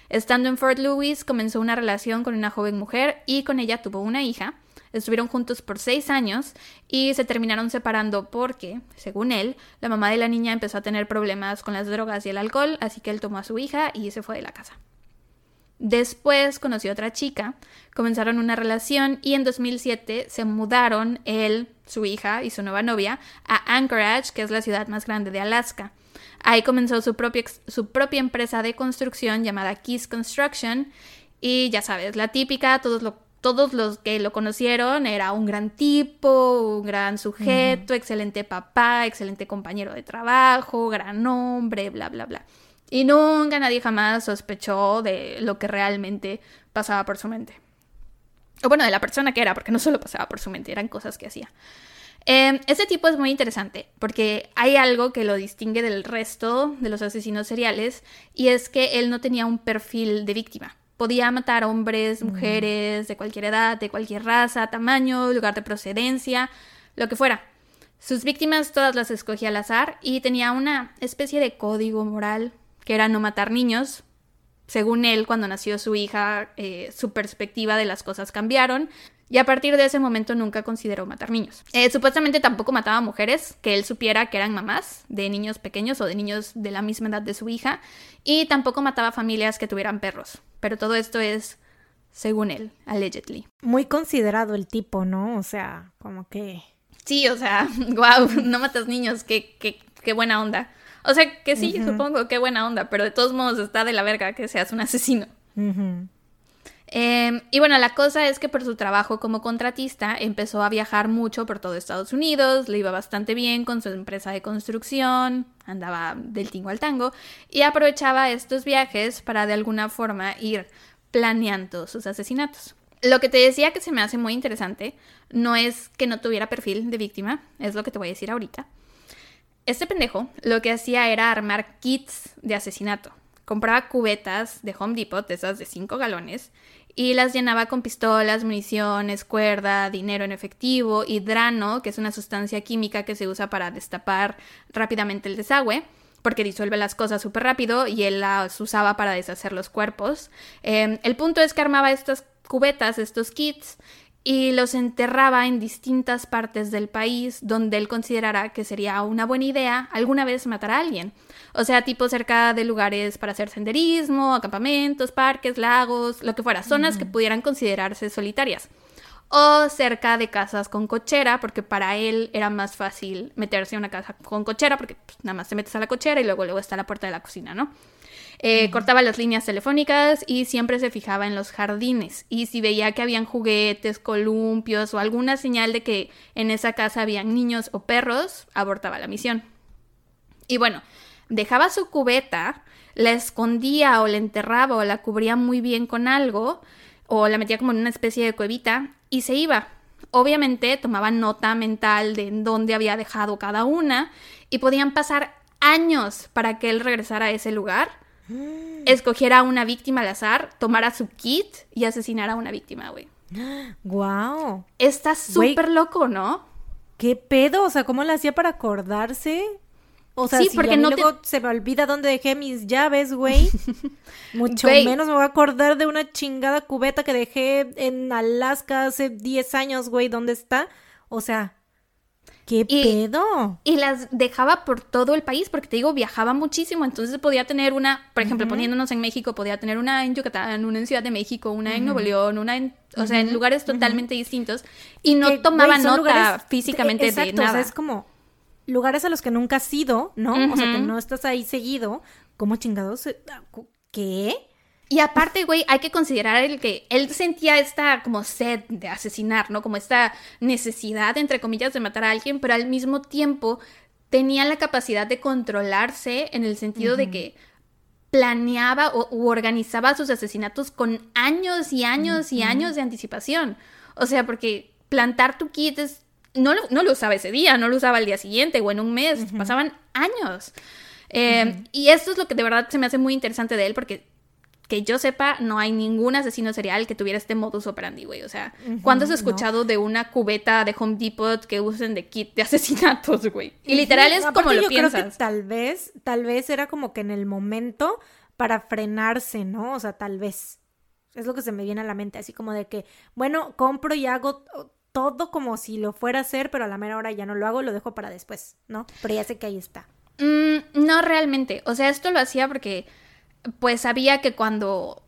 Estando 0.08 0.48
en 0.48 0.56
Fort 0.56 0.78
Lewis, 0.78 1.24
comenzó 1.24 1.60
una 1.60 1.76
relación 1.76 2.24
con 2.24 2.34
una 2.34 2.50
joven 2.50 2.78
mujer 2.78 3.22
y 3.26 3.44
con 3.44 3.60
ella 3.60 3.82
tuvo 3.82 4.00
una 4.00 4.22
hija. 4.22 4.54
Estuvieron 4.92 5.28
juntos 5.28 5.60
por 5.60 5.78
seis 5.78 6.08
años 6.08 6.54
y 6.88 7.12
se 7.12 7.24
terminaron 7.24 7.68
separando 7.68 8.30
porque, 8.30 8.80
según 8.96 9.32
él, 9.32 9.56
la 9.80 9.90
mamá 9.90 10.10
de 10.10 10.16
la 10.16 10.28
niña 10.28 10.52
empezó 10.52 10.78
a 10.78 10.82
tener 10.82 11.06
problemas 11.06 11.62
con 11.62 11.74
las 11.74 11.86
drogas 11.86 12.24
y 12.24 12.30
el 12.30 12.38
alcohol, 12.38 12.78
así 12.80 13.02
que 13.02 13.10
él 13.10 13.20
tomó 13.20 13.38
a 13.38 13.44
su 13.44 13.58
hija 13.58 13.90
y 13.92 14.10
se 14.10 14.22
fue 14.22 14.36
de 14.36 14.42
la 14.42 14.52
casa. 14.52 14.78
Después 15.78 16.58
conoció 16.58 16.90
a 16.90 16.94
otra 16.94 17.12
chica, 17.12 17.54
comenzaron 17.94 18.38
una 18.38 18.56
relación 18.56 19.20
y 19.22 19.34
en 19.34 19.44
2007 19.44 20.26
se 20.28 20.44
mudaron 20.44 21.20
él, 21.24 21.68
su 21.86 22.04
hija 22.04 22.42
y 22.42 22.50
su 22.50 22.62
nueva 22.62 22.82
novia 22.82 23.20
a 23.46 23.76
Anchorage, 23.76 24.32
que 24.34 24.42
es 24.42 24.50
la 24.50 24.60
ciudad 24.60 24.88
más 24.88 25.06
grande 25.06 25.30
de 25.30 25.40
Alaska. 25.40 25.92
Ahí 26.42 26.62
comenzó 26.62 27.00
su 27.00 27.14
propia, 27.14 27.44
su 27.66 27.90
propia 27.90 28.20
empresa 28.20 28.62
de 28.62 28.74
construcción 28.74 29.44
llamada 29.44 29.76
Kiss 29.76 30.08
Construction 30.08 30.92
y 31.40 31.70
ya 31.70 31.82
sabes, 31.82 32.16
la 32.16 32.28
típica, 32.28 32.80
todos, 32.80 33.14
todos 33.40 33.72
los 33.72 33.98
que 33.98 34.18
lo 34.18 34.32
conocieron 34.32 35.06
era 35.06 35.32
un 35.32 35.46
gran 35.46 35.70
tipo, 35.70 36.78
un 36.78 36.86
gran 36.86 37.18
sujeto, 37.18 37.94
excelente 37.94 38.42
papá, 38.42 39.06
excelente 39.06 39.46
compañero 39.46 39.94
de 39.94 40.02
trabajo, 40.02 40.88
gran 40.88 41.24
hombre, 41.26 41.90
bla, 41.90 42.08
bla, 42.08 42.26
bla. 42.26 42.44
Y 42.90 43.04
nunca 43.04 43.58
nadie 43.58 43.80
jamás 43.80 44.24
sospechó 44.24 45.02
de 45.02 45.38
lo 45.40 45.58
que 45.58 45.68
realmente 45.68 46.40
pasaba 46.72 47.04
por 47.04 47.18
su 47.18 47.28
mente. 47.28 47.54
O 48.64 48.68
bueno, 48.68 48.84
de 48.84 48.90
la 48.90 49.00
persona 49.00 49.32
que 49.32 49.42
era, 49.42 49.54
porque 49.54 49.72
no 49.72 49.78
solo 49.78 50.00
pasaba 50.00 50.28
por 50.28 50.40
su 50.40 50.50
mente, 50.50 50.72
eran 50.72 50.88
cosas 50.88 51.18
que 51.18 51.26
hacía. 51.26 51.50
Eh, 52.26 52.60
este 52.66 52.86
tipo 52.86 53.08
es 53.08 53.16
muy 53.16 53.30
interesante 53.30 53.88
porque 53.98 54.50
hay 54.54 54.76
algo 54.76 55.14
que 55.14 55.24
lo 55.24 55.34
distingue 55.34 55.80
del 55.80 56.04
resto 56.04 56.76
de 56.78 56.90
los 56.90 57.00
asesinos 57.00 57.46
seriales 57.46 58.02
y 58.34 58.48
es 58.48 58.68
que 58.68 58.98
él 58.98 59.08
no 59.08 59.20
tenía 59.20 59.46
un 59.46 59.58
perfil 59.58 60.26
de 60.26 60.34
víctima. 60.34 60.76
Podía 60.98 61.30
matar 61.30 61.64
hombres, 61.64 62.22
mujeres, 62.22 63.08
de 63.08 63.16
cualquier 63.16 63.46
edad, 63.46 63.78
de 63.78 63.88
cualquier 63.88 64.24
raza, 64.24 64.66
tamaño, 64.66 65.32
lugar 65.32 65.54
de 65.54 65.62
procedencia, 65.62 66.50
lo 66.96 67.08
que 67.08 67.16
fuera. 67.16 67.42
Sus 68.00 68.24
víctimas 68.24 68.72
todas 68.72 68.94
las 68.94 69.10
escogía 69.10 69.48
al 69.48 69.56
azar 69.56 69.96
y 70.02 70.20
tenía 70.20 70.52
una 70.52 70.94
especie 71.00 71.40
de 71.40 71.56
código 71.56 72.04
moral 72.04 72.52
que 72.88 72.94
era 72.94 73.06
no 73.08 73.20
matar 73.20 73.50
niños. 73.50 74.02
Según 74.66 75.04
él, 75.04 75.26
cuando 75.26 75.46
nació 75.46 75.78
su 75.78 75.94
hija, 75.94 76.52
eh, 76.56 76.90
su 76.96 77.12
perspectiva 77.12 77.76
de 77.76 77.84
las 77.84 78.02
cosas 78.02 78.32
cambiaron 78.32 78.88
y 79.28 79.36
a 79.36 79.44
partir 79.44 79.76
de 79.76 79.84
ese 79.84 79.98
momento 79.98 80.34
nunca 80.34 80.62
consideró 80.62 81.04
matar 81.04 81.30
niños. 81.30 81.64
Eh, 81.74 81.90
supuestamente 81.90 82.40
tampoco 82.40 82.72
mataba 82.72 83.02
mujeres, 83.02 83.58
que 83.60 83.74
él 83.74 83.84
supiera 83.84 84.30
que 84.30 84.38
eran 84.38 84.54
mamás 84.54 85.04
de 85.10 85.28
niños 85.28 85.58
pequeños 85.58 86.00
o 86.00 86.06
de 86.06 86.14
niños 86.14 86.52
de 86.54 86.70
la 86.70 86.80
misma 86.80 87.10
edad 87.10 87.20
de 87.20 87.34
su 87.34 87.50
hija, 87.50 87.82
y 88.24 88.46
tampoco 88.46 88.80
mataba 88.80 89.12
familias 89.12 89.58
que 89.58 89.68
tuvieran 89.68 90.00
perros. 90.00 90.38
Pero 90.58 90.78
todo 90.78 90.94
esto 90.94 91.20
es 91.20 91.58
según 92.10 92.50
él, 92.50 92.70
allegedly. 92.86 93.46
Muy 93.60 93.84
considerado 93.84 94.54
el 94.54 94.66
tipo, 94.66 95.04
¿no? 95.04 95.36
O 95.36 95.42
sea, 95.42 95.92
como 95.98 96.26
que... 96.30 96.62
Sí, 97.04 97.28
o 97.28 97.36
sea, 97.36 97.68
wow, 97.88 98.30
no 98.42 98.58
matas 98.58 98.86
niños, 98.86 99.24
qué, 99.24 99.58
qué, 99.60 99.78
qué 100.02 100.14
buena 100.14 100.40
onda. 100.40 100.70
O 101.08 101.14
sea, 101.14 101.42
que 101.42 101.56
sí, 101.56 101.80
supongo, 101.84 102.28
qué 102.28 102.36
buena 102.36 102.66
onda, 102.66 102.90
pero 102.90 103.02
de 103.02 103.10
todos 103.10 103.32
modos 103.32 103.58
está 103.58 103.84
de 103.84 103.94
la 103.94 104.02
verga 104.02 104.34
que 104.34 104.46
seas 104.46 104.72
un 104.72 104.80
asesino. 104.82 105.26
Em, 106.90 107.40
y 107.50 107.58
bueno, 107.58 107.76
la 107.78 107.94
cosa 107.94 108.28
es 108.28 108.38
que 108.38 108.48
por 108.48 108.62
su 108.62 108.76
trabajo 108.76 109.18
como 109.18 109.40
contratista 109.42 110.16
empezó 110.18 110.62
a 110.62 110.68
viajar 110.68 111.08
mucho 111.08 111.46
por 111.46 111.58
todo 111.60 111.74
Estados 111.74 112.12
Unidos, 112.12 112.68
le 112.68 112.78
iba 112.78 112.90
bastante 112.90 113.34
bien 113.34 113.64
con 113.64 113.80
su 113.80 113.88
empresa 113.88 114.32
de 114.32 114.42
construcción, 114.42 115.46
andaba 115.64 116.14
del 116.16 116.50
tingo 116.50 116.68
al 116.68 116.78
tango, 116.78 117.12
y 117.50 117.62
aprovechaba 117.62 118.30
estos 118.30 118.64
viajes 118.64 119.22
para 119.22 119.46
de 119.46 119.54
alguna 119.54 119.88
forma 119.88 120.34
ir 120.40 120.66
planeando 121.10 121.86
sus 121.86 122.06
asesinatos. 122.06 122.74
Lo 123.02 123.20
que 123.20 123.28
te 123.28 123.38
decía 123.38 123.72
que 123.72 123.80
se 123.80 123.92
me 123.92 124.02
hace 124.02 124.18
muy 124.18 124.32
interesante 124.34 124.94
no 125.30 125.56
es 125.56 125.88
que 125.90 126.06
no 126.06 126.20
tuviera 126.20 126.48
perfil 126.48 126.90
de 126.90 126.98
víctima, 126.98 127.40
es 127.58 127.74
lo 127.74 127.82
que 127.82 127.90
te 127.90 127.98
voy 127.98 128.08
a 128.08 128.12
decir 128.12 128.30
ahorita, 128.30 128.66
este 129.68 129.86
pendejo 129.86 130.28
lo 130.42 130.62
que 130.62 130.72
hacía 130.72 131.10
era 131.10 131.30
armar 131.30 131.78
kits 131.80 132.30
de 132.40 132.54
asesinato. 132.54 133.10
Compraba 133.44 133.88
cubetas 133.88 134.62
de 134.62 134.74
Home 134.78 134.94
Depot, 134.94 135.30
esas 135.30 135.58
de 135.58 135.66
5 135.66 135.98
galones, 135.98 136.50
y 136.94 137.12
las 137.12 137.34
llenaba 137.34 137.66
con 137.66 137.82
pistolas, 137.82 138.44
municiones, 138.44 139.24
cuerda, 139.24 139.90
dinero 139.90 140.24
en 140.24 140.32
efectivo, 140.32 141.04
hidrano, 141.06 141.82
que 141.82 141.90
es 141.90 141.98
una 141.98 142.12
sustancia 142.12 142.62
química 142.62 143.02
que 143.04 143.14
se 143.14 143.28
usa 143.28 143.50
para 143.50 143.70
destapar 143.70 144.38
rápidamente 144.72 145.28
el 145.28 145.36
desagüe 145.36 145.82
porque 146.22 146.42
disuelve 146.44 146.76
las 146.76 146.94
cosas 146.94 147.22
súper 147.22 147.44
rápido 147.44 147.86
y 147.86 148.02
él 148.02 148.20
las 148.20 148.60
usaba 148.60 148.96
para 148.96 149.12
deshacer 149.12 149.52
los 149.52 149.68
cuerpos. 149.68 150.30
Em, 150.62 150.98
el 151.04 151.14
punto 151.14 151.40
es 151.40 151.54
que 151.54 151.60
armaba 151.60 151.92
estas 151.92 152.24
cubetas, 152.48 152.98
estos 152.98 153.30
kits, 153.30 153.78
y 154.24 154.52
los 154.52 154.74
enterraba 154.74 155.46
en 155.46 155.60
distintas 155.60 156.26
partes 156.26 156.70
del 156.70 156.88
país 156.88 157.38
donde 157.42 157.76
él 157.78 157.88
considerara 157.88 158.50
que 158.50 158.64
sería 158.64 159.00
una 159.02 159.24
buena 159.24 159.46
idea 159.46 159.88
alguna 159.92 160.24
vez 160.24 160.46
matar 160.46 160.70
a 160.70 160.80
alguien. 160.80 161.12
O 161.54 161.64
sea, 161.64 161.82
tipo 161.82 162.08
cerca 162.08 162.52
de 162.52 162.64
lugares 162.64 163.16
para 163.16 163.32
hacer 163.32 163.48
senderismo, 163.48 164.34
acampamentos, 164.34 165.12
parques, 165.12 165.56
lagos, 165.56 166.22
lo 166.22 166.34
que 166.34 166.42
fuera, 166.42 166.62
zonas 166.62 166.98
que 166.98 167.06
pudieran 167.06 167.40
considerarse 167.40 168.10
solitarias. 168.10 168.68
O 169.30 169.68
cerca 169.68 170.16
de 170.16 170.30
casas 170.30 170.68
con 170.70 170.86
cochera, 170.86 171.38
porque 171.38 171.62
para 171.62 171.96
él 171.96 172.30
era 172.32 172.48
más 172.48 172.76
fácil 172.76 173.32
meterse 173.36 173.76
a 173.76 173.78
una 173.78 173.90
casa 173.90 174.16
con 174.24 174.42
cochera, 174.42 174.78
porque 174.78 174.94
pues, 174.94 175.18
nada 175.22 175.34
más 175.34 175.48
te 175.48 175.54
metes 175.54 175.74
a 175.76 175.80
la 175.80 175.86
cochera 175.86 176.20
y 176.20 176.24
luego 176.24 176.44
luego 176.44 176.58
está 176.58 176.76
la 176.76 176.86
puerta 176.86 177.06
de 177.06 177.12
la 177.12 177.20
cocina, 177.20 177.54
¿no? 177.54 177.70
Eh, 178.40 178.70
cortaba 178.70 179.02
las 179.02 179.18
líneas 179.18 179.44
telefónicas 179.44 180.22
y 180.26 180.44
siempre 180.44 180.78
se 180.78 180.90
fijaba 180.90 181.26
en 181.26 181.34
los 181.34 181.50
jardines. 181.50 182.24
Y 182.28 182.46
si 182.46 182.60
veía 182.60 182.92
que 182.92 183.02
habían 183.02 183.24
juguetes, 183.24 183.98
columpios 183.98 184.94
o 184.94 184.98
alguna 184.98 185.36
señal 185.36 185.72
de 185.72 185.82
que 185.82 186.10
en 186.34 186.50
esa 186.50 186.72
casa 186.74 187.02
habían 187.02 187.34
niños 187.34 187.68
o 187.72 187.80
perros, 187.80 188.46
abortaba 188.54 188.98
la 188.98 189.08
misión. 189.08 189.42
Y 190.46 190.58
bueno, 190.58 190.82
dejaba 191.28 191.68
su 191.68 191.90
cubeta, 191.90 192.62
la 192.94 193.10
escondía 193.10 194.00
o 194.02 194.06
la 194.06 194.16
enterraba 194.18 194.76
o 194.76 194.84
la 194.84 194.98
cubría 194.98 195.34
muy 195.34 195.60
bien 195.60 195.86
con 195.86 196.06
algo 196.06 196.60
o 197.06 197.26
la 197.28 197.38
metía 197.38 197.58
como 197.58 197.72
en 197.72 197.78
una 197.78 197.90
especie 197.90 198.24
de 198.24 198.34
cuevita 198.34 198.90
y 199.10 199.22
se 199.22 199.34
iba. 199.34 199.68
Obviamente 200.12 200.76
tomaba 200.76 201.10
nota 201.10 201.54
mental 201.54 202.14
de 202.14 202.30
dónde 202.30 202.74
había 202.74 202.96
dejado 202.96 203.38
cada 203.38 203.64
una 203.64 204.12
y 204.48 204.58
podían 204.58 204.94
pasar 204.94 205.34
años 205.60 206.28
para 206.32 206.58
que 206.58 206.70
él 206.70 206.80
regresara 206.80 207.26
a 207.26 207.30
ese 207.30 207.50
lugar 207.50 207.90
escogiera 208.86 209.38
a 209.38 209.42
una 209.42 209.64
víctima 209.64 210.02
al 210.02 210.08
azar, 210.08 210.50
tomara 210.58 210.92
su 210.92 211.08
kit 211.08 211.46
y 211.74 211.84
asesinara 211.84 212.34
a 212.34 212.36
una 212.36 212.50
víctima, 212.50 212.90
güey. 212.90 213.08
Wow. 213.84 214.64
Está 214.78 215.14
súper 215.14 215.68
loco, 215.70 216.08
¿no? 216.08 216.46
¿Qué 216.96 217.16
pedo? 217.16 217.64
O 217.64 217.70
sea, 217.70 217.84
¿cómo 217.84 218.04
lo 218.04 218.12
hacía 218.12 218.34
para 218.34 218.50
acordarse? 218.50 219.44
O 220.14 220.26
sea, 220.26 220.40
sí, 220.40 220.50
porque 220.52 220.76
no 220.76 220.90
luego 220.90 221.20
se 221.22 221.38
me 221.38 221.48
olvida 221.48 221.86
dónde 221.86 222.08
dejé 222.08 222.34
mis 222.34 222.66
llaves, 222.66 223.14
güey. 223.14 223.48
Mucho 224.34 224.66
menos 224.66 225.06
me 225.06 225.12
voy 225.12 225.22
a 225.22 225.26
acordar 225.26 225.76
de 225.76 225.86
una 225.86 226.10
chingada 226.10 226.60
cubeta 226.62 227.04
que 227.04 227.12
dejé 227.12 227.70
en 227.76 228.12
Alaska 228.12 228.86
hace 228.86 229.10
10 229.10 229.54
años, 229.54 229.88
güey. 229.90 230.08
¿Dónde 230.08 230.32
está? 230.32 230.68
O 231.08 231.20
sea, 231.20 231.54
¿Qué 232.48 232.64
pedo? 232.64 233.60
Y 233.62 233.76
las 233.76 234.08
dejaba 234.10 234.64
por 234.64 234.80
todo 234.80 235.14
el 235.14 235.22
país, 235.22 235.50
porque 235.50 235.68
te 235.68 235.76
digo, 235.76 235.92
viajaba 235.92 236.32
muchísimo, 236.32 236.86
entonces 236.86 237.18
podía 237.18 237.44
tener 237.44 237.74
una, 237.74 238.10
por 238.14 238.22
ejemplo, 238.22 238.48
poniéndonos 238.48 238.90
en 238.90 239.02
México, 239.02 239.34
podía 239.34 239.60
tener 239.60 239.76
una 239.76 240.06
en 240.06 240.14
Yucatán, 240.14 240.64
una 240.64 240.78
en 240.78 240.86
Ciudad 240.86 241.02
de 241.02 241.10
México, 241.10 241.50
una 241.50 241.76
en 241.76 241.84
Nuevo 241.84 242.00
León, 242.00 242.38
una 242.38 242.56
en, 242.56 242.74
o 242.96 243.06
sea, 243.06 243.20
en 243.20 243.34
lugares 243.34 243.66
totalmente 243.66 244.14
distintos, 244.14 244.64
y 245.02 245.14
no 245.14 245.42
tomaba 245.42 245.76
nota 245.76 246.38
físicamente 246.48 247.12
de, 247.12 247.32
nada. 247.34 247.50
O 247.50 247.52
sea, 247.52 247.60
es 247.60 247.70
como 247.70 248.06
lugares 248.64 249.04
a 249.04 249.10
los 249.10 249.20
que 249.20 249.30
nunca 249.30 249.56
has 249.56 249.74
ido, 249.74 250.14
¿no? 250.16 250.32
O 250.50 250.56
sea, 250.56 250.72
que 250.72 250.80
no 250.80 250.96
estás 250.96 251.26
ahí 251.26 251.44
seguido, 251.44 252.00
¿cómo 252.38 252.56
chingados? 252.56 253.10
¿Qué? 253.90 254.47
Y 254.90 255.00
aparte, 255.00 255.44
güey, 255.44 255.64
hay 255.68 255.80
que 255.80 255.90
considerar 255.90 256.42
el 256.42 256.60
que 256.60 256.86
él 256.88 257.10
sentía 257.10 257.58
esta 257.58 258.02
como 258.02 258.24
sed 258.24 258.60
de 258.68 258.88
asesinar, 258.88 259.50
¿no? 259.50 259.60
Como 259.60 259.76
esta 259.76 260.14
necesidad, 260.40 261.16
entre 261.18 261.40
comillas, 261.40 261.74
de 261.74 261.80
matar 261.80 262.04
a 262.04 262.10
alguien, 262.10 262.40
pero 262.40 262.54
al 262.54 262.66
mismo 262.66 263.02
tiempo 263.02 263.58
tenía 264.08 264.46
la 264.46 264.56
capacidad 264.56 265.06
de 265.06 265.20
controlarse 265.20 266.30
en 266.32 266.44
el 266.44 266.56
sentido 266.56 266.96
de 266.96 267.10
que 267.10 267.34
planeaba 268.10 268.88
o, 268.88 269.08
u 269.14 269.28
organizaba 269.28 269.94
sus 269.94 270.08
asesinatos 270.08 270.70
con 270.70 271.02
años 271.14 271.72
y 271.74 271.84
años 271.84 272.32
y 272.32 272.42
años 272.42 272.74
de 272.74 272.80
anticipación. 272.80 273.58
O 273.94 274.06
sea, 274.06 274.24
porque 274.24 274.72
plantar 274.88 275.36
tu 275.36 275.50
kit 275.50 275.78
es... 275.78 276.02
No 276.34 276.54
lo, 276.54 276.62
no 276.70 276.82
lo 276.82 276.92
usaba 276.92 277.14
ese 277.14 277.32
día, 277.32 277.58
no 277.58 277.68
lo 277.68 277.76
usaba 277.76 277.98
el 277.98 278.06
día 278.06 278.16
siguiente 278.16 278.60
o 278.60 278.70
en 278.70 278.80
un 278.80 278.94
mes, 278.94 279.26
pasaban 279.36 279.72
años. 279.92 280.52
Eh, 281.10 281.64
y 281.72 281.88
esto 281.88 282.12
es 282.12 282.18
lo 282.18 282.28
que 282.28 282.34
de 282.34 282.42
verdad 282.42 282.68
se 282.70 282.78
me 282.78 282.86
hace 282.86 282.98
muy 282.98 283.12
interesante 283.12 283.56
de 283.56 283.66
él 283.66 283.74
porque 283.74 284.06
que 284.68 284.82
yo 284.82 284.98
sepa, 284.98 285.38
no 285.40 285.58
hay 285.58 285.72
ningún 285.72 286.14
asesino 286.14 286.52
serial 286.52 286.86
que 286.86 286.94
tuviera 286.94 287.16
este 287.16 287.34
modus 287.34 287.66
operandi, 287.66 288.04
güey. 288.04 288.22
O 288.22 288.28
sea, 288.28 288.54
¿cuándo 288.82 289.06
has 289.06 289.10
escuchado 289.10 289.64
de 289.64 289.78
una 289.78 290.10
cubeta 290.10 290.62
de 290.64 290.74
Home 290.78 290.96
Depot 290.96 291.44
que 291.46 291.62
usen 291.62 291.94
de 291.94 292.06
kit 292.06 292.34
de 292.34 292.42
asesinatos, 292.42 293.26
güey? 293.28 293.54
Y 293.64 293.74
literal 293.74 294.12
es 294.12 294.26
como 294.26 294.52
lo 294.52 294.62
yo 294.62 294.68
piensas. 294.68 294.92
Creo 294.92 295.10
que 295.10 295.16
tal 295.16 295.42
vez, 295.42 295.92
tal 296.04 296.24
vez 296.24 296.50
era 296.50 296.66
como 296.66 296.92
que 296.92 297.00
en 297.00 297.10
el 297.10 297.24
momento 297.24 297.98
para 298.36 298.60
frenarse, 298.60 299.46
¿no? 299.46 299.72
O 299.72 299.80
sea, 299.80 299.94
tal 299.94 300.18
vez. 300.18 300.60
Es 301.14 301.26
lo 301.26 301.34
que 301.34 301.42
se 301.42 301.50
me 301.50 301.64
viene 301.64 301.80
a 301.80 301.84
la 301.84 301.94
mente, 301.94 302.18
así 302.18 302.34
como 302.34 302.52
de 302.52 302.66
que, 302.66 302.84
bueno, 303.14 303.56
compro 303.56 303.94
y 303.94 304.06
hago 304.06 304.44
todo 304.92 305.30
como 305.30 305.56
si 305.56 305.78
lo 305.78 305.92
fuera 305.94 306.18
a 306.18 306.22
hacer, 306.22 306.50
pero 306.50 306.64
a 306.64 306.68
la 306.68 306.76
mera 306.76 306.98
hora 306.98 307.10
ya 307.10 307.24
no 307.24 307.34
lo 307.34 307.46
hago, 307.46 307.62
lo 307.62 307.72
dejo 307.72 307.94
para 307.94 308.10
después, 308.10 308.56
¿no? 308.68 308.86
Pero 309.00 309.14
ya 309.14 309.24
sé 309.24 309.38
que 309.38 309.46
ahí 309.46 309.56
está. 309.56 309.88
Mm, 310.18 310.84
no 310.84 311.00
realmente. 311.00 311.62
O 311.64 311.74
sea, 311.74 311.88
esto 311.88 312.10
lo 312.10 312.20
hacía 312.20 312.46
porque 312.48 312.86
pues 313.58 313.82
sabía 313.82 314.20
que 314.20 314.34
cuando 314.34 315.02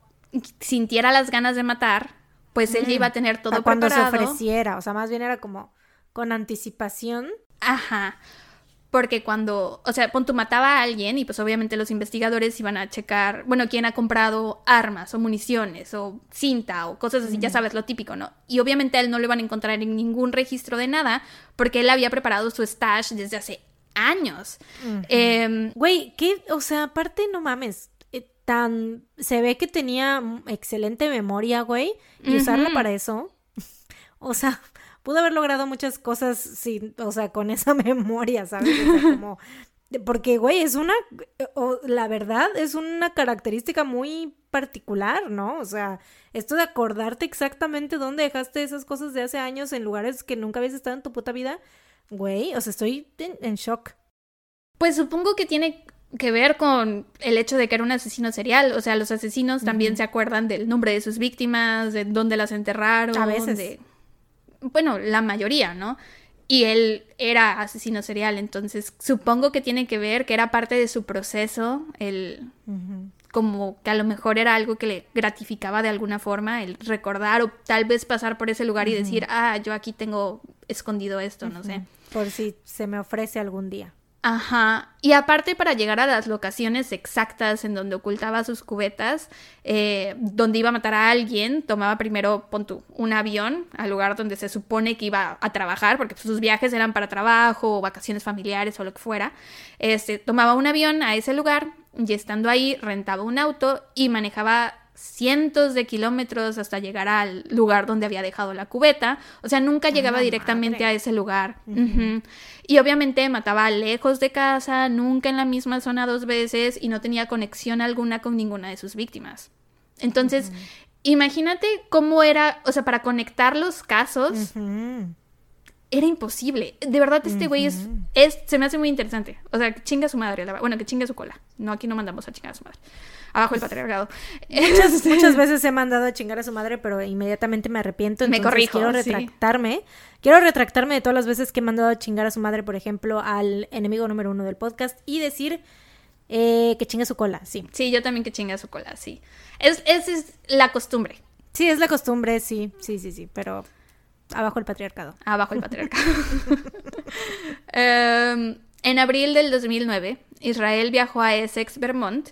sintiera 0.60 1.12
las 1.12 1.30
ganas 1.30 1.56
de 1.56 1.62
matar, 1.62 2.14
pues 2.52 2.74
él 2.74 2.90
iba 2.90 3.06
a 3.06 3.12
tener 3.12 3.42
todo 3.42 3.62
cuando 3.62 3.86
preparado. 3.86 4.10
se 4.10 4.16
ofreciera, 4.16 4.76
o 4.76 4.80
sea, 4.80 4.92
más 4.92 5.10
bien 5.10 5.22
era 5.22 5.38
como 5.38 5.72
con 6.12 6.32
anticipación. 6.32 7.28
Ajá. 7.60 8.18
Porque 8.90 9.22
cuando, 9.22 9.82
o 9.86 9.92
sea, 9.92 10.10
tú 10.10 10.34
mataba 10.34 10.78
a 10.78 10.82
alguien 10.82 11.16
y 11.16 11.24
pues 11.24 11.38
obviamente 11.38 11.76
los 11.76 11.92
investigadores 11.92 12.58
iban 12.58 12.76
a 12.76 12.88
checar, 12.88 13.44
bueno, 13.44 13.68
quién 13.68 13.84
ha 13.84 13.92
comprado 13.92 14.64
armas 14.66 15.14
o 15.14 15.20
municiones 15.20 15.94
o 15.94 16.20
cinta 16.32 16.88
o 16.88 16.98
cosas 16.98 17.22
así, 17.22 17.38
ya 17.38 17.50
sabes, 17.50 17.72
lo 17.72 17.84
típico, 17.84 18.16
¿no? 18.16 18.32
Y 18.48 18.58
obviamente 18.58 18.98
a 18.98 19.00
él 19.00 19.10
no 19.10 19.20
lo 19.20 19.24
iban 19.26 19.38
a 19.38 19.42
encontrar 19.42 19.80
en 19.80 19.94
ningún 19.94 20.32
registro 20.32 20.76
de 20.76 20.88
nada 20.88 21.22
porque 21.54 21.80
él 21.82 21.90
había 21.90 22.10
preparado 22.10 22.50
su 22.50 22.66
stash 22.66 23.12
desde 23.12 23.36
hace 23.36 23.60
años. 23.94 24.58
Em, 25.08 25.70
Güey, 25.74 26.14
¿qué? 26.16 26.42
O 26.50 26.60
sea, 26.60 26.84
aparte, 26.84 27.22
no 27.32 27.40
mames, 27.40 27.90
tan... 28.44 29.06
Se 29.18 29.40
ve 29.42 29.56
que 29.56 29.66
tenía 29.66 30.22
excelente 30.46 31.08
memoria, 31.08 31.62
güey, 31.62 31.92
y 32.22 32.36
usarla 32.36 32.70
para 32.72 32.92
eso. 32.92 33.30
o 34.18 34.34
sea, 34.34 34.60
pudo 35.02 35.18
haber 35.18 35.32
logrado 35.32 35.66
muchas 35.66 35.98
cosas 35.98 36.38
sin, 36.38 36.94
o 36.98 37.12
sea, 37.12 37.30
con 37.30 37.50
esa 37.50 37.74
memoria, 37.74 38.46
¿sabes? 38.46 38.78
O 38.88 38.92
sea, 38.92 39.02
como... 39.02 39.38
Porque, 40.06 40.38
güey, 40.38 40.60
es 40.60 40.76
una, 40.76 40.94
o, 41.54 41.80
la 41.82 42.06
verdad, 42.06 42.48
es 42.54 42.76
una 42.76 43.12
característica 43.12 43.82
muy 43.82 44.36
particular, 44.52 45.32
¿no? 45.32 45.58
O 45.58 45.64
sea, 45.64 45.98
esto 46.32 46.54
de 46.54 46.62
acordarte 46.62 47.24
exactamente 47.24 47.96
dónde 47.96 48.22
dejaste 48.22 48.62
esas 48.62 48.84
cosas 48.84 49.14
de 49.14 49.22
hace 49.22 49.38
años 49.38 49.72
en 49.72 49.82
lugares 49.82 50.22
que 50.22 50.36
nunca 50.36 50.60
habías 50.60 50.74
estado 50.74 50.94
en 50.94 51.02
tu 51.02 51.12
puta 51.12 51.32
vida, 51.32 51.58
güey, 52.08 52.54
o 52.54 52.60
sea, 52.60 52.70
estoy 52.70 53.08
en, 53.18 53.36
en 53.40 53.56
shock. 53.56 53.94
Pues 54.78 54.94
supongo 54.94 55.34
que 55.34 55.44
tiene 55.44 55.84
que 56.18 56.32
ver 56.32 56.56
con 56.56 57.06
el 57.20 57.38
hecho 57.38 57.56
de 57.56 57.68
que 57.68 57.76
era 57.76 57.84
un 57.84 57.92
asesino 57.92 58.32
serial. 58.32 58.72
O 58.72 58.80
sea, 58.80 58.96
los 58.96 59.10
asesinos 59.10 59.64
también 59.64 59.96
se 59.96 60.02
acuerdan 60.02 60.48
del 60.48 60.68
nombre 60.68 60.92
de 60.92 61.00
sus 61.00 61.18
víctimas, 61.18 61.92
de 61.92 62.04
dónde 62.04 62.36
las 62.36 62.52
enterraron. 62.52 63.16
A 63.16 63.26
veces. 63.26 63.58
De... 63.58 63.80
Bueno, 64.60 64.98
la 64.98 65.22
mayoría, 65.22 65.74
¿no? 65.74 65.96
Y 66.48 66.64
él 66.64 67.04
era 67.16 67.60
asesino 67.60 68.02
serial, 68.02 68.36
entonces 68.36 68.92
supongo 68.98 69.52
que 69.52 69.60
tiene 69.60 69.86
que 69.86 69.98
ver 69.98 70.26
que 70.26 70.34
era 70.34 70.50
parte 70.50 70.74
de 70.74 70.88
su 70.88 71.04
proceso, 71.04 71.86
el... 72.00 72.50
como 73.30 73.80
que 73.84 73.90
a 73.90 73.94
lo 73.94 74.02
mejor 74.02 74.36
era 74.36 74.56
algo 74.56 74.74
que 74.74 74.86
le 74.88 75.06
gratificaba 75.14 75.80
de 75.80 75.90
alguna 75.90 76.18
forma, 76.18 76.64
el 76.64 76.74
recordar 76.80 77.42
o 77.42 77.52
tal 77.64 77.84
vez 77.84 78.04
pasar 78.04 78.36
por 78.36 78.50
ese 78.50 78.64
lugar 78.64 78.88
y 78.88 78.94
decir, 78.94 79.26
ah, 79.28 79.58
yo 79.58 79.72
aquí 79.72 79.92
tengo 79.92 80.40
escondido 80.66 81.20
esto, 81.20 81.48
no 81.48 81.62
sé. 81.62 81.82
Por 82.12 82.28
si 82.30 82.56
se 82.64 82.88
me 82.88 82.98
ofrece 82.98 83.38
algún 83.38 83.70
día. 83.70 83.94
Ajá. 84.22 84.90
Y 85.00 85.12
aparte 85.12 85.54
para 85.54 85.72
llegar 85.72 85.98
a 85.98 86.06
las 86.06 86.26
locaciones 86.26 86.92
exactas 86.92 87.64
en 87.64 87.74
donde 87.74 87.94
ocultaba 87.94 88.44
sus 88.44 88.62
cubetas, 88.62 89.30
eh, 89.64 90.14
donde 90.18 90.58
iba 90.58 90.68
a 90.68 90.72
matar 90.72 90.92
a 90.92 91.10
alguien, 91.10 91.62
tomaba 91.62 91.96
primero, 91.96 92.46
pon 92.50 92.66
tú, 92.66 92.82
un 92.90 93.14
avión 93.14 93.66
al 93.78 93.88
lugar 93.88 94.16
donde 94.16 94.36
se 94.36 94.50
supone 94.50 94.98
que 94.98 95.06
iba 95.06 95.38
a 95.40 95.52
trabajar, 95.54 95.96
porque 95.96 96.16
sus 96.16 96.38
viajes 96.38 96.74
eran 96.74 96.92
para 96.92 97.08
trabajo 97.08 97.78
o 97.78 97.80
vacaciones 97.80 98.22
familiares 98.22 98.78
o 98.78 98.84
lo 98.84 98.92
que 98.92 98.98
fuera. 98.98 99.32
Este, 99.78 100.18
tomaba 100.18 100.52
un 100.52 100.66
avión 100.66 101.02
a 101.02 101.14
ese 101.14 101.32
lugar 101.32 101.68
y 101.96 102.12
estando 102.12 102.50
ahí 102.50 102.76
rentaba 102.82 103.22
un 103.22 103.38
auto 103.38 103.82
y 103.94 104.10
manejaba 104.10 104.74
cientos 105.00 105.72
de 105.72 105.86
kilómetros 105.86 106.58
hasta 106.58 106.78
llegar 106.78 107.08
al 107.08 107.44
lugar 107.48 107.86
donde 107.86 108.04
había 108.04 108.20
dejado 108.20 108.52
la 108.52 108.66
cubeta. 108.66 109.18
O 109.42 109.48
sea, 109.48 109.58
nunca 109.58 109.88
llegaba 109.88 110.20
directamente 110.20 110.84
a 110.84 110.92
ese 110.92 111.10
lugar. 111.10 111.56
Y 112.66 112.78
obviamente 112.78 113.26
mataba 113.30 113.70
lejos 113.70 114.20
de 114.20 114.30
casa, 114.30 114.90
nunca 114.90 115.30
en 115.30 115.38
la 115.38 115.46
misma 115.46 115.80
zona 115.80 116.06
dos 116.06 116.26
veces 116.26 116.78
y 116.80 116.88
no 116.88 117.00
tenía 117.00 117.26
conexión 117.26 117.80
alguna 117.80 118.20
con 118.20 118.36
ninguna 118.36 118.68
de 118.68 118.76
sus 118.76 118.94
víctimas. 118.94 119.50
Entonces, 120.00 120.52
imagínate 121.02 121.66
cómo 121.88 122.22
era, 122.22 122.60
o 122.66 122.72
sea, 122.72 122.84
para 122.84 123.00
conectar 123.00 123.56
los 123.56 123.82
casos. 123.82 124.52
Era 125.92 126.06
imposible. 126.06 126.76
De 126.86 127.00
verdad, 127.00 127.26
este 127.26 127.48
güey 127.48 127.64
es, 127.64 127.88
es, 128.14 128.38
se 128.46 128.58
me 128.58 128.66
hace 128.66 128.78
muy 128.78 128.88
interesante. 128.88 129.38
O 129.50 129.58
sea, 129.58 129.72
que 129.72 129.82
chinga 129.82 130.08
su 130.08 130.18
madre, 130.18 130.44
la 130.44 130.60
Bueno, 130.60 130.76
que 130.78 130.84
chinga 130.84 131.06
su 131.06 131.14
cola. 131.14 131.40
No, 131.58 131.72
aquí 131.72 131.86
no 131.86 131.96
mandamos 131.96 132.28
a 132.28 132.32
chingar 132.32 132.52
a 132.52 132.54
su 132.54 132.64
madre 132.64 132.78
abajo 133.32 133.54
el 133.54 133.60
patriarcado. 133.60 134.08
Muchas, 134.48 135.04
muchas 135.06 135.36
veces 135.36 135.64
he 135.64 135.72
mandado 135.72 136.06
a 136.06 136.12
chingar 136.12 136.38
a 136.38 136.42
su 136.42 136.52
madre, 136.52 136.78
pero 136.78 137.02
inmediatamente 137.02 137.68
me 137.68 137.78
arrepiento. 137.78 138.28
me 138.28 138.40
corrijo. 138.40 138.78
Quiero 138.78 138.92
retractarme. 138.92 139.82
Quiero 140.20 140.40
retractarme 140.40 140.94
de 140.94 141.00
todas 141.00 141.14
las 141.14 141.26
veces 141.26 141.52
que 141.52 141.60
he 141.60 141.62
mandado 141.62 141.88
a 141.88 141.98
chingar 141.98 142.26
a 142.26 142.30
su 142.30 142.40
madre, 142.40 142.62
por 142.62 142.76
ejemplo, 142.76 143.20
al 143.20 143.68
enemigo 143.70 144.06
número 144.06 144.30
uno 144.30 144.44
del 144.44 144.56
podcast 144.56 144.98
y 145.06 145.20
decir 145.20 145.62
eh, 146.32 146.76
que 146.78 146.86
chinga 146.86 147.04
su 147.04 147.16
cola, 147.16 147.40
sí. 147.44 147.66
Sí, 147.72 147.90
yo 147.90 148.02
también 148.02 148.22
que 148.22 148.30
chinga 148.30 148.56
su 148.56 148.68
cola, 148.68 148.94
sí. 148.96 149.20
Es, 149.58 149.82
es, 149.84 150.34
la 150.46 150.70
costumbre. 150.70 151.16
Sí, 151.52 151.68
es 151.68 151.80
la 151.80 151.88
costumbre, 151.88 152.38
sí, 152.38 152.70
sí, 152.78 153.00
sí, 153.00 153.10
sí, 153.10 153.28
pero 153.32 153.64
abajo 154.32 154.60
el 154.60 154.64
patriarcado. 154.64 155.16
Abajo 155.24 155.54
el 155.54 155.60
patriarcado. 155.62 156.04
Em, 157.72 158.58
en 158.84 158.98
abril 159.00 159.34
del 159.34 159.50
2009, 159.50 160.18
Israel 160.38 160.92
viajó 160.92 161.20
a 161.20 161.34
Essex, 161.34 161.78
Vermont, 161.78 162.28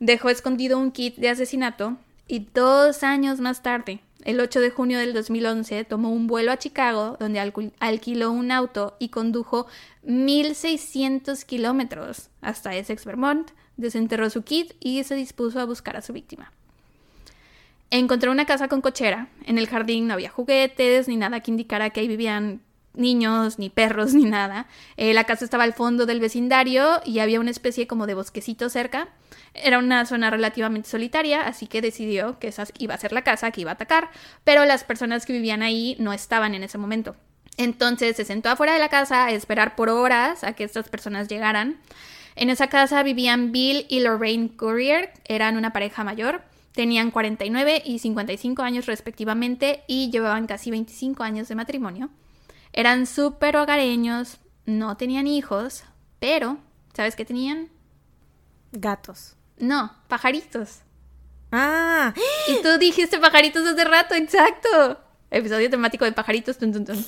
dejó 0.00 0.30
escondido 0.30 0.78
un 0.78 0.90
kit 0.90 1.16
de 1.16 1.28
asesinato 1.28 1.96
y 2.26 2.46
dos 2.52 3.02
años 3.02 3.40
más 3.40 3.62
tarde, 3.62 4.00
el 4.24 4.40
8 4.40 4.60
de 4.60 4.70
junio 4.70 4.98
del 4.98 5.14
2011, 5.14 5.84
tomó 5.84 6.10
un 6.10 6.26
vuelo 6.26 6.52
a 6.52 6.58
Chicago 6.58 7.16
donde 7.18 7.40
alquiló 7.78 8.30
un 8.30 8.50
auto 8.50 8.96
y 8.98 9.08
condujo 9.08 9.66
1.600 10.04 11.44
kilómetros 11.44 12.28
hasta 12.40 12.74
Essex, 12.74 13.04
Vermont, 13.04 13.50
desenterró 13.76 14.28
su 14.28 14.42
kit 14.42 14.74
y 14.80 15.02
se 15.04 15.14
dispuso 15.14 15.60
a 15.60 15.64
buscar 15.64 15.96
a 15.96 16.02
su 16.02 16.12
víctima. 16.12 16.52
Encontró 17.90 18.30
una 18.30 18.44
casa 18.44 18.68
con 18.68 18.82
cochera. 18.82 19.28
En 19.46 19.56
el 19.56 19.66
jardín 19.66 20.06
no 20.06 20.14
había 20.14 20.28
juguetes 20.28 21.08
ni 21.08 21.16
nada 21.16 21.40
que 21.40 21.50
indicara 21.50 21.88
que 21.88 22.00
ahí 22.00 22.08
vivían 22.08 22.60
niños, 22.98 23.58
ni 23.58 23.70
perros, 23.70 24.14
ni 24.14 24.24
nada. 24.24 24.66
Eh, 24.96 25.14
la 25.14 25.24
casa 25.24 25.44
estaba 25.44 25.64
al 25.64 25.74
fondo 25.74 26.06
del 26.06 26.20
vecindario 26.20 27.00
y 27.04 27.20
había 27.20 27.40
una 27.40 27.50
especie 27.50 27.86
como 27.86 28.06
de 28.06 28.14
bosquecito 28.14 28.68
cerca. 28.68 29.08
Era 29.54 29.78
una 29.78 30.04
zona 30.06 30.30
relativamente 30.30 30.88
solitaria, 30.88 31.46
así 31.46 31.66
que 31.66 31.80
decidió 31.80 32.38
que 32.38 32.48
esa 32.48 32.64
iba 32.78 32.94
a 32.94 32.98
ser 32.98 33.12
la 33.12 33.22
casa 33.22 33.50
que 33.50 33.62
iba 33.62 33.70
a 33.70 33.74
atacar, 33.74 34.10
pero 34.44 34.64
las 34.64 34.84
personas 34.84 35.26
que 35.26 35.32
vivían 35.32 35.62
ahí 35.62 35.96
no 35.98 36.12
estaban 36.12 36.54
en 36.54 36.62
ese 36.62 36.78
momento. 36.78 37.16
Entonces 37.56 38.16
se 38.16 38.24
sentó 38.24 38.50
afuera 38.50 38.72
de 38.72 38.78
la 38.78 38.88
casa 38.88 39.24
a 39.24 39.32
esperar 39.32 39.74
por 39.74 39.88
horas 39.88 40.44
a 40.44 40.52
que 40.52 40.64
estas 40.64 40.88
personas 40.88 41.28
llegaran. 41.28 41.80
En 42.36 42.50
esa 42.50 42.68
casa 42.68 43.02
vivían 43.02 43.50
Bill 43.50 43.84
y 43.88 43.98
Lorraine 44.00 44.50
Courier, 44.56 45.12
eran 45.24 45.56
una 45.56 45.72
pareja 45.72 46.04
mayor. 46.04 46.42
Tenían 46.72 47.10
49 47.10 47.82
y 47.84 47.98
55 47.98 48.62
años 48.62 48.86
respectivamente 48.86 49.82
y 49.88 50.10
llevaban 50.10 50.46
casi 50.46 50.70
25 50.70 51.24
años 51.24 51.48
de 51.48 51.56
matrimonio. 51.56 52.10
Eran 52.78 53.06
súper 53.06 53.56
hogareños, 53.56 54.38
no 54.64 54.96
tenían 54.96 55.26
hijos, 55.26 55.82
pero 56.20 56.58
¿sabes 56.94 57.16
qué 57.16 57.24
tenían? 57.24 57.70
Gatos. 58.70 59.34
No, 59.58 59.92
pajaritos. 60.06 60.82
Ah. 61.50 62.14
Y 62.46 62.62
tú 62.62 62.78
dijiste 62.78 63.18
pajaritos 63.18 63.66
hace 63.66 63.82
rato, 63.82 64.14
exacto. 64.14 64.96
Episodio 65.28 65.68
temático 65.68 66.04
de 66.04 66.12
pajaritos. 66.12 66.56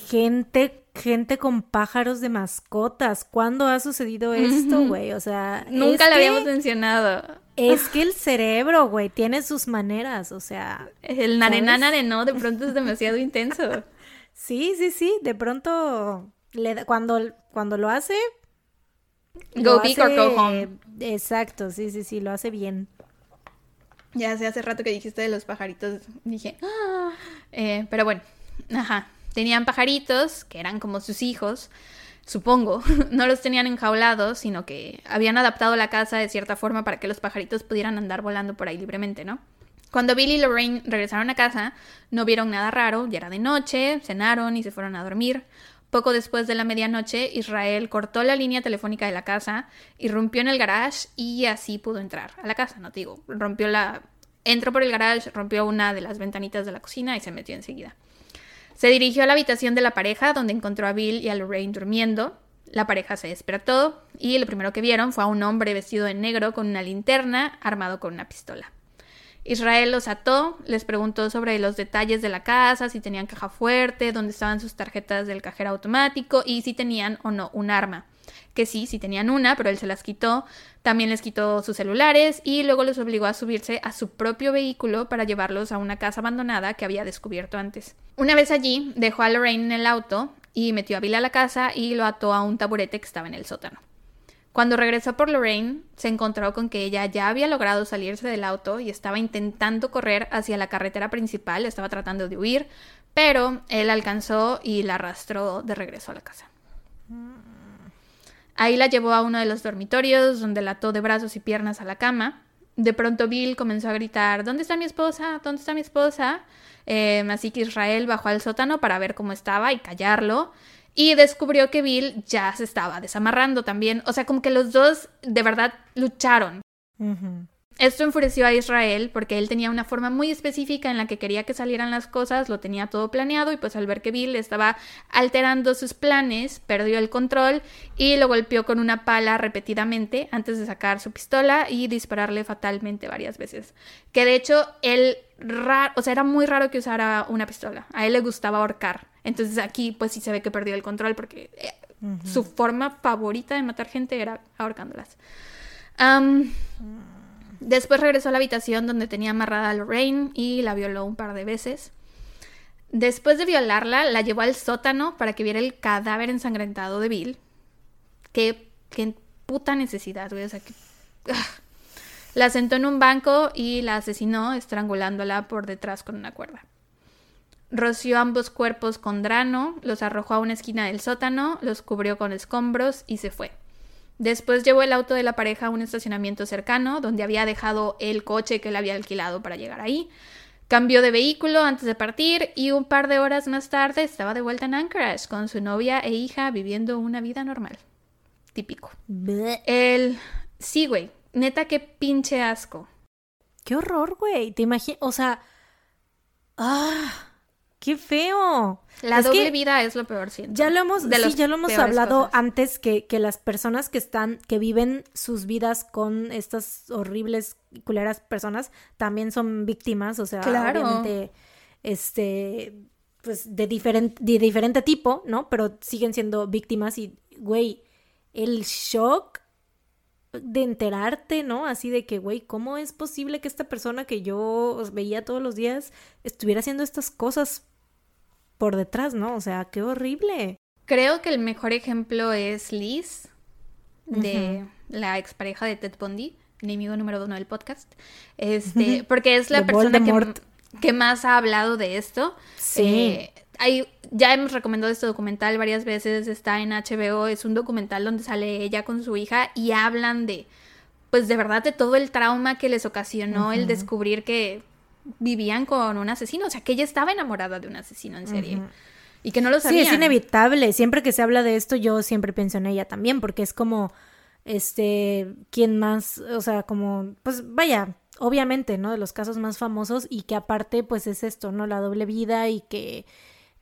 Gente, 0.09 0.83
gente 0.93 1.37
con 1.37 1.61
pájaros 1.61 2.19
de 2.19 2.27
mascotas. 2.27 3.23
¿Cuándo 3.23 3.65
ha 3.65 3.79
sucedido 3.79 4.33
esto, 4.33 4.85
güey? 4.87 5.13
O 5.13 5.21
sea, 5.21 5.65
nunca 5.69 6.09
lo 6.09 6.15
habíamos 6.15 6.43
mencionado. 6.43 7.23
Es 7.55 7.87
que 7.87 8.01
el 8.01 8.11
cerebro, 8.11 8.89
güey, 8.89 9.07
tiene 9.07 9.41
sus 9.41 9.69
maneras, 9.69 10.33
o 10.33 10.41
sea. 10.41 10.89
El 11.01 11.39
narenana 11.39 11.91
de 11.91 12.03
no, 12.03 12.25
de 12.25 12.33
pronto 12.33 12.65
es 12.65 12.73
demasiado 12.73 13.15
intenso. 13.15 13.85
Sí, 14.43 14.73
sí, 14.75 14.89
sí. 14.89 15.19
De 15.21 15.35
pronto, 15.35 16.31
le 16.53 16.83
cuando, 16.85 17.19
cuando 17.51 17.77
lo 17.77 17.89
hace. 17.89 18.15
Go 19.55 19.81
big 19.81 19.99
or 19.99 20.15
go 20.15 20.35
home. 20.35 20.67
Exacto, 20.99 21.69
sí, 21.69 21.91
sí, 21.91 22.03
sí, 22.03 22.19
lo 22.19 22.31
hace 22.31 22.49
bien. 22.49 22.87
Ya 24.13 24.31
hace, 24.31 24.47
hace 24.47 24.61
rato 24.63 24.83
que 24.83 24.89
dijiste 24.89 25.21
de 25.21 25.29
los 25.29 25.45
pajaritos, 25.45 26.01
dije, 26.25 26.57
ah". 26.63 27.11
eh, 27.53 27.85
pero 27.89 28.03
bueno, 28.03 28.21
ajá, 28.75 29.07
tenían 29.33 29.63
pajaritos 29.63 30.43
que 30.43 30.59
eran 30.59 30.79
como 30.79 30.99
sus 30.99 31.21
hijos, 31.21 31.69
supongo, 32.25 32.83
no 33.11 33.27
los 33.27 33.41
tenían 33.41 33.67
enjaulados, 33.67 34.39
sino 34.39 34.65
que 34.65 35.01
habían 35.05 35.37
adaptado 35.37 35.77
la 35.77 35.89
casa 35.89 36.17
de 36.17 36.27
cierta 36.27 36.57
forma 36.57 36.83
para 36.83 36.99
que 36.99 37.07
los 37.07 37.21
pajaritos 37.21 37.63
pudieran 37.63 37.97
andar 37.97 38.21
volando 38.21 38.55
por 38.55 38.67
ahí 38.67 38.77
libremente, 38.77 39.23
¿no? 39.23 39.39
Cuando 39.91 40.15
Bill 40.15 40.31
y 40.31 40.37
Lorraine 40.37 40.81
regresaron 40.85 41.29
a 41.29 41.35
casa, 41.35 41.73
no 42.11 42.23
vieron 42.23 42.49
nada 42.49 42.71
raro, 42.71 43.07
ya 43.07 43.17
era 43.17 43.29
de 43.29 43.39
noche, 43.39 43.99
cenaron 44.03 44.55
y 44.55 44.63
se 44.63 44.71
fueron 44.71 44.95
a 44.95 45.03
dormir. 45.03 45.43
Poco 45.89 46.13
después 46.13 46.47
de 46.47 46.55
la 46.55 46.63
medianoche, 46.63 47.29
Israel 47.33 47.89
cortó 47.89 48.23
la 48.23 48.37
línea 48.37 48.61
telefónica 48.61 49.05
de 49.05 49.11
la 49.11 49.23
casa, 49.23 49.67
irrumpió 49.97 50.39
en 50.39 50.47
el 50.47 50.57
garage 50.57 51.09
y 51.17 51.45
así 51.45 51.77
pudo 51.77 51.99
entrar 51.99 52.31
a 52.41 52.47
la 52.47 52.55
casa, 52.55 52.79
no 52.79 52.91
te 52.91 53.01
digo, 53.01 53.21
rompió 53.27 53.67
la... 53.67 54.01
Entró 54.43 54.71
por 54.71 54.81
el 54.81 54.91
garage, 54.91 55.29
rompió 55.31 55.65
una 55.65 55.93
de 55.93 56.01
las 56.01 56.17
ventanitas 56.17 56.65
de 56.65 56.71
la 56.71 56.79
cocina 56.79 57.15
y 57.15 57.19
se 57.19 57.31
metió 57.31 57.53
enseguida. 57.53 57.95
Se 58.75 58.87
dirigió 58.87 59.21
a 59.21 59.25
la 59.27 59.33
habitación 59.33 59.75
de 59.75 59.81
la 59.81 59.91
pareja, 59.91 60.33
donde 60.33 60.53
encontró 60.53 60.87
a 60.87 60.93
Bill 60.93 61.21
y 61.21 61.29
a 61.29 61.35
Lorraine 61.35 61.73
durmiendo. 61.73 62.39
La 62.65 62.87
pareja 62.87 63.17
se 63.17 63.27
despertó 63.27 64.01
y 64.17 64.39
lo 64.39 64.47
primero 64.47 64.73
que 64.73 64.81
vieron 64.81 65.13
fue 65.13 65.25
a 65.25 65.27
un 65.27 65.43
hombre 65.43 65.75
vestido 65.75 66.05
de 66.05 66.15
negro 66.15 66.53
con 66.53 66.67
una 66.67 66.81
linterna, 66.81 67.59
armado 67.61 67.99
con 67.99 68.13
una 68.13 68.27
pistola. 68.27 68.71
Israel 69.43 69.91
los 69.91 70.07
ató, 70.07 70.57
les 70.65 70.85
preguntó 70.85 71.29
sobre 71.29 71.57
los 71.57 71.75
detalles 71.75 72.21
de 72.21 72.29
la 72.29 72.43
casa, 72.43 72.89
si 72.89 72.99
tenían 72.99 73.25
caja 73.25 73.49
fuerte, 73.49 74.11
dónde 74.11 74.31
estaban 74.31 74.59
sus 74.59 74.75
tarjetas 74.75 75.25
del 75.25 75.41
cajero 75.41 75.71
automático 75.71 76.43
y 76.45 76.61
si 76.61 76.73
tenían 76.73 77.17
o 77.23 77.31
no 77.31 77.49
un 77.53 77.71
arma. 77.71 78.05
Que 78.53 78.65
sí, 78.65 78.85
sí 78.85 78.99
tenían 78.99 79.29
una, 79.29 79.55
pero 79.55 79.69
él 79.69 79.77
se 79.77 79.87
las 79.87 80.03
quitó. 80.03 80.45
También 80.83 81.09
les 81.09 81.21
quitó 81.21 81.63
sus 81.63 81.77
celulares 81.77 82.41
y 82.43 82.63
luego 82.63 82.83
los 82.83 82.97
obligó 82.97 83.25
a 83.25 83.33
subirse 83.33 83.79
a 83.83 83.91
su 83.91 84.09
propio 84.09 84.51
vehículo 84.51 85.09
para 85.09 85.23
llevarlos 85.23 85.71
a 85.71 85.77
una 85.77 85.97
casa 85.97 86.21
abandonada 86.21 86.75
que 86.75 86.85
había 86.85 87.03
descubierto 87.03 87.57
antes. 87.57 87.95
Una 88.17 88.35
vez 88.35 88.51
allí, 88.51 88.93
dejó 88.95 89.23
a 89.23 89.29
Lorraine 89.29 89.65
en 89.65 89.71
el 89.71 89.87
auto 89.87 90.33
y 90.53 90.73
metió 90.73 90.97
a 90.97 90.99
Bill 90.99 91.15
a 91.15 91.21
la 91.21 91.29
casa 91.31 91.71
y 91.73 91.95
lo 91.95 92.05
ató 92.05 92.33
a 92.33 92.43
un 92.43 92.57
taburete 92.57 92.99
que 92.99 93.05
estaba 93.05 93.27
en 93.27 93.33
el 93.33 93.45
sótano. 93.45 93.79
Cuando 94.53 94.75
regresó 94.75 95.15
por 95.15 95.29
Lorraine, 95.29 95.81
se 95.95 96.09
encontró 96.09 96.53
con 96.53 96.69
que 96.69 96.83
ella 96.83 97.05
ya 97.05 97.29
había 97.29 97.47
logrado 97.47 97.85
salirse 97.85 98.27
del 98.27 98.43
auto 98.43 98.81
y 98.81 98.89
estaba 98.89 99.17
intentando 99.17 99.91
correr 99.91 100.27
hacia 100.31 100.57
la 100.57 100.67
carretera 100.67 101.09
principal, 101.09 101.65
estaba 101.65 101.87
tratando 101.87 102.27
de 102.27 102.37
huir, 102.37 102.67
pero 103.13 103.61
él 103.69 103.89
alcanzó 103.89 104.59
y 104.61 104.83
la 104.83 104.95
arrastró 104.95 105.61
de 105.61 105.75
regreso 105.75 106.11
a 106.11 106.15
la 106.15 106.21
casa. 106.21 106.49
Ahí 108.55 108.75
la 108.75 108.87
llevó 108.87 109.13
a 109.13 109.21
uno 109.21 109.39
de 109.39 109.45
los 109.45 109.63
dormitorios, 109.63 110.41
donde 110.41 110.61
la 110.61 110.71
ató 110.71 110.91
de 110.91 110.99
brazos 110.99 111.35
y 111.37 111.39
piernas 111.39 111.79
a 111.79 111.85
la 111.85 111.95
cama. 111.95 112.41
De 112.75 112.93
pronto 112.93 113.27
Bill 113.27 113.55
comenzó 113.55 113.89
a 113.89 113.93
gritar, 113.93 114.43
¿Dónde 114.43 114.63
está 114.63 114.75
mi 114.75 114.85
esposa? 114.85 115.39
¿Dónde 115.43 115.61
está 115.61 115.73
mi 115.73 115.81
esposa? 115.81 116.41
Em, 116.85 117.29
así 117.31 117.51
que 117.51 117.61
Israel 117.61 118.05
bajó 118.05 118.29
al 118.29 118.41
sótano 118.41 118.79
para 118.79 118.99
ver 118.99 119.15
cómo 119.15 119.31
estaba 119.31 119.71
y 119.71 119.79
callarlo 119.79 120.51
y 120.93 121.15
descubrió 121.15 121.71
que 121.71 121.81
Bill 121.81 122.23
ya 122.25 122.53
se 122.55 122.63
estaba 122.63 123.01
desamarrando 123.01 123.63
también. 123.63 124.03
O 124.05 124.13
sea, 124.13 124.25
como 124.25 124.41
que 124.41 124.49
los 124.49 124.71
dos 124.71 125.09
de 125.21 125.43
verdad 125.43 125.73
lucharon. 125.95 126.61
Esto 127.81 128.03
enfureció 128.03 128.45
a 128.45 128.53
Israel 128.53 129.09
porque 129.11 129.39
él 129.39 129.49
tenía 129.49 129.71
una 129.71 129.85
forma 129.85 130.11
muy 130.11 130.29
específica 130.29 130.91
en 130.91 130.97
la 130.97 131.07
que 131.07 131.17
quería 131.17 131.45
que 131.45 131.55
salieran 131.55 131.89
las 131.89 132.05
cosas, 132.05 132.47
lo 132.47 132.59
tenía 132.59 132.85
todo 132.85 133.09
planeado 133.09 133.51
y 133.51 133.57
pues 133.57 133.75
al 133.75 133.87
ver 133.87 134.03
que 134.03 134.11
Bill 134.11 134.35
estaba 134.35 134.77
alterando 135.09 135.73
sus 135.73 135.95
planes, 135.95 136.59
perdió 136.59 136.99
el 136.99 137.09
control 137.09 137.63
y 137.97 138.17
lo 138.17 138.27
golpeó 138.27 138.67
con 138.67 138.77
una 138.77 139.03
pala 139.03 139.39
repetidamente 139.39 140.29
antes 140.31 140.59
de 140.59 140.67
sacar 140.67 140.99
su 140.99 141.09
pistola 141.09 141.71
y 141.71 141.87
dispararle 141.87 142.43
fatalmente 142.43 143.07
varias 143.07 143.39
veces. 143.39 143.73
Que 144.11 144.25
de 144.25 144.35
hecho 144.35 144.67
él, 144.83 145.17
o 145.95 146.03
sea, 146.03 146.13
era 146.13 146.23
muy 146.23 146.45
raro 146.45 146.69
que 146.69 146.77
usara 146.77 147.25
una 147.29 147.47
pistola. 147.47 147.87
A 147.93 148.05
él 148.05 148.13
le 148.13 148.19
gustaba 148.19 148.59
ahorcar. 148.59 149.07
Entonces 149.23 149.57
aquí 149.57 149.91
pues 149.91 150.11
sí 150.11 150.21
se 150.21 150.31
ve 150.31 150.43
que 150.43 150.51
perdió 150.51 150.75
el 150.75 150.83
control 150.83 151.15
porque 151.15 151.49
eh, 151.57 151.73
su 152.31 152.43
forma 152.43 152.91
favorita 153.01 153.55
de 153.55 153.63
matar 153.63 153.87
gente 153.87 154.21
era 154.21 154.39
ahorcándolas. 154.59 155.17
Después 157.61 157.99
regresó 157.99 158.29
a 158.29 158.31
la 158.31 158.39
habitación 158.39 158.87
donde 158.87 159.07
tenía 159.07 159.29
amarrada 159.29 159.69
a 159.69 159.73
Lorraine 159.75 160.31
y 160.33 160.63
la 160.63 160.73
violó 160.73 161.05
un 161.05 161.15
par 161.15 161.35
de 161.35 161.45
veces. 161.45 161.91
Después 162.89 163.37
de 163.37 163.45
violarla, 163.45 164.03
la 164.03 164.21
llevó 164.21 164.41
al 164.41 164.55
sótano 164.55 165.15
para 165.15 165.33
que 165.33 165.43
viera 165.43 165.59
el 165.59 165.79
cadáver 165.79 166.31
ensangrentado 166.31 166.99
de 166.99 167.07
Bill. 167.07 167.37
Qué, 168.31 168.67
puta 169.45 169.75
necesidad, 169.75 170.31
güey. 170.31 170.43
O 170.43 170.49
sea, 170.49 170.59
que... 170.59 170.73
La 172.33 172.49
sentó 172.49 172.77
en 172.77 172.85
un 172.85 172.97
banco 172.97 173.51
y 173.53 173.81
la 173.81 173.97
asesinó 173.97 174.53
estrangulándola 174.53 175.47
por 175.47 175.65
detrás 175.65 176.01
con 176.01 176.15
una 176.15 176.31
cuerda. 176.31 176.65
Roció 177.69 178.19
ambos 178.19 178.49
cuerpos 178.49 178.97
con 178.97 179.21
drano, 179.21 179.75
los 179.83 180.01
arrojó 180.01 180.33
a 180.33 180.39
una 180.39 180.53
esquina 180.53 180.85
del 180.85 180.99
sótano, 180.99 181.59
los 181.61 181.81
cubrió 181.81 182.17
con 182.17 182.31
escombros 182.31 183.03
y 183.05 183.17
se 183.17 183.31
fue. 183.31 183.51
Después 184.21 184.61
llevó 184.61 184.83
el 184.83 184.93
auto 184.93 185.15
de 185.15 185.23
la 185.23 185.33
pareja 185.33 185.65
a 185.65 185.69
un 185.71 185.81
estacionamiento 185.81 186.45
cercano, 186.45 187.01
donde 187.01 187.23
había 187.23 187.43
dejado 187.43 187.97
el 187.99 188.23
coche 188.23 188.61
que 188.61 188.69
él 188.69 188.75
había 188.75 188.93
alquilado 188.93 189.41
para 189.41 189.55
llegar 189.55 189.81
ahí. 189.81 190.09
Cambió 190.67 191.01
de 191.01 191.09
vehículo 191.09 191.63
antes 191.63 191.85
de 191.85 191.95
partir 191.95 192.51
y 192.55 192.69
un 192.69 192.85
par 192.85 193.07
de 193.07 193.17
horas 193.17 193.47
más 193.47 193.71
tarde 193.71 194.03
estaba 194.03 194.35
de 194.35 194.41
vuelta 194.41 194.65
en 194.65 194.75
Anchorage 194.75 195.27
con 195.27 195.47
su 195.47 195.59
novia 195.59 195.99
e 196.01 196.11
hija 196.11 196.51
viviendo 196.51 196.99
una 196.99 197.19
vida 197.19 197.43
normal. 197.43 197.79
Típico. 198.53 198.91
El... 199.65 200.19
Sí, 200.59 200.85
güey. 200.85 201.09
Neta, 201.33 201.65
qué 201.65 201.79
pinche 201.79 202.43
asco. 202.43 202.87
Qué 203.63 203.75
horror, 203.75 204.17
güey. 204.19 204.51
Te 204.51 204.61
imaginas... 204.61 204.99
O 205.01 205.11
sea... 205.11 205.41
Ah... 206.57 207.30
¡Qué 207.81 207.97
feo! 207.97 208.79
La 209.01 209.23
doble 209.23 209.49
vida 209.49 209.81
es 209.81 209.95
lo 209.95 210.03
peor, 210.03 210.29
siento. 210.29 210.53
Ya 210.53 210.69
lo 210.69 210.81
hemos, 210.81 211.01
sí, 211.01 211.09
ya 211.35 211.47
lo 211.47 211.55
hemos 211.55 211.73
hablado 211.73 212.29
antes 212.31 212.77
que, 212.77 213.07
que, 213.07 213.17
las 213.17 213.39
personas 213.39 213.89
que 213.89 213.97
están, 213.97 214.37
que 214.47 214.59
viven 214.59 215.03
sus 215.15 215.47
vidas 215.47 215.83
con 215.83 216.31
estas 216.31 216.91
horribles 216.91 217.57
y 217.71 217.79
culeras 217.79 218.19
personas, 218.19 218.71
también 218.97 219.31
son 219.31 219.65
víctimas, 219.65 220.19
o 220.19 220.27
sea, 220.27 220.41
obviamente, 220.41 221.31
este, 221.81 222.75
pues 223.23 223.55
de 223.55 223.65
diferente, 223.65 224.23
de 224.23 224.37
diferente 224.37 224.83
tipo, 224.83 225.23
¿no? 225.25 225.49
Pero 225.49 225.79
siguen 225.81 226.13
siendo 226.13 226.45
víctimas 226.45 226.99
y, 226.99 227.17
güey, 227.39 227.81
el 228.31 228.61
shock 228.61 229.39
de 230.33 230.61
enterarte, 230.61 231.41
¿no? 231.41 231.65
Así 231.65 231.89
de 231.89 232.05
que, 232.05 232.19
güey, 232.19 232.41
¿cómo 232.41 232.77
es 232.77 232.93
posible 232.93 233.41
que 233.41 233.47
esta 233.47 233.63
persona 233.63 234.05
que 234.05 234.21
yo 234.21 234.83
veía 234.93 235.25
todos 235.25 235.41
los 235.41 235.55
días 235.55 235.91
estuviera 236.23 236.59
haciendo 236.59 236.83
estas 236.83 237.09
cosas 237.09 237.65
por 238.61 238.75
detrás, 238.75 239.15
¿no? 239.15 239.33
O 239.33 239.41
sea, 239.41 239.65
qué 239.65 239.81
horrible. 239.81 240.59
Creo 240.85 241.23
que 241.23 241.29
el 241.29 241.39
mejor 241.39 241.73
ejemplo 241.73 242.31
es 242.31 242.71
Liz, 242.71 243.27
de 244.05 244.63
la 244.87 245.17
expareja 245.17 245.65
de 245.65 245.75
Ted 245.75 245.93
Bundy, 245.99 246.37
enemigo 246.61 246.95
número 246.95 247.25
uno 247.25 247.33
del 247.33 247.47
podcast. 247.47 247.91
Este, 248.37 249.03
porque 249.03 249.37
es 249.37 249.49
la 249.49 249.65
persona 249.65 249.99
que, 250.79 250.93
más 250.93 251.25
ha 251.25 251.37
hablado 251.37 251.75
de 251.75 251.97
esto. 251.97 252.35
Sí. 252.55 252.83
Eh, 252.83 253.33
hay, 253.57 253.87
ya 254.11 254.31
hemos 254.31 254.51
recomendado 254.51 254.93
este 254.93 255.07
documental 255.07 255.57
varias 255.57 255.83
veces, 255.83 256.27
está 256.27 256.59
en 256.59 256.69
HBO, 256.69 257.25
es 257.25 257.45
un 257.45 257.55
documental 257.55 258.05
donde 258.05 258.21
sale 258.21 258.57
ella 258.57 258.85
con 258.85 259.03
su 259.03 259.17
hija 259.17 259.49
y 259.55 259.71
hablan 259.71 260.27
de, 260.27 260.45
pues 261.09 261.27
de 261.27 261.35
verdad, 261.35 261.63
de 261.63 261.71
todo 261.71 261.95
el 261.95 262.11
trauma 262.11 262.59
que 262.59 262.69
les 262.69 262.85
ocasionó 262.85 263.53
el 263.53 263.65
descubrir 263.65 264.23
que 264.23 264.61
vivían 265.19 265.65
con 265.65 265.97
un 265.97 266.09
asesino, 266.09 266.47
o 266.47 266.49
sea, 266.49 266.61
que 266.61 266.73
ella 266.73 266.83
estaba 266.83 267.11
enamorada 267.11 267.59
de 267.59 267.67
un 267.67 267.75
asesino 267.75 268.17
en 268.17 268.27
serie. 268.27 268.61
Y 269.23 269.31
que 269.31 269.41
no 269.41 269.49
lo 269.49 269.59
sabía. 269.59 269.83
Sí, 269.83 269.87
es 269.89 269.93
inevitable. 269.93 270.73
Siempre 270.73 271.03
que 271.03 271.11
se 271.11 271.21
habla 271.21 271.43
de 271.43 271.55
esto, 271.55 271.75
yo 271.75 272.01
siempre 272.01 272.33
pienso 272.33 272.57
en 272.57 272.65
ella 272.65 272.85
también, 272.85 273.21
porque 273.21 273.43
es 273.43 273.53
como, 273.53 273.91
este, 274.45 275.35
¿quién 275.49 275.77
más? 275.77 276.17
O 276.17 276.41
sea, 276.41 276.63
como, 276.63 277.15
pues 277.23 277.43
vaya, 277.53 277.95
obviamente, 278.19 278.77
¿no? 278.77 278.91
De 278.91 278.97
los 278.97 279.13
casos 279.13 279.37
más 279.37 279.57
famosos 279.57 280.07
y 280.09 280.23
que 280.23 280.35
aparte, 280.35 280.83
pues 280.83 281.07
es 281.07 281.23
esto, 281.23 281.51
¿no? 281.51 281.67
La 281.67 281.81
doble 281.81 282.05
vida 282.05 282.47
y 282.49 282.61
que 282.61 283.05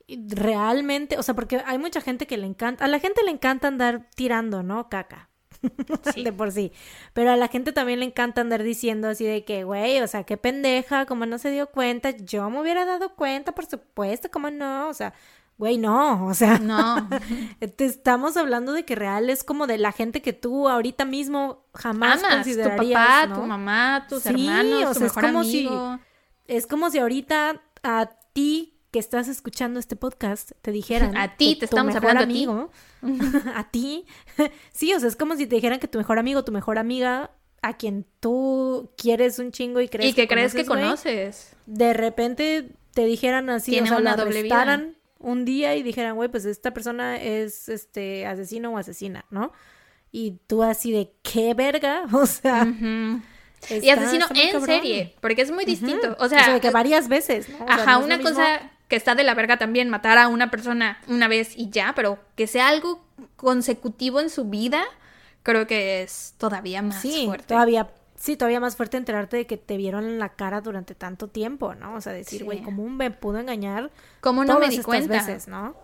realmente, 0.08 1.18
o 1.18 1.22
sea, 1.22 1.34
porque 1.34 1.62
hay 1.64 1.78
mucha 1.78 2.00
gente 2.00 2.26
que 2.26 2.36
le 2.36 2.46
encanta, 2.46 2.84
a 2.84 2.88
la 2.88 2.98
gente 2.98 3.22
le 3.24 3.30
encanta 3.30 3.68
andar 3.68 4.08
tirando, 4.14 4.62
¿no? 4.62 4.88
Caca. 4.88 5.29
de 6.16 6.32
por 6.32 6.52
sí. 6.52 6.72
Pero 7.12 7.30
a 7.30 7.36
la 7.36 7.48
gente 7.48 7.72
también 7.72 8.00
le 8.00 8.06
encanta 8.06 8.40
andar 8.40 8.62
diciendo 8.62 9.08
así 9.08 9.24
de 9.24 9.44
que, 9.44 9.64
güey, 9.64 10.00
o 10.00 10.06
sea, 10.06 10.24
qué 10.24 10.36
pendeja, 10.36 11.06
como 11.06 11.26
no 11.26 11.38
se 11.38 11.50
dio 11.50 11.68
cuenta, 11.68 12.10
yo 12.10 12.48
me 12.50 12.60
hubiera 12.60 12.84
dado 12.84 13.14
cuenta, 13.14 13.52
por 13.52 13.66
supuesto, 13.66 14.30
como 14.30 14.50
no, 14.50 14.88
o 14.88 14.94
sea, 14.94 15.12
güey, 15.58 15.76
no, 15.78 16.26
o 16.26 16.34
sea, 16.34 16.58
no. 16.58 17.08
te 17.76 17.84
estamos 17.84 18.36
hablando 18.36 18.72
de 18.72 18.84
que 18.84 18.94
real 18.94 19.30
es 19.30 19.44
como 19.44 19.66
de 19.66 19.78
la 19.78 19.92
gente 19.92 20.22
que 20.22 20.32
tú 20.32 20.68
ahorita 20.68 21.04
mismo 21.04 21.64
jamás 21.74 22.22
Amas, 22.24 22.34
considerarías, 22.36 23.24
tu 23.24 23.28
papá, 23.28 23.34
tu 23.34 23.46
mamá, 23.46 24.06
tus 24.08 24.26
hermanos, 24.26 24.84
o 24.90 24.94
sea, 24.94 25.06
es 25.06 25.12
como 25.12 25.44
Si, 25.44 25.68
es 26.46 26.66
como 26.66 26.90
si 26.90 26.98
ahorita 26.98 27.62
a 27.82 28.10
ti 28.32 28.79
que 28.90 28.98
estás 28.98 29.28
escuchando 29.28 29.78
este 29.78 29.96
podcast 29.96 30.52
te 30.62 30.72
dijeran 30.72 31.16
a 31.16 31.36
ti 31.36 31.56
te 31.56 31.64
estamos 31.64 31.94
hablando 31.94 32.22
amigo 32.22 32.70
a 33.54 33.70
ti. 33.70 34.04
Sí 34.72 34.92
o 34.94 35.00
sea 35.00 35.08
es 35.08 35.16
como 35.16 35.36
si 35.36 35.46
te 35.46 35.56
dijeran 35.56 35.78
que 35.78 35.88
tu 35.88 35.98
mejor 35.98 36.18
amigo 36.18 36.44
tu 36.44 36.52
mejor 36.52 36.78
amiga 36.78 37.30
a 37.62 37.76
quien 37.76 38.06
tú 38.20 38.90
quieres 38.96 39.38
un 39.38 39.52
chingo 39.52 39.80
y 39.80 39.88
crees 39.88 40.10
y 40.10 40.14
que, 40.14 40.26
crees 40.26 40.54
que 40.54 40.64
conoces 40.64 41.54
de 41.66 41.92
repente 41.92 42.70
te 42.94 43.04
dijeran 43.04 43.50
así 43.50 43.78
o 43.78 43.86
sea 43.86 43.98
una 43.98 44.16
la 44.16 44.16
doble 44.16 44.42
vida. 44.42 44.82
un 45.18 45.44
día 45.44 45.76
y 45.76 45.82
dijeran 45.82 46.16
güey 46.16 46.28
pues 46.28 46.44
esta 46.44 46.72
persona 46.72 47.20
es 47.20 47.68
este 47.68 48.26
asesino 48.26 48.72
o 48.72 48.78
asesina 48.78 49.26
no 49.30 49.52
y 50.10 50.38
tú 50.46 50.62
así 50.62 50.90
de 50.90 51.12
qué 51.22 51.54
verga 51.54 52.06
o 52.12 52.26
sea 52.26 52.66
y 53.68 53.90
asesino 53.90 54.26
en 54.34 54.64
serie, 54.64 55.14
porque 55.20 55.42
es 55.42 55.50
muy 55.50 55.64
distinto. 55.64 56.16
O 56.18 56.28
sea, 56.28 56.58
que 56.60 56.70
varias 56.70 57.08
veces, 57.08 57.46
ajá, 57.68 57.98
una 57.98 58.18
cosa 58.20 58.70
que 58.90 58.96
está 58.96 59.14
de 59.14 59.22
la 59.22 59.34
verga 59.34 59.56
también 59.56 59.88
matar 59.88 60.18
a 60.18 60.26
una 60.26 60.50
persona 60.50 60.98
una 61.06 61.28
vez 61.28 61.56
y 61.56 61.70
ya, 61.70 61.94
pero 61.94 62.18
que 62.34 62.48
sea 62.48 62.68
algo 62.68 63.02
consecutivo 63.36 64.20
en 64.20 64.28
su 64.28 64.46
vida, 64.46 64.82
creo 65.44 65.68
que 65.68 66.02
es 66.02 66.34
todavía 66.38 66.82
más 66.82 67.00
sí, 67.00 67.24
fuerte. 67.24 67.46
Todavía 67.46 67.88
Sí, 68.16 68.36
todavía 68.36 68.60
más 68.60 68.76
fuerte 68.76 68.98
enterarte 68.98 69.38
de 69.38 69.46
que 69.46 69.56
te 69.56 69.78
vieron 69.78 70.04
en 70.04 70.18
la 70.18 70.28
cara 70.28 70.60
durante 70.60 70.94
tanto 70.94 71.28
tiempo, 71.28 71.74
¿no? 71.74 71.94
O 71.94 72.02
sea, 72.02 72.12
decir, 72.12 72.44
güey, 72.44 72.60
¿cómo 72.60 72.86
me 72.86 73.10
pudo 73.10 73.38
engañar? 73.38 73.90
¿Cómo 74.20 74.44
no 74.44 74.58
me 74.58 74.68
di 74.68 74.82
cuenta? 74.82 75.14
Veces, 75.14 75.48
¿no? 75.48 75.74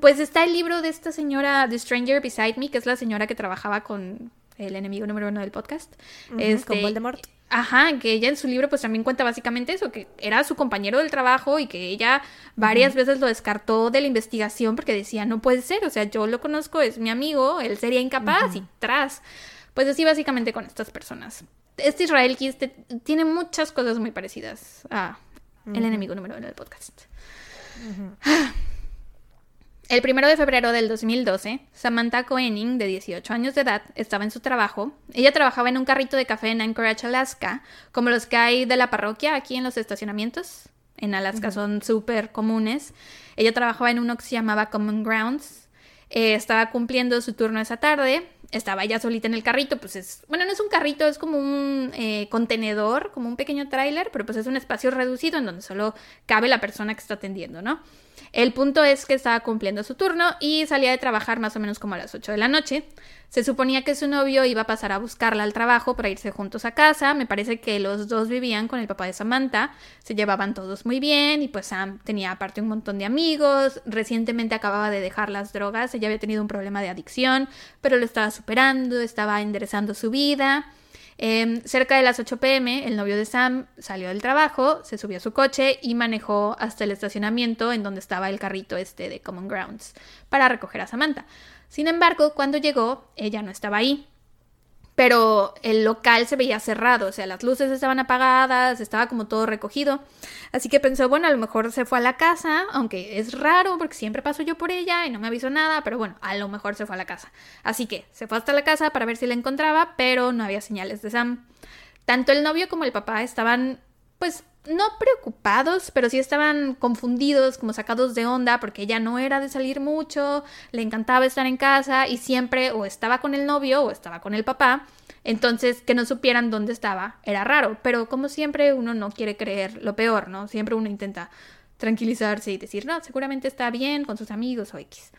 Pues 0.00 0.18
está 0.18 0.44
el 0.44 0.54
libro 0.54 0.80
de 0.80 0.88
esta 0.88 1.12
señora, 1.12 1.68
The 1.68 1.78
Stranger 1.78 2.22
Beside 2.22 2.54
Me, 2.56 2.70
que 2.70 2.78
es 2.78 2.86
la 2.86 2.96
señora 2.96 3.26
que 3.26 3.34
trabajaba 3.34 3.82
con 3.82 4.30
el 4.56 4.76
enemigo 4.76 5.06
número 5.06 5.28
uno 5.28 5.40
del 5.40 5.50
podcast. 5.50 5.92
este, 6.38 6.66
con 6.66 6.80
Voldemort. 6.80 7.20
Ajá, 7.50 7.98
que 7.98 8.12
ella 8.12 8.28
en 8.28 8.36
su 8.36 8.48
libro 8.48 8.68
pues 8.68 8.82
también 8.82 9.04
cuenta 9.04 9.22
básicamente 9.22 9.72
eso, 9.72 9.92
que 9.92 10.08
era 10.18 10.42
su 10.44 10.56
compañero 10.56 10.98
del 10.98 11.10
trabajo 11.10 11.58
y 11.58 11.66
que 11.66 11.88
ella 11.88 12.22
varias 12.56 12.94
veces 12.94 13.20
lo 13.20 13.26
descartó 13.26 13.90
de 13.90 14.00
la 14.00 14.06
investigación 14.06 14.76
porque 14.76 14.94
decía, 14.94 15.24
no 15.24 15.40
puede 15.40 15.62
ser, 15.62 15.84
o 15.84 15.90
sea, 15.90 16.04
yo 16.04 16.26
lo 16.26 16.40
conozco, 16.40 16.80
es 16.80 16.98
mi 16.98 17.10
amigo, 17.10 17.60
él 17.60 17.78
sería 17.78 18.00
incapaz 18.00 18.56
y 18.56 18.64
tras. 18.78 19.22
Pues 19.74 19.88
así 19.88 20.04
básicamente 20.04 20.52
con 20.52 20.64
estas 20.64 20.90
personas. 20.90 21.44
Este 21.76 22.04
Israel 22.04 22.36
Kiss 22.36 22.56
tiene 23.02 23.24
muchas 23.24 23.72
cosas 23.72 23.98
muy 23.98 24.10
parecidas 24.10 24.86
a 24.90 25.18
el 25.66 25.84
enemigo 25.84 26.14
número 26.14 26.36
uno 26.36 26.46
del 26.46 26.54
podcast. 26.54 27.02
El 29.94 30.02
primero 30.02 30.26
de 30.26 30.36
febrero 30.36 30.72
del 30.72 30.88
2012, 30.88 31.60
Samantha 31.72 32.24
Koenig, 32.24 32.78
de 32.78 32.88
18 32.88 33.32
años 33.32 33.54
de 33.54 33.60
edad, 33.60 33.82
estaba 33.94 34.24
en 34.24 34.32
su 34.32 34.40
trabajo. 34.40 34.90
Ella 35.12 35.30
trabajaba 35.30 35.68
en 35.68 35.78
un 35.78 35.84
carrito 35.84 36.16
de 36.16 36.26
café 36.26 36.48
en 36.48 36.60
Anchorage, 36.60 37.06
Alaska, 37.06 37.62
como 37.92 38.10
los 38.10 38.26
que 38.26 38.36
hay 38.36 38.64
de 38.64 38.76
la 38.76 38.90
parroquia 38.90 39.36
aquí 39.36 39.54
en 39.54 39.62
los 39.62 39.76
estacionamientos. 39.76 40.68
En 40.96 41.14
Alaska 41.14 41.52
son 41.52 41.80
súper 41.80 42.32
comunes. 42.32 42.92
Ella 43.36 43.52
trabajaba 43.52 43.92
en 43.92 44.00
uno 44.00 44.16
que 44.16 44.24
se 44.24 44.34
llamaba 44.34 44.68
Common 44.68 45.04
Grounds. 45.04 45.68
Eh, 46.10 46.34
estaba 46.34 46.72
cumpliendo 46.72 47.20
su 47.20 47.34
turno 47.34 47.60
esa 47.60 47.76
tarde 47.76 48.28
estaba 48.50 48.84
ella 48.84 48.98
solita 49.00 49.26
en 49.26 49.34
el 49.34 49.42
carrito, 49.42 49.78
pues 49.78 49.96
es, 49.96 50.22
bueno, 50.28 50.44
no 50.44 50.52
es 50.52 50.60
un 50.60 50.68
carrito, 50.68 51.06
es 51.06 51.18
como 51.18 51.38
un 51.38 51.90
eh, 51.94 52.28
contenedor, 52.30 53.10
como 53.12 53.28
un 53.28 53.36
pequeño 53.36 53.68
tráiler, 53.68 54.10
pero 54.12 54.26
pues 54.26 54.38
es 54.38 54.46
un 54.46 54.56
espacio 54.56 54.90
reducido 54.90 55.38
en 55.38 55.46
donde 55.46 55.62
solo 55.62 55.94
cabe 56.26 56.48
la 56.48 56.60
persona 56.60 56.94
que 56.94 57.00
está 57.00 57.14
atendiendo, 57.14 57.62
¿no? 57.62 57.80
El 58.32 58.52
punto 58.52 58.82
es 58.82 59.06
que 59.06 59.14
estaba 59.14 59.40
cumpliendo 59.40 59.84
su 59.84 59.94
turno 59.94 60.24
y 60.40 60.66
salía 60.66 60.90
de 60.90 60.98
trabajar 60.98 61.38
más 61.38 61.54
o 61.56 61.60
menos 61.60 61.78
como 61.78 61.94
a 61.94 61.98
las 61.98 62.14
8 62.14 62.32
de 62.32 62.38
la 62.38 62.48
noche. 62.48 62.84
Se 63.28 63.42
suponía 63.42 63.82
que 63.82 63.96
su 63.96 64.06
novio 64.06 64.44
iba 64.44 64.60
a 64.60 64.66
pasar 64.66 64.92
a 64.92 64.98
buscarla 64.98 65.42
al 65.42 65.52
trabajo 65.52 65.96
para 65.96 66.08
irse 66.08 66.30
juntos 66.30 66.64
a 66.64 66.70
casa. 66.70 67.14
Me 67.14 67.26
parece 67.26 67.58
que 67.60 67.80
los 67.80 68.06
dos 68.06 68.28
vivían 68.28 68.68
con 68.68 68.78
el 68.78 68.86
papá 68.86 69.06
de 69.06 69.12
Samantha. 69.12 69.72
Se 70.04 70.14
llevaban 70.14 70.54
todos 70.54 70.86
muy 70.86 71.00
bien 71.00 71.42
y 71.42 71.48
pues 71.48 71.66
Sam 71.66 71.98
tenía 72.04 72.30
aparte 72.30 72.60
un 72.60 72.68
montón 72.68 72.98
de 72.98 73.04
amigos. 73.04 73.80
Recientemente 73.86 74.54
acababa 74.54 74.88
de 74.90 75.00
dejar 75.00 75.30
las 75.30 75.52
drogas. 75.52 75.92
Ella 75.94 76.06
había 76.06 76.20
tenido 76.20 76.42
un 76.42 76.48
problema 76.48 76.80
de 76.80 76.90
adicción, 76.90 77.48
pero 77.80 77.96
lo 77.96 78.04
estaba 78.04 78.30
superando, 78.34 79.00
estaba 79.00 79.40
enderezando 79.40 79.94
su 79.94 80.10
vida. 80.10 80.66
Em, 81.16 81.62
cerca 81.62 81.96
de 81.96 82.02
las 82.02 82.18
8 82.18 82.38
pm, 82.38 82.86
el 82.86 82.96
novio 82.96 83.16
de 83.16 83.24
Sam 83.24 83.66
salió 83.78 84.08
del 84.08 84.20
trabajo, 84.20 84.84
se 84.84 84.98
subió 84.98 85.18
a 85.18 85.20
su 85.20 85.32
coche 85.32 85.78
y 85.80 85.94
manejó 85.94 86.56
hasta 86.58 86.84
el 86.84 86.90
estacionamiento 86.90 87.72
en 87.72 87.82
donde 87.82 88.00
estaba 88.00 88.28
el 88.28 88.40
carrito 88.40 88.76
este 88.76 89.08
de 89.08 89.20
Common 89.20 89.46
Grounds 89.46 89.94
para 90.28 90.48
recoger 90.48 90.80
a 90.80 90.86
Samantha. 90.86 91.24
Sin 91.68 91.86
embargo, 91.86 92.34
cuando 92.34 92.58
llegó, 92.58 93.10
ella 93.16 93.42
no 93.42 93.50
estaba 93.50 93.76
ahí 93.76 94.08
pero 94.94 95.54
el 95.62 95.84
local 95.84 96.26
se 96.26 96.36
veía 96.36 96.60
cerrado, 96.60 97.08
o 97.08 97.12
sea, 97.12 97.26
las 97.26 97.42
luces 97.42 97.70
estaban 97.70 97.98
apagadas, 97.98 98.80
estaba 98.80 99.08
como 99.08 99.26
todo 99.26 99.44
recogido. 99.44 100.00
Así 100.52 100.68
que 100.68 100.78
pensó, 100.78 101.08
bueno, 101.08 101.26
a 101.26 101.30
lo 101.30 101.38
mejor 101.38 101.72
se 101.72 101.84
fue 101.84 101.98
a 101.98 102.00
la 102.00 102.16
casa, 102.16 102.64
aunque 102.72 103.18
es 103.18 103.38
raro 103.38 103.76
porque 103.76 103.94
siempre 103.94 104.22
paso 104.22 104.42
yo 104.42 104.56
por 104.56 104.70
ella 104.70 105.06
y 105.06 105.10
no 105.10 105.18
me 105.18 105.26
avisó 105.26 105.50
nada, 105.50 105.82
pero 105.82 105.98
bueno, 105.98 106.14
a 106.20 106.36
lo 106.36 106.48
mejor 106.48 106.76
se 106.76 106.86
fue 106.86 106.94
a 106.94 106.98
la 106.98 107.06
casa. 107.06 107.32
Así 107.64 107.86
que 107.86 108.04
se 108.12 108.28
fue 108.28 108.38
hasta 108.38 108.52
la 108.52 108.62
casa 108.62 108.90
para 108.90 109.04
ver 109.04 109.16
si 109.16 109.26
la 109.26 109.34
encontraba, 109.34 109.94
pero 109.96 110.32
no 110.32 110.44
había 110.44 110.60
señales 110.60 111.02
de 111.02 111.10
Sam. 111.10 111.44
Tanto 112.04 112.32
el 112.32 112.42
novio 112.44 112.68
como 112.68 112.84
el 112.84 112.92
papá 112.92 113.22
estaban, 113.22 113.80
pues, 114.18 114.44
no 114.68 114.84
preocupados, 114.98 115.90
pero 115.90 116.08
sí 116.08 116.18
estaban 116.18 116.74
confundidos, 116.74 117.58
como 117.58 117.72
sacados 117.72 118.14
de 118.14 118.26
onda, 118.26 118.60
porque 118.60 118.82
ella 118.82 118.98
no 118.98 119.18
era 119.18 119.40
de 119.40 119.48
salir 119.48 119.80
mucho, 119.80 120.44
le 120.72 120.82
encantaba 120.82 121.26
estar 121.26 121.46
en 121.46 121.56
casa 121.56 122.08
y 122.08 122.16
siempre 122.16 122.72
o 122.72 122.84
estaba 122.84 123.18
con 123.18 123.34
el 123.34 123.46
novio 123.46 123.82
o 123.82 123.90
estaba 123.90 124.20
con 124.20 124.34
el 124.34 124.44
papá. 124.44 124.86
Entonces, 125.22 125.82
que 125.82 125.94
no 125.94 126.04
supieran 126.04 126.50
dónde 126.50 126.72
estaba 126.72 127.16
era 127.24 127.44
raro, 127.44 127.78
pero 127.82 128.08
como 128.08 128.28
siempre 128.28 128.72
uno 128.74 128.94
no 128.94 129.10
quiere 129.10 129.36
creer 129.36 129.82
lo 129.82 129.96
peor, 129.96 130.28
¿no? 130.28 130.48
Siempre 130.48 130.74
uno 130.74 130.88
intenta 130.88 131.30
tranquilizarse 131.76 132.52
y 132.52 132.58
decir, 132.58 132.86
no, 132.86 133.02
seguramente 133.02 133.48
está 133.48 133.70
bien 133.70 134.04
con 134.04 134.16
sus 134.16 134.30
amigos 134.30 134.74
o 134.74 134.78
X. 134.78 135.12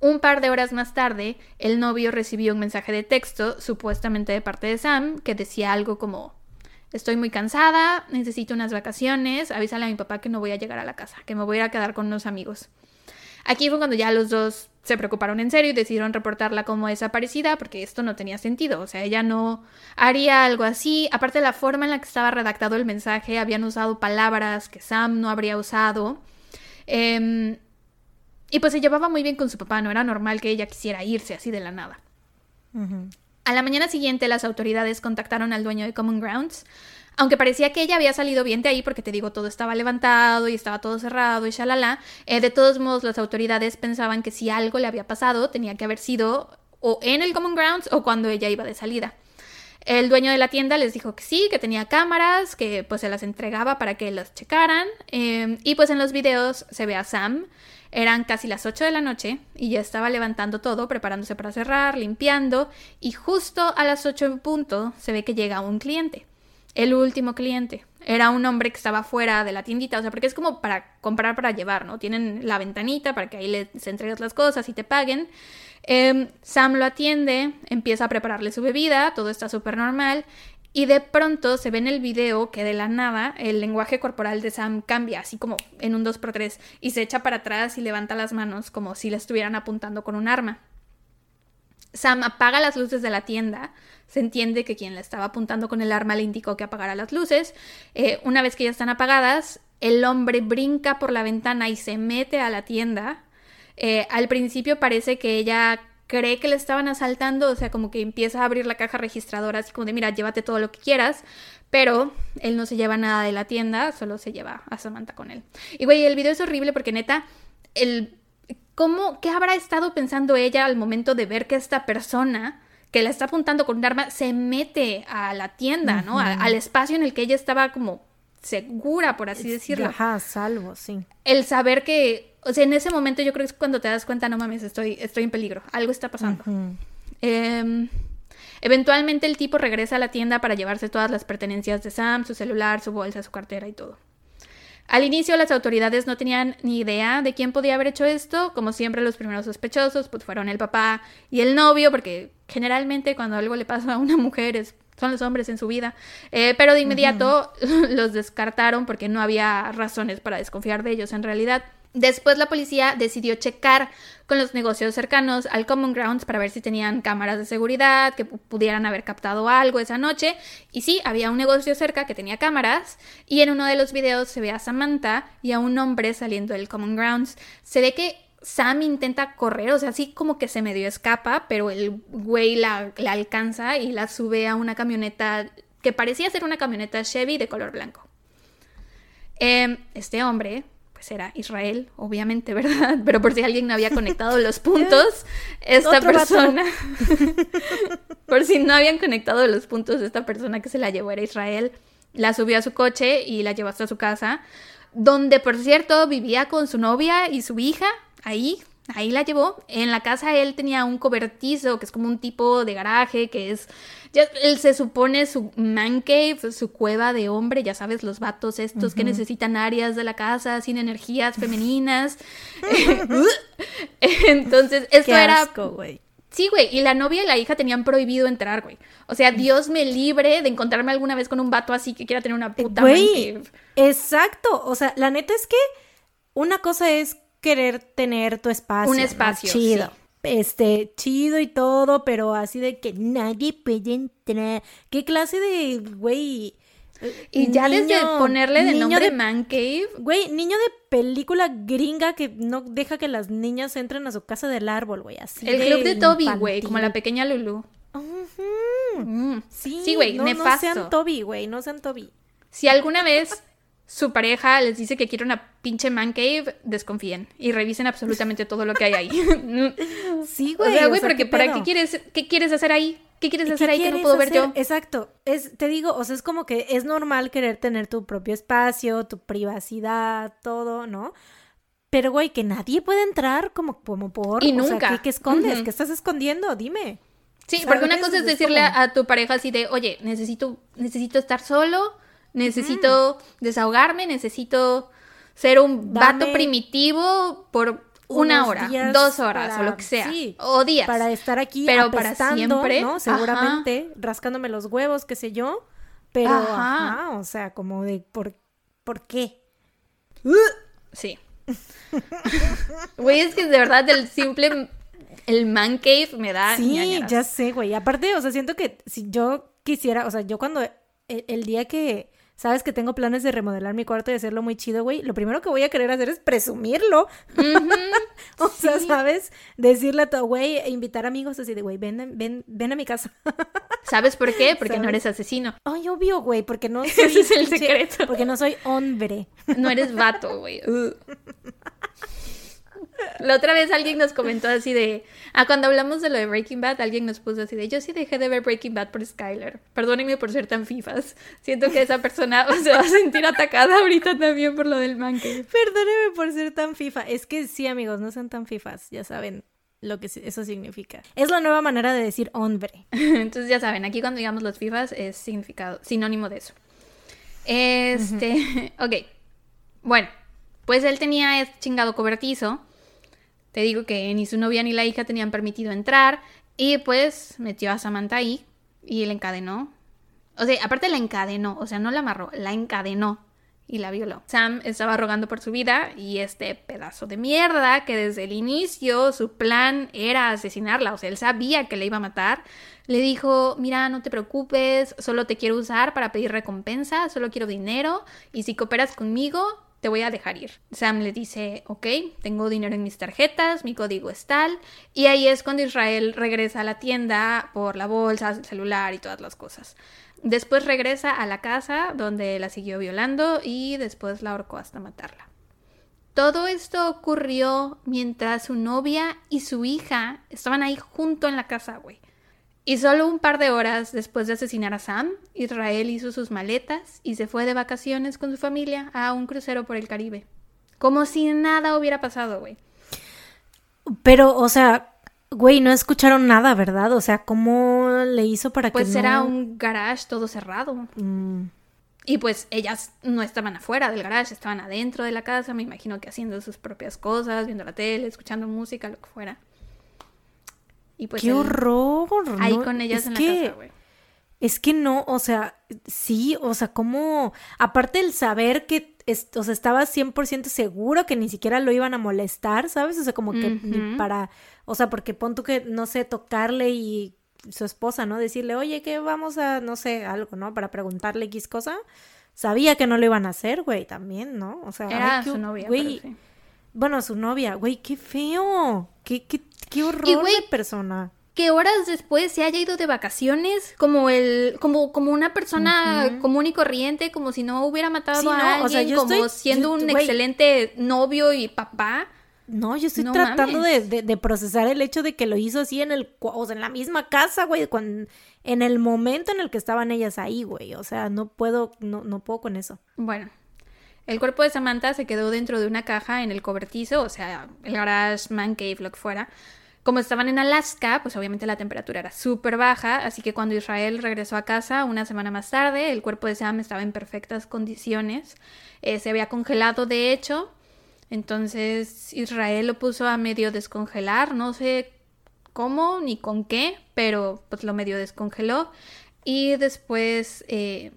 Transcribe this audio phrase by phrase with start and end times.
[0.00, 4.40] Un par de horas más tarde, el novio recibió un mensaje de texto, supuestamente de
[4.40, 6.37] parte de Sam, que decía algo como,
[6.92, 10.78] estoy muy cansada, necesito unas vacaciones, avísale a mi papá que no voy a llegar
[10.78, 12.68] a la casa, que me voy a quedar con unos amigos.
[13.44, 17.56] Aquí fue cuando ya los dos se preocuparon en serio y decidieron reportarla como desaparecida
[17.56, 19.64] porque esto no tenía sentido, o sea, ella no
[19.96, 23.64] haría algo así, aparte de la forma en la que estaba redactado el mensaje, habían
[23.64, 26.20] usado palabras que Sam no habría usado.
[26.86, 27.58] Em,
[28.50, 31.04] y pues se llevaba muy bien con su papá, no era normal que ella quisiera
[31.04, 32.00] irse así de la nada.
[33.48, 36.66] A la mañana siguiente las autoridades contactaron al dueño de Common Grounds,
[37.16, 40.48] aunque parecía que ella había salido bien de ahí porque te digo, todo estaba levantado
[40.48, 44.50] y estaba todo cerrado y shalala, eh, de todos modos las autoridades pensaban que si
[44.50, 48.28] algo le había pasado tenía que haber sido o en el Common Grounds o cuando
[48.28, 49.14] ella iba de salida.
[49.86, 53.08] El dueño de la tienda les dijo que sí, que tenía cámaras, que pues se
[53.08, 54.86] las entregaba para que las checaran.
[55.10, 57.46] Eh, y pues en los videos se ve a Sam
[57.90, 61.96] eran casi las 8 de la noche y ya estaba levantando todo, preparándose para cerrar,
[61.96, 62.70] limpiando,
[63.00, 66.26] y justo a las 8 en punto se ve que llega un cliente.
[66.74, 67.84] El último cliente.
[68.04, 70.94] Era un hombre que estaba fuera de la tiendita, o sea, porque es como para
[71.00, 71.98] comprar para llevar, ¿no?
[71.98, 75.28] Tienen la ventanita para que ahí les entregues las cosas y te paguen.
[75.82, 80.24] Em, Sam lo atiende, empieza a prepararle su bebida, todo está súper normal,
[80.78, 84.40] y de pronto se ve en el video que de la nada el lenguaje corporal
[84.42, 88.14] de Sam cambia, así como en un 2x3, y se echa para atrás y levanta
[88.14, 90.60] las manos como si le estuvieran apuntando con un arma.
[91.92, 93.72] Sam apaga las luces de la tienda.
[94.06, 97.10] Se entiende que quien le estaba apuntando con el arma le indicó que apagara las
[97.10, 97.56] luces.
[97.96, 101.98] Eh, una vez que ya están apagadas, el hombre brinca por la ventana y se
[101.98, 103.24] mete a la tienda.
[103.76, 108.00] Eh, al principio parece que ella cree que le estaban asaltando, o sea, como que
[108.00, 111.22] empieza a abrir la caja registradora, así como de, mira, llévate todo lo que quieras,
[111.70, 115.30] pero él no se lleva nada de la tienda, solo se lleva a Samantha con
[115.30, 115.44] él.
[115.78, 117.24] Y güey, el video es horrible porque neta,
[117.74, 118.16] el...
[118.74, 122.60] ¿Cómo, qué habrá estado pensando ella al momento de ver que esta persona
[122.92, 126.20] que la está apuntando con un arma se mete a la tienda, ¿no?
[126.20, 128.06] al espacio en el que ella estaba como
[128.40, 129.86] segura, por así decirlo.
[129.86, 131.00] Ajá, salvo, sí.
[131.24, 134.04] El saber que o sea, en ese momento yo creo que es cuando te das
[134.04, 136.44] cuenta, no mames, estoy, estoy en peligro, algo está pasando.
[137.20, 137.88] Em,
[138.60, 142.34] Eventualmente el tipo regresa a la tienda para llevarse todas las pertenencias de Sam, su
[142.34, 143.98] celular, su bolsa, su cartera y todo.
[144.88, 148.72] Al inicio las autoridades no tenían ni idea de quién podía haber hecho esto, como
[148.72, 153.54] siempre los primeros sospechosos pues fueron el papá y el novio, porque generalmente cuando algo
[153.54, 154.66] le pasa a una mujer
[154.98, 155.94] son los hombres en su vida,
[156.32, 157.52] eh, pero de inmediato
[157.90, 161.64] los descartaron porque no había razones para desconfiar de ellos en realidad.
[161.94, 163.90] Después la policía decidió checar
[164.26, 168.26] con los negocios cercanos al Common Grounds para ver si tenían cámaras de seguridad que
[168.26, 170.36] pudieran haber captado algo esa noche.
[170.70, 174.28] Y sí, había un negocio cerca que tenía cámaras y en uno de los videos
[174.28, 177.38] se ve a Samantha y a un hombre saliendo del Common Grounds.
[177.62, 181.70] Se ve que Sam intenta correr, o sea, así como que se medio escapa, pero
[181.70, 185.50] el güey la, alcanza y la sube a una camioneta
[185.82, 188.06] que parecía ser una camioneta Chevy de color blanco.
[189.40, 190.64] Em, este hombre
[190.98, 192.98] pues era Israel, obviamente, ¿verdad?
[193.04, 195.26] Pero por si alguien no había conectado los puntos,
[195.60, 196.64] esta persona,
[198.26, 201.70] por si no habían conectado los puntos, esta persona que se la llevó era Israel,
[202.14, 204.40] la subió a su coche y la llevó hasta su casa,
[204.92, 207.86] donde por cierto vivía con su novia y su hija,
[208.24, 208.60] ahí,
[208.94, 209.62] ahí la llevó.
[209.68, 213.50] En la casa él tenía un cobertizo, que es como un tipo de garaje, que
[213.50, 213.68] es
[214.12, 218.58] ya, él se supone su man cave, su cueva de hombre, ya sabes, los vatos
[218.58, 222.16] estos que necesitan áreas de la casa sin energías femeninas.
[224.00, 225.44] Entonces, esto era...
[225.54, 226.00] güey.
[226.30, 228.78] Sí, güey, y la novia y la hija tenían prohibido entrar, güey.
[229.06, 232.20] O sea, Dios me libre de encontrarme alguna vez con un vato así que quiera
[232.20, 233.38] tener una puta güey,
[233.76, 235.56] Exacto, o sea, la neta es que
[236.34, 238.90] una cosa es querer tener tu espacio.
[238.90, 239.50] Un espacio.
[239.50, 239.90] Chido
[240.22, 244.62] este, chido y todo, pero así de que nadie puede entrar.
[244.90, 246.54] ¿Qué clase de, güey?
[247.30, 249.88] Y ya desde ponerle de nombre Man Cave.
[249.98, 254.48] Güey, niño de película gringa que no deja que las niñas entren a su casa
[254.48, 255.16] del árbol, güey.
[255.18, 257.64] Así El club de Toby, güey, como la pequeña Lulu.
[258.96, 259.38] Mm.
[259.48, 260.66] Sí, güey, no, nefasto.
[260.66, 262.10] No sean Toby, güey, no sean Toby.
[262.50, 263.44] Si alguna vez
[263.86, 268.64] su pareja les dice que quiere una pinche man cave, desconfíen y revisen absolutamente todo
[268.64, 269.10] lo que hay ahí.
[270.26, 270.70] sí, güey.
[270.70, 272.98] O sea, güey, porque ¿para qué quieres, qué quieres hacer ahí?
[273.20, 274.50] ¿Qué quieres hacer ahí que no puedo ver yo?
[274.54, 275.10] Exacto.
[275.26, 279.04] Es, te digo, o sea, es como que es normal querer tener tu propio espacio,
[279.04, 281.12] tu privacidad, todo, ¿no?
[281.90, 284.42] Pero, güey, que nadie puede entrar como, como por...
[284.42, 285.02] Y nunca.
[285.02, 285.60] ¿qué, escondes?
[285.62, 286.56] ¿Qué estás escondiendo?
[286.56, 286.98] Dime.
[287.46, 291.40] Sí, porque una cosa es decirle a tu pareja así de, oye, necesito, necesito estar
[291.40, 291.98] solo
[292.32, 294.90] Necesito desahogarme, necesito
[295.38, 300.10] ser un vato primitivo por una hora, dos horas o lo que sea,
[300.40, 300.86] o días.
[300.86, 302.98] Para estar aquí pero para siempre, ¿no?
[302.98, 305.64] Seguramente rascándome los huevos, qué sé yo,
[306.10, 308.34] pero ajá, o sea, como de por
[308.82, 309.40] ¿por qué?
[310.92, 311.18] Sí.
[312.98, 314.68] Güey, es que de verdad el simple
[315.26, 317.74] el man cave me da Sí, ya sé, güey.
[317.74, 320.68] Aparte, o sea, siento que si yo quisiera, o sea, yo cuando
[321.06, 324.84] el día que sabes que tengo planes de remodelar mi cuarto y hacerlo muy chido,
[324.84, 327.08] güey, lo primero que voy a querer hacer es presumirlo.
[328.38, 329.32] o sea, ¿sabes?
[329.56, 332.84] Decirle a tu güey, e invitar amigos así de, güey, ven, ven, ven a mi
[332.84, 333.12] casa.
[333.82, 334.54] ¿Sabes por qué?
[334.56, 335.54] Porque no eres asesino.
[335.64, 337.04] Ay, obvio, güey, porque no soy...
[337.04, 338.06] Ese es el secreto.
[338.06, 339.26] Porque no soy hombre.
[339.56, 340.60] No eres vato, güey.
[343.20, 345.04] La otra vez alguien nos comentó así de.
[345.32, 347.68] Ah, cuando hablamos de lo de Breaking Bad, alguien nos puso así de.
[347.68, 349.60] Yo sí dejé de ver Breaking Bad por Skyler.
[349.74, 351.16] Perdónenme por ser tan fifas.
[351.42, 355.44] Siento que esa persona se va a sentir atacada ahorita también por lo del manque.
[355.50, 357.02] Perdónenme por ser tan fifa.
[357.02, 358.88] Es que sí, amigos, no sean tan fifas.
[358.90, 359.44] Ya saben
[359.80, 361.02] lo que eso significa.
[361.14, 362.86] Es la nueva manera de decir hombre.
[362.90, 366.54] Entonces ya saben, aquí cuando digamos los fifas es significado, sinónimo de eso.
[367.44, 368.72] Este.
[368.78, 368.94] ok.
[369.82, 370.08] Bueno,
[370.64, 372.60] pues él tenía este chingado cobertizo
[373.58, 376.20] te digo que ni su novia ni la hija tenían permitido entrar
[376.56, 378.44] y pues metió a Samantha ahí
[378.86, 379.72] y la encadenó.
[380.36, 383.18] O sea, aparte la encadenó, o sea, no la amarró, la encadenó
[383.66, 384.22] y la violó.
[384.26, 389.10] Sam estaba rogando por su vida y este pedazo de mierda que desde el inicio
[389.10, 392.44] su plan era asesinarla, o sea, él sabía que le iba a matar,
[392.86, 397.48] le dijo, mira, no te preocupes, solo te quiero usar para pedir recompensa, solo quiero
[397.48, 399.44] dinero y si cooperas conmigo,
[399.80, 400.52] te voy a dejar ir.
[400.72, 401.86] Sam le dice, ok,
[402.22, 404.58] tengo dinero en mis tarjetas, mi código es tal,
[404.94, 408.98] y ahí es cuando Israel regresa a la tienda por la bolsa, el celular y
[408.98, 409.76] todas las cosas.
[410.22, 415.28] Después regresa a la casa donde la siguió violando y después la ahorcó hasta matarla.
[416.12, 421.76] Todo esto ocurrió mientras su novia y su hija estaban ahí junto en la casa,
[421.76, 422.00] güey.
[422.68, 427.00] Y solo un par de horas después de asesinar a Sam, Israel hizo sus maletas
[427.02, 430.26] y se fue de vacaciones con su familia a un crucero por el Caribe.
[430.76, 432.58] Como si nada hubiera pasado, güey.
[434.02, 434.92] Pero, o sea,
[435.30, 436.92] Güey, no escucharon nada, ¿verdad?
[436.92, 438.98] O sea, ¿cómo le hizo para Pues que no...
[438.98, 440.74] era un garage todo cerrado.
[440.96, 441.44] Mm,
[442.04, 446.00] Y pues ellas no estaban afuera del garage, estaban adentro de la casa, me imagino
[446.00, 449.38] que haciendo sus propias cosas, viendo la tele, escuchando música, lo que fuera.
[450.98, 452.08] Y pues ¡Qué él horror!
[452.40, 452.64] ahí ¿no?
[452.64, 453.70] con ellas es en que, la casa, güey.
[454.40, 455.56] Es que no, o sea,
[455.86, 457.32] sí, o sea, como...
[457.58, 461.94] Aparte el saber que, es- o sea, estaba 100% seguro que ni siquiera lo iban
[461.94, 462.98] a molestar, ¿sabes?
[462.98, 464.30] O sea, como que ni para...
[464.64, 467.14] O sea, porque pon tú que, no sé, tocarle y
[467.48, 468.18] su esposa, ¿no?
[468.18, 470.52] Decirle, oye, que vamos a, no sé, algo, ¿no?
[470.54, 471.76] Para preguntarle X cosa.
[472.34, 474.60] Sabía que no lo iban a hacer, güey, también, ¿no?
[474.64, 476.16] O sea, ay, Era qué- su novia, güey, sí.
[476.74, 478.88] Bueno, su novia, güey, qué feo.
[479.08, 479.40] Qué, qué,
[479.70, 481.10] qué horror de persona.
[481.34, 486.44] que horas después se haya ido de vacaciones como el como como una persona común
[486.46, 489.28] y corriente como si no hubiera matado Sí, a alguien o sea, yo como estoy-
[489.30, 492.08] siendo yo- un excelente novio y papá
[492.48, 495.60] No, yo estoy No tratando de, de- de procesar el hecho de que lo hizo
[495.60, 498.08] así en el, o sea, en la misma casa, güey, cuando,
[498.42, 500.74] en el momento en el que estaban ellas ahí, güey.
[500.74, 502.78] O sea, no puedo, no, no puedo con eso.
[502.96, 503.28] bueno
[504.08, 507.46] el cuerpo de Samantha se quedó dentro de una caja en el cobertizo o sea
[507.62, 509.28] el garage man cave lo que fuera.
[509.82, 514.02] Como estaban en Alaska, pues obviamente la temperatura era súper baja, así que cuando Israel
[514.02, 518.36] regresó a casa una semana más tarde, el cuerpo de Sam estaba en perfectas condiciones,
[518.82, 520.50] Eh, se había congelado de hecho,
[521.10, 524.92] entonces Israel lo puso a medio descongelar, no sé
[525.52, 528.70] cómo ni con qué, pero pues lo medio descongeló.
[529.24, 530.92] Y después eh,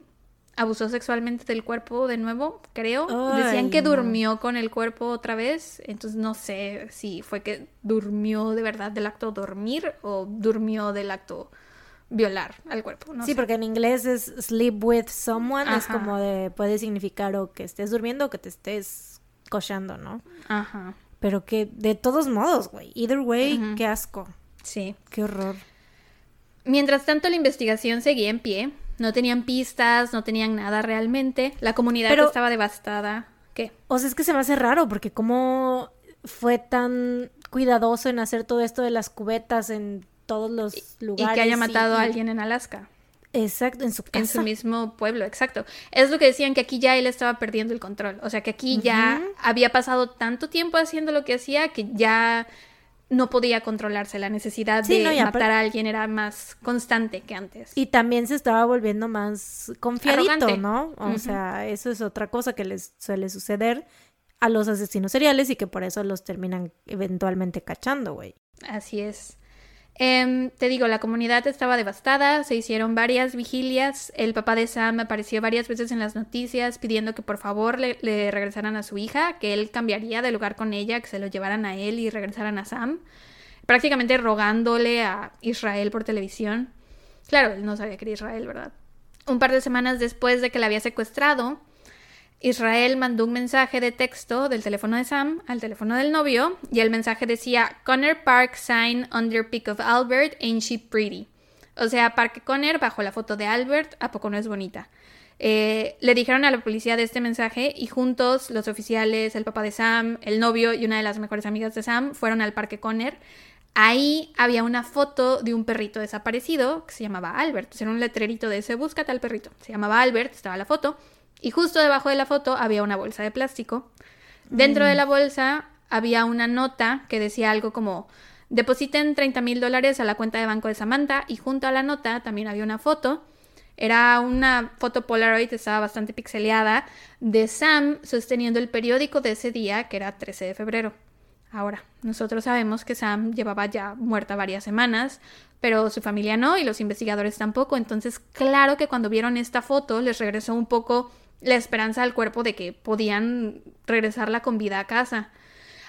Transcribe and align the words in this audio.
abusó 0.55 0.89
sexualmente 0.89 1.45
del 1.45 1.63
cuerpo 1.63 2.07
de 2.07 2.17
nuevo, 2.17 2.61
creo. 2.73 3.07
Decían 3.35 3.69
que 3.69 3.81
no. 3.81 3.91
durmió 3.91 4.39
con 4.39 4.57
el 4.57 4.69
cuerpo 4.69 5.07
otra 5.07 5.35
vez, 5.35 5.81
entonces 5.85 6.19
no 6.19 6.33
sé 6.33 6.87
si 6.91 7.21
fue 7.21 7.41
que 7.41 7.67
durmió 7.83 8.51
de 8.51 8.61
verdad 8.61 8.91
del 8.91 9.07
acto 9.07 9.31
dormir 9.31 9.93
o 10.01 10.25
durmió 10.25 10.93
del 10.93 11.11
acto 11.11 11.51
violar 12.09 12.55
al 12.69 12.83
cuerpo. 12.83 13.13
No 13.13 13.25
sí, 13.25 13.31
sé. 13.31 13.35
porque 13.35 13.53
en 13.53 13.63
inglés 13.63 14.05
es 14.05 14.33
sleep 14.39 14.83
with 14.83 15.07
someone, 15.07 15.73
es 15.75 15.87
como 15.87 16.17
de, 16.17 16.51
puede 16.51 16.77
significar 16.77 17.35
o 17.35 17.51
que 17.53 17.63
estés 17.63 17.89
durmiendo 17.89 18.25
o 18.25 18.29
que 18.29 18.37
te 18.37 18.49
estés 18.49 19.21
cochando, 19.49 19.97
¿no? 19.97 20.21
Ajá, 20.47 20.93
Pero 21.19 21.45
que 21.45 21.69
de 21.71 21.95
todos 21.95 22.27
modos, 22.27 22.69
güey, 22.69 22.91
either 22.95 23.19
way, 23.19 23.75
qué 23.77 23.85
asco, 23.85 24.27
sí. 24.63 24.95
qué 25.09 25.23
horror. 25.23 25.55
Mientras 26.63 27.05
tanto, 27.05 27.27
la 27.29 27.35
investigación 27.35 28.01
seguía 28.01 28.29
en 28.29 28.39
pie. 28.39 28.71
No 29.01 29.11
tenían 29.13 29.43
pistas, 29.43 30.13
no 30.13 30.23
tenían 30.23 30.55
nada 30.55 30.81
realmente. 30.81 31.53
La 31.59 31.73
comunidad 31.73 32.09
Pero- 32.09 32.27
estaba 32.27 32.49
devastada. 32.49 33.27
¿Qué? 33.53 33.71
O 33.87 33.99
sea, 33.99 34.07
es 34.07 34.15
que 34.15 34.23
se 34.23 34.31
me 34.31 34.39
hace 34.39 34.55
raro 34.55 34.87
porque 34.87 35.11
como 35.11 35.89
fue 36.23 36.57
tan 36.59 37.31
cuidadoso 37.49 38.07
en 38.09 38.19
hacer 38.19 38.43
todo 38.45 38.61
esto 38.61 38.81
de 38.81 38.91
las 38.91 39.09
cubetas 39.09 39.69
en 39.69 40.05
todos 40.25 40.49
los 40.49 40.77
Y 40.77 40.83
lugares. 41.05 41.33
que 41.35 41.41
haya 41.41 41.57
matado 41.57 41.97
a 41.97 42.03
y- 42.03 42.07
alguien 42.07 42.29
en 42.29 42.39
Alaska. 42.39 42.87
Exacto, 43.33 43.83
en 43.85 43.91
su 43.93 44.03
casa. 44.03 44.19
En 44.19 44.27
su 44.27 44.41
mismo 44.41 44.95
pueblo, 44.97 45.25
exacto. 45.25 45.65
Es 45.91 46.09
lo 46.11 46.19
que 46.19 46.25
decían 46.25 46.53
que 46.53 46.61
aquí 46.61 46.79
ya 46.79 46.95
él 46.97 47.07
estaba 47.07 47.39
perdiendo 47.39 47.73
el 47.73 47.79
control. 47.79 48.19
O 48.23 48.29
sea 48.29 48.41
que 48.41 48.49
aquí 48.51 48.79
ya 48.83 49.21
había 49.41 49.69
pasado 49.71 50.09
tanto 50.09 50.49
tiempo 50.49 50.77
haciendo 50.77 51.11
lo 51.11 51.23
que 51.25 51.33
hacía 51.35 51.69
que 51.69 51.87
ya 51.93 52.45
no 53.11 53.29
podía 53.29 53.61
controlarse. 53.61 54.17
La 54.17 54.29
necesidad 54.29 54.83
Sí, 54.85 55.03
de 55.03 55.15
no, 55.19 55.25
matar 55.25 55.51
a 55.51 55.59
alguien 55.59 55.85
era 55.85 56.07
más 56.07 56.55
constante 56.63 57.21
que 57.21 57.35
antes. 57.35 57.73
Y 57.75 57.87
también 57.87 58.25
se 58.25 58.35
estaba 58.35 58.65
volviendo 58.65 59.07
más 59.09 59.71
confiadito, 59.79 60.31
Arrogante. 60.31 60.57
¿no? 60.57 60.93
O 60.97 61.17
sea, 61.19 61.67
eso 61.67 61.91
es 61.91 62.01
otra 62.01 62.27
cosa 62.31 62.53
que 62.53 62.63
les 62.65 62.93
suele 62.97 63.29
suceder 63.29 63.85
a 64.39 64.47
los 64.49 64.67
asesinos 64.69 65.11
seriales 65.11 65.49
y 65.49 65.57
que 65.57 65.67
por 65.67 65.83
eso 65.83 66.03
los 66.03 66.23
terminan 66.23 66.71
eventualmente 66.87 67.61
cachando, 67.61 68.13
güey. 68.13 68.33
Así 68.67 69.01
es. 69.01 69.37
Em, 69.95 70.49
te 70.51 70.69
digo, 70.69 70.87
la 70.87 70.99
comunidad 70.99 71.45
estaba 71.47 71.77
devastada, 71.77 72.43
se 72.43 72.55
hicieron 72.55 72.95
varias 72.95 73.35
vigilias, 73.35 74.11
el 74.15 74.33
papá 74.33 74.55
de 74.55 74.65
Sam 74.65 74.99
apareció 74.99 75.41
varias 75.41 75.67
veces 75.67 75.91
en 75.91 75.99
las 75.99 76.15
noticias 76.15 76.79
pidiendo 76.79 77.13
que 77.13 77.21
por 77.21 77.37
favor 77.37 77.77
le, 77.77 77.97
le 78.01 78.31
regresaran 78.31 78.75
a 78.75 78.83
su 78.83 78.97
hija, 78.97 79.37
que 79.39 79.53
él 79.53 79.69
cambiaría 79.69 80.21
de 80.21 80.31
lugar 80.31 80.55
con 80.55 80.73
ella, 80.73 80.99
que 81.01 81.07
se 81.07 81.19
lo 81.19 81.27
llevaran 81.27 81.65
a 81.65 81.75
él 81.75 81.99
y 81.99 82.09
regresaran 82.09 82.57
a 82.57 82.65
Sam, 82.65 82.99
prácticamente 83.65 84.17
rogándole 84.17 85.03
a 85.03 85.33
Israel 85.41 85.91
por 85.91 86.03
televisión. 86.03 86.69
Claro, 87.27 87.53
él 87.53 87.65
no 87.65 87.77
sabía 87.77 87.97
que 87.97 88.05
era 88.05 88.13
Israel, 88.13 88.47
¿verdad? 88.47 88.71
Un 89.27 89.39
par 89.39 89.51
de 89.51 89.61
semanas 89.61 89.99
después 89.99 90.41
de 90.41 90.49
que 90.49 90.59
la 90.59 90.65
había 90.65 90.79
secuestrado, 90.79 91.59
Israel 92.41 92.97
mandó 92.97 93.25
un 93.25 93.33
mensaje 93.33 93.79
de 93.79 93.91
texto 93.91 94.49
del 94.49 94.63
teléfono 94.63 94.97
de 94.97 95.03
Sam 95.03 95.41
al 95.47 95.61
teléfono 95.61 95.95
del 95.95 96.11
novio 96.11 96.57
y 96.71 96.79
el 96.79 96.89
mensaje 96.89 97.25
decía 97.25 97.77
Connor 97.85 98.23
Park 98.23 98.55
sign 98.55 99.07
under 99.13 99.49
pic 99.49 99.67
of 99.67 99.79
Albert, 99.79 100.35
ain't 100.41 100.63
she 100.63 100.79
pretty? 100.79 101.27
O 101.77 101.87
sea, 101.87 102.15
Parque 102.15 102.41
Conner 102.41 102.79
bajo 102.79 103.01
la 103.01 103.11
foto 103.11 103.37
de 103.37 103.45
Albert, 103.45 103.95
¿a 103.99 104.11
poco 104.11 104.29
no 104.29 104.37
es 104.37 104.47
bonita? 104.47 104.89
Eh, 105.39 105.95
le 106.01 106.13
dijeron 106.13 106.45
a 106.45 106.51
la 106.51 106.63
policía 106.63 106.95
de 106.95 107.03
este 107.03 107.21
mensaje 107.21 107.73
y 107.75 107.87
juntos 107.87 108.51
los 108.51 108.67
oficiales, 108.67 109.35
el 109.35 109.43
papá 109.43 109.63
de 109.63 109.71
Sam, 109.71 110.19
el 110.21 110.39
novio 110.39 110.73
y 110.73 110.85
una 110.85 110.97
de 110.97 111.03
las 111.03 111.17
mejores 111.17 111.45
amigas 111.45 111.73
de 111.73 111.81
Sam 111.83 112.13
fueron 112.13 112.41
al 112.41 112.53
Parque 112.53 112.79
Conner. 112.79 113.17
Ahí 113.73 114.33
había 114.37 114.63
una 114.63 114.83
foto 114.83 115.41
de 115.41 115.53
un 115.53 115.63
perrito 115.63 115.99
desaparecido 115.99 116.85
que 116.85 116.93
se 116.93 117.03
llamaba 117.03 117.31
Albert. 117.39 117.73
Era 117.79 117.89
un 117.89 117.99
letrerito 117.99 118.49
de 118.49 118.57
ese, 118.57 118.75
búscate 118.75 119.11
al 119.11 119.21
perrito. 119.21 119.49
Se 119.61 119.71
llamaba 119.71 120.01
Albert, 120.01 120.33
estaba 120.33 120.57
la 120.57 120.65
foto. 120.65 120.97
Y 121.41 121.51
justo 121.51 121.79
debajo 121.79 122.09
de 122.09 122.15
la 122.15 122.25
foto 122.25 122.55
había 122.55 122.83
una 122.83 122.95
bolsa 122.95 123.23
de 123.23 123.31
plástico. 123.31 123.89
Dentro 124.49 124.85
de 124.85 124.95
la 124.95 125.05
bolsa 125.05 125.65
había 125.89 126.25
una 126.25 126.47
nota 126.47 127.05
que 127.09 127.19
decía 127.19 127.51
algo 127.51 127.73
como 127.73 128.07
depositen 128.49 129.15
30 129.15 129.41
mil 129.41 129.59
dólares 129.59 129.99
a 129.99 130.03
la 130.03 130.15
cuenta 130.15 130.39
de 130.39 130.45
banco 130.45 130.67
de 130.67 130.75
Samantha 130.75 131.23
y 131.27 131.37
junto 131.37 131.67
a 131.67 131.71
la 131.71 131.83
nota 131.83 132.21
también 132.21 132.47
había 132.47 132.63
una 132.63 132.77
foto. 132.77 133.23
Era 133.77 134.19
una 134.19 134.73
foto 134.77 135.07
Polaroid, 135.07 135.51
estaba 135.53 135.79
bastante 135.79 136.13
pixeleada, 136.13 136.85
de 137.19 137.47
Sam 137.47 137.97
sosteniendo 138.03 138.59
el 138.59 138.69
periódico 138.69 139.21
de 139.21 139.31
ese 139.31 139.51
día, 139.51 139.87
que 139.87 139.97
era 139.97 140.17
13 140.17 140.45
de 140.45 140.53
febrero. 140.53 140.93
Ahora, 141.51 141.83
nosotros 142.03 142.43
sabemos 142.43 142.85
que 142.85 142.95
Sam 142.95 143.33
llevaba 143.33 143.65
ya 143.65 143.95
muerta 143.95 144.35
varias 144.35 144.63
semanas, 144.63 145.19
pero 145.59 145.89
su 145.89 146.01
familia 146.01 146.37
no 146.37 146.57
y 146.57 146.63
los 146.63 146.79
investigadores 146.79 147.37
tampoco. 147.37 147.75
Entonces, 147.75 148.19
claro 148.19 148.77
que 148.77 148.87
cuando 148.87 149.09
vieron 149.09 149.35
esta 149.35 149.61
foto 149.61 150.01
les 150.01 150.19
regresó 150.19 150.53
un 150.53 150.65
poco 150.65 151.11
la 151.41 151.55
esperanza 151.55 152.03
al 152.03 152.13
cuerpo 152.13 152.43
de 152.43 152.55
que 152.55 152.73
podían 152.73 153.61
regresarla 153.85 154.41
con 154.41 154.57
vida 154.57 154.79
a 154.79 154.87
casa. 154.87 155.29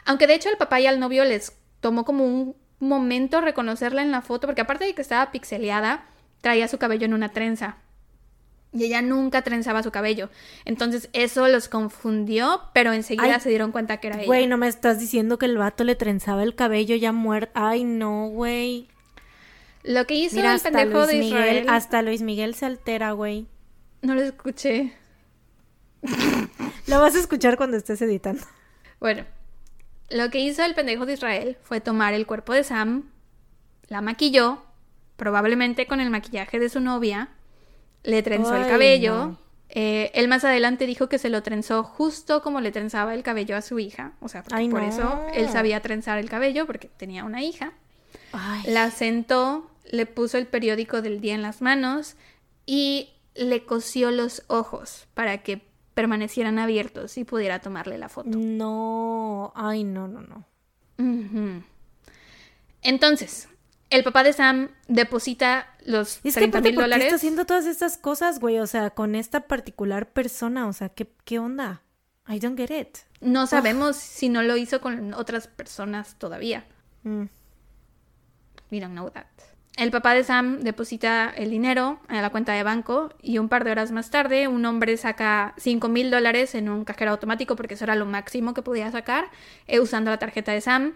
Aunque 0.05 0.27
de 0.27 0.35
hecho 0.35 0.49
al 0.49 0.57
papá 0.57 0.81
y 0.81 0.87
al 0.87 0.99
novio 0.99 1.25
les 1.25 1.57
tomó 1.81 2.05
como 2.05 2.25
un 2.25 2.57
momento 2.81 3.41
reconocerla 3.41 4.03
en 4.03 4.11
la 4.11 4.23
foto, 4.23 4.47
porque 4.47 4.63
aparte 4.63 4.85
de 4.85 4.95
que 4.95 5.03
estaba 5.03 5.31
pixeleada, 5.31 6.05
traía 6.41 6.69
su 6.69 6.79
cabello 6.79 7.05
en 7.05 7.15
una 7.15 7.29
trenza. 7.29 7.77
Y 8.75 8.85
ella 8.85 9.03
nunca 9.03 9.43
trenzaba 9.43 9.83
su 9.83 9.91
cabello. 9.91 10.31
Entonces 10.65 11.11
eso 11.13 11.47
los 11.49 11.69
confundió, 11.69 12.63
pero 12.73 12.93
enseguida 12.93 13.35
Ay, 13.35 13.41
se 13.41 13.51
dieron 13.51 13.71
cuenta 13.71 13.99
que 13.99 14.07
era 14.07 14.17
ella. 14.17 14.27
Güey, 14.27 14.47
no 14.47 14.57
me 14.57 14.67
estás 14.67 14.99
diciendo 14.99 15.39
que 15.39 15.45
el 15.45 15.59
vato 15.59 15.85
le 15.85 15.95
trenzaba 15.95 16.43
el 16.43 16.55
cabello 16.55 16.97
ya 16.97 17.13
muerto. 17.13 17.53
Ay, 17.55 17.85
no, 17.85 18.29
güey. 18.29 18.89
Lo 19.85 20.07
que 20.07 20.15
hizo 20.15 20.37
Mira, 20.37 20.55
el 20.55 20.61
pendejo 20.61 21.01
Luis 21.01 21.09
de 21.09 21.19
Miguel, 21.19 21.39
Israel. 21.39 21.67
hasta 21.69 22.01
Luis 22.03 22.23
Miguel 22.23 22.55
se 22.55 22.65
altera, 22.65 23.13
güey. 23.13 23.47
No 24.01 24.15
lo 24.15 24.23
escuché. 24.23 24.95
Lo 26.87 27.01
vas 27.01 27.15
a 27.15 27.21
escuchar 27.21 27.57
cuando 27.57 27.77
estés 27.77 28.03
editando. 28.03 28.43
Bueno, 29.01 29.25
lo 30.11 30.31
que 30.31 30.41
hizo 30.41 30.65
el 30.65 30.75
pendejo 30.75 31.07
de 31.07 31.15
Israel 31.15 31.57
fue 31.63 31.81
tomar 31.81 32.15
el 32.15 32.27
cuerpo 32.27 32.53
de 32.53 32.65
Sam, 32.65 33.11
la 33.89 34.01
maquilló, 34.01 34.63
probablemente 35.17 35.87
con 35.87 36.01
el 36.01 36.11
maquillaje 36.11 36.59
de 36.59 36.69
su 36.69 36.81
novia, 36.81 37.29
le 38.03 38.23
trenzó 38.23 38.57
el 38.57 38.67
cabello. 38.67 39.15
no. 39.27 39.39
eh, 39.69 40.11
él 40.15 40.29
más 40.29 40.45
adelante 40.45 40.87
dijo 40.87 41.09
que 41.09 41.19
se 41.19 41.29
lo 41.31 41.43
trenzó 41.43 41.83
justo 41.85 42.43
como 42.43 42.61
le 42.61 42.73
trenzaba 42.73 43.15
el 43.15 43.23
cabello 43.23 43.57
a 43.57 43.63
su 43.63 43.79
hija. 43.79 44.13
O 44.21 44.29
sea, 44.29 44.45
Ay, 44.53 44.69
por 44.69 44.83
no. 44.83 44.89
eso 44.89 45.27
él 45.35 45.49
sabía 45.49 45.81
trenzar 45.81 46.19
el 46.19 46.29
cabello 46.29 46.67
porque 46.67 46.89
tenía 46.89 47.25
una 47.25 47.43
hija. 47.43 47.73
La 48.67 48.91
sentó, 48.91 49.71
le 49.91 50.07
puso 50.07 50.39
el 50.39 50.47
periódico 50.47 51.01
del 51.03 51.21
día 51.21 51.35
en 51.35 51.43
las 51.43 51.61
manos 51.63 52.17
y 52.67 53.11
le 53.35 53.65
cosió 53.65 54.11
los 54.11 54.43
ojos 54.49 55.07
para 55.15 55.39
que 55.39 55.63
permanecieran 55.95 56.59
abiertos 56.59 57.17
y 57.19 57.25
pudiera 57.25 57.61
tomarle 57.61 57.99
la 57.99 58.09
foto. 58.09 58.31
No, 58.31 59.53
ay, 59.55 59.85
no, 59.85 60.09
no, 60.09 60.23
no. 60.23 60.47
Entonces, 62.83 63.49
el 63.91 64.05
papá 64.05 64.23
de 64.23 64.33
Sam 64.33 64.71
deposita 64.89 65.69
los 65.85 66.21
Es 66.25 66.35
30 66.35 66.59
que 66.59 66.63
mil 66.63 66.75
¿por 66.75 66.83
qué 66.83 66.85
dólares. 66.85 67.05
está 67.07 67.17
haciendo 67.17 67.45
todas 67.45 67.67
estas 67.67 67.99
cosas, 67.99 68.41
güey? 68.41 68.59
O 68.59 68.67
sea, 68.67 68.91
con 68.91 69.15
esta 69.15 69.47
particular 69.47 70.13
persona, 70.13 70.67
o 70.67 70.73
sea, 70.73 70.89
¿qué, 70.89 71.13
qué 71.25 71.39
onda? 71.39 71.83
I 72.29 72.39
don't 72.39 72.57
get 72.57 72.71
it. 72.71 72.99
No 73.21 73.47
sabemos 73.47 73.97
si 73.97 74.29
no 74.29 74.43
lo 74.43 74.57
hizo 74.57 74.81
con 74.81 75.13
otras 75.15 75.49
personas 75.49 76.17
todavía. 76.19 76.65
Mm. 77.03 77.25
We 78.71 78.81
don't 78.81 78.93
know 78.95 79.11
that. 79.11 79.27
El 79.77 79.91
papá 79.91 80.13
de 80.13 80.23
Sam 80.23 80.61
deposita 80.61 81.33
el 81.35 81.51
dinero 81.51 81.99
en 82.11 82.21
la 82.21 82.29
cuenta 82.29 82.53
de 82.53 82.63
banco 82.63 83.11
y 83.23 83.39
un 83.39 83.49
par 83.49 83.65
de 83.65 83.71
horas 83.71 83.91
más 83.91 84.11
tarde 84.11 84.47
un 84.47 84.67
hombre 84.67 84.99
saca 84.99 85.55
5 85.57 85.89
mil 85.89 86.11
dólares 86.11 86.55
en 86.55 86.69
un 86.69 86.85
cajero 86.85 87.13
automático 87.13 87.57
porque 87.57 87.75
eso 87.75 87.85
era 87.85 87.95
lo 87.95 88.05
máximo 88.05 88.53
que 88.53 88.61
podía 88.61 88.91
sacar 88.91 89.31
eh, 89.67 89.81
usando 89.81 90.11
la 90.11 90.19
tarjeta 90.19 90.53
de 90.53 90.61
Sam. 90.61 90.93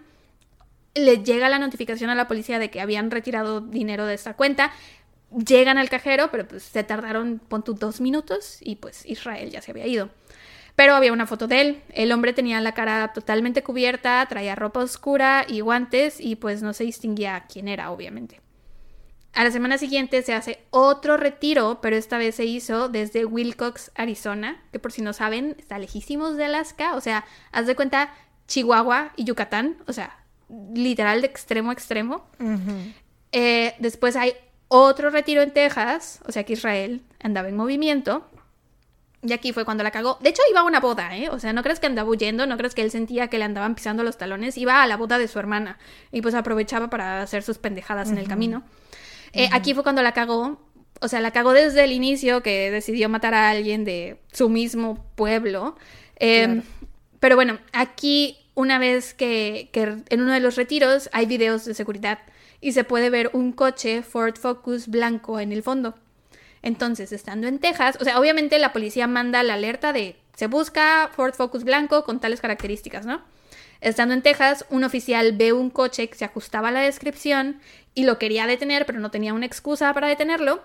Le 0.93 1.23
llega 1.23 1.49
la 1.49 1.57
notificación 1.57 2.11
a 2.11 2.15
la 2.15 2.27
policía 2.27 2.59
de 2.59 2.69
que 2.69 2.79
habían 2.79 3.09
retirado 3.09 3.61
dinero 3.61 4.05
de 4.05 4.13
esta 4.13 4.35
cuenta. 4.35 4.71
Llegan 5.31 5.79
al 5.79 5.89
cajero, 5.89 6.29
pero 6.31 6.47
pues 6.47 6.61
se 6.63 6.83
tardaron, 6.83 7.39
pon 7.39 7.63
tú, 7.63 7.73
dos 7.73 7.99
minutos 7.99 8.59
y 8.61 8.75
pues 8.75 9.05
Israel 9.07 9.49
ya 9.49 9.61
se 9.61 9.71
había 9.71 9.87
ido. 9.87 10.09
Pero 10.75 10.93
había 10.93 11.13
una 11.13 11.25
foto 11.25 11.47
de 11.47 11.61
él. 11.61 11.81
El 11.89 12.11
hombre 12.11 12.33
tenía 12.33 12.61
la 12.61 12.73
cara 12.73 13.11
totalmente 13.11 13.63
cubierta, 13.63 14.23
traía 14.29 14.53
ropa 14.53 14.81
oscura 14.81 15.45
y 15.47 15.61
guantes 15.61 16.21
y 16.21 16.35
pues 16.35 16.61
no 16.61 16.73
se 16.73 16.83
distinguía 16.83 17.45
quién 17.51 17.67
era, 17.67 17.89
obviamente. 17.89 18.39
A 19.37 19.43
la 19.43 19.51
semana 19.51 19.77
siguiente 19.77 20.23
se 20.23 20.33
hace 20.33 20.65
otro 20.71 21.15
retiro, 21.15 21.77
pero 21.79 21.95
esta 21.95 22.17
vez 22.17 22.33
se 22.33 22.45
hizo 22.45 22.89
desde 22.89 23.23
Wilcox, 23.23 23.91
Arizona, 23.93 24.63
que 24.71 24.79
por 24.79 24.91
si 24.91 25.03
no 25.03 25.13
saben, 25.13 25.55
está 25.59 25.77
lejísimos 25.77 26.37
de 26.37 26.45
Alaska. 26.45 26.95
O 26.95 27.01
sea, 27.01 27.23
haz 27.51 27.67
de 27.67 27.75
cuenta 27.75 28.11
Chihuahua 28.47 29.13
y 29.15 29.25
Yucatán. 29.25 29.77
O 29.85 29.93
sea, 29.93 30.17
literal 30.73 31.21
de 31.21 31.27
extremo 31.27 31.69
a 31.69 31.73
extremo. 31.73 32.25
Eh, 33.31 33.75
después 33.77 34.15
hay 34.15 34.33
otro 34.69 35.11
retiro 35.11 35.43
en 35.43 35.51
Texas, 35.51 36.19
o 36.25 36.31
sea 36.31 36.43
que 36.43 36.53
Israel 36.53 37.03
andaba 37.21 37.47
en 37.47 37.57
movimiento. 37.57 38.27
Y 39.21 39.33
aquí 39.33 39.53
fue 39.53 39.65
cuando 39.65 39.83
la 39.83 39.91
cagó. 39.91 40.17
De 40.19 40.29
hecho, 40.29 40.41
iba 40.49 40.61
a 40.61 40.63
una 40.63 40.79
boda, 40.79 41.15
¿eh? 41.15 41.29
O 41.29 41.37
sea, 41.37 41.53
no 41.53 41.61
crees 41.61 41.79
que 41.79 41.85
andaba 41.85 42.09
huyendo, 42.09 42.47
no 42.47 42.57
crees 42.57 42.73
que 42.73 42.81
él 42.81 42.89
sentía 42.89 43.27
que 43.27 43.37
le 43.37 43.43
andaban 43.43 43.75
pisando 43.75 44.01
los 44.01 44.17
talones. 44.17 44.57
Iba 44.57 44.81
a 44.81 44.87
la 44.87 44.97
boda 44.97 45.19
de 45.19 45.27
su 45.27 45.37
hermana 45.37 45.77
y 46.11 46.23
pues 46.23 46.33
aprovechaba 46.33 46.89
para 46.89 47.21
hacer 47.21 47.43
sus 47.43 47.59
pendejadas 47.59 48.09
en 48.09 48.17
el 48.17 48.27
camino. 48.27 48.63
Eh, 49.37 49.49
Aquí 49.51 49.73
fue 49.73 49.83
cuando 49.83 50.01
la 50.01 50.13
cagó. 50.13 50.61
O 50.99 51.07
sea, 51.07 51.21
la 51.21 51.31
cagó 51.31 51.53
desde 51.53 51.83
el 51.83 51.91
inicio 51.91 52.41
que 52.41 52.71
decidió 52.71 53.07
matar 53.07 53.33
a 53.33 53.49
alguien 53.49 53.85
de 53.85 54.19
su 54.31 54.49
mismo 54.49 55.05
pueblo. 55.15 55.75
Eh, 56.19 56.45
Claro. 56.45 56.63
Pero 57.19 57.35
bueno, 57.35 57.59
aquí 57.73 58.37
una 58.53 58.79
vez 58.79 59.13
que, 59.13 59.69
que 59.71 59.97
en 60.09 60.21
uno 60.21 60.33
de 60.33 60.39
los 60.39 60.55
retiros 60.55 61.09
hay 61.13 61.25
videos 61.25 61.65
de 61.65 61.73
seguridad 61.73 62.19
y 62.61 62.71
se 62.71 62.83
puede 62.83 63.09
ver 63.09 63.29
un 63.33 63.51
coche 63.51 64.01
Ford 64.01 64.35
Focus 64.35 64.87
blanco 64.87 65.39
en 65.39 65.51
el 65.51 65.63
fondo. 65.63 65.95
Entonces, 66.61 67.11
estando 67.11 67.47
en 67.47 67.59
Texas, 67.59 67.97
o 67.99 68.03
sea, 68.03 68.19
obviamente 68.19 68.59
la 68.59 68.73
policía 68.73 69.07
manda 69.07 69.43
la 69.43 69.53
alerta 69.53 69.93
de 69.93 70.15
se 70.35 70.47
busca 70.47 71.09
Ford 71.15 71.33
Focus 71.33 71.63
blanco 71.63 72.03
con 72.03 72.19
tales 72.19 72.41
características, 72.41 73.05
¿no? 73.05 73.21
Estando 73.81 74.13
en 74.13 74.21
Texas, 74.21 74.65
un 74.69 74.83
oficial 74.83 75.33
ve 75.33 75.53
un 75.53 75.69
coche 75.69 76.09
que 76.09 76.15
se 76.15 76.25
ajustaba 76.25 76.69
a 76.69 76.71
la 76.71 76.81
descripción 76.81 77.59
y 77.97 78.03
lo 78.03 78.19
quería 78.19 78.45
detener, 78.45 78.85
pero 78.85 78.99
no 78.99 79.09
tenía 79.09 79.33
una 79.33 79.47
excusa 79.47 79.91
para 79.91 80.07
detenerlo. 80.07 80.61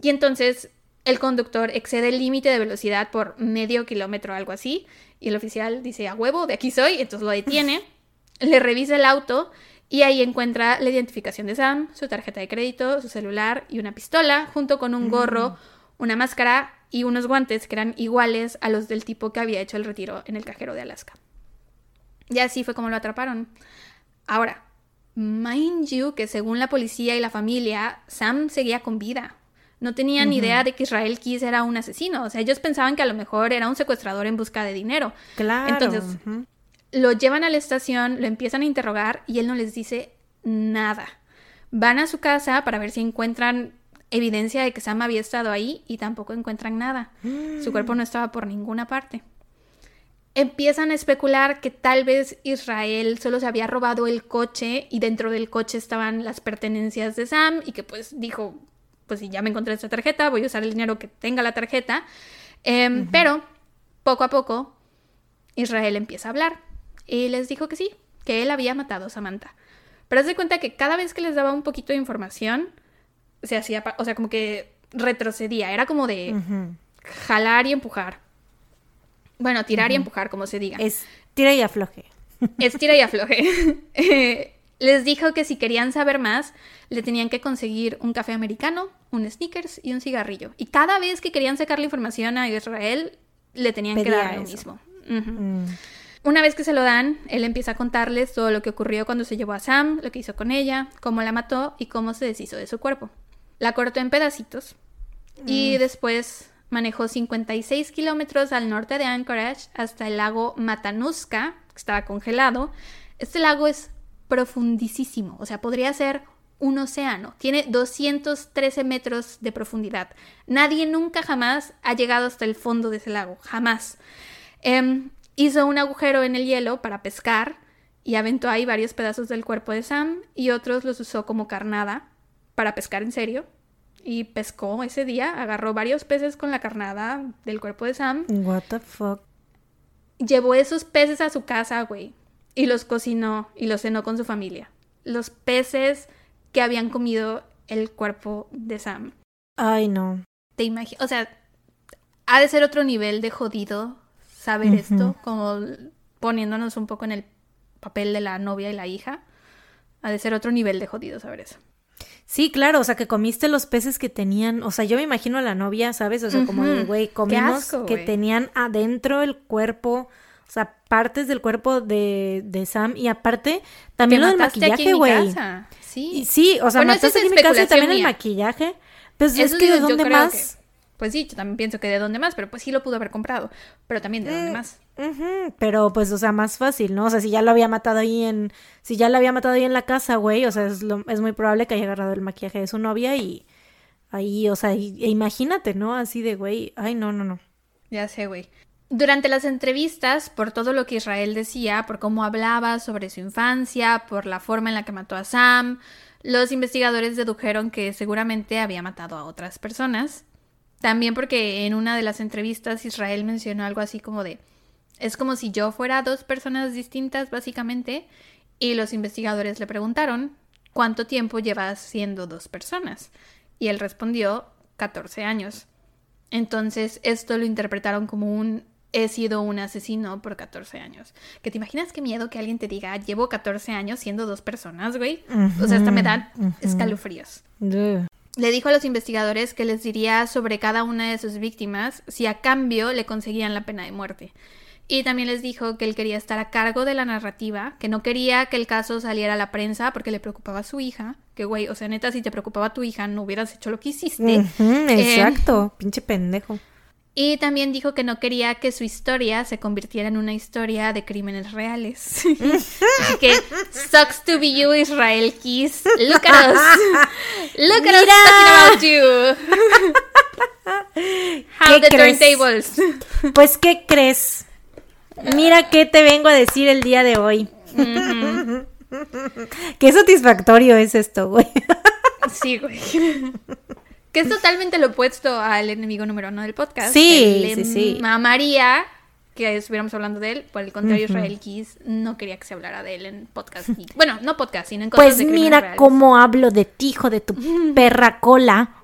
Y 0.00 0.08
entonces 0.08 0.68
el 1.04 1.20
conductor 1.20 1.70
excede 1.72 2.08
el 2.08 2.18
límite 2.18 2.48
de 2.48 2.58
velocidad 2.58 3.12
por 3.12 3.38
medio 3.38 3.86
kilómetro 3.86 4.32
o 4.32 4.36
algo 4.36 4.50
así. 4.50 4.88
Y 5.20 5.28
el 5.28 5.36
oficial 5.36 5.84
dice, 5.84 6.08
a 6.08 6.16
huevo, 6.16 6.48
de 6.48 6.54
aquí 6.54 6.72
soy. 6.72 6.94
Entonces 6.94 7.22
lo 7.22 7.30
detiene, 7.30 7.84
le 8.40 8.58
revisa 8.58 8.96
el 8.96 9.04
auto 9.04 9.52
y 9.88 10.02
ahí 10.02 10.22
encuentra 10.22 10.80
la 10.80 10.90
identificación 10.90 11.46
de 11.46 11.54
Sam, 11.54 11.88
su 11.94 12.08
tarjeta 12.08 12.40
de 12.40 12.48
crédito, 12.48 13.00
su 13.00 13.08
celular 13.08 13.64
y 13.68 13.78
una 13.78 13.94
pistola, 13.94 14.50
junto 14.52 14.80
con 14.80 14.96
un 14.96 15.08
gorro, 15.08 15.56
una 15.98 16.16
máscara 16.16 16.74
y 16.90 17.04
unos 17.04 17.28
guantes 17.28 17.68
que 17.68 17.76
eran 17.76 17.94
iguales 17.96 18.58
a 18.60 18.70
los 18.70 18.88
del 18.88 19.04
tipo 19.04 19.32
que 19.32 19.38
había 19.38 19.60
hecho 19.60 19.76
el 19.76 19.84
retiro 19.84 20.24
en 20.26 20.34
el 20.34 20.44
cajero 20.44 20.74
de 20.74 20.82
Alaska. 20.82 21.14
Y 22.28 22.40
así 22.40 22.64
fue 22.64 22.74
como 22.74 22.88
lo 22.88 22.96
atraparon. 22.96 23.46
Ahora, 24.26 24.64
mind 25.14 25.88
you 25.88 26.14
que 26.14 26.26
según 26.26 26.58
la 26.58 26.68
policía 26.68 27.16
y 27.16 27.20
la 27.20 27.30
familia, 27.30 28.00
Sam 28.06 28.48
seguía 28.48 28.80
con 28.80 28.98
vida. 28.98 29.36
No 29.80 29.94
tenían 29.94 30.32
idea 30.32 30.62
de 30.62 30.72
que 30.72 30.84
Israel 30.84 31.18
Keys 31.18 31.42
era 31.42 31.64
un 31.64 31.76
asesino. 31.76 32.22
O 32.22 32.30
sea, 32.30 32.40
ellos 32.40 32.60
pensaban 32.60 32.94
que 32.94 33.02
a 33.02 33.06
lo 33.06 33.14
mejor 33.14 33.52
era 33.52 33.68
un 33.68 33.74
secuestrador 33.74 34.26
en 34.26 34.36
busca 34.36 34.62
de 34.62 34.72
dinero. 34.72 35.12
Claro. 35.34 35.74
Entonces, 35.74 36.04
lo 36.92 37.12
llevan 37.12 37.42
a 37.42 37.50
la 37.50 37.56
estación, 37.56 38.20
lo 38.20 38.28
empiezan 38.28 38.62
a 38.62 38.66
interrogar 38.66 39.24
y 39.26 39.40
él 39.40 39.48
no 39.48 39.56
les 39.56 39.74
dice 39.74 40.12
nada. 40.44 41.08
Van 41.72 41.98
a 41.98 42.06
su 42.06 42.18
casa 42.18 42.62
para 42.64 42.78
ver 42.78 42.92
si 42.92 43.00
encuentran 43.00 43.72
evidencia 44.12 44.62
de 44.62 44.72
que 44.72 44.80
Sam 44.80 45.02
había 45.02 45.20
estado 45.20 45.50
ahí 45.50 45.82
y 45.88 45.96
tampoco 45.96 46.32
encuentran 46.32 46.78
nada. 46.78 47.10
Su 47.64 47.72
cuerpo 47.72 47.94
no 47.94 48.02
estaba 48.02 48.30
por 48.30 48.46
ninguna 48.46 48.86
parte. 48.86 49.22
Empiezan 50.34 50.90
a 50.90 50.94
especular 50.94 51.60
que 51.60 51.70
tal 51.70 52.04
vez 52.04 52.38
Israel 52.42 53.18
solo 53.18 53.38
se 53.38 53.46
había 53.46 53.66
robado 53.66 54.06
el 54.06 54.24
coche 54.24 54.86
y 54.90 54.98
dentro 54.98 55.30
del 55.30 55.50
coche 55.50 55.76
estaban 55.76 56.24
las 56.24 56.40
pertenencias 56.40 57.16
de 57.16 57.26
Sam 57.26 57.60
y 57.66 57.72
que 57.72 57.82
pues 57.82 58.18
dijo, 58.18 58.54
pues 59.06 59.20
si 59.20 59.28
ya 59.28 59.42
me 59.42 59.50
encontré 59.50 59.74
esta 59.74 59.90
tarjeta, 59.90 60.30
voy 60.30 60.44
a 60.44 60.46
usar 60.46 60.62
el 60.62 60.70
dinero 60.70 60.98
que 60.98 61.08
tenga 61.08 61.42
la 61.42 61.52
tarjeta. 61.52 62.04
Em, 62.64 63.10
Pero 63.10 63.42
poco 64.02 64.24
a 64.24 64.28
poco 64.28 64.74
Israel 65.54 65.96
empieza 65.96 66.28
a 66.28 66.30
hablar 66.30 66.60
y 67.06 67.28
les 67.28 67.48
dijo 67.48 67.68
que 67.68 67.76
sí, 67.76 67.90
que 68.24 68.42
él 68.42 68.50
había 68.50 68.74
matado 68.74 69.06
a 69.06 69.10
Samantha. 69.10 69.54
Pero 70.08 70.20
haz 70.20 70.26
de 70.26 70.34
cuenta 70.34 70.58
que 70.58 70.74
cada 70.74 70.96
vez 70.96 71.12
que 71.14 71.20
les 71.20 71.34
daba 71.34 71.52
un 71.52 71.62
poquito 71.62 71.92
de 71.92 71.98
información, 71.98 72.68
se 73.42 73.56
hacía, 73.56 73.84
o 73.98 74.04
sea, 74.04 74.14
como 74.14 74.28
que 74.28 74.72
retrocedía, 74.92 75.72
era 75.72 75.86
como 75.86 76.06
de 76.06 76.34
jalar 77.26 77.66
y 77.66 77.72
empujar. 77.72 78.20
Bueno, 79.42 79.64
tirar 79.64 79.92
y 79.92 79.96
empujar, 79.96 80.30
como 80.30 80.46
se 80.46 80.58
diga. 80.58 80.78
Es 80.80 81.04
tira 81.34 81.54
y 81.54 81.60
afloje. 81.60 82.04
Estira 82.58 82.96
y 82.96 83.00
afloje. 83.00 83.44
Eh, 83.94 84.54
les 84.78 85.04
dijo 85.04 85.32
que 85.32 85.44
si 85.44 85.56
querían 85.56 85.92
saber 85.92 86.18
más, 86.18 86.54
le 86.88 87.02
tenían 87.02 87.28
que 87.28 87.40
conseguir 87.40 87.98
un 88.00 88.12
café 88.12 88.32
americano, 88.32 88.88
un 89.10 89.30
sneakers 89.30 89.80
y 89.82 89.92
un 89.92 90.00
cigarrillo. 90.00 90.52
Y 90.56 90.66
cada 90.66 90.98
vez 90.98 91.20
que 91.20 91.30
querían 91.30 91.56
sacar 91.56 91.78
la 91.78 91.84
información 91.84 92.36
a 92.36 92.48
Israel, 92.48 93.16
le 93.54 93.72
tenían 93.72 94.02
que 94.02 94.10
dar 94.10 94.36
lo 94.36 94.42
eso. 94.42 94.50
mismo. 94.50 94.78
Mm. 95.06 95.66
Una 96.24 96.42
vez 96.42 96.54
que 96.54 96.64
se 96.64 96.72
lo 96.72 96.82
dan, 96.82 97.18
él 97.28 97.44
empieza 97.44 97.72
a 97.72 97.74
contarles 97.76 98.32
todo 98.32 98.50
lo 98.50 98.62
que 98.62 98.70
ocurrió 98.70 99.06
cuando 99.06 99.24
se 99.24 99.36
llevó 99.36 99.52
a 99.52 99.60
Sam, 99.60 100.00
lo 100.02 100.10
que 100.10 100.20
hizo 100.20 100.34
con 100.34 100.50
ella, 100.50 100.88
cómo 101.00 101.22
la 101.22 101.32
mató 101.32 101.74
y 101.78 101.86
cómo 101.86 102.14
se 102.14 102.24
deshizo 102.24 102.56
de 102.56 102.66
su 102.66 102.78
cuerpo. 102.78 103.10
La 103.58 103.72
cortó 103.72 104.00
en 104.00 104.10
pedacitos 104.10 104.76
y 105.46 105.78
después 105.78 106.51
manejó 106.72 107.06
56 107.06 107.92
kilómetros 107.92 108.52
al 108.52 108.68
norte 108.68 108.98
de 108.98 109.04
Anchorage 109.04 109.68
hasta 109.74 110.08
el 110.08 110.16
lago 110.16 110.54
Matanuska, 110.56 111.54
que 111.68 111.76
estaba 111.76 112.04
congelado. 112.04 112.72
Este 113.18 113.38
lago 113.38 113.66
es 113.66 113.90
profundísimo, 114.26 115.36
o 115.38 115.46
sea, 115.46 115.60
podría 115.60 115.92
ser 115.92 116.22
un 116.58 116.78
océano. 116.78 117.34
Tiene 117.38 117.66
213 117.68 118.84
metros 118.84 119.38
de 119.40 119.52
profundidad. 119.52 120.10
Nadie 120.46 120.86
nunca 120.86 121.22
jamás 121.22 121.74
ha 121.82 121.94
llegado 121.94 122.26
hasta 122.26 122.44
el 122.44 122.54
fondo 122.54 122.88
de 122.88 122.96
ese 122.96 123.10
lago, 123.10 123.36
jamás. 123.42 123.98
Em, 124.62 125.10
hizo 125.36 125.66
un 125.66 125.76
agujero 125.76 126.22
en 126.22 126.36
el 126.36 126.46
hielo 126.46 126.80
para 126.80 127.02
pescar 127.02 127.58
y 128.04 128.14
aventó 128.14 128.48
ahí 128.48 128.64
varios 128.64 128.94
pedazos 128.94 129.28
del 129.28 129.44
cuerpo 129.44 129.72
de 129.72 129.82
Sam 129.82 130.22
y 130.34 130.50
otros 130.50 130.84
los 130.84 131.00
usó 131.00 131.26
como 131.26 131.48
carnada 131.48 132.08
para 132.54 132.74
pescar 132.74 133.02
en 133.02 133.12
serio. 133.12 133.44
Y 134.04 134.24
pescó 134.24 134.82
ese 134.82 135.04
día, 135.04 135.40
agarró 135.40 135.74
varios 135.74 136.04
peces 136.04 136.36
con 136.36 136.50
la 136.50 136.60
carnada 136.60 137.24
del 137.44 137.60
cuerpo 137.60 137.84
de 137.84 137.94
Sam, 137.94 138.24
What 138.28 138.64
the 138.68 138.80
fuck. 138.80 139.20
llevó 140.18 140.54
esos 140.54 140.84
peces 140.84 141.20
a 141.20 141.30
su 141.30 141.44
casa, 141.44 141.80
güey, 141.82 142.12
y 142.54 142.66
los 142.66 142.84
cocinó 142.84 143.48
y 143.54 143.66
los 143.66 143.82
cenó 143.82 144.02
con 144.02 144.16
su 144.16 144.24
familia. 144.24 144.70
Los 145.04 145.30
peces 145.30 146.08
que 146.52 146.62
habían 146.62 146.90
comido 146.90 147.44
el 147.68 147.90
cuerpo 147.90 148.48
de 148.50 148.78
Sam. 148.78 149.12
Ay, 149.56 149.88
no. 149.88 150.22
Te 150.56 150.64
imaginas, 150.64 151.02
o 151.02 151.08
sea, 151.08 151.28
ha 152.26 152.40
de 152.40 152.48
ser 152.48 152.62
otro 152.62 152.84
nivel 152.84 153.20
de 153.20 153.30
jodido 153.30 153.96
saber 154.28 154.74
esto, 154.74 155.14
como 155.22 155.60
poniéndonos 156.20 156.76
un 156.76 156.86
poco 156.86 157.04
en 157.04 157.12
el 157.12 157.24
papel 157.80 158.12
de 158.12 158.20
la 158.20 158.38
novia 158.38 158.70
y 158.70 158.74
la 158.74 158.86
hija. 158.86 159.22
Ha 160.02 160.10
de 160.10 160.18
ser 160.18 160.34
otro 160.34 160.50
nivel 160.50 160.80
de 160.80 160.86
jodido 160.86 161.20
saber 161.20 161.40
eso. 161.40 161.58
Sí, 162.32 162.50
claro, 162.50 162.80
o 162.80 162.84
sea, 162.84 162.94
que 162.94 163.06
comiste 163.06 163.46
los 163.46 163.66
peces 163.66 163.98
que 163.98 164.08
tenían, 164.08 164.62
o 164.62 164.70
sea, 164.70 164.86
yo 164.86 164.96
me 164.96 165.02
imagino 165.02 165.36
a 165.36 165.42
la 165.42 165.54
novia, 165.54 165.92
¿sabes? 165.92 166.24
O 166.24 166.30
sea, 166.30 166.46
como 166.46 166.64
de, 166.64 166.84
güey, 166.84 167.08
comimos 167.08 167.58
asco, 167.58 167.84
que 167.84 167.98
tenían 167.98 168.50
adentro 168.54 169.20
el 169.20 169.36
cuerpo, 169.36 170.08
o 170.48 170.50
sea, 170.50 170.76
partes 170.88 171.28
del 171.28 171.42
cuerpo 171.42 171.82
de, 171.82 172.40
de 172.42 172.64
Sam 172.64 172.96
y 172.96 173.08
aparte, 173.08 173.60
también 173.96 174.22
Te 174.22 174.24
lo 174.24 174.30
del 174.30 174.38
mataste 174.38 174.66
maquillaje, 174.66 174.94
güey. 174.94 175.34
Sí. 175.82 176.24
sí, 176.26 176.58
o 176.62 176.70
sea, 176.70 176.80
Bueno, 176.80 176.94
mataste 176.94 177.18
es 177.18 177.24
en 177.26 177.30
mi 177.32 177.36
casa 177.36 177.64
y 177.64 177.66
también 177.66 177.92
el 177.92 178.02
maquillaje. 178.02 178.76
Pues 179.18 179.34
Eso 179.34 179.42
es 179.42 179.54
que 179.56 179.66
digo, 179.66 179.74
de 179.74 179.94
dónde 179.94 180.04
más. 180.08 180.58
Pues 181.02 181.10
sí, 181.14 181.26
yo 181.26 181.34
también 181.34 181.56
pienso 181.56 181.80
que 181.80 181.88
de 181.88 181.98
dónde 181.98 182.20
más, 182.20 182.36
pero 182.36 182.48
pues 182.48 182.62
sí 182.62 182.70
lo 182.70 182.84
pudo 182.84 182.94
haber 182.94 183.10
comprado. 183.10 183.50
Pero 183.88 184.00
también 184.00 184.22
de 184.22 184.30
dónde 184.30 184.50
Mm. 184.50 184.52
más. 184.52 184.78
Pero 185.58 185.92
pues, 185.92 186.12
o 186.12 186.18
sea, 186.18 186.30
más 186.30 186.58
fácil, 186.58 186.94
¿no? 186.94 187.06
O 187.06 187.10
sea, 187.10 187.20
si 187.20 187.28
ya 187.28 187.42
lo 187.42 187.50
había 187.50 187.66
matado 187.66 187.98
ahí 187.98 188.22
en, 188.22 188.52
si 188.82 188.96
ya 188.96 189.08
lo 189.08 189.16
había 189.16 189.32
matado 189.32 189.54
ahí 189.54 189.64
en 189.64 189.72
la 189.72 189.82
casa, 189.82 190.14
güey, 190.14 190.46
o 190.46 190.52
sea, 190.52 190.66
es, 190.68 190.84
lo- 190.84 191.02
es 191.08 191.20
muy 191.20 191.32
probable 191.32 191.66
que 191.66 191.74
haya 191.74 191.86
agarrado 191.86 192.12
el 192.12 192.20
maquillaje 192.20 192.60
de 192.60 192.68
su 192.68 192.78
novia 192.78 193.16
y 193.16 193.44
ahí, 194.12 194.48
o 194.48 194.54
sea, 194.54 194.74
y- 194.74 195.02
e 195.02 195.08
imagínate, 195.08 195.74
¿no? 195.74 195.96
Así 195.96 196.22
de, 196.22 196.36
güey, 196.36 196.72
ay, 196.76 196.94
no, 196.94 197.10
no, 197.10 197.24
no. 197.24 197.40
Ya 197.90 198.06
sé, 198.06 198.28
güey. 198.28 198.48
Durante 198.88 199.28
las 199.28 199.44
entrevistas, 199.44 200.30
por 200.30 200.52
todo 200.52 200.72
lo 200.72 200.86
que 200.86 200.94
Israel 200.94 201.34
decía, 201.34 201.84
por 201.84 201.98
cómo 201.98 202.22
hablaba 202.22 202.78
sobre 202.78 203.10
su 203.10 203.18
infancia, 203.18 204.04
por 204.08 204.24
la 204.26 204.38
forma 204.38 204.68
en 204.70 204.76
la 204.76 204.84
que 204.84 204.92
mató 204.92 205.16
a 205.16 205.24
Sam, 205.24 205.80
los 206.22 206.52
investigadores 206.52 207.16
dedujeron 207.16 207.72
que 207.72 207.92
seguramente 207.92 208.60
había 208.60 208.82
matado 208.82 209.16
a 209.16 209.24
otras 209.24 209.58
personas. 209.58 210.26
También 210.82 211.14
porque 211.14 211.64
en 211.64 211.74
una 211.74 211.96
de 211.96 212.02
las 212.02 212.20
entrevistas 212.20 212.84
Israel 212.84 213.24
mencionó 213.24 213.64
algo 213.64 213.80
así 213.80 214.00
como 214.00 214.24
de, 214.24 214.38
es 214.98 215.16
como 215.16 215.36
si 215.36 215.50
yo 215.52 215.72
fuera 215.72 216.02
dos 216.02 216.24
personas 216.24 216.74
distintas, 216.74 217.30
básicamente, 217.30 218.06
y 218.58 218.74
los 218.74 218.92
investigadores 218.92 219.60
le 219.60 219.66
preguntaron, 219.66 220.32
¿cuánto 220.72 221.06
tiempo 221.06 221.38
llevas 221.38 221.78
siendo 221.78 222.26
dos 222.26 222.48
personas? 222.48 223.10
Y 223.58 223.68
él 223.68 223.78
respondió, 223.78 224.46
14 224.76 225.24
años. 225.24 225.66
Entonces, 226.30 227.00
esto 227.04 227.38
lo 227.38 227.44
interpretaron 227.44 228.06
como 228.06 228.34
un 228.34 228.64
he 228.92 229.08
sido 229.08 229.40
un 229.40 229.58
asesino 229.58 230.20
por 230.20 230.36
14 230.36 230.78
años. 230.80 231.14
¿Que 231.42 231.50
te 231.50 231.58
imaginas 231.58 231.92
qué 231.92 232.02
miedo 232.02 232.28
que 232.28 232.38
alguien 232.38 232.58
te 232.58 232.68
diga, 232.68 232.96
llevo 232.96 233.28
14 233.28 233.72
años 233.72 234.00
siendo 234.00 234.26
dos 234.26 234.42
personas, 234.42 234.98
güey? 234.98 235.24
O 235.62 235.66
sea, 235.66 235.78
hasta 235.78 235.90
me 235.90 236.02
dan 236.02 236.30
escalofríos. 236.60 237.42
Le 238.36 238.50
dijo 238.50 238.68
a 238.68 238.72
los 238.72 238.84
investigadores 238.84 239.52
que 239.52 239.64
les 239.64 239.82
diría 239.82 240.26
sobre 240.26 240.58
cada 240.58 240.84
una 240.84 241.10
de 241.10 241.18
sus 241.18 241.38
víctimas 241.38 242.02
si 242.08 242.26
a 242.26 242.40
cambio 242.40 242.92
le 242.92 243.04
conseguían 243.04 243.54
la 243.54 243.66
pena 243.66 243.84
de 243.84 243.92
muerte. 243.92 244.32
Y 244.88 245.04
también 245.04 245.28
les 245.28 245.42
dijo 245.42 245.78
que 245.78 245.84
él 245.84 245.94
quería 245.94 246.16
estar 246.16 246.38
a 246.38 246.50
cargo 246.50 246.84
de 246.84 246.94
la 246.94 247.04
narrativa, 247.04 247.76
que 247.78 247.88
no 247.88 248.02
quería 248.02 248.46
que 248.46 248.56
el 248.56 248.66
caso 248.66 249.00
saliera 249.00 249.34
a 249.34 249.36
la 249.36 249.50
prensa 249.50 249.92
porque 249.92 250.10
le 250.10 250.20
preocupaba 250.20 250.60
a 250.60 250.64
su 250.64 250.80
hija. 250.80 251.16
Que, 251.34 251.44
güey, 251.44 251.68
o 251.68 251.74
sea, 251.74 251.88
neta, 251.88 252.12
si 252.12 252.20
te 252.20 252.30
preocupaba 252.30 252.74
tu 252.74 252.82
hija, 252.82 253.06
no 253.06 253.22
hubieras 253.22 253.54
hecho 253.54 253.70
lo 253.70 253.80
que 253.80 253.90
hiciste. 253.90 254.34
Eh, 254.34 254.46
exacto, 254.88 255.74
pinche 255.78 256.00
pendejo. 256.00 256.58
Y 257.14 257.36
también 257.36 257.72
dijo 257.72 257.94
que 257.94 258.04
no 258.04 258.18
quería 258.18 258.54
que 258.54 258.72
su 258.72 258.84
historia 258.84 259.44
se 259.44 259.58
convirtiera 259.58 260.08
en 260.08 260.16
una 260.16 260.32
historia 260.32 260.92
de 260.92 261.04
crímenes 261.04 261.52
reales. 261.52 262.24
Así 263.00 263.16
que, 263.20 263.34
sucks 263.90 264.24
to 264.24 264.38
be 264.38 264.52
you, 264.54 264.72
Israel 264.72 265.32
Keys. 265.42 265.84
Look 265.98 266.26
at 266.26 266.54
us. 266.54 266.60
Look 267.58 267.86
at 267.86 267.94
us 267.94 268.06
talking 268.08 268.46
about 268.48 268.82
you. 268.82 269.02
How 271.60 271.74
¿Qué 271.74 271.80
the 271.80 271.88
crees? 271.88 272.18
turntables. 272.18 272.72
Pues, 273.34 273.58
¿qué 273.58 273.84
crees? 273.86 274.46
Mira 275.36 275.68
qué 275.70 275.84
te 275.84 276.02
vengo 276.02 276.28
a 276.28 276.32
decir 276.32 276.68
el 276.68 276.82
día 276.82 277.02
de 277.02 277.18
hoy. 277.18 277.48
Qué 279.78 279.92
satisfactorio 279.92 280.76
es 280.76 280.94
esto, 280.94 281.28
güey. 281.30 281.46
Sí, 282.30 282.58
güey. 282.58 282.78
Que 284.12 284.20
es 284.20 284.28
totalmente 284.28 284.78
lo 284.78 284.88
opuesto 284.88 285.40
al 285.40 285.70
enemigo 285.70 286.04
número 286.06 286.28
uno 286.28 286.42
del 286.42 286.52
podcast. 286.54 286.92
Sí, 286.92 287.42
que 287.56 287.64
sí, 287.64 287.72
sí. 287.72 287.98
mamaría 288.00 288.84
que 289.34 289.56
estuviéramos 289.56 289.94
hablando 289.94 290.20
de 290.20 290.32
él. 290.32 290.44
Por 290.52 290.60
el 290.62 290.72
contrario, 290.72 291.06
Israel 291.06 291.40
Keys 291.42 291.78
no 291.86 292.18
quería 292.18 292.36
que 292.36 292.46
se 292.46 292.52
hablara 292.52 292.82
de 292.82 292.94
él 292.96 293.06
en 293.06 293.26
podcast. 293.32 293.70
Y- 293.70 293.86
bueno, 293.96 294.18
no 294.20 294.36
podcast, 294.36 294.68
sino 294.68 294.84
en 294.84 294.90
cosas 294.90 295.04
Pues 295.06 295.18
de 295.18 295.24
mira 295.24 295.60
reales. 295.60 295.78
cómo 295.78 296.18
hablo 296.18 296.50
de 296.50 296.66
ti, 296.66 296.90
hijo 296.90 297.08
de 297.08 297.20
tu 297.22 297.34
perra 297.74 298.20
cola. 298.20 298.74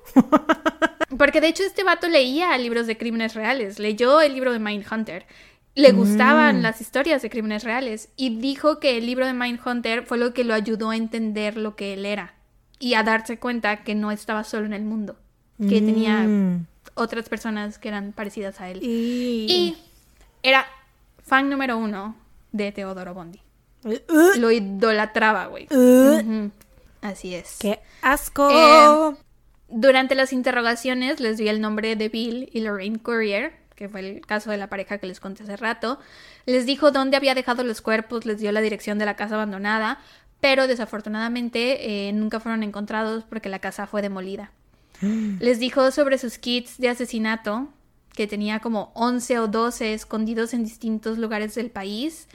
Porque 1.17 1.41
de 1.41 1.47
hecho 1.47 1.63
este 1.63 1.83
vato 1.83 2.07
leía 2.07 2.57
libros 2.57 2.87
de 2.87 2.97
crímenes 2.97 3.35
reales. 3.35 3.77
Leyó 3.77 4.21
el 4.21 4.33
libro 4.33 4.51
de 4.51 4.59
Mindhunter. 4.59 5.25
Le 5.75 5.91
gustaban 5.91 6.61
las 6.63 6.81
historias 6.81 7.21
de 7.21 7.29
crímenes 7.29 7.63
reales. 7.63 8.09
Y 8.15 8.39
dijo 8.39 8.79
que 8.79 8.97
el 8.97 9.05
libro 9.05 9.27
de 9.27 9.33
Mindhunter 9.33 10.03
fue 10.05 10.17
lo 10.17 10.33
que 10.33 10.43
lo 10.43 10.53
ayudó 10.55 10.89
a 10.89 10.95
entender 10.95 11.55
lo 11.57 11.75
que 11.75 11.93
él 11.93 12.05
era. 12.07 12.33
Y 12.79 12.93
a 12.93 13.03
darse 13.03 13.37
cuenta 13.39 13.83
que 13.83 13.93
no 13.95 14.11
estaba 14.11 14.43
solo 14.43 14.65
en 14.65 14.73
el 14.73 14.83
mundo. 14.83 15.17
Que 15.59 15.81
tenía 15.81 16.19
Mm. 16.19 16.65
otras 16.95 17.27
personas 17.27 17.77
que 17.77 17.89
eran 17.89 18.13
parecidas 18.13 18.61
a 18.61 18.69
él. 18.69 18.79
Y... 18.81 19.45
Y 19.49 19.77
era 20.41 20.65
fan 21.25 21.49
número 21.49 21.77
uno 21.77 22.15
de 22.53 22.71
Teodoro 22.71 23.13
Bondi. 23.13 23.41
Uh, 23.83 24.39
Lo 24.39 24.51
idolatraba, 24.51 25.47
güey. 25.47 25.67
uh. 25.71 26.49
Así 27.01 27.35
es. 27.35 27.57
¡Qué 27.59 27.79
asco! 28.01 28.49
Eh, 28.51 29.15
Durante 29.69 30.15
las 30.15 30.33
interrogaciones 30.33 31.19
les 31.19 31.37
dio 31.37 31.51
el 31.51 31.61
nombre 31.61 31.95
de 31.95 32.09
Bill 32.09 32.49
y 32.53 32.61
Lorraine 32.61 32.97
Courier, 32.99 33.53
que 33.75 33.87
fue 33.87 33.99
el 33.99 34.21
caso 34.25 34.49
de 34.51 34.57
la 34.57 34.67
pareja 34.67 34.97
que 34.97 35.07
les 35.07 35.19
conté 35.19 35.43
hace 35.43 35.55
rato. 35.57 35.99
Les 36.45 36.65
dijo 36.65 36.91
dónde 36.91 37.17
había 37.17 37.35
dejado 37.35 37.63
los 37.63 37.81
cuerpos, 37.81 38.25
les 38.25 38.39
dio 38.39 38.51
la 38.51 38.61
dirección 38.61 38.97
de 38.97 39.05
la 39.05 39.15
casa 39.15 39.35
abandonada, 39.35 39.99
pero 40.41 40.67
desafortunadamente 40.67 42.07
eh, 42.07 42.13
nunca 42.13 42.39
fueron 42.39 42.63
encontrados 42.63 43.23
porque 43.23 43.49
la 43.49 43.59
casa 43.59 43.87
fue 43.87 44.01
demolida. 44.01 44.51
Les 45.01 45.59
dijo 45.59 45.91
sobre 45.91 46.17
sus 46.17 46.37
kits 46.37 46.77
de 46.77 46.89
asesinato, 46.89 47.69
que 48.13 48.27
tenía 48.27 48.59
como 48.59 48.91
11 48.95 49.39
o 49.39 49.47
12 49.47 49.93
escondidos 49.93 50.53
en 50.53 50.63
distintos 50.63 51.17
lugares 51.17 51.55
del 51.55 51.71
país. 51.71 52.27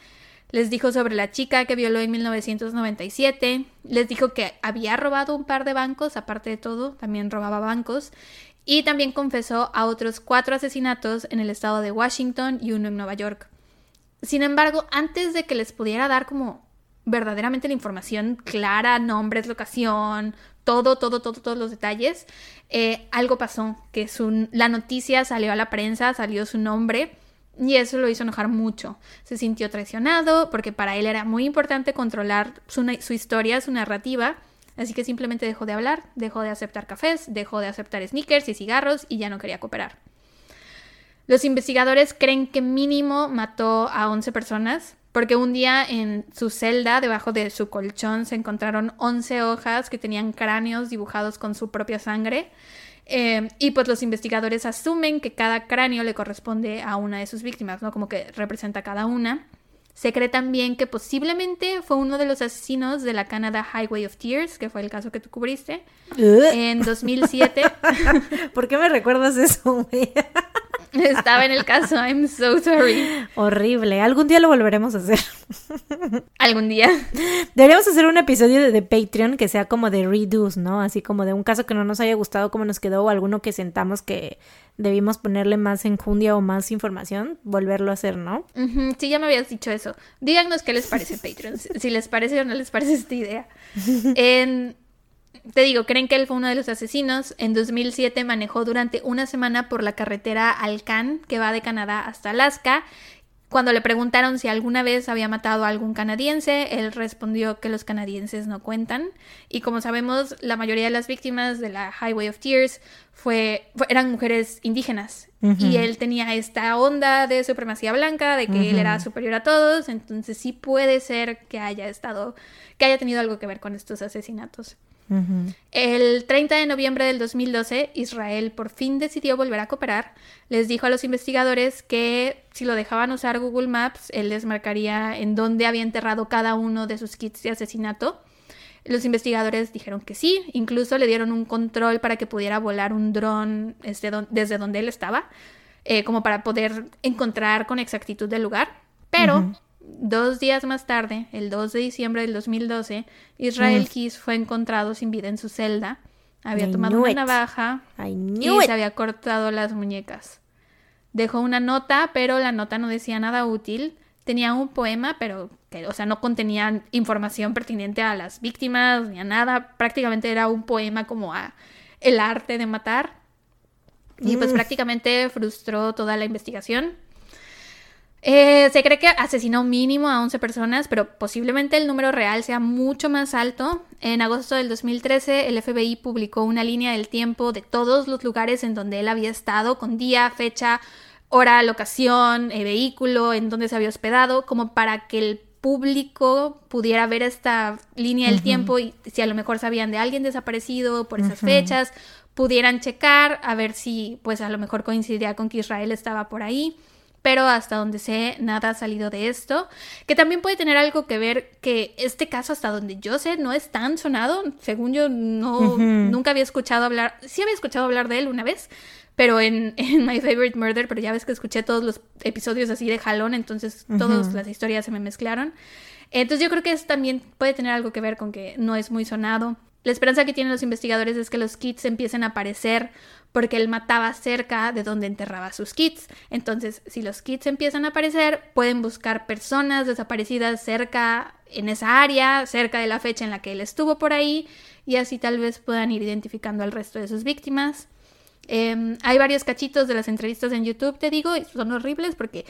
Les 0.51 0.71
dijo 0.71 0.93
sobre 0.93 1.15
la 1.15 1.31
chica 1.31 1.65
que 1.65 1.77
violó 1.77 1.99
en 2.01 2.11
1997. 2.11 3.67
Les 3.83 4.09
dijo 4.09 4.33
que 4.33 4.55
había 4.63 4.97
robado 4.97 5.35
un 5.35 5.45
par 5.45 5.65
de 5.65 5.73
bancos, 5.73 6.17
aparte 6.17 6.51
de 6.51 6.57
todo, 6.57 6.93
también 6.93 7.31
robaba 7.31 7.59
bancos. 7.59 8.13
Y 8.65 8.83
también 8.83 9.13
confesó 9.13 9.71
a 9.75 9.85
otros 9.85 10.21
cuatro 10.21 10.55
asesinatos 10.55 11.27
en 11.31 11.41
el 11.41 11.51
estado 11.51 11.81
de 11.81 11.91
Washington 11.91 12.59
y 12.63 12.73
uno 12.73 12.89
en 12.89 12.97
Nueva 12.97 13.15
York. 13.15 13.49
Sin 14.23 14.43
embargo, 14.43 14.87
antes 14.91 15.35
de 15.35 15.45
que 15.45 15.55
les 15.55 15.73
pudiera 15.73 16.09
dar 16.09 16.25
como 16.25 16.64
verdaderamente 17.05 17.69
la 17.69 17.75
información 17.75 18.37
clara, 18.37 18.99
nombres, 18.99 19.47
locación, 19.47 20.35
todo, 20.65 20.97
todo, 20.97 21.21
todo, 21.21 21.41
todos 21.41 21.59
los 21.59 21.71
detalles, 21.71 22.27
eh, 22.71 23.07
algo 23.11 23.39
pasó, 23.39 23.77
que 23.93 24.09
su, 24.09 24.49
la 24.51 24.69
noticia 24.69 25.25
salió 25.25 25.53
a 25.53 25.57
la 25.57 25.71
prensa, 25.71 26.15
salió 26.15 26.47
su 26.47 26.59
nombre 26.59 27.17
y 27.59 27.77
eso 27.77 27.99
lo 27.99 28.09
hizo 28.09 28.23
enojar 28.23 28.49
mucho. 28.49 28.97
Se 29.25 29.37
sintió 29.37 29.71
traicionado 29.71 30.51
porque 30.51 30.73
para 30.73 30.97
él 30.97 31.07
era 31.07 31.25
muy 31.25 31.45
importante 31.45 31.93
controlar 31.93 32.55
su, 32.67 32.85
su 33.01 33.13
historia, 33.13 33.61
su 33.61 33.71
narrativa, 33.71 34.37
así 34.77 34.95
que 34.95 35.05
simplemente 35.05 35.47
dejó 35.47 35.67
de 35.67 35.75
hablar, 35.75 36.05
dejó 36.15 36.41
de 36.41 36.51
aceptar 36.51 36.87
cafés, 36.87 37.25
dejó 37.29 37.61
de 37.61 37.69
aceptar 37.69 38.07
sneakers 38.07 38.49
y 38.49 38.55
cigarros 38.55 39.07
y 39.09 39.19
ya 39.19 39.29
no 39.29 39.39
quería 39.39 39.61
cooperar. 39.61 39.99
Los 41.27 41.45
investigadores 41.45 42.15
creen 42.15 42.47
que 42.47 42.61
mínimo 42.61 43.29
mató 43.29 43.89
a 43.89 44.11
11 44.11 44.31
personas, 44.33 44.95
porque 45.15 45.37
un 45.37 45.53
día 45.53 45.87
en 45.89 46.27
su 46.35 46.51
celda, 46.51 47.01
debajo 47.01 47.31
de 47.31 47.49
su 47.51 47.71
colchón, 47.71 48.27
se 48.27 48.35
encontraron 48.35 48.95
11 48.97 49.45
hojas 49.45 49.89
que 49.89 49.97
tenían 49.97 50.33
cráneos 50.33 50.91
dibujados 50.91 51.39
con 51.39 51.55
su 51.55 51.71
propia 51.71 52.01
sangre. 52.01 52.51
Eh, 53.07 53.47
y 53.61 53.71
pues 53.71 53.87
los 53.87 54.03
investigadores 54.03 54.67
asumen 54.67 55.21
que 55.21 55.33
cada 55.33 55.69
cráneo 55.69 56.03
le 56.03 56.15
corresponde 56.15 56.83
a 56.83 56.97
una 56.97 57.21
de 57.21 57.29
sus 57.29 57.45
víctimas, 57.45 57.81
¿no? 57.81 57.93
Como 57.93 58.09
que 58.09 58.33
representa 58.33 58.81
a 58.81 58.83
cada 58.83 59.07
una. 59.07 59.47
Se 59.95 60.13
cree 60.13 60.29
también 60.29 60.75
que 60.75 60.89
posiblemente 60.89 61.81
fue 61.83 61.97
uno 61.97 62.19
de 62.19 62.27
los 62.27 62.43
asesinos 62.43 63.05
de 63.05 63.13
la 63.13 63.27
Canada 63.27 63.65
Highway 63.73 64.07
of 64.07 64.17
Tears, 64.17 64.59
que 64.59 64.69
fue 64.69 64.81
el 64.81 64.91
caso 64.91 65.13
que 65.13 65.21
tú 65.21 65.31
cubriste, 65.31 65.85
en 66.19 66.83
2007. 66.83 67.63
¿Por 68.53 68.67
qué 68.67 68.79
me 68.79 68.89
recuerdas 68.89 69.37
eso, 69.37 69.87
güey? 69.89 70.13
Estaba 71.19 71.45
en 71.45 71.51
el 71.53 71.65
caso, 71.65 71.97
I'm 71.97 72.29
so 72.29 72.59
sorry. 72.61 73.05
Horrible. 73.35 74.01
Algún 74.01 74.29
día 74.29 74.41
lo 74.41 74.49
volveremos 74.49 74.95
a 74.95 74.99
hacer. 74.99 75.19
Algún 76.39 76.69
día. 76.69 76.89
Deberíamos 77.55 77.87
hacer 77.89 78.07
un 78.07 78.17
episodio 78.17 78.61
de, 78.63 78.71
de 78.73 78.83
Patreon 78.83 79.37
que 79.37 79.49
sea 79.49 79.67
como 79.67 79.91
de 79.91 80.07
redos, 80.07 80.57
¿no? 80.57 80.81
Así 80.81 81.03
como 81.03 81.25
de 81.25 81.33
un 81.33 81.43
caso 81.43 81.67
que 81.67 81.75
no 81.75 81.85
nos 81.85 82.01
haya 82.01 82.15
gustado 82.15 82.51
como 82.51 82.65
nos 82.65 82.81
quedó 82.81 83.05
o 83.05 83.09
alguno 83.09 83.43
que 83.43 83.53
sentamos 83.53 84.03
que 84.03 84.39
debimos 84.77 85.19
ponerle 85.19 85.57
más 85.57 85.85
enjundia 85.85 86.37
o 86.37 86.41
más 86.41 86.71
información, 86.73 87.39
volverlo 87.45 87.91
a 87.91 87.95
hacer, 87.95 88.17
¿no? 88.17 88.45
Sí, 88.99 89.09
ya 89.09 89.19
me 89.19 89.27
habías 89.27 89.49
dicho 89.49 89.71
eso. 89.71 89.95
Díganos 90.21 90.63
qué 90.63 90.73
les 90.73 90.87
parece 90.87 91.17
Patreon, 91.29 91.59
si 91.59 91.69
si 91.79 91.91
les 91.91 92.09
parece 92.09 92.41
o 92.41 92.45
no 92.45 92.55
les 92.55 92.71
parece 92.71 92.95
esta 92.95 93.15
idea. 93.15 93.49
En- 94.17 94.77
te 95.53 95.61
digo, 95.61 95.85
creen 95.85 96.09
que 96.09 96.17
él 96.17 96.27
fue 96.27 96.37
uno 96.39 96.49
de 96.49 96.55
los 96.55 96.69
asesinos. 96.69 97.35
En 97.37 97.53
2007 97.53 98.25
manejó 98.25 98.65
durante 98.65 99.03
una 99.05 99.27
semana 99.27 99.69
por 99.69 99.83
la 99.83 99.93
carretera 99.93 100.51
Alcan, 100.51 101.21
que 101.29 101.39
va 101.39 101.53
de 101.53 101.61
Canadá 101.61 102.01
hasta 102.01 102.31
Alaska, 102.31 102.85
Cuando 103.55 103.73
le 103.73 103.81
preguntaron 103.81 104.41
si 104.41 104.49
alguna 104.49 104.83
vez 104.83 105.09
había 105.09 105.29
matado 105.29 105.65
a 105.65 105.69
algún 105.69 105.95
canadiense, 105.95 106.81
él 106.81 106.91
respondió 106.91 107.61
que 107.61 107.69
los 107.69 107.85
canadienses 107.85 108.49
no 108.49 108.61
cuentan. 108.61 109.11
Y 109.49 109.61
como 109.61 109.81
sabemos, 109.81 110.35
la 110.41 110.57
mayoría 110.57 110.83
de 110.83 110.91
las 110.91 111.07
víctimas 111.07 111.61
de 111.61 111.69
la 111.69 111.93
Highway 111.93 112.29
of 112.29 112.39
Tears 112.39 112.81
fue, 113.13 113.69
eran 113.89 114.11
mujeres 114.11 114.59
indígenas. 114.63 115.29
Y 115.59 115.77
él 115.77 115.99
tenía 115.99 116.35
esta 116.35 116.77
onda 116.77 117.29
de 117.29 117.45
supremacía 117.45 117.93
blanca, 117.93 118.37
de 118.37 118.49
que 118.49 118.71
él 118.71 118.79
era 118.79 118.99
superior 118.99 119.35
a 119.35 119.45
todos. 119.45 119.89
Entonces 119.89 120.37
sí 120.37 120.53
puede 120.53 120.99
ser 120.99 121.47
que 121.47 121.61
haya 121.61 121.87
estado, 121.87 122.35
que 122.77 122.87
haya 122.87 122.99
tenido 122.99 123.21
algo 123.21 123.39
que 123.39 123.47
ver 123.47 123.61
con 123.61 123.77
estos 123.77 124.03
asesinatos. 124.03 124.77
El 125.71 126.25
30 126.25 126.57
de 126.57 126.67
noviembre 126.67 127.05
del 127.05 127.19
2012, 127.19 127.91
Israel 127.95 128.53
por 128.53 128.71
fin 128.71 128.99
decidió 128.99 129.37
volver 129.37 129.61
a 129.61 129.67
cooperar. 129.67 130.15
Les 130.49 130.67
dijo 130.67 130.87
a 130.87 130.91
los 130.91 131.05
investigadores 131.05 131.83
que 131.83 132.45
si 132.53 132.65
lo 132.65 132.75
dejaban 132.75 133.13
usar 133.13 133.39
Google 133.39 133.69
Maps, 133.69 134.11
él 134.15 134.31
les 134.31 134.45
marcaría 134.45 135.19
en 135.19 135.35
dónde 135.35 135.67
había 135.67 135.83
enterrado 135.83 136.29
cada 136.29 136.55
uno 136.55 136.87
de 136.87 136.99
sus 136.99 137.17
kits 137.17 137.43
de 137.43 137.51
asesinato. 137.51 138.21
Los 138.85 139.05
investigadores 139.05 139.73
dijeron 139.73 140.01
que 140.01 140.15
sí, 140.15 140.43
incluso 140.53 140.99
le 140.99 141.07
dieron 141.07 141.33
un 141.33 141.45
control 141.45 142.01
para 142.01 142.17
que 142.17 142.27
pudiera 142.27 142.59
volar 142.59 142.93
un 142.93 143.13
dron 143.13 143.77
desde, 143.81 144.59
donde 144.59 144.79
él 144.79 144.89
estaba, 144.89 145.29
eh, 145.85 146.05
como 146.05 146.23
para 146.23 146.43
poder 146.43 146.87
encontrar 147.03 147.67
con 147.67 147.79
exactitud 147.79 148.31
el 148.33 148.43
lugar. 148.43 148.69
Pero 149.11 149.55
Dos 149.87 150.41
días 150.41 150.65
más 150.65 150.87
tarde, 150.87 151.27
el 151.33 151.51
2 151.51 151.73
de 151.73 151.79
diciembre 151.79 152.23
del 152.23 152.33
2012, 152.33 153.07
Israel 153.39 153.89
Keys 153.89 154.19
fue 154.19 154.35
encontrado 154.35 154.95
sin 154.95 155.11
vida 155.11 155.29
en 155.29 155.39
su 155.39 155.49
celda. 155.49 155.99
Había 156.43 156.71
tomado 156.71 157.01
una 157.01 157.15
navaja 157.15 157.83
y 157.99 158.61
se 158.67 158.73
había 158.73 158.91
cortado 158.91 159.51
las 159.51 159.73
muñecas. 159.73 160.41
Dejó 161.15 161.41
una 161.41 161.61
nota, 161.61 162.11
pero 162.13 162.39
la 162.39 162.53
nota 162.53 162.77
no 162.77 162.89
decía 162.89 163.19
nada 163.19 163.47
útil. 163.47 163.97
Tenía 164.25 164.53
un 164.53 164.69
poema, 164.69 165.17
pero 165.19 165.49
que, 165.71 165.87
o 165.87 165.93
sea, 165.93 166.07
no 166.07 166.21
contenía 166.21 166.83
información 166.91 167.55
pertinente 167.55 168.03
a 168.03 168.15
las 168.15 168.41
víctimas 168.41 169.09
ni 169.09 169.21
a 169.21 169.25
nada. 169.25 169.75
Prácticamente 169.77 170.31
era 170.31 170.49
un 170.49 170.65
poema 170.65 171.07
como 171.07 171.33
a 171.33 171.55
el 172.01 172.21
arte 172.21 172.59
de 172.59 172.67
matar. 172.67 173.15
Y 174.21 174.37
pues 174.37 174.53
prácticamente 174.53 175.29
frustró 175.31 175.95
toda 175.95 176.17
la 176.17 176.25
investigación. 176.25 176.93
Eh, 178.27 178.71
se 178.73 178.83
cree 178.83 178.99
que 178.99 179.07
asesinó 179.07 179.65
mínimo 179.65 180.09
a 180.09 180.23
11 180.23 180.39
personas, 180.39 180.89
pero 180.89 181.19
posiblemente 181.19 181.77
el 181.77 181.87
número 181.87 182.11
real 182.11 182.43
sea 182.43 182.59
mucho 182.59 183.11
más 183.11 183.35
alto. 183.35 183.85
En 184.01 184.23
agosto 184.23 184.55
del 184.55 184.71
2013, 184.71 185.49
el 185.49 185.61
FBI 185.61 185.97
publicó 185.97 186.43
una 186.43 186.65
línea 186.65 186.93
del 186.93 187.09
tiempo 187.09 187.53
de 187.53 187.61
todos 187.61 188.09
los 188.09 188.25
lugares 188.25 188.65
en 188.65 188.75
donde 188.75 189.01
él 189.01 189.09
había 189.09 189.29
estado, 189.29 189.79
con 189.79 189.99
día, 189.99 190.31
fecha, 190.31 190.81
hora, 191.29 191.63
locación, 191.63 192.51
eh, 192.51 192.65
vehículo, 192.65 193.35
en 193.35 193.51
donde 193.51 193.69
se 193.69 193.77
había 193.77 193.91
hospedado, 193.91 194.47
como 194.47 194.73
para 194.73 195.07
que 195.07 195.19
el 195.19 195.41
público 195.61 196.63
pudiera 196.69 197.07
ver 197.07 197.23
esta 197.23 197.79
línea 197.95 198.31
del 198.31 198.41
tiempo 198.41 198.79
y 198.79 198.95
si 199.13 199.21
a 199.21 199.27
lo 199.27 199.35
mejor 199.35 199.59
sabían 199.59 199.91
de 199.91 199.99
alguien 199.99 200.23
desaparecido 200.23 201.09
por 201.09 201.21
esas 201.21 201.41
fechas, 201.41 201.93
pudieran 202.33 202.81
checar 202.81 203.39
a 203.43 203.55
ver 203.55 203.75
si 203.75 204.19
pues 204.23 204.41
a 204.41 204.49
lo 204.49 204.57
mejor 204.57 204.83
coincidía 204.83 205.35
con 205.35 205.51
que 205.51 205.59
Israel 205.59 205.93
estaba 205.93 206.31
por 206.31 206.43
ahí 206.43 206.77
pero 207.25 207.47
hasta 207.47 207.77
donde 207.77 207.99
sé, 207.99 208.37
nada 208.39 208.69
ha 208.69 208.75
salido 208.75 209.09
de 209.09 209.29
esto. 209.29 209.67
Que 210.05 210.15
también 210.15 210.43
puede 210.43 210.57
tener 210.57 210.77
algo 210.77 211.07
que 211.07 211.17
ver 211.17 211.53
que 211.63 211.95
este 211.97 212.29
caso, 212.29 212.53
hasta 212.53 212.69
donde 212.69 212.99
yo 212.99 213.19
sé, 213.19 213.39
no 213.39 213.55
es 213.55 213.71
tan 213.71 213.97
sonado. 213.97 214.45
Según 214.61 214.93
yo, 214.93 215.09
no, 215.09 215.79
nunca 215.79 216.33
había 216.33 216.43
escuchado 216.43 216.85
hablar, 216.85 217.17
sí 217.23 217.41
había 217.41 217.55
escuchado 217.55 217.87
hablar 217.87 218.09
de 218.09 218.19
él 218.19 218.29
una 218.29 218.45
vez, 218.45 218.69
pero 219.17 219.41
en, 219.41 219.75
My 220.05 220.21
Favorite 220.21 220.59
Murder, 220.59 220.87
pero 220.87 221.01
ya 221.01 221.13
ves 221.13 221.25
que 221.25 221.33
escuché 221.33 221.63
todos 221.63 221.83
los 221.83 222.03
episodios 222.25 222.69
así 222.69 222.87
de 222.87 222.99
jalón, 222.99 223.33
entonces 223.33 223.87
todas 223.97 224.35
las 224.35 224.47
historias 224.47 224.85
se 224.85 224.91
me 224.91 225.01
mezclaron. 225.01 225.55
Entonces 226.11 226.45
yo 226.45 226.51
creo 226.51 226.63
que 226.63 226.73
eso 226.73 226.85
también 226.87 227.23
puede 227.39 227.55
tener 227.55 227.73
algo 227.73 227.91
que 227.91 228.03
ver 228.03 228.19
con 228.19 228.33
que 228.33 228.55
no 228.59 228.77
es 228.77 228.91
muy 228.91 229.07
sonado. 229.07 229.57
La 229.85 229.93
esperanza 229.93 230.25
que 230.25 230.33
tienen 230.33 230.53
los 230.53 230.63
investigadores 230.63 231.17
es 231.17 231.29
que 231.29 231.39
los 231.39 231.59
kits 231.59 231.85
empiecen 231.85 232.25
a 232.25 232.29
aparecer 232.29 232.91
porque 233.33 233.59
él 233.59 233.69
mataba 233.69 234.13
cerca 234.15 234.73
de 234.73 234.83
donde 234.83 235.07
enterraba 235.07 235.53
sus 235.53 235.75
kits. 235.75 236.09
Entonces, 236.31 236.83
si 236.87 237.03
los 237.03 237.21
kits 237.21 237.47
empiezan 237.47 237.85
a 237.85 237.89
aparecer, 237.89 238.41
pueden 238.55 238.81
buscar 238.81 239.27
personas 239.27 239.87
desaparecidas 239.87 240.65
cerca 240.65 241.35
en 241.51 241.69
esa 241.69 242.03
área, 242.03 242.47
cerca 242.47 242.79
de 242.79 242.87
la 242.87 242.99
fecha 242.99 243.25
en 243.25 243.31
la 243.31 243.43
que 243.43 243.53
él 243.53 243.61
estuvo 243.61 243.99
por 243.99 244.13
ahí, 244.13 244.49
y 244.87 244.97
así 244.97 245.19
tal 245.19 245.39
vez 245.39 245.59
puedan 245.59 245.93
ir 245.93 246.03
identificando 246.03 246.65
al 246.65 246.73
resto 246.73 246.99
de 246.99 247.09
sus 247.09 247.25
víctimas. 247.25 247.89
Em, 248.47 248.97
hay 249.03 249.19
varios 249.19 249.45
cachitos 249.45 249.87
de 249.87 249.95
las 249.95 250.09
entrevistas 250.09 250.53
en 250.53 250.65
YouTube, 250.65 250.99
te 250.99 251.11
digo, 251.11 251.37
y 251.37 251.45
son 251.45 251.73
horribles 251.73 252.15
porque 252.15 252.47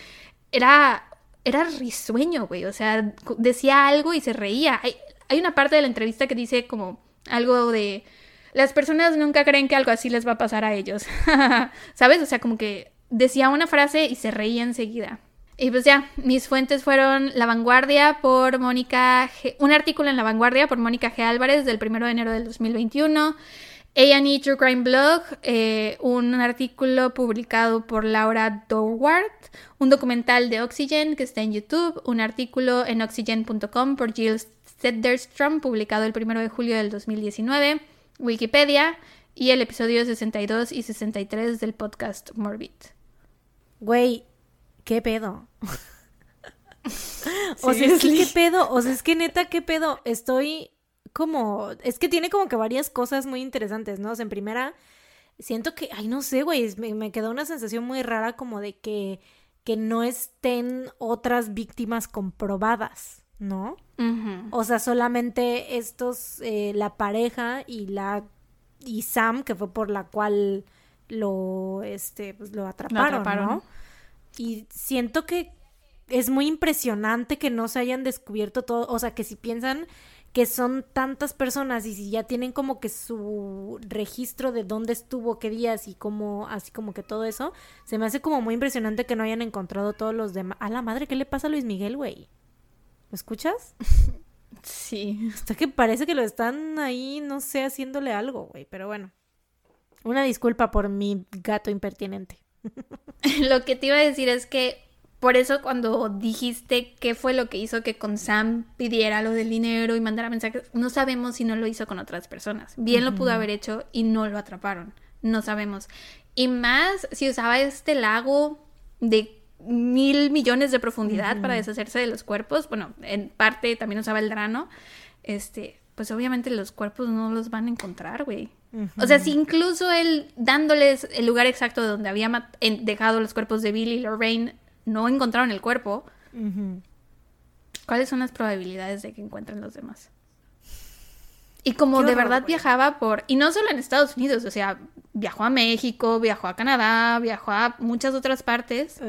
era, 0.52 1.04
era 1.44 1.64
risueño, 1.64 2.46
güey. 2.46 2.64
O 2.64 2.72
sea, 2.72 3.14
decía 3.38 3.88
algo 3.88 4.14
y 4.14 4.20
se 4.20 4.32
reía. 4.32 4.80
Hay, 4.82 4.96
hay 5.28 5.38
una 5.40 5.54
parte 5.54 5.76
de 5.76 5.82
la 5.82 5.88
entrevista 5.88 6.26
que 6.26 6.34
dice 6.34 6.66
como 6.66 7.03
algo 7.30 7.70
de... 7.70 8.04
Las 8.52 8.72
personas 8.72 9.16
nunca 9.16 9.44
creen 9.44 9.66
que 9.66 9.74
algo 9.74 9.90
así 9.90 10.10
les 10.10 10.26
va 10.26 10.32
a 10.32 10.38
pasar 10.38 10.64
a 10.64 10.74
ellos. 10.74 11.04
¿Sabes? 11.94 12.22
O 12.22 12.26
sea, 12.26 12.38
como 12.38 12.56
que 12.56 12.92
decía 13.10 13.48
una 13.48 13.66
frase 13.66 14.06
y 14.06 14.14
se 14.14 14.30
reía 14.30 14.62
enseguida. 14.62 15.18
Y 15.56 15.70
pues 15.70 15.84
ya, 15.84 16.10
mis 16.16 16.48
fuentes 16.48 16.82
fueron 16.82 17.30
La 17.34 17.46
Vanguardia 17.46 18.18
por 18.20 18.58
Mónica 18.58 19.28
G 19.28 19.54
un 19.60 19.72
artículo 19.72 20.10
en 20.10 20.16
La 20.16 20.24
Vanguardia 20.24 20.66
por 20.66 20.78
Mónica 20.78 21.14
G. 21.14 21.22
Álvarez 21.22 21.64
del 21.64 21.78
1 21.80 22.06
de 22.06 22.10
enero 22.10 22.32
del 22.32 22.44
2021. 22.44 23.36
A&E 23.96 24.40
True 24.40 24.56
Crime 24.56 24.82
Blog, 24.82 25.22
eh, 25.44 25.96
un 26.00 26.34
artículo 26.34 27.14
publicado 27.14 27.86
por 27.86 28.04
Laura 28.04 28.64
Dorwart, 28.68 29.30
un 29.78 29.88
documental 29.88 30.50
de 30.50 30.62
Oxygen 30.62 31.14
que 31.14 31.22
está 31.22 31.42
en 31.42 31.52
YouTube, 31.52 32.02
un 32.04 32.20
artículo 32.20 32.84
en 32.84 33.02
oxygen.com 33.02 33.94
por 33.94 34.12
Jill 34.12 34.40
Trump, 35.34 35.62
publicado 35.62 36.04
el 36.04 36.12
1 36.14 36.40
de 36.40 36.48
julio 36.48 36.76
del 36.76 36.90
2019, 36.90 37.80
Wikipedia 38.18 38.98
y 39.34 39.50
el 39.50 39.62
episodio 39.62 40.04
62 40.04 40.72
y 40.72 40.82
63 40.82 41.58
del 41.58 41.72
podcast 41.72 42.32
Morbid. 42.34 42.70
Güey, 43.80 44.24
¿qué 44.84 45.00
pedo? 45.00 45.48
o 47.62 47.72
sea, 47.72 47.86
es 47.86 48.02
que, 48.02 48.14
¿qué 48.14 48.26
pedo? 48.32 48.70
O 48.70 48.82
sea, 48.82 48.92
es 48.92 49.02
que 49.02 49.16
neta, 49.16 49.46
¿qué 49.46 49.62
pedo? 49.62 50.00
Estoy 50.04 50.70
como... 51.12 51.70
Es 51.82 51.98
que 51.98 52.08
tiene 52.08 52.28
como 52.28 52.48
que 52.48 52.56
varias 52.56 52.90
cosas 52.90 53.24
muy 53.24 53.40
interesantes, 53.40 53.98
¿no? 53.98 54.12
O 54.12 54.14
sea, 54.14 54.24
en 54.24 54.28
primera, 54.28 54.74
siento 55.38 55.74
que... 55.74 55.88
Ay, 55.92 56.08
no 56.08 56.20
sé, 56.20 56.42
güey, 56.42 56.74
me, 56.76 56.94
me 56.94 57.10
quedó 57.10 57.30
una 57.30 57.46
sensación 57.46 57.84
muy 57.84 58.02
rara 58.02 58.36
como 58.36 58.60
de 58.60 58.78
que, 58.78 59.20
que 59.64 59.76
no 59.76 60.02
estén 60.02 60.90
otras 60.98 61.54
víctimas 61.54 62.06
comprobadas. 62.06 63.23
¿No? 63.38 63.76
O 64.50 64.64
sea, 64.64 64.78
solamente 64.78 65.76
estos, 65.76 66.40
eh, 66.40 66.72
la 66.74 66.96
pareja 66.96 67.62
y 67.66 67.86
la 67.86 68.24
y 68.84 69.02
Sam, 69.02 69.42
que 69.42 69.54
fue 69.54 69.72
por 69.72 69.90
la 69.90 70.04
cual 70.04 70.64
lo, 71.08 71.82
este, 71.82 72.34
pues 72.34 72.54
lo 72.54 72.66
atraparon, 72.66 73.22
¿no? 73.46 73.62
Y 74.36 74.66
siento 74.70 75.26
que 75.26 75.52
es 76.08 76.28
muy 76.28 76.46
impresionante 76.46 77.38
que 77.38 77.50
no 77.50 77.68
se 77.68 77.78
hayan 77.78 78.04
descubierto 78.04 78.62
todo, 78.62 78.86
o 78.88 78.98
sea, 78.98 79.14
que 79.14 79.24
si 79.24 79.36
piensan 79.36 79.86
que 80.32 80.46
son 80.46 80.84
tantas 80.92 81.32
personas 81.32 81.86
y 81.86 81.94
si 81.94 82.10
ya 82.10 82.24
tienen 82.24 82.50
como 82.50 82.80
que 82.80 82.88
su 82.88 83.78
registro 83.88 84.50
de 84.50 84.64
dónde 84.64 84.92
estuvo, 84.92 85.38
qué 85.38 85.48
días 85.48 85.86
y 85.86 85.94
cómo, 85.94 86.48
así 86.48 86.72
como 86.72 86.92
que 86.92 87.04
todo 87.04 87.24
eso, 87.24 87.52
se 87.84 87.98
me 87.98 88.06
hace 88.06 88.20
como 88.20 88.40
muy 88.40 88.54
impresionante 88.54 89.06
que 89.06 89.14
no 89.14 89.22
hayan 89.22 89.42
encontrado 89.42 89.92
todos 89.92 90.12
los 90.12 90.34
demás. 90.34 90.58
A 90.60 90.70
la 90.70 90.82
madre, 90.82 91.06
¿qué 91.06 91.14
le 91.14 91.24
pasa 91.24 91.46
a 91.46 91.50
Luis 91.50 91.64
Miguel, 91.64 91.96
güey? 91.96 92.28
¿Me 93.14 93.16
escuchas? 93.16 93.76
Sí. 94.64 95.30
Hasta 95.32 95.54
que 95.54 95.68
parece 95.68 96.04
que 96.04 96.16
lo 96.16 96.22
están 96.22 96.80
ahí, 96.80 97.20
no 97.20 97.40
sé, 97.40 97.62
haciéndole 97.62 98.12
algo, 98.12 98.46
güey. 98.46 98.66
Pero 98.68 98.88
bueno. 98.88 99.12
Una 100.02 100.24
disculpa 100.24 100.72
por 100.72 100.88
mi 100.88 101.24
gato 101.30 101.70
impertinente. 101.70 102.40
lo 103.48 103.64
que 103.64 103.76
te 103.76 103.86
iba 103.86 103.94
a 103.94 104.00
decir 104.00 104.28
es 104.28 104.46
que 104.46 104.82
por 105.20 105.36
eso 105.36 105.62
cuando 105.62 106.08
dijiste 106.08 106.96
qué 106.98 107.14
fue 107.14 107.34
lo 107.34 107.48
que 107.48 107.58
hizo 107.58 107.84
que 107.84 107.98
con 107.98 108.18
Sam 108.18 108.66
pidiera 108.76 109.22
lo 109.22 109.30
del 109.30 109.48
dinero 109.48 109.94
y 109.94 110.00
mandara 110.00 110.28
mensajes, 110.28 110.68
no 110.72 110.90
sabemos 110.90 111.36
si 111.36 111.44
no 111.44 111.54
lo 111.54 111.68
hizo 111.68 111.86
con 111.86 112.00
otras 112.00 112.26
personas. 112.26 112.74
Bien 112.76 113.04
lo 113.04 113.14
pudo 113.14 113.30
haber 113.30 113.50
hecho 113.50 113.84
y 113.92 114.02
no 114.02 114.26
lo 114.26 114.38
atraparon. 114.38 114.92
No 115.22 115.40
sabemos. 115.40 115.86
Y 116.34 116.48
más 116.48 117.06
si 117.12 117.30
usaba 117.30 117.60
este 117.60 117.94
lago 117.94 118.66
de 118.98 119.43
mil 119.66 120.30
millones 120.30 120.70
de 120.70 120.80
profundidad 120.80 121.40
para 121.40 121.54
deshacerse 121.54 121.98
de 121.98 122.06
los 122.06 122.24
cuerpos. 122.24 122.68
Bueno, 122.68 122.92
en 123.02 123.28
parte 123.28 123.76
también 123.76 124.00
usaba 124.00 124.18
el 124.18 124.28
drano. 124.28 124.68
Este, 125.22 125.80
pues 125.94 126.10
obviamente 126.10 126.50
los 126.50 126.72
cuerpos 126.72 127.08
no 127.08 127.30
los 127.30 127.50
van 127.50 127.66
a 127.66 127.70
encontrar, 127.70 128.24
güey. 128.24 128.50
O 129.00 129.06
sea, 129.06 129.20
si 129.20 129.30
incluso 129.30 129.92
él 129.92 130.32
dándoles 130.36 131.06
el 131.12 131.26
lugar 131.26 131.46
exacto 131.46 131.80
de 131.80 131.88
donde 131.88 132.08
había 132.08 132.50
dejado 132.82 133.20
los 133.20 133.32
cuerpos 133.32 133.62
de 133.62 133.70
Billy 133.70 133.94
y 133.94 134.00
Lorraine, 134.00 134.56
no 134.84 135.08
encontraron 135.08 135.52
el 135.52 135.60
cuerpo, 135.60 136.04
¿cuáles 137.86 138.08
son 138.08 138.18
las 138.18 138.32
probabilidades 138.32 139.02
de 139.02 139.12
que 139.12 139.22
encuentren 139.22 139.60
los 139.60 139.74
demás? 139.74 140.10
Y 141.64 141.72
como 141.72 142.02
de 142.02 142.14
verdad 142.14 142.44
viajaba 142.46 142.98
por, 142.98 143.24
y 143.26 143.36
no 143.36 143.50
solo 143.50 143.70
en 143.70 143.78
Estados 143.78 144.16
Unidos, 144.16 144.44
o 144.44 144.50
sea, 144.50 144.78
viajó 145.14 145.44
a 145.44 145.50
México, 145.50 146.20
viajó 146.20 146.46
a 146.46 146.56
Canadá, 146.56 147.18
viajó 147.20 147.52
a 147.52 147.74
muchas 147.78 148.14
otras 148.14 148.42
partes. 148.42 149.00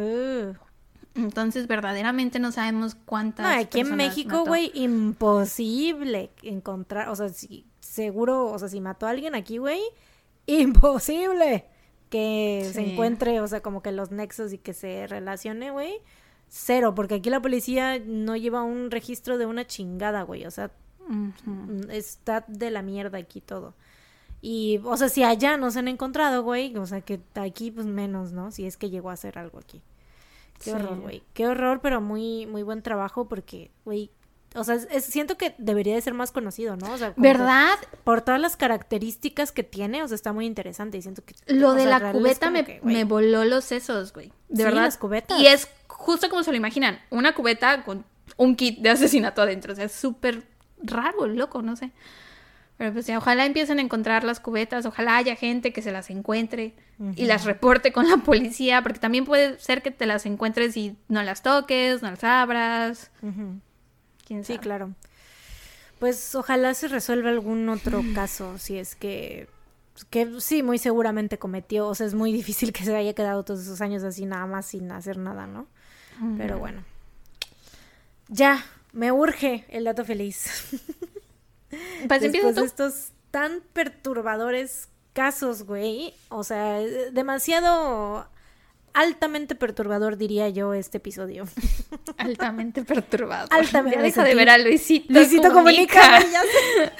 Entonces, 1.15 1.67
verdaderamente 1.67 2.39
no 2.39 2.51
sabemos 2.51 2.95
cuántas. 2.95 3.45
No, 3.45 3.61
aquí 3.61 3.81
en 3.81 3.95
México, 3.95 4.45
güey, 4.45 4.71
imposible 4.73 6.31
encontrar, 6.43 7.09
o 7.09 7.15
sea, 7.15 7.29
si, 7.29 7.65
seguro, 7.79 8.45
o 8.45 8.57
sea, 8.59 8.69
si 8.69 8.79
mató 8.79 9.05
a 9.05 9.11
alguien 9.11 9.35
aquí, 9.35 9.57
güey, 9.57 9.81
imposible 10.45 11.65
que 12.09 12.69
se 12.71 12.81
encuentre, 12.81 13.41
o 13.41 13.47
sea, 13.47 13.61
como 13.61 13.81
que 13.81 13.91
los 13.91 14.11
nexos 14.11 14.53
y 14.53 14.57
que 14.57 14.73
se 14.73 15.07
relacione, 15.07 15.71
güey. 15.71 15.99
Cero, 16.47 16.93
porque 16.95 17.15
aquí 17.15 17.29
la 17.29 17.41
policía 17.41 17.99
no 17.99 18.35
lleva 18.35 18.61
un 18.61 18.91
registro 18.91 19.37
de 19.37 19.45
una 19.45 19.65
chingada, 19.65 20.21
güey, 20.21 20.45
o 20.45 20.51
sea, 20.51 20.71
Mm, 21.07 21.89
está 21.91 22.43
de 22.47 22.71
la 22.71 22.81
mierda 22.81 23.17
aquí 23.17 23.41
todo. 23.41 23.73
Y, 24.41 24.79
o 24.83 24.95
sea, 24.97 25.09
si 25.09 25.23
allá 25.23 25.57
no 25.57 25.71
se 25.71 25.79
han 25.79 25.87
encontrado, 25.87 26.43
güey, 26.43 26.75
o 26.77 26.85
sea, 26.85 27.01
que 27.01 27.19
aquí, 27.35 27.71
pues 27.71 27.87
menos, 27.87 28.31
¿no? 28.31 28.51
Si 28.51 28.65
es 28.65 28.77
que 28.77 28.89
llegó 28.89 29.09
a 29.09 29.13
hacer 29.13 29.39
algo 29.39 29.59
aquí. 29.59 29.81
Qué 30.59 30.65
Sí. 30.65 30.71
horror, 30.71 30.99
güey. 30.99 31.23
Qué 31.33 31.47
horror, 31.47 31.79
pero 31.81 31.99
muy, 32.01 32.45
muy 32.45 32.63
buen 32.63 32.81
trabajo 32.81 33.27
porque, 33.27 33.71
güey, 33.85 34.11
o 34.53 34.63
sea, 34.63 34.75
es- 34.75 34.87
es- 34.91 35.05
siento 35.05 35.35
que 35.37 35.53
debería 35.57 35.95
de 35.95 36.01
ser 36.01 36.13
más 36.13 36.31
conocido, 36.31 36.77
¿no? 36.77 36.93
O 36.93 36.97
sea, 36.97 37.13
como 37.13 37.23
que 37.23 37.33
¿Verdad? 37.33 37.73
por 38.03 38.21
todas 38.21 38.39
las 38.39 38.55
características 38.55 39.51
que 39.51 39.63
tiene, 39.63 40.01
o 40.03 40.07
sea, 40.07 40.15
está 40.15 40.31
muy 40.31 40.45
interesante 40.45 40.97
y 40.97 41.01
siento 41.01 41.23
que... 41.25 41.33
Lo 41.47 41.73
de 41.73 41.83
sea, 41.83 41.99
la 41.99 42.11
cubeta 42.13 42.49
me, 42.51 42.63
que, 42.63 42.79
me 42.83 43.03
voló 43.03 43.43
los 43.45 43.65
sesos, 43.65 44.13
güey. 44.13 44.31
De 44.47 44.57
Sí, 44.57 44.63
verdad. 44.63 44.83
las 44.83 44.97
cubetas. 44.97 45.39
Y 45.41 45.47
es 45.47 45.67
justo 45.87 46.29
como 46.29 46.43
se 46.43 46.51
lo 46.51 46.57
imaginan. 46.57 46.99
Una 47.09 47.33
cubeta 47.35 47.83
con 47.83 48.05
un 48.37 48.55
kit 48.55 48.79
de 48.79 48.91
asesinato 48.91 49.41
adentro. 49.41 49.73
O 49.73 49.75
sea, 49.75 49.85
es 49.85 49.91
súper 49.91 50.43
raro, 50.83 51.27
loco, 51.27 51.61
no 51.61 51.75
sé. 51.75 51.91
Pero 52.77 52.91
pues 52.91 53.07
ya, 53.07 53.17
ojalá 53.17 53.45
empiecen 53.45 53.79
a 53.79 53.81
encontrar 53.81 54.23
las 54.25 54.39
cubetas. 54.41 54.85
Ojalá 54.85 55.15
haya 55.15 55.35
gente 55.37 55.71
que 55.71 55.81
se 55.81 55.93
las 55.93 56.09
encuentre 56.09 56.73
y 57.15 57.25
las 57.25 57.45
reporte 57.45 57.93
con 57.93 58.09
la 58.09 58.17
policía. 58.17 58.81
Porque 58.83 58.99
también 58.99 59.23
puede 59.23 59.57
ser 59.59 59.81
que 59.81 59.91
te 59.91 60.05
las 60.05 60.25
encuentres 60.25 60.75
y 60.75 60.97
no 61.07 61.23
las 61.23 61.41
toques, 61.41 62.01
no 62.01 62.09
las 62.11 62.23
abras. 62.25 63.11
¿Quién 64.27 64.43
Sí, 64.43 64.53
sabe? 64.53 64.59
claro. 64.59 64.91
Pues 65.99 66.35
ojalá 66.35 66.73
se 66.73 66.89
resuelva 66.89 67.29
algún 67.29 67.69
otro 67.69 68.03
caso, 68.13 68.57
si 68.57 68.77
es 68.77 68.95
que 68.95 69.47
que 70.09 70.41
sí, 70.41 70.61
muy 70.61 70.77
seguramente 70.77 71.37
cometió, 71.39 71.87
o 71.87 71.95
sea, 71.95 72.05
es 72.05 72.13
muy 72.13 72.33
difícil 72.33 72.73
que 72.73 72.83
se 72.83 72.93
haya 72.93 73.13
quedado 73.13 73.45
todos 73.45 73.61
esos 73.61 73.79
años 73.79 74.03
así 74.03 74.25
nada 74.25 74.45
más 74.45 74.65
sin 74.65 74.91
hacer 74.91 75.17
nada, 75.17 75.47
¿no? 75.47 75.67
Pero 76.37 76.59
bueno. 76.59 76.83
Ya, 78.27 78.65
me 78.95 79.11
urge 79.11 79.65
el 79.69 79.83
dato 79.83 80.03
feliz. 80.03 80.47
Pues 82.07 82.21
Después 82.21 82.55
tú. 82.55 82.61
de 82.61 82.67
estos 82.67 83.09
tan 83.31 83.61
perturbadores 83.73 84.87
casos, 85.11 85.63
güey, 85.63 86.13
o 86.29 86.43
sea, 86.45 86.79
demasiado 87.11 88.29
altamente 88.93 89.55
perturbador 89.55 90.15
diría 90.15 90.47
yo 90.47 90.73
este 90.73 90.99
episodio. 90.99 91.45
Altamente 92.17 92.85
perturbado. 92.85 93.49
Altamente, 93.51 93.97
Ya 93.97 94.03
deja 94.03 94.23
de 94.23 94.35
ver 94.35 94.49
a 94.49 94.57
Luisito. 94.57 95.11
Luisito 95.11 95.51
comunica. 95.51 96.21
sé. 96.21 96.91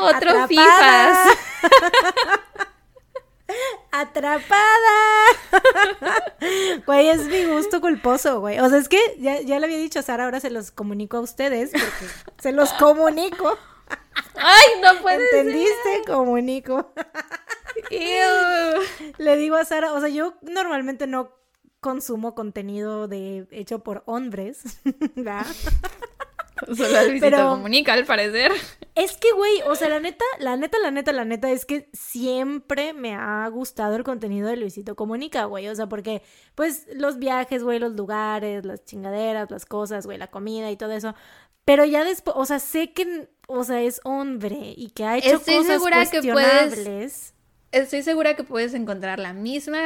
Otro 0.00 0.30
Atrapada. 0.30 0.48
FIFAs. 0.48 1.38
¡Atrapada! 4.00 4.56
Güey, 6.86 7.08
es 7.08 7.26
mi 7.26 7.44
gusto 7.44 7.80
culposo, 7.80 8.40
güey. 8.40 8.60
O 8.60 8.68
sea, 8.68 8.78
es 8.78 8.88
que 8.88 8.98
ya, 9.18 9.40
ya 9.40 9.58
le 9.58 9.66
había 9.66 9.78
dicho 9.78 9.98
a 9.98 10.02
Sara, 10.02 10.24
ahora 10.24 10.40
se 10.40 10.50
los 10.50 10.70
comunico 10.70 11.16
a 11.16 11.20
ustedes, 11.20 11.70
porque 11.72 12.12
se 12.38 12.52
los 12.52 12.72
comunico. 12.74 13.58
Ay, 14.36 14.80
no 14.82 15.02
puede 15.02 15.24
¿Entendiste? 15.24 16.02
Comunico. 16.06 16.92
Ew. 17.90 18.82
Le 19.18 19.36
digo 19.36 19.56
a 19.56 19.64
Sara, 19.64 19.92
o 19.92 20.00
sea, 20.00 20.08
yo 20.08 20.34
normalmente 20.42 21.06
no 21.06 21.32
consumo 21.80 22.34
contenido 22.34 23.08
de 23.08 23.46
hecho 23.50 23.80
por 23.80 24.02
hombres, 24.06 24.80
¿verdad? 25.16 25.46
Solo 26.76 27.02
Luisito 27.04 27.26
Pero- 27.30 27.48
comunica, 27.50 27.92
al 27.92 28.04
parecer. 28.04 28.52
Es 28.94 29.16
que, 29.16 29.30
güey, 29.32 29.62
o 29.66 29.74
sea, 29.76 29.88
la 29.88 30.00
neta, 30.00 30.24
la 30.40 30.56
neta, 30.56 30.78
la 30.80 30.90
neta, 30.90 31.12
la 31.12 31.24
neta 31.24 31.50
es 31.50 31.64
que 31.64 31.88
siempre 31.92 32.92
me 32.92 33.14
ha 33.14 33.46
gustado 33.48 33.94
el 33.94 34.02
contenido 34.02 34.48
de 34.48 34.56
Luisito 34.56 34.96
Comunica, 34.96 35.44
güey. 35.44 35.68
O 35.68 35.74
sea, 35.74 35.88
porque, 35.88 36.22
pues, 36.56 36.86
los 36.94 37.18
viajes, 37.18 37.62
güey, 37.62 37.78
los 37.78 37.92
lugares, 37.94 38.64
las 38.64 38.84
chingaderas, 38.84 39.50
las 39.50 39.66
cosas, 39.66 40.04
güey, 40.06 40.18
la 40.18 40.26
comida 40.26 40.70
y 40.70 40.76
todo 40.76 40.92
eso. 40.92 41.14
Pero 41.64 41.84
ya 41.84 42.02
después, 42.02 42.34
o 42.36 42.44
sea, 42.44 42.58
sé 42.58 42.92
que, 42.92 43.28
o 43.46 43.62
sea, 43.62 43.80
es 43.82 44.00
hombre 44.04 44.74
y 44.76 44.90
que 44.90 45.04
ha 45.04 45.18
hecho 45.18 45.36
Estoy 45.36 45.56
cosas 45.58 45.72
segura 45.74 46.04
que 46.06 46.20
puedes- 46.32 46.64
cuestionables. 46.74 47.34
Estoy 47.70 48.02
segura 48.02 48.34
que 48.34 48.42
puedes 48.44 48.72
encontrar 48.74 49.18
la 49.20 49.32
misma, 49.34 49.78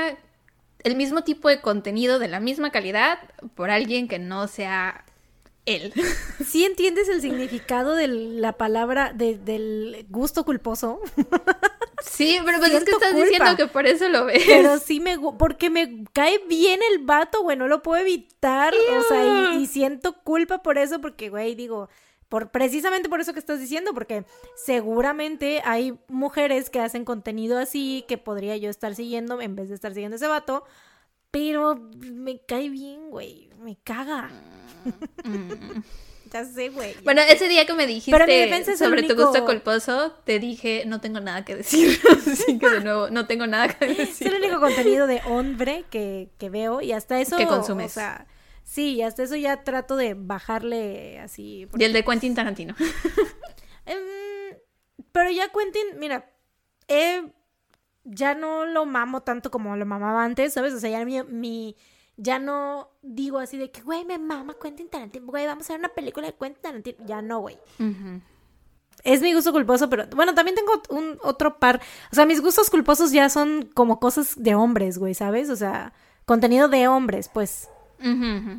el 0.85 0.97
mismo 0.97 1.23
tipo 1.25 1.49
de 1.49 1.61
contenido 1.61 2.19
de 2.19 2.29
la 2.29 2.39
misma 2.41 2.71
calidad 2.71 3.19
por 3.57 3.71
alguien 3.71 4.07
que 4.09 4.19
no 4.21 4.47
sea 4.47 5.05
él. 5.67 5.93
¿Sí 6.47 6.65
entiendes 6.65 7.09
el 7.09 7.21
significado 7.21 7.95
de 7.95 8.09
la 8.09 8.53
palabra, 8.55 9.13
de- 9.15 9.39
del 9.39 10.07
gusto 10.09 10.45
culposo? 10.45 11.01
Sí, 12.05 12.39
pero 12.45 12.59
pues 12.59 12.73
es 12.73 12.85
que 12.85 12.91
estás 12.91 13.13
culpa. 13.13 13.25
diciendo 13.25 13.57
que 13.57 13.67
por 13.69 13.87
eso 13.87 14.09
lo 14.09 14.25
ves. 14.25 14.43
Pero 14.45 14.79
sí 14.81 14.99
me... 14.99 15.17
Porque 15.39 15.71
me 15.71 16.05
cae 16.13 16.41
bien 16.49 16.81
el 16.91 16.99
vato, 17.05 17.43
güey, 17.43 17.57
no 17.57 17.69
lo 17.69 17.81
puedo 17.81 18.03
evitar. 18.03 18.75
O 18.75 19.03
sea, 19.05 19.53
y, 19.55 19.63
y 19.63 19.67
siento 19.67 20.21
culpa 20.23 20.63
por 20.65 20.79
eso 20.79 21.01
porque, 21.01 21.31
güey, 21.31 21.55
digo... 21.55 21.89
Por, 22.29 22.51
precisamente 22.51 23.09
por 23.09 23.21
eso 23.21 23.33
que 23.33 23.39
estás 23.39 23.61
diciendo, 23.61 23.93
porque 23.95 24.25
seguramente 24.57 25.63
hay 25.65 25.95
mujeres 26.09 26.71
que 26.71 26.81
hacen 26.81 27.05
contenido 27.05 27.59
así 27.59 28.05
que 28.09 28.19
podría 28.19 28.57
yo 28.57 28.69
estar 28.71 28.95
siguiendo 28.95 29.41
en 29.41 29.55
vez 29.55 29.69
de 29.69 29.75
estar 29.75 29.93
siguiendo 29.93 30.17
ese 30.17 30.27
vato, 30.29 30.65
pero 31.31 31.77
me 31.93 32.41
cae 32.41 32.69
bien, 32.71 33.11
güey, 33.11 33.51
me 33.63 33.77
caga. 33.83 34.31
ya 36.33 36.45
sé, 36.45 36.71
güey. 36.71 36.95
Bueno, 37.05 37.21
ese 37.23 37.49
día 37.49 37.67
que 37.67 37.75
me 37.75 37.87
dijiste 37.87 38.73
es 38.73 38.79
sobre 38.79 39.03
tu 39.03 39.15
gusto 39.15 39.45
culposo, 39.45 40.13
te 40.25 40.39
dije, 40.39 40.85
no 40.87 41.01
tengo 41.01 41.21
nada 41.21 41.45
que 41.45 41.57
decir. 41.57 42.01
Así 42.27 42.59
que 42.59 42.69
de 42.69 42.81
nuevo, 42.81 43.11
no 43.11 43.27
tengo 43.27 43.47
nada 43.47 43.69
que 43.69 43.91
Es 43.91 43.97
decir. 43.99 44.29
el 44.29 44.43
único 44.43 44.61
contenido 44.61 45.07
de 45.07 45.21
hombre 45.27 45.85
que, 45.91 46.31
que 46.39 46.51
veo 46.51 46.81
y 46.81 46.93
hasta 46.93 47.21
eso... 47.21 47.37
Que 47.37 47.47
consumes. 47.47 47.93
O 47.93 47.95
sea, 47.95 48.27
sí, 48.63 48.95
y 48.95 49.03
hasta 49.03 49.23
eso 49.23 49.37
ya 49.37 49.63
trato 49.65 49.97
de 49.97 50.15
bajarle 50.15 51.21
así. 51.21 51.69
Y 51.77 51.85
el 51.85 51.93
de 51.93 52.05
Quentin 52.05 52.35
Tarantino. 52.35 52.75
Em, 53.85 53.99
pero 55.11 55.29
ya 55.31 55.49
Quentin, 55.49 55.99
mira, 55.99 56.31
eh, 56.87 57.33
ya 58.05 58.35
no 58.35 58.65
lo 58.65 58.87
mamo 58.87 59.23
tanto 59.23 59.51
como 59.51 59.75
lo 59.77 59.85
mamaba 59.85 60.25
antes, 60.25 60.53
¿sabes? 60.53 60.73
O 60.73 60.79
sea, 60.81 60.91
ya 60.91 61.05
mi, 61.05 61.21
mi- 61.25 61.77
ya 62.23 62.39
no 62.39 62.89
digo 63.03 63.39
así 63.39 63.59
de 63.59 63.71
que, 63.71 63.83
güey, 63.83 64.05
me 64.05 64.19
mama 64.19 64.55
Quentin 64.61 64.89
Tarantino, 64.89 65.27
güey, 65.27 65.47
vamos 65.47 65.69
a 65.69 65.73
ver 65.73 65.81
una 65.81 65.89
película 65.89 66.29
de 66.29 66.35
Quentin 66.35 66.63
Tarantino. 66.63 66.99
Ya 67.05 67.21
no, 67.21 67.41
güey. 67.41 67.59
Es 69.03 69.21
mi 69.21 69.35
gusto 69.35 69.53
culposo, 69.53 69.91
pero 69.91 70.07
bueno, 70.15 70.33
también 70.35 70.55
tengo 70.55 70.81
un 70.91 71.19
otro 71.23 71.59
par. 71.59 71.81
O 72.13 72.15
sea, 72.15 72.25
mis 72.25 72.41
gustos 72.41 72.71
culposos 72.71 73.11
ya 73.11 73.29
son 73.29 73.69
como 73.75 73.99
cosas 73.99 74.41
de 74.41 74.55
hombres, 74.55 74.99
güey, 74.99 75.15
¿sabes? 75.15 75.51
O 75.51 75.57
sea, 75.57 75.93
contenido 76.25 76.69
de 76.69 76.87
hombres, 76.87 77.29
pues. 77.29 77.69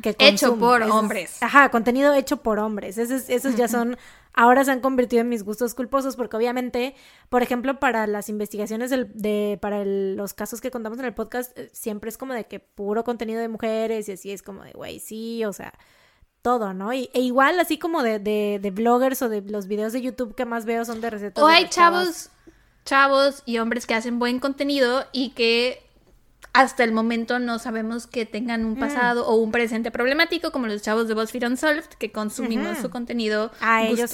Que 0.02 0.16
Hecho 0.18 0.58
por 0.58 0.82
hombres. 0.82 1.42
Ajá, 1.42 1.70
contenido 1.70 2.14
hecho 2.14 2.38
por 2.38 2.58
hombres. 2.58 2.96
Esos, 2.98 3.28
esos 3.28 3.56
ya 3.56 3.68
son, 3.68 3.96
ahora 4.34 4.64
se 4.64 4.72
han 4.72 4.80
convertido 4.80 5.22
en 5.22 5.28
mis 5.28 5.42
gustos 5.44 5.74
culposos 5.74 6.16
porque 6.16 6.36
obviamente, 6.36 6.94
por 7.28 7.42
ejemplo, 7.42 7.78
para 7.80 8.06
las 8.06 8.28
investigaciones 8.28 8.90
del- 8.90 9.10
de, 9.14 9.58
para 9.62 9.80
el- 9.82 10.16
los 10.16 10.34
casos 10.34 10.60
que 10.60 10.70
contamos 10.70 10.98
en 10.98 11.04
el 11.06 11.14
podcast, 11.14 11.56
eh, 11.58 11.70
siempre 11.72 12.10
es 12.10 12.18
como 12.18 12.34
de 12.34 12.44
que 12.44 12.60
puro 12.60 13.04
contenido 13.04 13.40
de 13.40 13.48
mujeres 13.48 14.08
y 14.08 14.12
así 14.12 14.30
es 14.32 14.42
como 14.42 14.62
de, 14.64 14.72
güey, 14.72 14.98
sí, 14.98 15.44
o 15.44 15.52
sea, 15.52 15.72
todo, 16.42 16.74
¿no? 16.74 16.92
Y, 16.92 17.08
e 17.14 17.20
igual 17.20 17.58
así 17.58 17.78
como 17.78 18.02
de, 18.02 18.18
de, 18.18 18.58
de 18.60 18.70
bloggers 18.70 19.22
o 19.22 19.28
de 19.30 19.40
los 19.40 19.66
videos 19.66 19.92
de 19.94 20.02
YouTube 20.02 20.34
que 20.34 20.44
más 20.44 20.66
veo 20.66 20.84
son 20.84 21.00
de 21.00 21.08
recetas. 21.10 21.42
O 21.42 21.46
hay 21.46 21.68
chavos, 21.70 22.28
chavos 22.84 23.42
y 23.46 23.58
hombres 23.58 23.86
que 23.86 23.94
hacen 23.94 24.18
buen 24.18 24.40
contenido 24.40 25.06
y 25.12 25.30
que 25.30 25.80
hasta 26.52 26.84
el 26.84 26.92
momento 26.92 27.38
no 27.38 27.58
sabemos 27.58 28.06
que 28.06 28.26
tengan 28.26 28.62
Mm. 28.64 28.66
un 28.66 28.76
pasado 28.78 29.26
o 29.26 29.34
un 29.36 29.50
presente 29.50 29.90
problemático, 29.90 30.52
como 30.52 30.66
los 30.66 30.82
chavos 30.82 31.08
de 31.08 31.14
BuzzFeed 31.14 31.46
Unsolved, 31.48 31.84
que 31.98 32.12
consumimos 32.12 32.78
su 32.78 32.90
contenido 32.90 33.50
ellos 33.92 34.10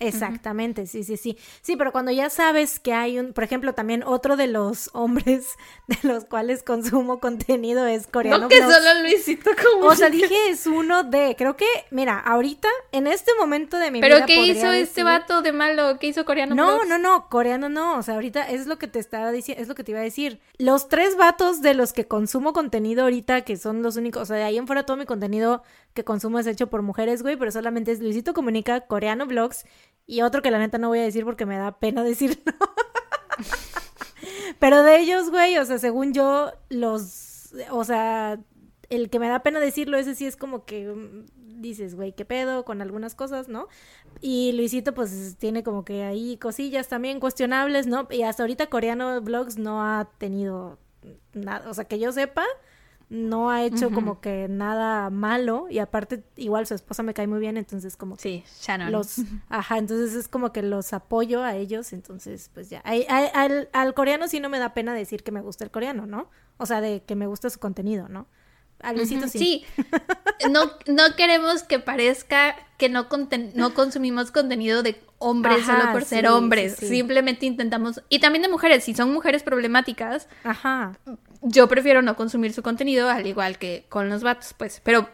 Exactamente, 0.00 0.86
sí, 0.86 1.04
sí, 1.04 1.16
sí. 1.16 1.38
Sí, 1.62 1.76
pero 1.76 1.92
cuando 1.92 2.10
ya 2.10 2.30
sabes 2.30 2.78
que 2.80 2.92
hay 2.92 3.18
un, 3.18 3.32
por 3.32 3.44
ejemplo, 3.44 3.74
también 3.74 4.02
otro 4.02 4.36
de 4.36 4.46
los 4.46 4.90
hombres 4.92 5.56
de 5.86 5.98
los 6.02 6.24
cuales 6.24 6.62
consumo 6.62 7.20
contenido 7.20 7.86
es 7.86 8.06
coreano. 8.06 8.38
No 8.38 8.48
que 8.48 8.60
solo 8.60 9.02
Luisito 9.02 9.50
como. 9.56 9.86
O 9.86 9.94
sea, 9.94 10.10
dije 10.10 10.34
es 10.48 10.66
uno 10.66 11.04
de, 11.04 11.34
creo 11.36 11.56
que, 11.56 11.66
mira, 11.90 12.18
ahorita, 12.18 12.68
en 12.92 13.06
este 13.06 13.32
momento 13.38 13.78
de 13.78 13.90
mi 13.90 14.00
Pero 14.00 14.16
vida. 14.16 14.26
¿qué 14.26 14.36
podría 14.36 14.52
hizo 14.54 14.72
este 14.72 15.02
vato 15.02 15.42
de 15.42 15.52
malo? 15.52 15.98
¿Qué 15.98 16.08
hizo 16.08 16.24
coreano? 16.24 16.54
No, 16.54 16.84
no, 16.84 16.98
no, 16.98 17.28
coreano 17.28 17.68
no. 17.68 17.98
O 17.98 18.02
sea, 18.02 18.14
ahorita 18.14 18.42
es 18.50 18.66
lo 18.66 18.78
que 18.78 18.88
te 18.88 18.98
estaba 18.98 19.30
diciendo, 19.30 19.62
es 19.62 19.68
lo 19.68 19.74
que 19.74 19.84
te 19.84 19.92
iba 19.92 20.00
a 20.00 20.04
decir. 20.04 20.40
Los 20.58 20.88
tres 20.88 21.16
vatos 21.16 21.62
de 21.62 21.74
los 21.74 21.92
que 21.92 22.06
consumo 22.06 22.52
contenido 22.52 23.04
ahorita, 23.04 23.42
que 23.42 23.56
son 23.56 23.82
los 23.82 23.96
únicos, 23.96 24.22
o 24.22 24.26
sea, 24.26 24.36
de 24.36 24.44
ahí 24.44 24.58
en 24.58 24.66
fuera 24.66 24.84
todo 24.84 24.96
mi 24.96 25.06
contenido 25.06 25.62
que 25.96 26.04
consumo 26.04 26.38
es 26.38 26.46
hecho 26.46 26.68
por 26.68 26.82
mujeres, 26.82 27.22
güey, 27.22 27.36
pero 27.36 27.50
solamente 27.50 27.90
es 27.90 28.00
Luisito 28.00 28.34
Comunica, 28.34 28.82
Coreano 28.82 29.26
Vlogs 29.26 29.64
y 30.06 30.22
otro 30.22 30.42
que 30.42 30.52
la 30.52 30.58
neta 30.58 30.78
no 30.78 30.88
voy 30.88 31.00
a 31.00 31.02
decir 31.02 31.24
porque 31.24 31.46
me 31.46 31.56
da 31.56 31.80
pena 31.80 32.04
decirlo. 32.04 32.52
pero 34.60 34.84
de 34.84 35.00
ellos, 35.00 35.30
güey, 35.30 35.58
o 35.58 35.64
sea, 35.64 35.78
según 35.78 36.12
yo, 36.12 36.52
los, 36.68 37.52
o 37.70 37.82
sea, 37.82 38.38
el 38.90 39.10
que 39.10 39.18
me 39.18 39.28
da 39.28 39.42
pena 39.42 39.58
decirlo, 39.58 39.98
ese 39.98 40.14
sí 40.14 40.26
es 40.26 40.36
como 40.36 40.64
que 40.64 40.86
mm, 40.86 41.60
dices, 41.60 41.96
güey, 41.96 42.12
qué 42.12 42.24
pedo 42.24 42.64
con 42.64 42.82
algunas 42.82 43.14
cosas, 43.14 43.48
¿no? 43.48 43.66
Y 44.20 44.52
Luisito, 44.52 44.94
pues 44.94 45.36
tiene 45.38 45.62
como 45.64 45.84
que 45.84 46.04
ahí 46.04 46.36
cosillas 46.36 46.88
también 46.88 47.18
cuestionables, 47.18 47.86
¿no? 47.86 48.06
Y 48.10 48.22
hasta 48.22 48.42
ahorita 48.44 48.68
Coreano 48.68 49.20
Vlogs 49.22 49.58
no 49.58 49.82
ha 49.82 50.08
tenido 50.18 50.78
nada, 51.32 51.68
o 51.68 51.74
sea, 51.74 51.84
que 51.86 51.98
yo 51.98 52.12
sepa, 52.12 52.44
no 53.08 53.50
ha 53.50 53.62
hecho 53.62 53.90
como 53.90 54.20
que 54.20 54.48
nada 54.48 55.10
malo 55.10 55.68
y 55.70 55.78
aparte 55.78 56.24
igual 56.34 56.66
su 56.66 56.74
esposa 56.74 57.04
me 57.04 57.14
cae 57.14 57.28
muy 57.28 57.38
bien 57.38 57.56
entonces 57.56 57.96
como 57.96 58.16
sí 58.16 58.42
Shannon 58.60 58.90
los 58.90 59.20
ajá 59.48 59.78
entonces 59.78 60.14
es 60.14 60.26
como 60.26 60.52
que 60.52 60.62
los 60.62 60.92
apoyo 60.92 61.44
a 61.44 61.54
ellos 61.54 61.92
entonces 61.92 62.50
pues 62.52 62.68
ya 62.68 62.80
al, 62.80 63.68
al, 63.72 63.94
coreano 63.94 64.26
sí 64.26 64.40
no 64.40 64.48
me 64.48 64.58
da 64.58 64.74
pena 64.74 64.92
decir 64.92 65.22
que 65.22 65.30
me 65.30 65.40
gusta 65.40 65.64
el 65.64 65.70
coreano 65.70 66.06
no 66.06 66.30
o 66.56 66.66
sea 66.66 66.80
de 66.80 67.02
que 67.04 67.14
me 67.14 67.28
gusta 67.28 67.48
su 67.48 67.60
contenido 67.60 68.08
no 68.08 68.26
a 68.80 68.92
Luisito 68.92 69.28
sí. 69.28 69.38
Sí, 69.38 69.64
no, 70.50 70.72
no 70.86 71.16
queremos 71.16 71.62
que 71.62 71.78
parezca 71.78 72.56
que 72.76 72.88
no, 72.90 73.06
no 73.54 73.72
consumimos 73.72 74.30
contenido 74.30 74.82
de 74.82 75.00
hombres 75.16 75.64
solo 75.64 75.92
por 75.92 76.04
ser 76.04 76.28
hombres. 76.28 76.76
Simplemente 76.76 77.46
intentamos. 77.46 78.02
Y 78.10 78.18
también 78.18 78.42
de 78.42 78.50
mujeres, 78.50 78.84
si 78.84 78.92
son 78.92 79.14
mujeres 79.14 79.42
problemáticas. 79.42 80.28
Ajá 80.44 80.98
yo 81.42 81.68
prefiero 81.68 82.02
no 82.02 82.16
consumir 82.16 82.52
su 82.52 82.62
contenido, 82.62 83.08
al 83.08 83.26
igual 83.26 83.58
que 83.58 83.86
con 83.88 84.08
los 84.08 84.22
vatos, 84.22 84.54
pues. 84.56 84.80
Pero 84.84 85.08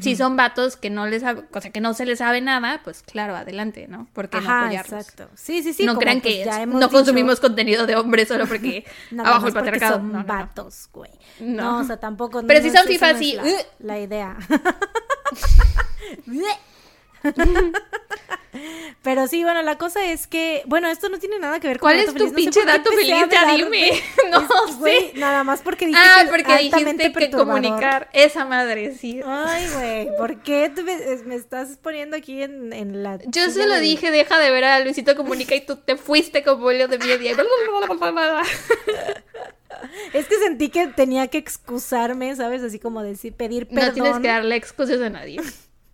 si 0.00 0.16
son 0.16 0.36
vatos 0.36 0.76
que 0.76 0.90
no 0.90 1.06
les 1.06 1.22
o 1.22 1.60
sea, 1.60 1.70
que 1.70 1.80
no 1.80 1.94
se 1.94 2.04
les 2.04 2.18
sabe 2.18 2.42
nada, 2.42 2.82
pues 2.84 3.02
claro, 3.02 3.34
adelante, 3.34 3.88
¿no? 3.88 4.06
Porque 4.12 4.38
no 4.38 4.50
apoyarlos. 4.50 4.92
Exacto. 4.92 5.30
Sí, 5.34 5.62
sí, 5.62 5.72
sí. 5.72 5.86
No 5.86 5.98
crean 5.98 6.20
pues 6.20 6.46
que 6.46 6.66
no 6.66 6.90
consumimos 6.90 7.40
contenido 7.40 7.86
de 7.86 7.96
hombres 7.96 8.28
solo 8.28 8.46
porque 8.46 8.84
abajo 9.18 9.46
el 9.46 9.54
patriarcado. 9.54 9.96
Son 9.96 10.26
vatos, 10.26 10.90
güey. 10.92 11.12
No. 11.40 11.78
o 11.78 11.84
sea, 11.84 11.96
tampoco. 11.96 12.42
Pero 12.46 12.62
si 12.62 12.70
son 12.70 12.86
FIFA, 12.86 13.14
sí. 13.14 13.38
la 13.78 13.98
idea. 13.98 14.36
Pero 19.02 19.26
sí, 19.26 19.44
bueno, 19.44 19.62
la 19.62 19.78
cosa 19.78 20.04
es 20.04 20.26
que, 20.26 20.62
bueno, 20.66 20.88
esto 20.88 21.08
no 21.08 21.18
tiene 21.18 21.38
nada 21.38 21.60
que 21.60 21.68
ver 21.68 21.78
con 21.78 21.90
¿Cuál 21.90 22.00
es 22.00 22.12
tu 22.12 22.32
pinche 22.32 22.64
dato 22.64 22.90
feliz? 22.90 23.26
Ya 23.30 23.54
dime. 23.54 23.90
No 24.30 24.46
sé. 24.84 25.12
Nada 25.14 25.44
más 25.44 25.60
porque 25.62 25.86
dije 25.86 25.98
ah, 26.02 26.26
porque 26.28 26.58
dijiste 26.58 27.12
que 27.12 27.30
comunicar 27.30 28.08
esa 28.12 28.44
madre, 28.44 28.94
sí. 28.94 29.20
Ay, 29.24 29.66
güey, 29.74 30.16
¿por 30.16 30.42
qué 30.42 30.70
me, 31.24 31.34
estás 31.34 31.78
poniendo 31.80 32.16
aquí 32.16 32.42
en, 32.42 32.72
en 32.72 33.02
la 33.02 33.18
Yo 33.26 33.50
se 33.50 33.66
lo 33.66 33.78
dije, 33.80 34.10
deja 34.10 34.38
de 34.38 34.50
ver 34.50 34.64
a 34.64 34.80
Luisito 34.80 35.16
Comunica 35.16 35.54
y 35.54 35.60
tú 35.60 35.76
te 35.76 35.96
fuiste 35.96 36.42
como 36.42 36.62
bolio 36.62 36.88
de 36.88 36.98
media. 36.98 37.36
Es 40.12 40.26
que 40.26 40.36
sentí 40.36 40.70
que 40.70 40.88
tenía 40.88 41.28
que 41.28 41.38
excusarme, 41.38 42.34
¿sabes? 42.34 42.62
Así 42.62 42.80
como 42.80 43.02
decir, 43.02 43.34
pedir 43.34 43.68
perdón. 43.68 43.86
No 43.86 43.92
tienes 43.92 44.18
que 44.18 44.28
darle 44.28 44.56
excusas 44.56 45.00
a 45.00 45.08
nadie 45.08 45.40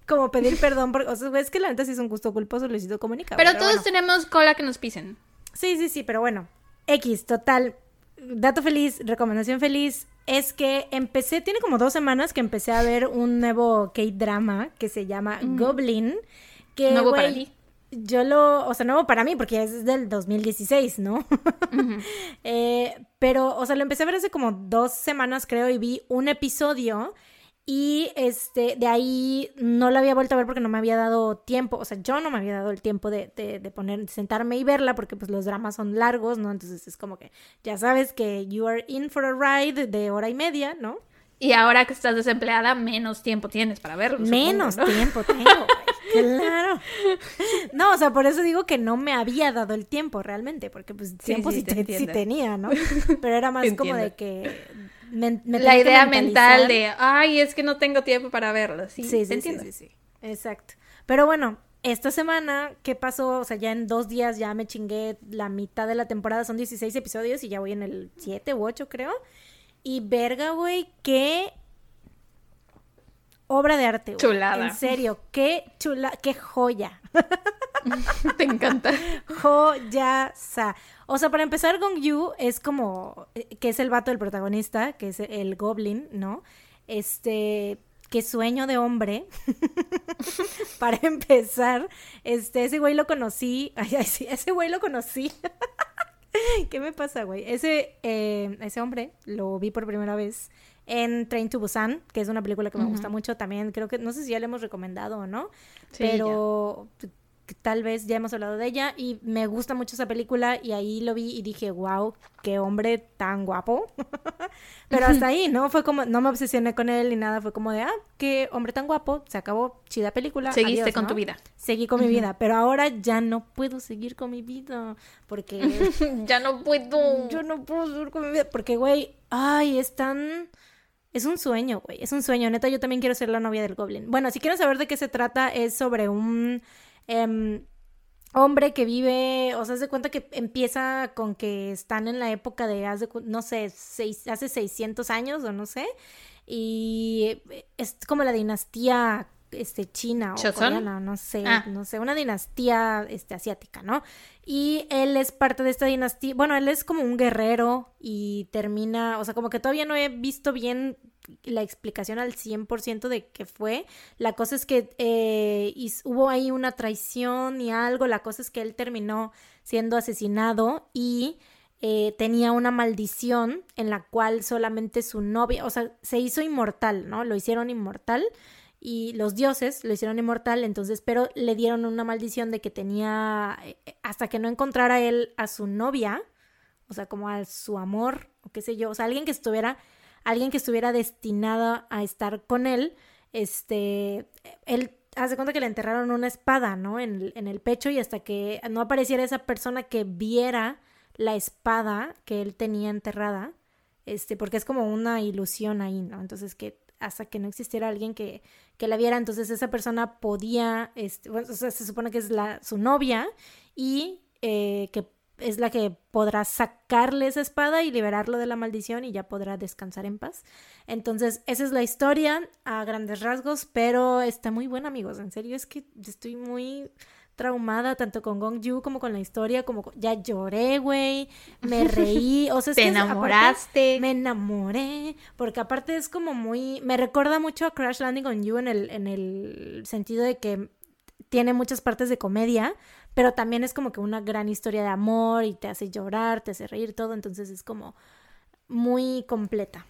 como 0.07 0.31
pedir 0.31 0.59
perdón, 0.61 0.93
porque, 0.93 1.09
o 1.09 1.17
sea, 1.17 1.31
es 1.39 1.51
que 1.51 1.61
la 1.61 1.69
neta 1.69 1.85
sí 1.85 1.93
es 1.93 1.99
un 1.99 2.09
gusto 2.09 2.33
culposo, 2.33 2.69
Luisito 2.69 2.99
comunica. 2.99 3.37
Pero, 3.37 3.57
todos 3.57 3.83
tenemos 3.83 4.27
cola 4.27 4.55
que 4.55 4.63
nos 4.63 4.79
pisen. 4.79 5.17
Sí, 5.53 5.77
sí, 5.77 5.89
sí, 5.89 6.03
pero 6.03 6.21
bueno. 6.21 6.49
X, 6.87 7.27
total. 7.27 7.75
Dato 8.19 8.63
feliz, 8.63 9.01
recomendación 9.05 9.61
feliz, 9.61 10.07
es 10.27 10.53
que 10.53 10.89
empecé, 10.91 11.41
tiene 11.41 11.61
como 11.61 11.79
dos 11.79 11.93
semanas 11.93 12.33
que 12.33 12.41
empecé 12.41 12.73
a 12.73 12.83
ver 12.83 13.07
un 13.07 13.41
nuevo 13.41 13.93
K-drama 13.95 14.71
que 14.79 14.89
se 14.89 15.07
llama 15.07 15.41
Goblin. 15.43 16.15
Que, 16.75 16.93
nuevo 16.93 17.13
para 17.13 17.33
ti. 17.33 17.51
Yo 17.91 18.25
lo, 18.25 18.67
o 18.67 18.75
sea, 18.75 18.85
nuevo 18.85 19.07
para 19.07 19.23
mí 19.23 19.37
porque 19.37 19.63
es 19.63 19.85
del 19.85 20.09
2016, 20.09 20.99
¿no? 20.99 21.25
eh, 22.45 22.95
pero, 23.19 23.57
o 23.57 23.65
sea, 23.67 23.77
lo 23.77 23.83
empecé 23.83 24.03
a 24.03 24.07
ver 24.07 24.17
hace 24.17 24.31
como 24.31 24.53
dos 24.53 24.93
semanas, 24.93 25.47
creo, 25.47 25.71
y 25.71 25.79
vi 25.79 26.03
un 26.09 26.29
episodio 26.29 27.15
y 27.67 28.11
este, 28.15 28.77
de 28.77 28.87
ahí 28.87 29.51
no 29.57 29.91
la 29.91 30.01
había 30.01 30.15
vuelto 30.15 30.35
a 30.35 30.37
ver 30.37 30.45
porque 30.45 30.61
no 30.61 30.69
me 30.69 30.77
había 30.77 30.97
dado 30.97 31.39
tiempo, 31.39 31.79
o 31.79 31.85
sea, 31.85 31.97
yo 32.03 32.21
no 32.21 32.31
me 32.31 32.39
había 32.39 32.57
dado 32.57 32.71
el 32.71 32.83
tiempo 32.83 33.11
de, 33.11 33.33
de, 33.35 33.71
poner, 33.71 34.07
sentarme 34.11 34.59
y 34.59 34.65
verla 34.65 34.95
porque 34.95 35.17
pues 35.17 35.31
los 35.31 35.47
dramas 35.47 35.77
son 35.77 35.95
largos, 35.95 36.37
¿no? 36.37 36.51
Entonces 36.51 36.87
es 36.87 36.99
como 36.99 37.19
que 37.19 37.33
ya 37.63 37.79
sabes 37.79 38.13
que 38.13 38.47
you 38.49 38.67
are 38.67 38.85
in 38.87 39.09
for 39.09 39.25
a 39.25 39.33
ride 39.33 39.87
de 39.87 40.11
hora 40.11 40.29
y 40.29 40.35
media, 40.35 40.77
¿no? 40.79 40.99
Y 41.39 41.53
ahora 41.53 41.85
que 41.87 41.95
estás 41.95 42.15
desempleada, 42.15 42.75
menos 42.75 43.23
tiempo 43.23 43.49
tienes 43.49 43.81
para 43.81 43.97
verlo. 43.97 44.21
Menos 44.21 44.77
tiempo 44.77 45.25
tengo, 45.25 45.67
Claro. 46.13 46.81
No, 47.73 47.93
o 47.93 47.99
sea, 47.99 48.13
por 48.13 48.27
eso 48.27 48.43
digo 48.43 48.67
que 48.67 48.79
no 48.79 48.97
me 48.97 49.13
había 49.13 49.53
dado 49.53 49.75
el 49.75 49.87
tiempo 49.87 50.23
realmente, 50.23 50.71
porque 50.71 50.95
pues 50.95 51.17
tiempo 51.19 51.51
sí, 51.51 51.65
tenía, 51.65 52.57
¿no? 52.57 52.71
Pero 53.21 53.35
era 53.35 53.51
más 53.51 53.73
como 53.73 53.95
de 53.95 54.15
que 54.15 54.51
la 55.15 55.79
idea 55.79 56.07
mental 56.07 56.69
de, 56.69 56.93
ay, 56.99 57.41
es 57.41 57.55
que 57.55 57.63
no 57.63 57.79
tengo 57.79 58.03
tiempo 58.03 58.31
para 58.31 58.53
verlo. 58.53 58.89
Sí, 58.89 59.05
sí, 59.05 59.25
sí, 59.25 59.41
sí, 59.41 59.73
sí, 59.73 59.91
Exacto. 60.23 60.75
Pero 61.07 61.27
bueno, 61.27 61.59
esta 61.83 62.11
semana, 62.11 62.73
¿qué 62.83 62.95
pasó? 62.95 63.41
O 63.41 63.45
sea, 63.45 63.57
ya 63.57 63.71
en 63.71 63.87
dos 63.87 64.09
días 64.09 64.39
ya 64.39 64.55
me 64.55 64.67
chingué 64.67 65.19
la 65.31 65.49
mitad 65.49 65.87
de 65.87 65.95
la 65.95 66.09
temporada, 66.09 66.45
son 66.45 66.57
16 66.57 66.97
episodios 66.97 67.45
y 67.45 67.49
ya 67.49 67.61
voy 67.61 67.73
en 67.73 67.83
el 67.83 68.11
7 68.17 68.55
u 68.55 68.65
8, 68.67 68.89
creo. 68.89 69.13
Y 69.83 70.01
verga, 70.01 70.51
güey, 70.51 70.89
qué 71.03 71.53
obra 73.47 73.77
de 73.77 73.87
arte, 73.87 74.13
güey. 74.13 74.21
Chulada. 74.21 74.67
En 74.67 74.75
serio, 74.75 75.19
qué 75.31 75.65
chula, 75.79 76.13
qué 76.23 76.35
joya. 76.35 77.01
Te 78.37 78.45
encanta. 78.45 78.93
Joyasa. 79.43 80.77
O 81.07 81.19
sea, 81.19 81.31
para 81.31 81.43
empezar, 81.43 81.79
Gong 81.79 82.01
Yu 82.01 82.33
es 82.39 82.61
como, 82.61 83.27
eh, 83.35 83.57
que 83.57 83.69
es 83.69 83.81
el 83.81 83.91
vato 83.91 84.11
del 84.11 84.19
protagonista, 84.19 84.95
que 84.95 85.09
es 85.09 85.21
el 85.21 85.57
goblin, 85.57 86.09
¿no? 86.13 86.43
Este, 86.87 87.79
qué 88.11 88.23
sueño 88.23 88.67
de 88.67 88.79
hombre. 88.79 89.27
para 90.79 90.99
empezar, 91.03 91.89
este, 92.23 92.65
ese 92.65 92.79
güey 92.79 92.95
lo 92.95 93.07
conocí, 93.07 93.73
ay, 93.77 93.97
ay, 93.99 94.05
sí, 94.05 94.27
ese 94.29 94.53
güey 94.53 94.69
lo 94.71 94.81
conocí. 94.81 95.33
¿Qué 96.71 96.81
me 96.81 96.93
pasa, 96.93 97.23
güey? 97.23 97.45
Ese, 97.47 97.97
eh, 98.03 98.57
ese 98.61 98.81
hombre 98.81 99.13
lo 99.25 99.59
vi 99.59 99.71
por 99.71 99.87
primera 99.87 100.17
vez 100.17 100.51
en 100.87 101.29
Train 101.29 101.49
to 101.49 101.59
Busan, 101.59 102.03
que 102.13 102.21
es 102.21 102.29
una 102.29 102.43
película 102.43 102.71
que 102.71 102.79
me 102.79 102.85
gusta 102.85 103.09
mucho 103.09 103.37
también. 103.37 103.73
Creo 103.73 103.89
que, 103.89 103.99
no 103.99 104.13
sé 104.13 104.25
si 104.25 104.31
ya 104.31 104.39
le 104.39 104.47
hemos 104.47 104.61
recomendado 104.61 105.19
o 105.19 105.27
no, 105.27 105.51
pero 105.99 106.89
tal 107.63 107.83
vez 107.83 108.07
ya 108.07 108.17
hemos 108.17 108.33
hablado 108.33 108.57
de 108.57 108.67
ella 108.67 108.95
y 108.97 109.19
me 109.23 109.47
gusta 109.47 109.75
mucho 109.75 109.97
esa 109.97 110.07
película 110.07 110.59
y 110.63 110.73
ahí 110.73 111.01
lo 111.01 111.15
vi 111.15 111.37
y 111.37 111.43
dije, 111.43 111.71
wow, 111.71 112.15
qué 112.43 112.59
hombre 112.59 112.99
tan 112.99 113.45
guapo. 113.45 113.87
Pero 114.89 115.07
hasta 115.07 115.27
ahí, 115.27 115.49
¿no? 115.49 115.69
Fue 115.71 115.83
como, 115.83 116.05
no 116.05 116.21
me 116.21 116.29
obsesioné 116.29 116.75
con 116.75 116.89
él 116.89 117.11
ni 117.11 117.17
nada, 117.17 117.41
fue 117.43 117.53
como 117.53 117.73
de, 117.73 117.83
ah, 117.83 117.93
qué 118.17 118.49
hombre 118.53 118.73
tan 118.73 118.87
guapo, 118.87 119.25
se 119.29 119.39
acabó, 119.39 119.83
chida 119.89 120.11
película. 120.11 120.53
Seguiste 120.53 120.93
con 120.93 121.07
tu 121.07 121.15
vida. 121.15 121.37
Seguí 121.57 121.87
con 121.87 122.01
mi 122.01 122.09
vida, 122.09 122.39
pero 122.39 122.57
ahora 122.57 122.89
ya 122.89 123.21
no 123.21 123.45
puedo 123.53 123.81
seguir 123.81 124.17
con 124.17 124.31
mi 124.31 124.43
vida 124.43 124.97
porque... 125.27 125.61
ya 126.27 126.41
no 126.41 126.63
puedo. 126.63 127.29
Yo 127.29 127.43
no 127.43 127.65
puedo 127.65 127.87
seguir 127.87 128.11
con 128.11 128.23
mi 128.23 128.31
vida 128.31 128.49
porque, 128.51 128.77
güey, 128.77 129.17
ay, 129.31 129.79
es 129.79 129.95
tan... 129.95 130.49
Es 131.15 131.25
un 131.25 131.39
sueño, 131.39 131.81
güey. 131.81 132.03
Es 132.03 132.13
un 132.13 132.23
sueño. 132.23 132.51
Neta, 132.51 132.69
yo 132.69 132.79
también 132.79 133.01
quiero 133.01 133.15
ser 133.15 133.31
la 133.31 133.41
novia 133.41 133.63
del 133.63 133.75
Goblin. 133.75 134.11
Bueno, 134.11 134.31
si 134.31 134.41
quieren 134.41 134.59
saber 134.59 134.77
de 134.77 134.87
qué 134.87 134.99
se 134.99 135.09
trata, 135.09 135.49
es 135.49 135.75
sobre 135.75 136.09
un 136.11 136.61
Em, 137.07 137.67
hombre 138.35 138.73
que 138.75 138.85
vive, 138.85 139.55
o 139.57 139.65
sea, 139.65 139.77
se 139.77 139.89
cuenta 139.89 140.11
que 140.11 140.29
empieza 140.33 141.13
con 141.15 141.35
que 141.35 141.73
están 141.73 142.09
en 142.09 142.19
la 142.19 142.31
época 142.31 142.67
de, 142.67 142.87
hace, 142.87 143.09
no 143.25 143.43
sé, 143.43 143.67
hace 143.67 144.49
600 144.49 145.11
años 145.11 145.45
o 145.45 145.53
no 145.53 145.67
sé, 145.67 145.87
y 146.47 147.43
es 147.79 147.97
como 148.09 148.25
la 148.25 148.33
dinastía 148.33 149.29
este 149.55 149.91
china 149.91 150.35
o 150.35 150.53
coreana, 150.55 151.01
no 151.01 151.17
sé, 151.17 151.45
ah. 151.47 151.65
no 151.69 151.85
sé, 151.85 151.99
una 151.99 152.15
dinastía 152.15 153.07
este 153.09 153.35
asiática, 153.35 153.83
¿no? 153.83 154.03
Y 154.45 154.87
él 154.91 155.17
es 155.17 155.33
parte 155.33 155.63
de 155.63 155.71
esta 155.71 155.87
dinastía, 155.87 156.35
bueno, 156.35 156.57
él 156.57 156.69
es 156.69 156.85
como 156.85 157.03
un 157.03 157.17
guerrero 157.17 157.95
y 157.99 158.49
termina, 158.53 159.19
o 159.19 159.25
sea, 159.25 159.35
como 159.35 159.51
que 159.51 159.61
todavía 159.61 159.85
no 159.85 159.97
he 159.97 160.09
visto 160.09 160.53
bien 160.53 160.97
la 161.43 161.63
explicación 161.63 162.19
al 162.19 162.35
100% 162.35 163.09
de 163.09 163.27
qué 163.29 163.47
fue. 163.47 163.87
La 164.19 164.35
cosa 164.35 164.57
es 164.57 164.67
que 164.67 164.91
eh, 164.99 165.75
hubo 166.05 166.29
ahí 166.29 166.51
una 166.51 166.73
traición 166.73 167.61
y 167.61 167.73
algo. 167.73 168.07
La 168.07 168.21
cosa 168.21 168.43
es 168.43 168.51
que 168.51 168.63
él 168.63 168.75
terminó 168.75 169.33
siendo 169.63 169.97
asesinado 169.97 170.89
y 170.93 171.39
eh, 171.81 172.15
tenía 172.19 172.53
una 172.53 172.71
maldición 172.71 173.63
en 173.77 173.91
la 173.91 174.05
cual 174.05 174.43
solamente 174.43 175.03
su 175.03 175.21
novia, 175.21 175.65
o 175.65 175.71
sea, 175.71 175.93
se 176.03 176.19
hizo 176.19 176.41
inmortal, 176.41 177.09
¿no? 177.09 177.25
Lo 177.25 177.37
hicieron 177.37 177.71
inmortal 177.71 178.25
y 178.87 179.15
los 179.15 179.35
dioses 179.35 179.83
lo 179.83 179.95
hicieron 179.95 180.19
inmortal, 180.19 180.63
entonces, 180.63 181.01
pero 181.01 181.31
le 181.35 181.55
dieron 181.57 181.87
una 181.87 182.05
maldición 182.05 182.51
de 182.51 182.61
que 182.61 182.71
tenía, 182.71 183.59
eh, 183.65 183.77
hasta 184.03 184.29
que 184.29 184.39
no 184.39 184.47
encontrara 184.47 185.01
él 185.01 185.33
a 185.39 185.47
su 185.47 185.67
novia, 185.67 186.23
o 186.91 186.93
sea, 186.93 187.07
como 187.07 187.31
a 187.31 187.47
su 187.47 187.79
amor, 187.79 188.29
o 188.43 188.51
qué 188.51 188.61
sé 188.61 188.77
yo, 188.77 188.91
o 188.91 188.95
sea, 188.95 189.07
alguien 189.07 189.25
que 189.25 189.31
estuviera 189.31 189.79
alguien 190.23 190.51
que 190.51 190.59
estuviera 190.59 190.93
destinado 190.93 191.87
a 191.89 192.03
estar 192.03 192.43
con 192.47 192.67
él, 192.67 192.95
este, 193.33 194.29
él 194.67 194.91
hace 195.17 195.37
cuenta 195.37 195.55
que 195.55 195.61
le 195.61 195.67
enterraron 195.67 196.11
una 196.11 196.27
espada, 196.27 196.77
¿no? 196.77 197.01
En, 197.01 197.33
en, 197.37 197.49
el 197.49 197.61
pecho 197.61 197.89
y 197.89 197.99
hasta 197.99 198.21
que 198.21 198.61
no 198.71 198.83
apareciera 198.83 199.25
esa 199.25 199.41
persona 199.41 199.85
que 199.85 200.05
viera 200.05 200.81
la 201.17 201.35
espada 201.37 202.15
que 202.27 202.43
él 202.43 202.55
tenía 202.55 202.91
enterrada, 202.91 203.53
este, 204.05 204.37
porque 204.37 204.59
es 204.59 204.67
como 204.67 204.93
una 204.93 205.23
ilusión 205.23 205.81
ahí, 205.81 206.03
¿no? 206.03 206.21
Entonces 206.21 206.55
que 206.55 206.84
hasta 207.05 207.27
que 207.27 207.39
no 207.39 207.49
existiera 207.49 207.89
alguien 207.89 208.15
que, 208.15 208.43
que 208.77 208.89
la 208.89 208.97
viera. 208.97 209.17
Entonces 209.17 209.51
esa 209.51 209.71
persona 209.71 210.21
podía, 210.21 210.93
este, 210.95 211.31
o 211.31 211.45
sea, 211.45 211.71
se 211.71 211.87
supone 211.87 212.11
que 212.11 212.19
es 212.19 212.31
la, 212.31 212.63
su 212.63 212.79
novia 212.79 213.27
y 213.75 214.21
eh, 214.43 214.91
que 214.93 215.09
es 215.39 215.59
la 215.59 215.71
que 215.71 215.97
podrá 216.11 216.45
sacarle 216.45 217.27
esa 217.27 217.41
espada 217.41 217.83
y 217.83 217.91
liberarlo 217.91 218.39
de 218.39 218.47
la 218.47 218.57
maldición 218.57 219.05
y 219.05 219.13
ya 219.13 219.29
podrá 219.29 219.57
descansar 219.57 220.07
en 220.07 220.19
paz. 220.19 220.45
Entonces, 220.87 221.43
esa 221.47 221.65
es 221.65 221.73
la 221.73 221.83
historia 221.83 222.49
a 222.65 222.85
grandes 222.85 223.21
rasgos, 223.21 223.67
pero 223.73 224.21
está 224.21 224.51
muy 224.51 224.67
buena, 224.67 224.89
amigos. 224.89 225.19
En 225.19 225.33
serio, 225.33 225.57
es 225.57 225.67
que 225.67 225.85
estoy 226.07 226.37
muy 226.37 226.91
traumada 227.37 227.97
tanto 227.97 228.23
con 228.23 228.39
Gong 228.39 228.61
Yu 228.61 228.83
como 228.83 229.01
con 229.01 229.13
la 229.13 229.21
historia, 229.21 229.65
como 229.65 229.91
ya 229.95 230.15
lloré, 230.15 230.79
güey, 230.79 231.29
me 231.61 231.85
reí, 231.89 232.49
o 232.51 232.61
sea, 232.61 232.73
es 232.73 232.77
te 232.77 232.83
que 232.83 232.89
enamoraste, 232.89 233.99
me 234.01 234.13
enamoré, 234.13 235.17
porque 235.37 235.61
aparte 235.61 235.97
es 235.97 236.09
como 236.09 236.35
muy, 236.35 236.81
me 236.83 236.97
recuerda 236.97 237.39
mucho 237.39 237.67
a 237.67 237.73
Crash 237.73 238.01
Landing 238.01 238.27
on 238.27 238.45
You 238.45 238.59
en 238.59 238.69
el 238.69 238.91
en 238.91 239.07
el 239.07 239.83
sentido 239.87 240.25
de 240.25 240.39
que 240.39 240.69
tiene 241.29 241.53
muchas 241.53 241.81
partes 241.81 242.09
de 242.09 242.19
comedia, 242.19 242.75
pero 243.15 243.33
también 243.33 243.65
es 243.65 243.75
como 243.75 243.93
que 243.93 244.01
una 244.01 244.21
gran 244.21 244.49
historia 244.49 244.83
de 244.83 244.89
amor 244.89 245.45
y 245.45 245.55
te 245.55 245.69
hace 245.69 245.91
llorar, 245.91 246.43
te 246.43 246.53
hace 246.53 246.67
reír 246.67 246.95
todo, 246.95 247.15
entonces 247.15 247.51
es 247.51 247.63
como 247.63 247.95
muy 248.69 249.25
completa. 249.29 249.87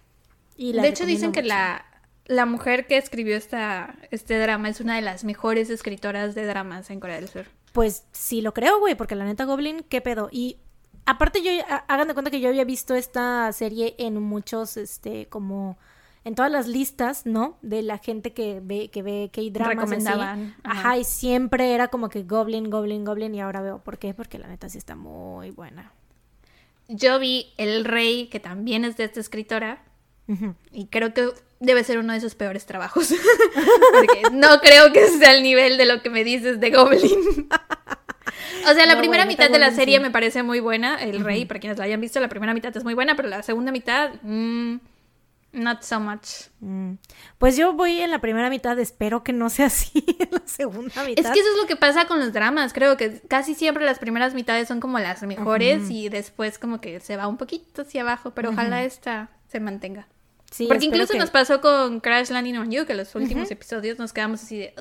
Y 0.57 0.73
de 0.73 0.87
hecho 0.87 1.05
dicen 1.05 1.31
que 1.31 1.43
la, 1.43 1.85
la 2.25 2.45
mujer 2.45 2.87
que 2.87 2.97
escribió 2.97 3.35
esta, 3.37 3.95
este 4.11 4.39
drama 4.39 4.69
es 4.69 4.79
una 4.79 4.95
de 4.95 5.01
las 5.01 5.23
mejores 5.23 5.69
escritoras 5.69 6.35
de 6.35 6.45
dramas 6.45 6.89
en 6.89 6.99
Corea 6.99 7.17
del 7.17 7.29
Sur. 7.29 7.45
Pues 7.71 8.05
sí 8.11 8.41
lo 8.41 8.53
creo, 8.53 8.79
güey, 8.79 8.95
porque 8.95 9.15
la 9.15 9.25
neta 9.25 9.45
Goblin, 9.45 9.83
qué 9.89 10.01
pedo. 10.01 10.29
Y 10.31 10.57
aparte 11.05 11.41
yo, 11.43 11.51
hagan 11.87 12.07
de 12.07 12.13
cuenta 12.13 12.31
que 12.31 12.39
yo 12.39 12.49
había 12.49 12.63
visto 12.63 12.95
esta 12.95 13.51
serie 13.51 13.95
en 13.99 14.21
muchos, 14.21 14.77
este, 14.77 15.27
como 15.27 15.77
en 16.23 16.33
todas 16.33 16.51
las 16.51 16.67
listas, 16.67 17.27
¿no? 17.27 17.57
De 17.61 17.83
la 17.83 17.99
gente 17.99 18.33
que 18.33 18.59
ve 18.61 18.89
que 18.89 19.03
ve 19.03 19.29
K-dramas. 19.31 19.75
Recomendaban. 19.75 20.55
Ajá. 20.63 20.97
y 20.97 21.03
siempre 21.03 21.73
era 21.73 21.89
como 21.89 22.09
que 22.09 22.23
Goblin, 22.23 22.71
Goblin, 22.71 23.05
Goblin, 23.05 23.35
y 23.35 23.41
ahora 23.41 23.61
veo 23.61 23.79
por 23.79 23.99
qué, 23.99 24.15
porque 24.15 24.39
la 24.39 24.47
neta 24.47 24.67
sí 24.67 24.79
está 24.79 24.95
muy 24.95 25.51
buena. 25.51 25.91
Yo 26.87 27.19
vi 27.19 27.53
El 27.57 27.85
Rey, 27.85 28.27
que 28.27 28.39
también 28.39 28.85
es 28.85 28.97
de 28.97 29.03
esta 29.03 29.19
escritora, 29.19 29.83
y 30.71 30.87
creo 30.87 31.13
que 31.13 31.29
debe 31.59 31.83
ser 31.83 31.97
uno 31.97 32.13
de 32.13 32.21
sus 32.21 32.35
peores 32.35 32.65
trabajos. 32.65 33.13
porque 33.93 34.23
no 34.31 34.59
creo 34.59 34.91
que 34.91 35.07
sea 35.07 35.33
el 35.33 35.43
nivel 35.43 35.77
de 35.77 35.85
lo 35.85 36.01
que 36.01 36.09
me 36.09 36.23
dices 36.23 36.59
de 36.59 36.71
Goblin. 36.71 37.47
O 38.67 38.73
sea, 38.73 38.85
la 38.85 38.97
primera 38.97 39.25
mitad 39.25 39.49
de 39.49 39.59
la 39.59 39.71
serie 39.71 39.99
me 39.99 40.11
parece 40.11 40.43
muy 40.43 40.59
buena. 40.59 40.95
El 40.95 41.23
Rey, 41.23 41.45
para 41.45 41.59
quienes 41.59 41.77
la 41.77 41.85
hayan 41.85 42.01
visto, 42.01 42.19
la 42.19 42.29
primera 42.29 42.53
mitad 42.53 42.75
es 42.75 42.83
muy 42.83 42.93
buena, 42.93 43.15
pero 43.15 43.29
la 43.29 43.43
segunda 43.43 43.71
mitad... 43.71 44.11
Mmm, 44.23 44.77
Not 45.55 45.83
so 45.83 46.01
much. 46.01 46.49
Mm. 46.59 46.95
Pues 47.37 47.55
yo 47.55 47.73
voy 47.73 48.01
en 48.01 48.11
la 48.11 48.19
primera 48.19 48.49
mitad, 48.49 48.77
espero 48.77 49.23
que 49.23 49.31
no 49.31 49.49
sea 49.49 49.67
así 49.67 50.03
en 50.19 50.29
la 50.31 50.41
segunda 50.45 51.03
mitad. 51.05 51.25
Es 51.25 51.31
que 51.31 51.39
eso 51.39 51.49
es 51.51 51.61
lo 51.61 51.65
que 51.65 51.77
pasa 51.77 52.05
con 52.05 52.19
los 52.19 52.33
dramas, 52.33 52.73
creo 52.73 52.97
que 52.97 53.21
casi 53.27 53.55
siempre 53.55 53.85
las 53.85 53.97
primeras 53.97 54.33
mitades 54.33 54.67
son 54.67 54.81
como 54.81 54.99
las 54.99 55.23
mejores 55.23 55.89
y 55.89 56.09
después 56.09 56.59
como 56.59 56.81
que 56.81 56.99
se 56.99 57.15
va 57.15 57.27
un 57.27 57.37
poquito 57.37 57.83
hacia 57.83 58.01
abajo, 58.01 58.31
pero 58.31 58.49
ojalá 58.49 58.83
esta 58.83 59.29
se 59.47 59.61
mantenga. 59.61 60.07
Sí, 60.55 60.67
Porque 60.67 60.85
incluso 60.85 61.17
nos 61.17 61.31
pasó 61.31 61.59
con 61.59 61.99
Crash 61.99 62.29
Landing 62.29 62.55
on 62.55 62.71
You, 62.71 62.85
que 62.85 62.93
los 62.93 63.13
últimos 63.13 63.51
episodios 63.51 63.99
nos 63.99 64.13
quedamos 64.13 64.41
así 64.41 64.57
de... 64.57 64.73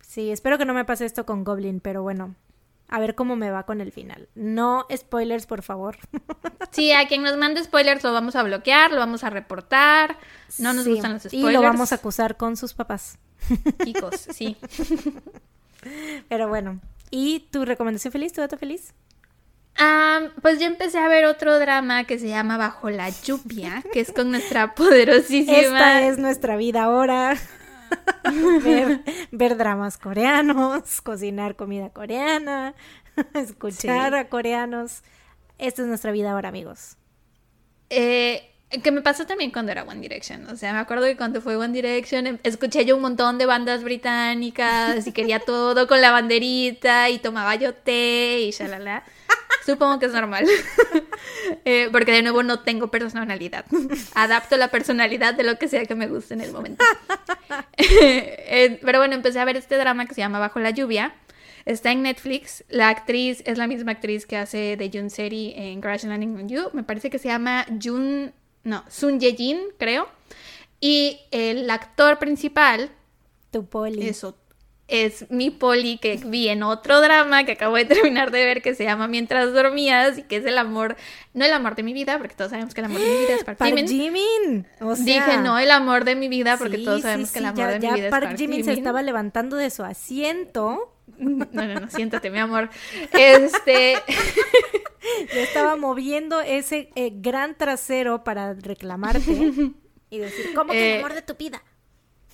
Sí, 0.00 0.30
espero 0.30 0.56
que 0.56 0.64
no 0.64 0.72
me 0.72 0.86
pase 0.86 1.04
esto 1.04 1.26
con 1.26 1.44
Goblin, 1.44 1.80
pero 1.80 2.02
bueno, 2.02 2.34
a 2.88 3.00
ver 3.00 3.16
cómo 3.16 3.36
me 3.36 3.50
va 3.50 3.64
con 3.64 3.82
el 3.82 3.92
final. 3.92 4.30
No 4.34 4.86
spoilers, 4.90 5.44
por 5.44 5.60
favor. 5.62 5.98
Sí, 6.72 6.92
a 6.92 7.06
quien 7.06 7.22
nos 7.22 7.38
mande 7.38 7.62
spoilers 7.64 8.02
lo 8.02 8.12
vamos 8.12 8.36
a 8.36 8.42
bloquear, 8.42 8.90
lo 8.90 8.98
vamos 8.98 9.24
a 9.24 9.30
reportar. 9.30 10.18
No 10.58 10.74
nos 10.74 10.86
gustan 10.86 11.14
los 11.14 11.22
spoilers. 11.22 11.50
Y 11.50 11.54
lo 11.54 11.62
vamos 11.62 11.92
a 11.92 11.94
acusar 11.94 12.36
con 12.36 12.56
sus 12.56 12.74
papás. 12.74 13.18
Chicos, 13.84 14.26
sí. 14.30 14.58
Pero 16.28 16.48
bueno. 16.48 16.80
¿Y 17.10 17.48
tu 17.50 17.64
recomendación 17.64 18.12
feliz, 18.12 18.34
tu 18.34 18.42
dato 18.42 18.58
feliz? 18.58 18.92
Pues 20.42 20.58
yo 20.58 20.66
empecé 20.66 20.98
a 20.98 21.08
ver 21.08 21.26
otro 21.26 21.58
drama 21.58 22.04
que 22.04 22.18
se 22.18 22.28
llama 22.28 22.56
Bajo 22.56 22.90
la 22.90 23.10
lluvia, 23.10 23.82
que 23.92 24.00
es 24.00 24.12
con 24.12 24.30
nuestra 24.30 24.74
poderosísima. 24.74 25.60
Esta 25.60 26.06
es 26.06 26.18
nuestra 26.18 26.56
vida 26.56 26.84
ahora. 26.84 27.36
ver, 29.30 29.56
dramas 29.56 29.98
coreanos, 29.98 31.00
cocinar 31.02 31.56
comida 31.56 31.90
coreana, 31.90 32.74
escuchar 33.34 34.14
a 34.14 34.28
coreanos. 34.28 35.02
Esta 35.58 35.82
es 35.82 35.88
nuestra 35.88 36.12
vida 36.12 36.32
ahora, 36.32 36.48
amigos. 36.48 36.96
Eh, 37.88 38.50
que 38.82 38.90
me 38.90 39.00
pasó 39.00 39.26
también 39.26 39.50
cuando 39.50 39.72
era 39.72 39.84
One 39.84 40.00
Direction. 40.00 40.48
O 40.48 40.56
sea, 40.56 40.72
me 40.72 40.80
acuerdo 40.80 41.04
que 41.04 41.16
cuando 41.16 41.40
fue 41.40 41.56
One 41.56 41.72
Direction 41.72 42.26
em, 42.26 42.38
escuché 42.42 42.84
yo 42.84 42.96
un 42.96 43.02
montón 43.02 43.38
de 43.38 43.46
bandas 43.46 43.84
británicas 43.84 45.06
y 45.06 45.12
quería 45.12 45.38
todo 45.38 45.86
con 45.86 46.00
la 46.00 46.10
banderita 46.10 47.08
y 47.10 47.18
tomaba 47.18 47.54
yo 47.54 47.74
té 47.74 48.40
y 48.40 48.50
shalala. 48.50 49.04
Supongo 49.66 49.98
que 49.98 50.06
es 50.06 50.12
normal. 50.12 50.46
Eh, 51.64 51.88
porque 51.92 52.12
de 52.12 52.22
nuevo 52.22 52.42
no 52.42 52.60
tengo 52.60 52.90
personalidad. 52.90 53.64
Adapto 54.14 54.56
la 54.56 54.68
personalidad 54.68 55.34
de 55.34 55.42
lo 55.42 55.58
que 55.58 55.68
sea 55.68 55.84
que 55.84 55.94
me 55.94 56.06
guste 56.06 56.34
en 56.34 56.40
el 56.40 56.52
momento. 56.52 56.84
Eh, 57.78 58.78
pero 58.82 58.98
bueno, 58.98 59.14
empecé 59.14 59.38
a 59.38 59.44
ver 59.44 59.56
este 59.56 59.76
drama 59.76 60.06
que 60.06 60.14
se 60.14 60.20
llama 60.20 60.38
Bajo 60.38 60.60
la 60.60 60.70
lluvia. 60.70 61.14
Está 61.64 61.92
en 61.92 62.02
Netflix. 62.02 62.64
La 62.68 62.88
actriz 62.88 63.42
es 63.46 63.58
la 63.58 63.66
misma 63.66 63.92
actriz 63.92 64.26
que 64.26 64.36
hace 64.36 64.76
de 64.76 64.90
Jun 64.92 65.10
Seri 65.10 65.52
en 65.56 65.80
Crash 65.80 66.04
Landing 66.04 66.36
on 66.36 66.48
You. 66.48 66.70
Me 66.72 66.82
parece 66.82 67.10
que 67.10 67.18
se 67.18 67.28
llama 67.28 67.66
Jun. 67.82 68.32
No, 68.64 68.84
Sun 68.88 69.20
Ye-jin, 69.20 69.58
creo. 69.78 70.08
Y 70.80 71.20
el 71.30 71.68
actor 71.70 72.18
principal. 72.18 72.90
Tu 73.50 73.66
poli. 73.66 74.06
Eso, 74.08 74.36
es 74.88 75.28
mi 75.30 75.50
poli 75.50 75.98
que 75.98 76.16
vi 76.24 76.48
en 76.48 76.62
otro 76.62 77.00
drama 77.00 77.44
que 77.44 77.52
acabo 77.52 77.76
de 77.76 77.84
terminar 77.84 78.30
de 78.30 78.44
ver 78.44 78.62
que 78.62 78.74
se 78.74 78.84
llama 78.84 79.08
Mientras 79.08 79.52
dormías 79.52 80.18
y 80.18 80.22
que 80.22 80.36
es 80.36 80.46
el 80.46 80.58
amor, 80.58 80.96
no 81.34 81.44
el 81.44 81.52
amor 81.52 81.74
de 81.74 81.82
mi 81.82 81.92
vida, 81.92 82.18
porque 82.18 82.34
todos 82.34 82.50
sabemos 82.50 82.72
que 82.72 82.80
el 82.82 82.86
amor 82.86 83.00
de 83.00 83.08
mi 83.08 83.16
vida 83.16 83.34
es 83.34 83.44
Park, 83.44 83.58
Park 83.58 83.88
Jimin. 83.88 84.66
Dije 85.04 85.38
no 85.38 85.58
el 85.58 85.70
amor 85.70 86.04
de 86.04 86.14
mi 86.14 86.28
vida 86.28 86.56
porque 86.56 86.78
todos 86.78 87.02
sabemos 87.02 87.32
que 87.32 87.40
el 87.40 87.46
amor 87.46 87.68
de 87.68 87.80
mi 87.80 87.94
vida 87.94 88.06
es 88.06 88.10
Park 88.10 88.36
Jimin. 88.36 88.64
se 88.64 88.72
estaba 88.72 89.02
levantando 89.02 89.56
de 89.56 89.70
su 89.70 89.82
asiento. 89.82 90.92
No, 91.18 91.46
no, 91.52 91.80
no, 91.80 91.88
siéntate, 91.88 92.30
mi 92.30 92.40
amor. 92.40 92.68
Este. 93.12 93.94
Yo 95.32 95.40
estaba 95.40 95.76
moviendo 95.76 96.40
ese 96.40 96.90
eh, 96.94 97.12
gran 97.14 97.56
trasero 97.56 98.24
para 98.24 98.54
reclamarte 98.54 99.20
y 100.10 100.18
decir, 100.18 100.52
¿cómo 100.54 100.72
que 100.72 100.94
el 100.94 100.96
eh, 100.96 100.98
amor 100.98 101.14
de 101.14 101.22
tu 101.22 101.34
vida? 101.34 101.62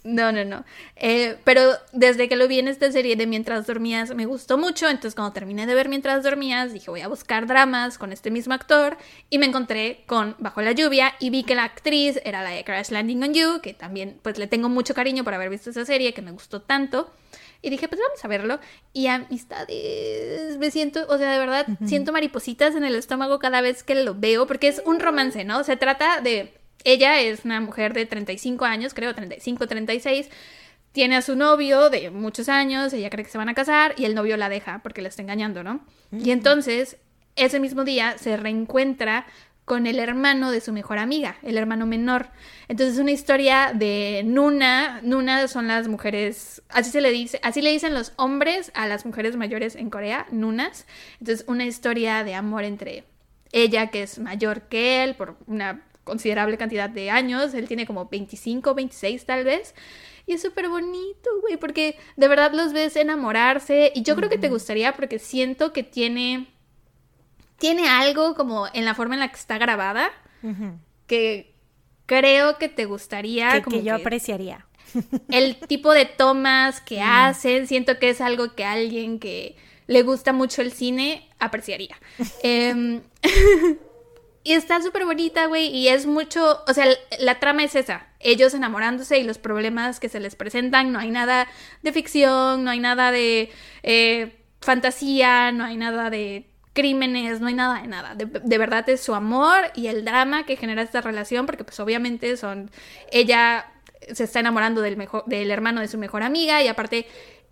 No, 0.04 0.32
no, 0.32 0.44
no. 0.44 0.64
Eh, 0.96 1.36
pero 1.44 1.74
desde 1.92 2.28
que 2.28 2.34
lo 2.34 2.48
vi 2.48 2.58
en 2.58 2.66
esta 2.66 2.90
serie 2.90 3.14
de 3.14 3.26
Mientras 3.26 3.66
dormías 3.66 4.14
me 4.14 4.26
gustó 4.26 4.58
mucho. 4.58 4.88
Entonces 4.88 5.14
cuando 5.14 5.32
terminé 5.32 5.66
de 5.66 5.74
ver 5.74 5.88
Mientras 5.88 6.24
dormías 6.24 6.72
dije 6.72 6.90
voy 6.90 7.02
a 7.02 7.08
buscar 7.08 7.46
dramas 7.46 7.98
con 7.98 8.12
este 8.12 8.30
mismo 8.30 8.52
actor 8.54 8.96
y 9.30 9.38
me 9.38 9.46
encontré 9.46 10.02
con 10.06 10.34
Bajo 10.38 10.60
la 10.60 10.72
lluvia 10.72 11.14
y 11.20 11.30
vi 11.30 11.44
que 11.44 11.54
la 11.54 11.64
actriz 11.64 12.20
era 12.24 12.42
la 12.42 12.50
de 12.50 12.64
Crash 12.64 12.90
Landing 12.90 13.22
on 13.22 13.34
You, 13.34 13.60
que 13.62 13.74
también 13.74 14.18
pues 14.22 14.38
le 14.38 14.46
tengo 14.46 14.68
mucho 14.68 14.94
cariño 14.94 15.22
por 15.22 15.34
haber 15.34 15.50
visto 15.50 15.70
esa 15.70 15.84
serie 15.84 16.12
que 16.12 16.22
me 16.22 16.32
gustó 16.32 16.62
tanto. 16.62 17.12
Y 17.64 17.70
dije, 17.70 17.86
pues 17.86 18.00
vamos 18.00 18.24
a 18.24 18.28
verlo. 18.28 18.58
Y 18.92 19.06
amistades, 19.06 20.58
me 20.58 20.70
siento, 20.72 21.06
o 21.08 21.16
sea, 21.16 21.30
de 21.30 21.38
verdad, 21.38 21.66
siento 21.86 22.12
maripositas 22.12 22.74
en 22.74 22.82
el 22.82 22.96
estómago 22.96 23.38
cada 23.38 23.60
vez 23.60 23.84
que 23.84 23.94
lo 23.94 24.16
veo, 24.16 24.48
porque 24.48 24.66
es 24.66 24.82
un 24.84 24.98
romance, 24.98 25.44
¿no? 25.44 25.62
Se 25.62 25.76
trata 25.76 26.20
de 26.20 26.52
ella 26.84 27.20
es 27.20 27.44
una 27.44 27.60
mujer 27.60 27.92
de 27.92 28.06
35 28.06 28.64
años, 28.64 28.94
creo, 28.94 29.14
35, 29.14 29.66
36. 29.66 30.28
Tiene 30.92 31.16
a 31.16 31.22
su 31.22 31.36
novio 31.36 31.88
de 31.88 32.10
muchos 32.10 32.48
años, 32.48 32.92
ella 32.92 33.08
cree 33.08 33.24
que 33.24 33.30
se 33.30 33.38
van 33.38 33.48
a 33.48 33.54
casar 33.54 33.94
y 33.96 34.04
el 34.04 34.14
novio 34.14 34.36
la 34.36 34.48
deja 34.48 34.80
porque 34.82 35.00
la 35.00 35.08
está 35.08 35.22
engañando, 35.22 35.62
¿no? 35.62 35.80
Y 36.12 36.32
entonces, 36.32 36.98
ese 37.34 37.60
mismo 37.60 37.84
día 37.84 38.18
se 38.18 38.36
reencuentra 38.36 39.26
con 39.64 39.86
el 39.86 39.98
hermano 39.98 40.50
de 40.50 40.60
su 40.60 40.72
mejor 40.72 40.98
amiga, 40.98 41.36
el 41.42 41.56
hermano 41.56 41.86
menor. 41.86 42.28
Entonces 42.68 42.96
es 42.96 43.00
una 43.00 43.12
historia 43.12 43.72
de 43.74 44.22
Nuna. 44.24 45.00
Nuna 45.02 45.46
son 45.48 45.68
las 45.68 45.88
mujeres, 45.88 46.62
así 46.68 46.90
se 46.90 47.00
le 47.00 47.10
dice, 47.10 47.38
así 47.42 47.62
le 47.62 47.70
dicen 47.70 47.94
los 47.94 48.12
hombres 48.16 48.72
a 48.74 48.86
las 48.86 49.06
mujeres 49.06 49.36
mayores 49.36 49.76
en 49.76 49.88
Corea, 49.88 50.26
Nunas. 50.30 50.86
Entonces 51.20 51.44
una 51.48 51.64
historia 51.64 52.24
de 52.24 52.34
amor 52.34 52.64
entre 52.64 53.04
ella, 53.52 53.90
que 53.90 54.02
es 54.02 54.18
mayor 54.18 54.62
que 54.62 55.04
él, 55.04 55.14
por 55.14 55.36
una 55.46 55.82
considerable 56.04 56.58
cantidad 56.58 56.90
de 56.90 57.10
años, 57.10 57.54
él 57.54 57.68
tiene 57.68 57.86
como 57.86 58.06
25, 58.06 58.74
26 58.74 59.24
tal 59.24 59.44
vez. 59.44 59.74
Y 60.26 60.34
es 60.34 60.42
súper 60.42 60.68
bonito, 60.68 61.30
güey, 61.40 61.56
porque 61.56 61.96
de 62.16 62.28
verdad 62.28 62.52
los 62.52 62.72
ves 62.72 62.96
enamorarse. 62.96 63.92
Y 63.94 64.02
yo 64.02 64.14
creo 64.14 64.28
que 64.28 64.38
te 64.38 64.48
gustaría 64.48 64.92
porque 64.94 65.18
siento 65.18 65.72
que 65.72 65.82
tiene. 65.82 66.48
Tiene 67.58 67.88
algo 67.88 68.34
como 68.34 68.66
en 68.72 68.84
la 68.84 68.94
forma 68.94 69.14
en 69.14 69.20
la 69.20 69.28
que 69.28 69.36
está 69.36 69.58
grabada. 69.58 70.10
Que 71.06 71.54
creo 72.06 72.58
que 72.58 72.68
te 72.68 72.84
gustaría. 72.84 73.62
Que, 73.62 73.70
que 73.70 73.82
yo 73.82 73.94
apreciaría. 73.94 74.66
El 75.28 75.56
tipo 75.56 75.92
de 75.92 76.06
tomas 76.06 76.80
que 76.80 77.00
hacen. 77.00 77.66
Siento 77.66 77.98
que 77.98 78.10
es 78.10 78.20
algo 78.20 78.54
que 78.54 78.64
alguien 78.64 79.18
que 79.18 79.56
le 79.86 80.02
gusta 80.02 80.32
mucho 80.32 80.62
el 80.62 80.72
cine 80.72 81.28
apreciaría. 81.38 81.96
eh, 82.42 83.00
Y 84.44 84.54
está 84.54 84.82
súper 84.82 85.04
bonita, 85.04 85.46
güey, 85.46 85.68
y 85.68 85.88
es 85.88 86.06
mucho, 86.06 86.64
o 86.66 86.74
sea, 86.74 86.86
la 87.20 87.38
trama 87.38 87.62
es 87.62 87.76
esa, 87.76 88.08
ellos 88.18 88.54
enamorándose 88.54 89.18
y 89.18 89.22
los 89.22 89.38
problemas 89.38 90.00
que 90.00 90.08
se 90.08 90.18
les 90.18 90.34
presentan, 90.34 90.90
no 90.90 90.98
hay 90.98 91.12
nada 91.12 91.46
de 91.82 91.92
ficción, 91.92 92.64
no 92.64 92.70
hay 92.70 92.80
nada 92.80 93.12
de 93.12 93.50
eh, 93.84 94.36
fantasía, 94.60 95.52
no 95.52 95.64
hay 95.64 95.76
nada 95.76 96.10
de 96.10 96.46
crímenes, 96.72 97.40
no 97.40 97.46
hay 97.46 97.54
nada 97.54 97.82
de 97.82 97.86
nada, 97.86 98.14
de, 98.16 98.58
verdad 98.58 98.88
es 98.88 99.00
su 99.00 99.14
amor 99.14 99.58
y 99.76 99.86
el 99.86 100.04
drama 100.04 100.44
que 100.44 100.56
genera 100.56 100.82
esta 100.82 101.00
relación, 101.00 101.46
porque 101.46 101.62
pues 101.62 101.78
obviamente 101.78 102.36
son, 102.36 102.70
ella 103.12 103.70
se 104.12 104.24
está 104.24 104.40
enamorando 104.40 104.80
del, 104.80 104.96
mejor, 104.96 105.24
del 105.26 105.52
hermano 105.52 105.80
de 105.82 105.88
su 105.88 105.98
mejor 105.98 106.24
amiga 106.24 106.62
y 106.62 106.68
aparte 106.68 107.06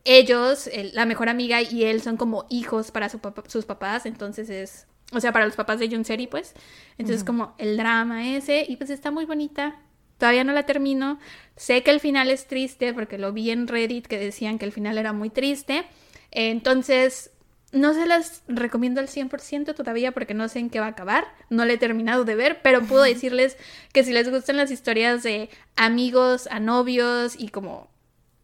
ellos, 0.05 0.69
la 0.93 1.05
mejor 1.05 1.29
amiga 1.29 1.63
y 1.63 1.85
él 1.85 2.03
son 2.03 2.17
como 2.17 2.47
hijos 2.49 2.91
para 2.91 3.09
sus 3.09 3.65
papás, 3.65 4.07
entonces 4.07 4.51
es 4.51 4.87
o 5.13 5.21
sea, 5.21 5.33
para 5.33 5.47
los 5.47 5.57
papás 5.57 5.79
de 5.79 5.89
Junseri, 5.89 6.27
pues. 6.27 6.55
Entonces, 6.99 7.25
como 7.25 7.55
el 7.59 7.77
drama 7.77 8.29
ese, 8.37 8.65
y 8.69 8.77
pues 8.77 8.91
está 8.91 9.11
muy 9.11 9.25
bonita. 9.25 9.77
Todavía 10.19 10.45
no 10.45 10.53
la 10.53 10.67
termino. 10.67 11.19
Sé 11.57 11.83
que 11.83 11.91
el 11.91 12.01
final 12.01 12.31
es 12.31 12.47
triste, 12.47 12.93
porque 12.93 13.19
lo 13.19 13.33
vi 13.33 13.51
en 13.51 13.67
Reddit 13.67 14.07
que 14.07 14.19
decían 14.19 14.59
que 14.59 14.67
el 14.67 14.73
final 14.73 14.99
era 14.99 15.13
muy 15.13 15.31
triste. 15.31 15.85
Entonces, 16.31 17.31
no 17.73 17.95
se 17.95 18.07
las 18.07 18.43
recomiendo 18.49 19.01
al 19.01 19.09
100% 19.09 19.75
todavía 19.75 20.13
porque 20.13 20.35
no 20.35 20.49
sé 20.49 20.59
en 20.59 20.71
qué 20.71 20.81
va 20.81 20.87
a 20.87 20.91
acabar. 20.91 21.27
No 21.49 21.65
la 21.65 21.73
he 21.73 21.79
terminado 21.79 22.25
de 22.25 22.35
ver, 22.35 22.61
pero 22.63 22.83
puedo 22.83 23.03
decirles 23.03 23.57
que 23.93 24.05
si 24.05 24.13
les 24.13 24.31
gustan 24.31 24.57
las 24.57 24.71
historias 24.71 25.23
de 25.23 25.49
amigos 25.77 26.49
a 26.51 26.61
novios 26.61 27.35
y 27.39 27.49
como 27.49 27.89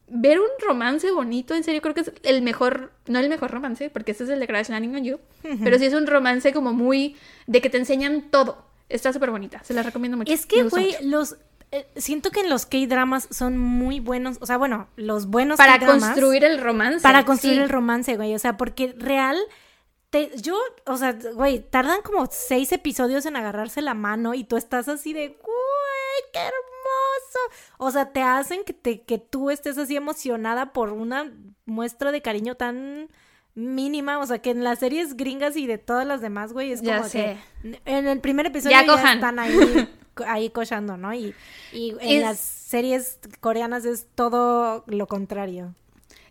ver 0.09 0.39
un 0.39 0.49
romance 0.61 1.11
bonito, 1.11 1.55
en 1.55 1.65
serio, 1.65 1.83
creo 1.83 1.95
que 1.95 2.03
es 2.03 2.13
el 2.23 2.43
mejor, 2.43 2.93
no 3.07 3.19
el 3.19 3.29
mejor 3.29 3.51
romance, 3.51 3.91
porque 3.91 4.13
este 4.13 4.25
es 4.25 4.31
el 4.31 4.41
de 4.41 4.47
Crash 4.47 4.69
Landing 4.69 4.95
on 4.95 5.05
You, 5.05 5.21
pero 5.65 5.79
sí 5.79 5.87
es 5.87 5.95
un 5.95 6.07
romance 6.07 6.53
como 6.53 6.73
muy 6.73 7.17
de 7.47 7.61
que 7.61 7.71
te 7.71 7.79
enseñan 7.79 8.31
todo. 8.31 8.65
Está 8.89 9.13
súper 9.13 9.31
bonita, 9.31 9.63
se 9.65 9.75
la 9.75 9.83
recomiendo 9.83 10.17
mucho. 10.17 10.33
Es 10.33 10.47
que, 10.47 10.63
güey, 10.65 10.95
los... 11.03 11.37
Eh, 11.73 11.85
siento 11.97 12.31
que 12.31 12.41
en 12.41 12.49
los 12.49 12.65
K-dramas 12.65 13.27
son 13.33 13.59
muy 13.59 13.99
buenos, 13.99 14.37
o 14.41 14.47
sea, 14.47 14.57
bueno, 14.57 14.89
los 14.95 15.27
buenos 15.27 15.57
Para 15.57 15.85
construir 15.85 16.45
el 16.45 16.61
romance. 16.61 17.03
Para 17.03 17.25
construir 17.25 17.61
el 17.61 17.69
romance, 17.69 18.17
güey, 18.17 18.35
o 18.35 18.39
sea, 18.39 18.57
porque 18.57 18.95
real... 18.97 19.37
Te, 20.11 20.31
yo, 20.41 20.57
o 20.87 20.97
sea, 20.97 21.19
güey, 21.35 21.59
tardan 21.59 22.01
como 22.03 22.29
seis 22.31 22.71
episodios 22.71 23.27
en 23.27 23.35
agarrarse 23.35 23.83
la 23.83 23.95
mano 23.95 24.35
y 24.35 24.45
tú 24.45 24.57
estás 24.57 24.87
así 24.87 25.13
de, 25.13 25.27
güey, 25.27 26.31
qué 26.33 26.39
o 27.79 27.91
sea, 27.91 28.13
te 28.13 28.23
hacen 28.23 28.65
que, 28.65 28.73
te, 28.73 29.03
que 29.03 29.19
tú 29.19 29.51
estés 29.51 29.79
así 29.79 29.97
emocionada 29.97 30.73
por 30.73 30.93
una 30.93 31.33
muestra 31.65 32.13
de 32.13 32.23
cariño 32.23 32.57
tan 32.57 33.09
mínima, 33.55 34.19
o 34.19 34.27
sea, 34.27 34.39
que 34.41 34.51
en 34.51 34.63
las 34.63 34.79
series 34.79 35.17
gringas 35.17 35.57
y 35.57 35.67
de 35.67 35.79
todas 35.79 36.07
las 36.07 36.21
demás, 36.21 36.53
güey, 36.53 36.73
es 36.73 36.83
como 36.83 37.09
que 37.11 37.37
en 37.85 38.07
el 38.07 38.21
primer 38.21 38.47
episodio 38.47 38.77
ya, 38.85 39.13
están 39.13 39.39
ahí, 39.39 39.89
ahí 40.27 40.51
cochando, 40.51 40.97
¿no? 40.97 41.15
Y, 41.15 41.35
y 41.73 41.97
en 42.01 42.23
las 42.23 42.39
series 42.39 43.19
coreanas 43.41 43.85
es 43.85 44.07
todo 44.15 44.85
lo 44.87 45.07
contrario. 45.07 45.75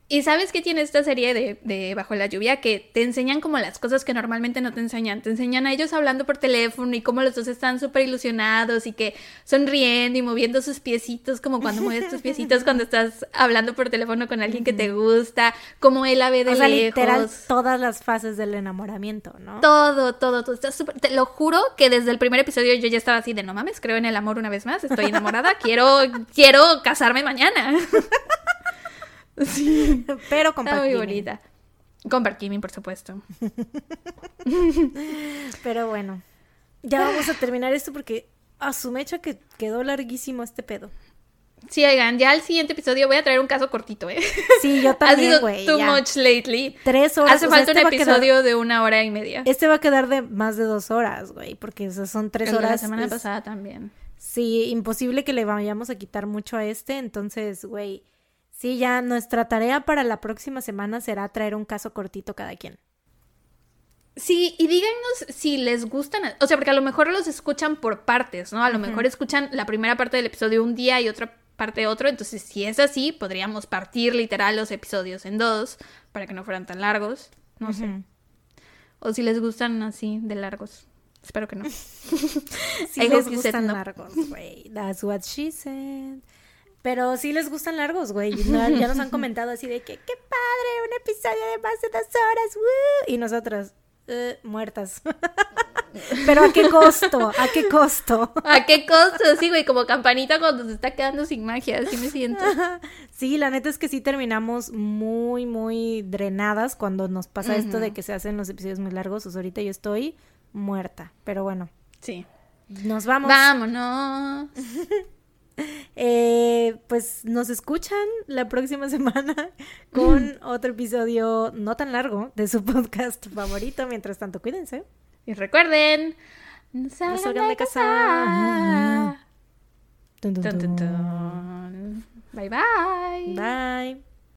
Y 0.08 0.22
sabes 0.22 0.52
qué 0.52 0.62
tiene 0.62 0.82
esta 0.82 1.04
serie 1.04 1.34
de, 1.34 1.96
Bajo 1.96 2.14
la 2.14 2.28
lluvia 2.28 2.62
que 2.62 2.92
te 2.94 3.02
enseñan 3.02 3.42
como 3.42 3.58
las 3.58 3.80
cosas 3.80 4.06
que 4.06 4.14
normalmente 4.14 4.62
no 4.62 4.72
te 4.72 4.80
enseñan. 4.80 5.22
Te 5.22 5.32
enseñan 5.32 5.66
a 5.66 5.74
ellos 5.74 5.94
hablando 5.94 6.26
por 6.26 6.38
teléfono 6.38 6.96
y 6.96 7.02
cómo 7.02 7.24
los 7.24 7.34
dos 7.34 7.48
están 7.48 7.80
súper 7.80 8.04
ilusionados 8.04 8.86
y 8.86 8.94
que 8.94 9.16
sonriendo 9.46 10.20
y 10.20 10.22
moviendo 10.22 10.62
sus 10.62 10.80
piecitos, 10.80 11.42
como 11.42 11.60
cuando 11.60 11.82
mueves 11.82 12.10
tus 12.10 12.22
piecitos 12.22 12.64
cuando 12.64 12.84
estás 12.86 13.26
hablando 13.34 13.74
por 13.74 13.90
teléfono 13.90 14.28
con 14.28 14.42
alguien 14.42 14.64
que 14.64 14.74
te 14.74 14.92
gusta, 14.92 15.56
como 15.80 16.06
él 16.06 16.20
la 16.20 16.30
ve 16.30 16.44
de 16.44 16.52
o 16.52 16.56
sea, 16.56 16.68
literal 16.68 17.30
todas 17.48 17.80
las 17.80 18.04
fases 18.04 18.38
del 18.38 18.54
enamoramiento, 18.54 19.34
¿no? 19.40 19.60
Todo, 19.62 20.16
todo, 20.16 20.44
todo. 20.44 20.54
Está. 20.54 20.72
Te 21.00 21.10
lo 21.12 21.26
juro 21.26 21.60
que 21.78 21.90
desde 21.90 22.12
el 22.12 22.20
primer 22.20 22.40
episodio 22.42 22.76
yo 22.76 22.88
ya 22.88 22.98
estaba 22.98 23.18
así 23.18 23.34
de 23.34 23.44
no 23.44 23.54
mames, 23.54 23.82
creo 23.82 23.98
en 23.98 24.06
el 24.06 24.16
amor 24.16 24.38
una 24.38 24.50
vez 24.50 24.66
más, 24.66 24.84
estoy 24.84 25.06
enamorada, 25.06 25.56
quiero, 25.62 26.00
quiero 26.34 26.62
casarme 26.84 27.24
mañana. 27.24 27.74
Sí. 29.44 30.06
Pero 30.30 30.54
con 30.54 30.68
Está 30.68 30.82
muy 30.82 30.96
bonita. 30.96 31.42
Con 32.10 32.24
por 32.24 32.72
supuesto. 32.72 33.22
Pero 35.64 35.88
bueno. 35.88 36.22
Ya 36.84 37.00
vamos 37.00 37.28
a 37.30 37.34
terminar 37.34 37.74
esto 37.74 37.92
porque 37.92 38.30
a 38.60 38.74
su 38.74 38.92
mecha 38.92 39.20
que 39.20 39.40
quedó 39.58 39.84
larguísimo 39.84 40.44
este 40.44 40.62
pedo. 40.62 40.92
Sí, 41.70 41.84
oigan, 41.84 42.20
ya 42.20 42.32
al 42.32 42.42
siguiente 42.42 42.74
episodio 42.74 43.08
voy 43.08 43.18
a 43.18 43.24
traer 43.24 43.40
un 43.40 43.48
caso 43.48 43.72
cortito, 43.72 44.10
¿eh? 44.10 44.20
Sí, 44.62 44.82
yo 44.82 44.96
también, 44.96 45.34
Ha 45.44 45.56
sido 45.56 45.78
too 45.78 45.84
much 45.84 46.16
lately. 46.16 46.76
Tres 46.84 47.18
horas. 47.18 47.36
Hace 47.36 47.48
falta 47.48 47.72
este 47.72 47.86
un 47.86 47.94
episodio 47.94 48.44
de 48.44 48.54
una 48.54 48.84
hora 48.84 49.04
y 49.04 49.10
media. 49.10 49.42
Este 49.46 49.68
va 49.68 49.76
a 49.76 49.80
quedar 49.80 50.08
de 50.08 50.22
más 50.22 50.58
de 50.58 50.66
dos 50.66 50.92
horas, 50.92 51.32
güey, 51.32 51.56
porque 51.56 51.90
son 51.92 52.30
tres 52.30 52.54
horas. 52.54 52.72
La 52.72 52.78
semana 52.78 53.08
pasada 53.08 53.42
también. 53.42 53.92
Sí, 54.18 54.70
imposible 54.70 55.24
que 55.24 55.34
le 55.34 55.46
vayamos 55.46 55.90
a 55.90 55.96
quitar 55.96 56.28
mucho 56.28 56.58
a 56.58 56.66
este, 56.66 56.98
entonces, 56.98 57.66
güey, 57.66 58.04
Sí, 58.56 58.78
ya 58.78 59.02
nuestra 59.02 59.50
tarea 59.50 59.82
para 59.82 60.06
la 60.06 60.22
próxima 60.22 60.62
semana 60.62 61.02
será 61.02 61.28
traer 61.28 61.56
un 61.56 61.66
caso 61.66 61.94
cortito 61.94 62.36
cada 62.36 62.56
quien. 62.56 62.80
Sí, 64.16 64.56
y 64.58 64.68
díganos 64.68 65.26
si 65.28 65.58
les 65.58 65.84
gustan, 65.86 66.22
o 66.40 66.48
sea, 66.48 66.56
porque 66.56 66.70
a 66.70 66.74
lo 66.74 66.82
mejor 66.82 67.10
los 67.10 67.28
escuchan 67.28 67.76
por 67.76 68.06
partes, 68.06 68.54
¿no? 68.54 68.64
A 68.64 68.70
lo 68.70 68.80
mejor 68.80 69.06
escuchan 69.06 69.50
la 69.52 69.66
primera 69.66 69.98
parte 69.98 70.16
del 70.16 70.28
episodio 70.28 70.64
un 70.64 70.74
día 70.74 71.02
y 71.02 71.10
otra 71.10 71.38
parte 71.58 71.86
otro, 71.86 72.08
entonces 72.08 72.42
si 72.42 72.64
es 72.64 72.80
así, 72.80 73.12
podríamos 73.12 73.66
partir 73.66 74.16
literal 74.16 74.56
los 74.56 74.72
episodios 74.72 75.26
en 75.26 75.38
dos 75.38 75.78
para 76.14 76.26
que 76.26 76.34
no 76.34 76.46
fueran 76.46 76.66
tan 76.66 76.80
largos, 76.80 77.32
no 77.60 77.74
sé. 77.74 78.04
O 79.00 79.12
si 79.12 79.22
les 79.22 79.42
gustan 79.42 79.84
así 79.84 80.22
de 80.24 80.36
largos. 80.36 80.88
Espero 81.22 81.50
que 81.50 81.58
no. 81.58 81.66
si 82.90 83.10
les 83.10 83.28
gustan 83.28 83.68
largos, 83.68 84.14
güey. 84.30 84.72
That's 84.74 85.04
what 85.04 85.24
she 85.24 85.52
said. 85.52 86.22
Pero 86.86 87.18
sí 87.18 87.34
les 87.34 87.50
gustan 87.50 87.78
largos, 87.78 88.12
güey. 88.12 88.32
Ya 88.36 88.88
nos 88.88 89.00
han 89.00 89.10
comentado 89.16 89.50
así 89.50 89.66
de 89.66 89.82
que, 89.82 89.94
qué 89.94 90.14
padre, 90.30 90.70
un 90.88 91.02
episodio 91.02 91.44
de 91.52 91.58
más 91.64 91.82
de 91.82 91.88
dos 91.88 92.04
horas, 92.04 92.56
¡Woo! 92.56 93.12
Y 93.14 93.18
nosotras, 93.18 93.74
eh, 94.06 94.38
muertas. 94.44 95.02
Pero 96.28 96.44
¿a 96.44 96.54
qué 96.54 96.70
costo? 96.70 97.32
¿A 97.40 97.48
qué 97.52 97.68
costo? 97.70 98.32
¿A 98.44 98.68
qué 98.68 98.86
costo? 98.86 99.24
Sí, 99.40 99.50
güey, 99.50 99.66
como 99.66 99.88
campanita 99.88 100.38
cuando 100.38 100.64
se 100.64 100.74
está 100.74 100.92
quedando 100.92 101.26
sin 101.26 101.44
magia, 101.44 101.80
así 101.80 101.98
me 101.98 102.12
siento. 102.12 102.44
Sí, 103.10 103.40
la 103.40 103.50
neta 103.50 103.68
es 103.70 103.80
que 103.80 103.88
sí 103.88 104.00
terminamos 104.00 104.72
muy, 104.72 105.48
muy 105.48 106.04
drenadas 106.04 106.76
cuando 106.76 107.08
nos 107.08 107.26
pasa 107.26 107.56
esto 107.56 107.80
de 107.80 107.94
que 107.94 108.04
se 108.04 108.14
hacen 108.14 108.38
los 108.38 108.48
episodios 108.48 108.78
muy 108.78 108.92
largos. 108.92 109.26
O 109.26 109.32
sea, 109.32 109.40
ahorita 109.40 109.60
yo 109.64 109.72
estoy 109.72 110.18
muerta, 110.54 111.14
pero 111.24 111.42
bueno. 111.42 111.68
Sí. 112.00 112.28
Nos 112.68 113.08
vamos. 113.08 113.28
Vámonos. 113.28 114.50
Eh, 115.98 116.76
pues 116.88 117.24
nos 117.24 117.50
escuchan 117.50 118.06
la 118.28 118.50
próxima 118.50 118.90
semana 118.96 119.34
con 119.94 120.38
otro 120.44 120.72
episodio 120.72 121.54
no 121.56 121.78
tan 121.78 121.94
largo 121.94 122.34
de 122.36 122.50
su 122.50 122.64
podcast 122.66 123.28
favorito. 123.34 123.88
Mientras 123.88 124.18
tanto, 124.18 124.42
cuídense. 124.42 124.84
Y 125.26 125.34
recuerden, 125.34 126.16
no 126.74 126.90
salgan, 126.90 127.48
de 127.48 127.56
casa. 127.56 129.18
Bye 132.34 132.50
bye. 132.50 133.34
Bye. 133.36 134.15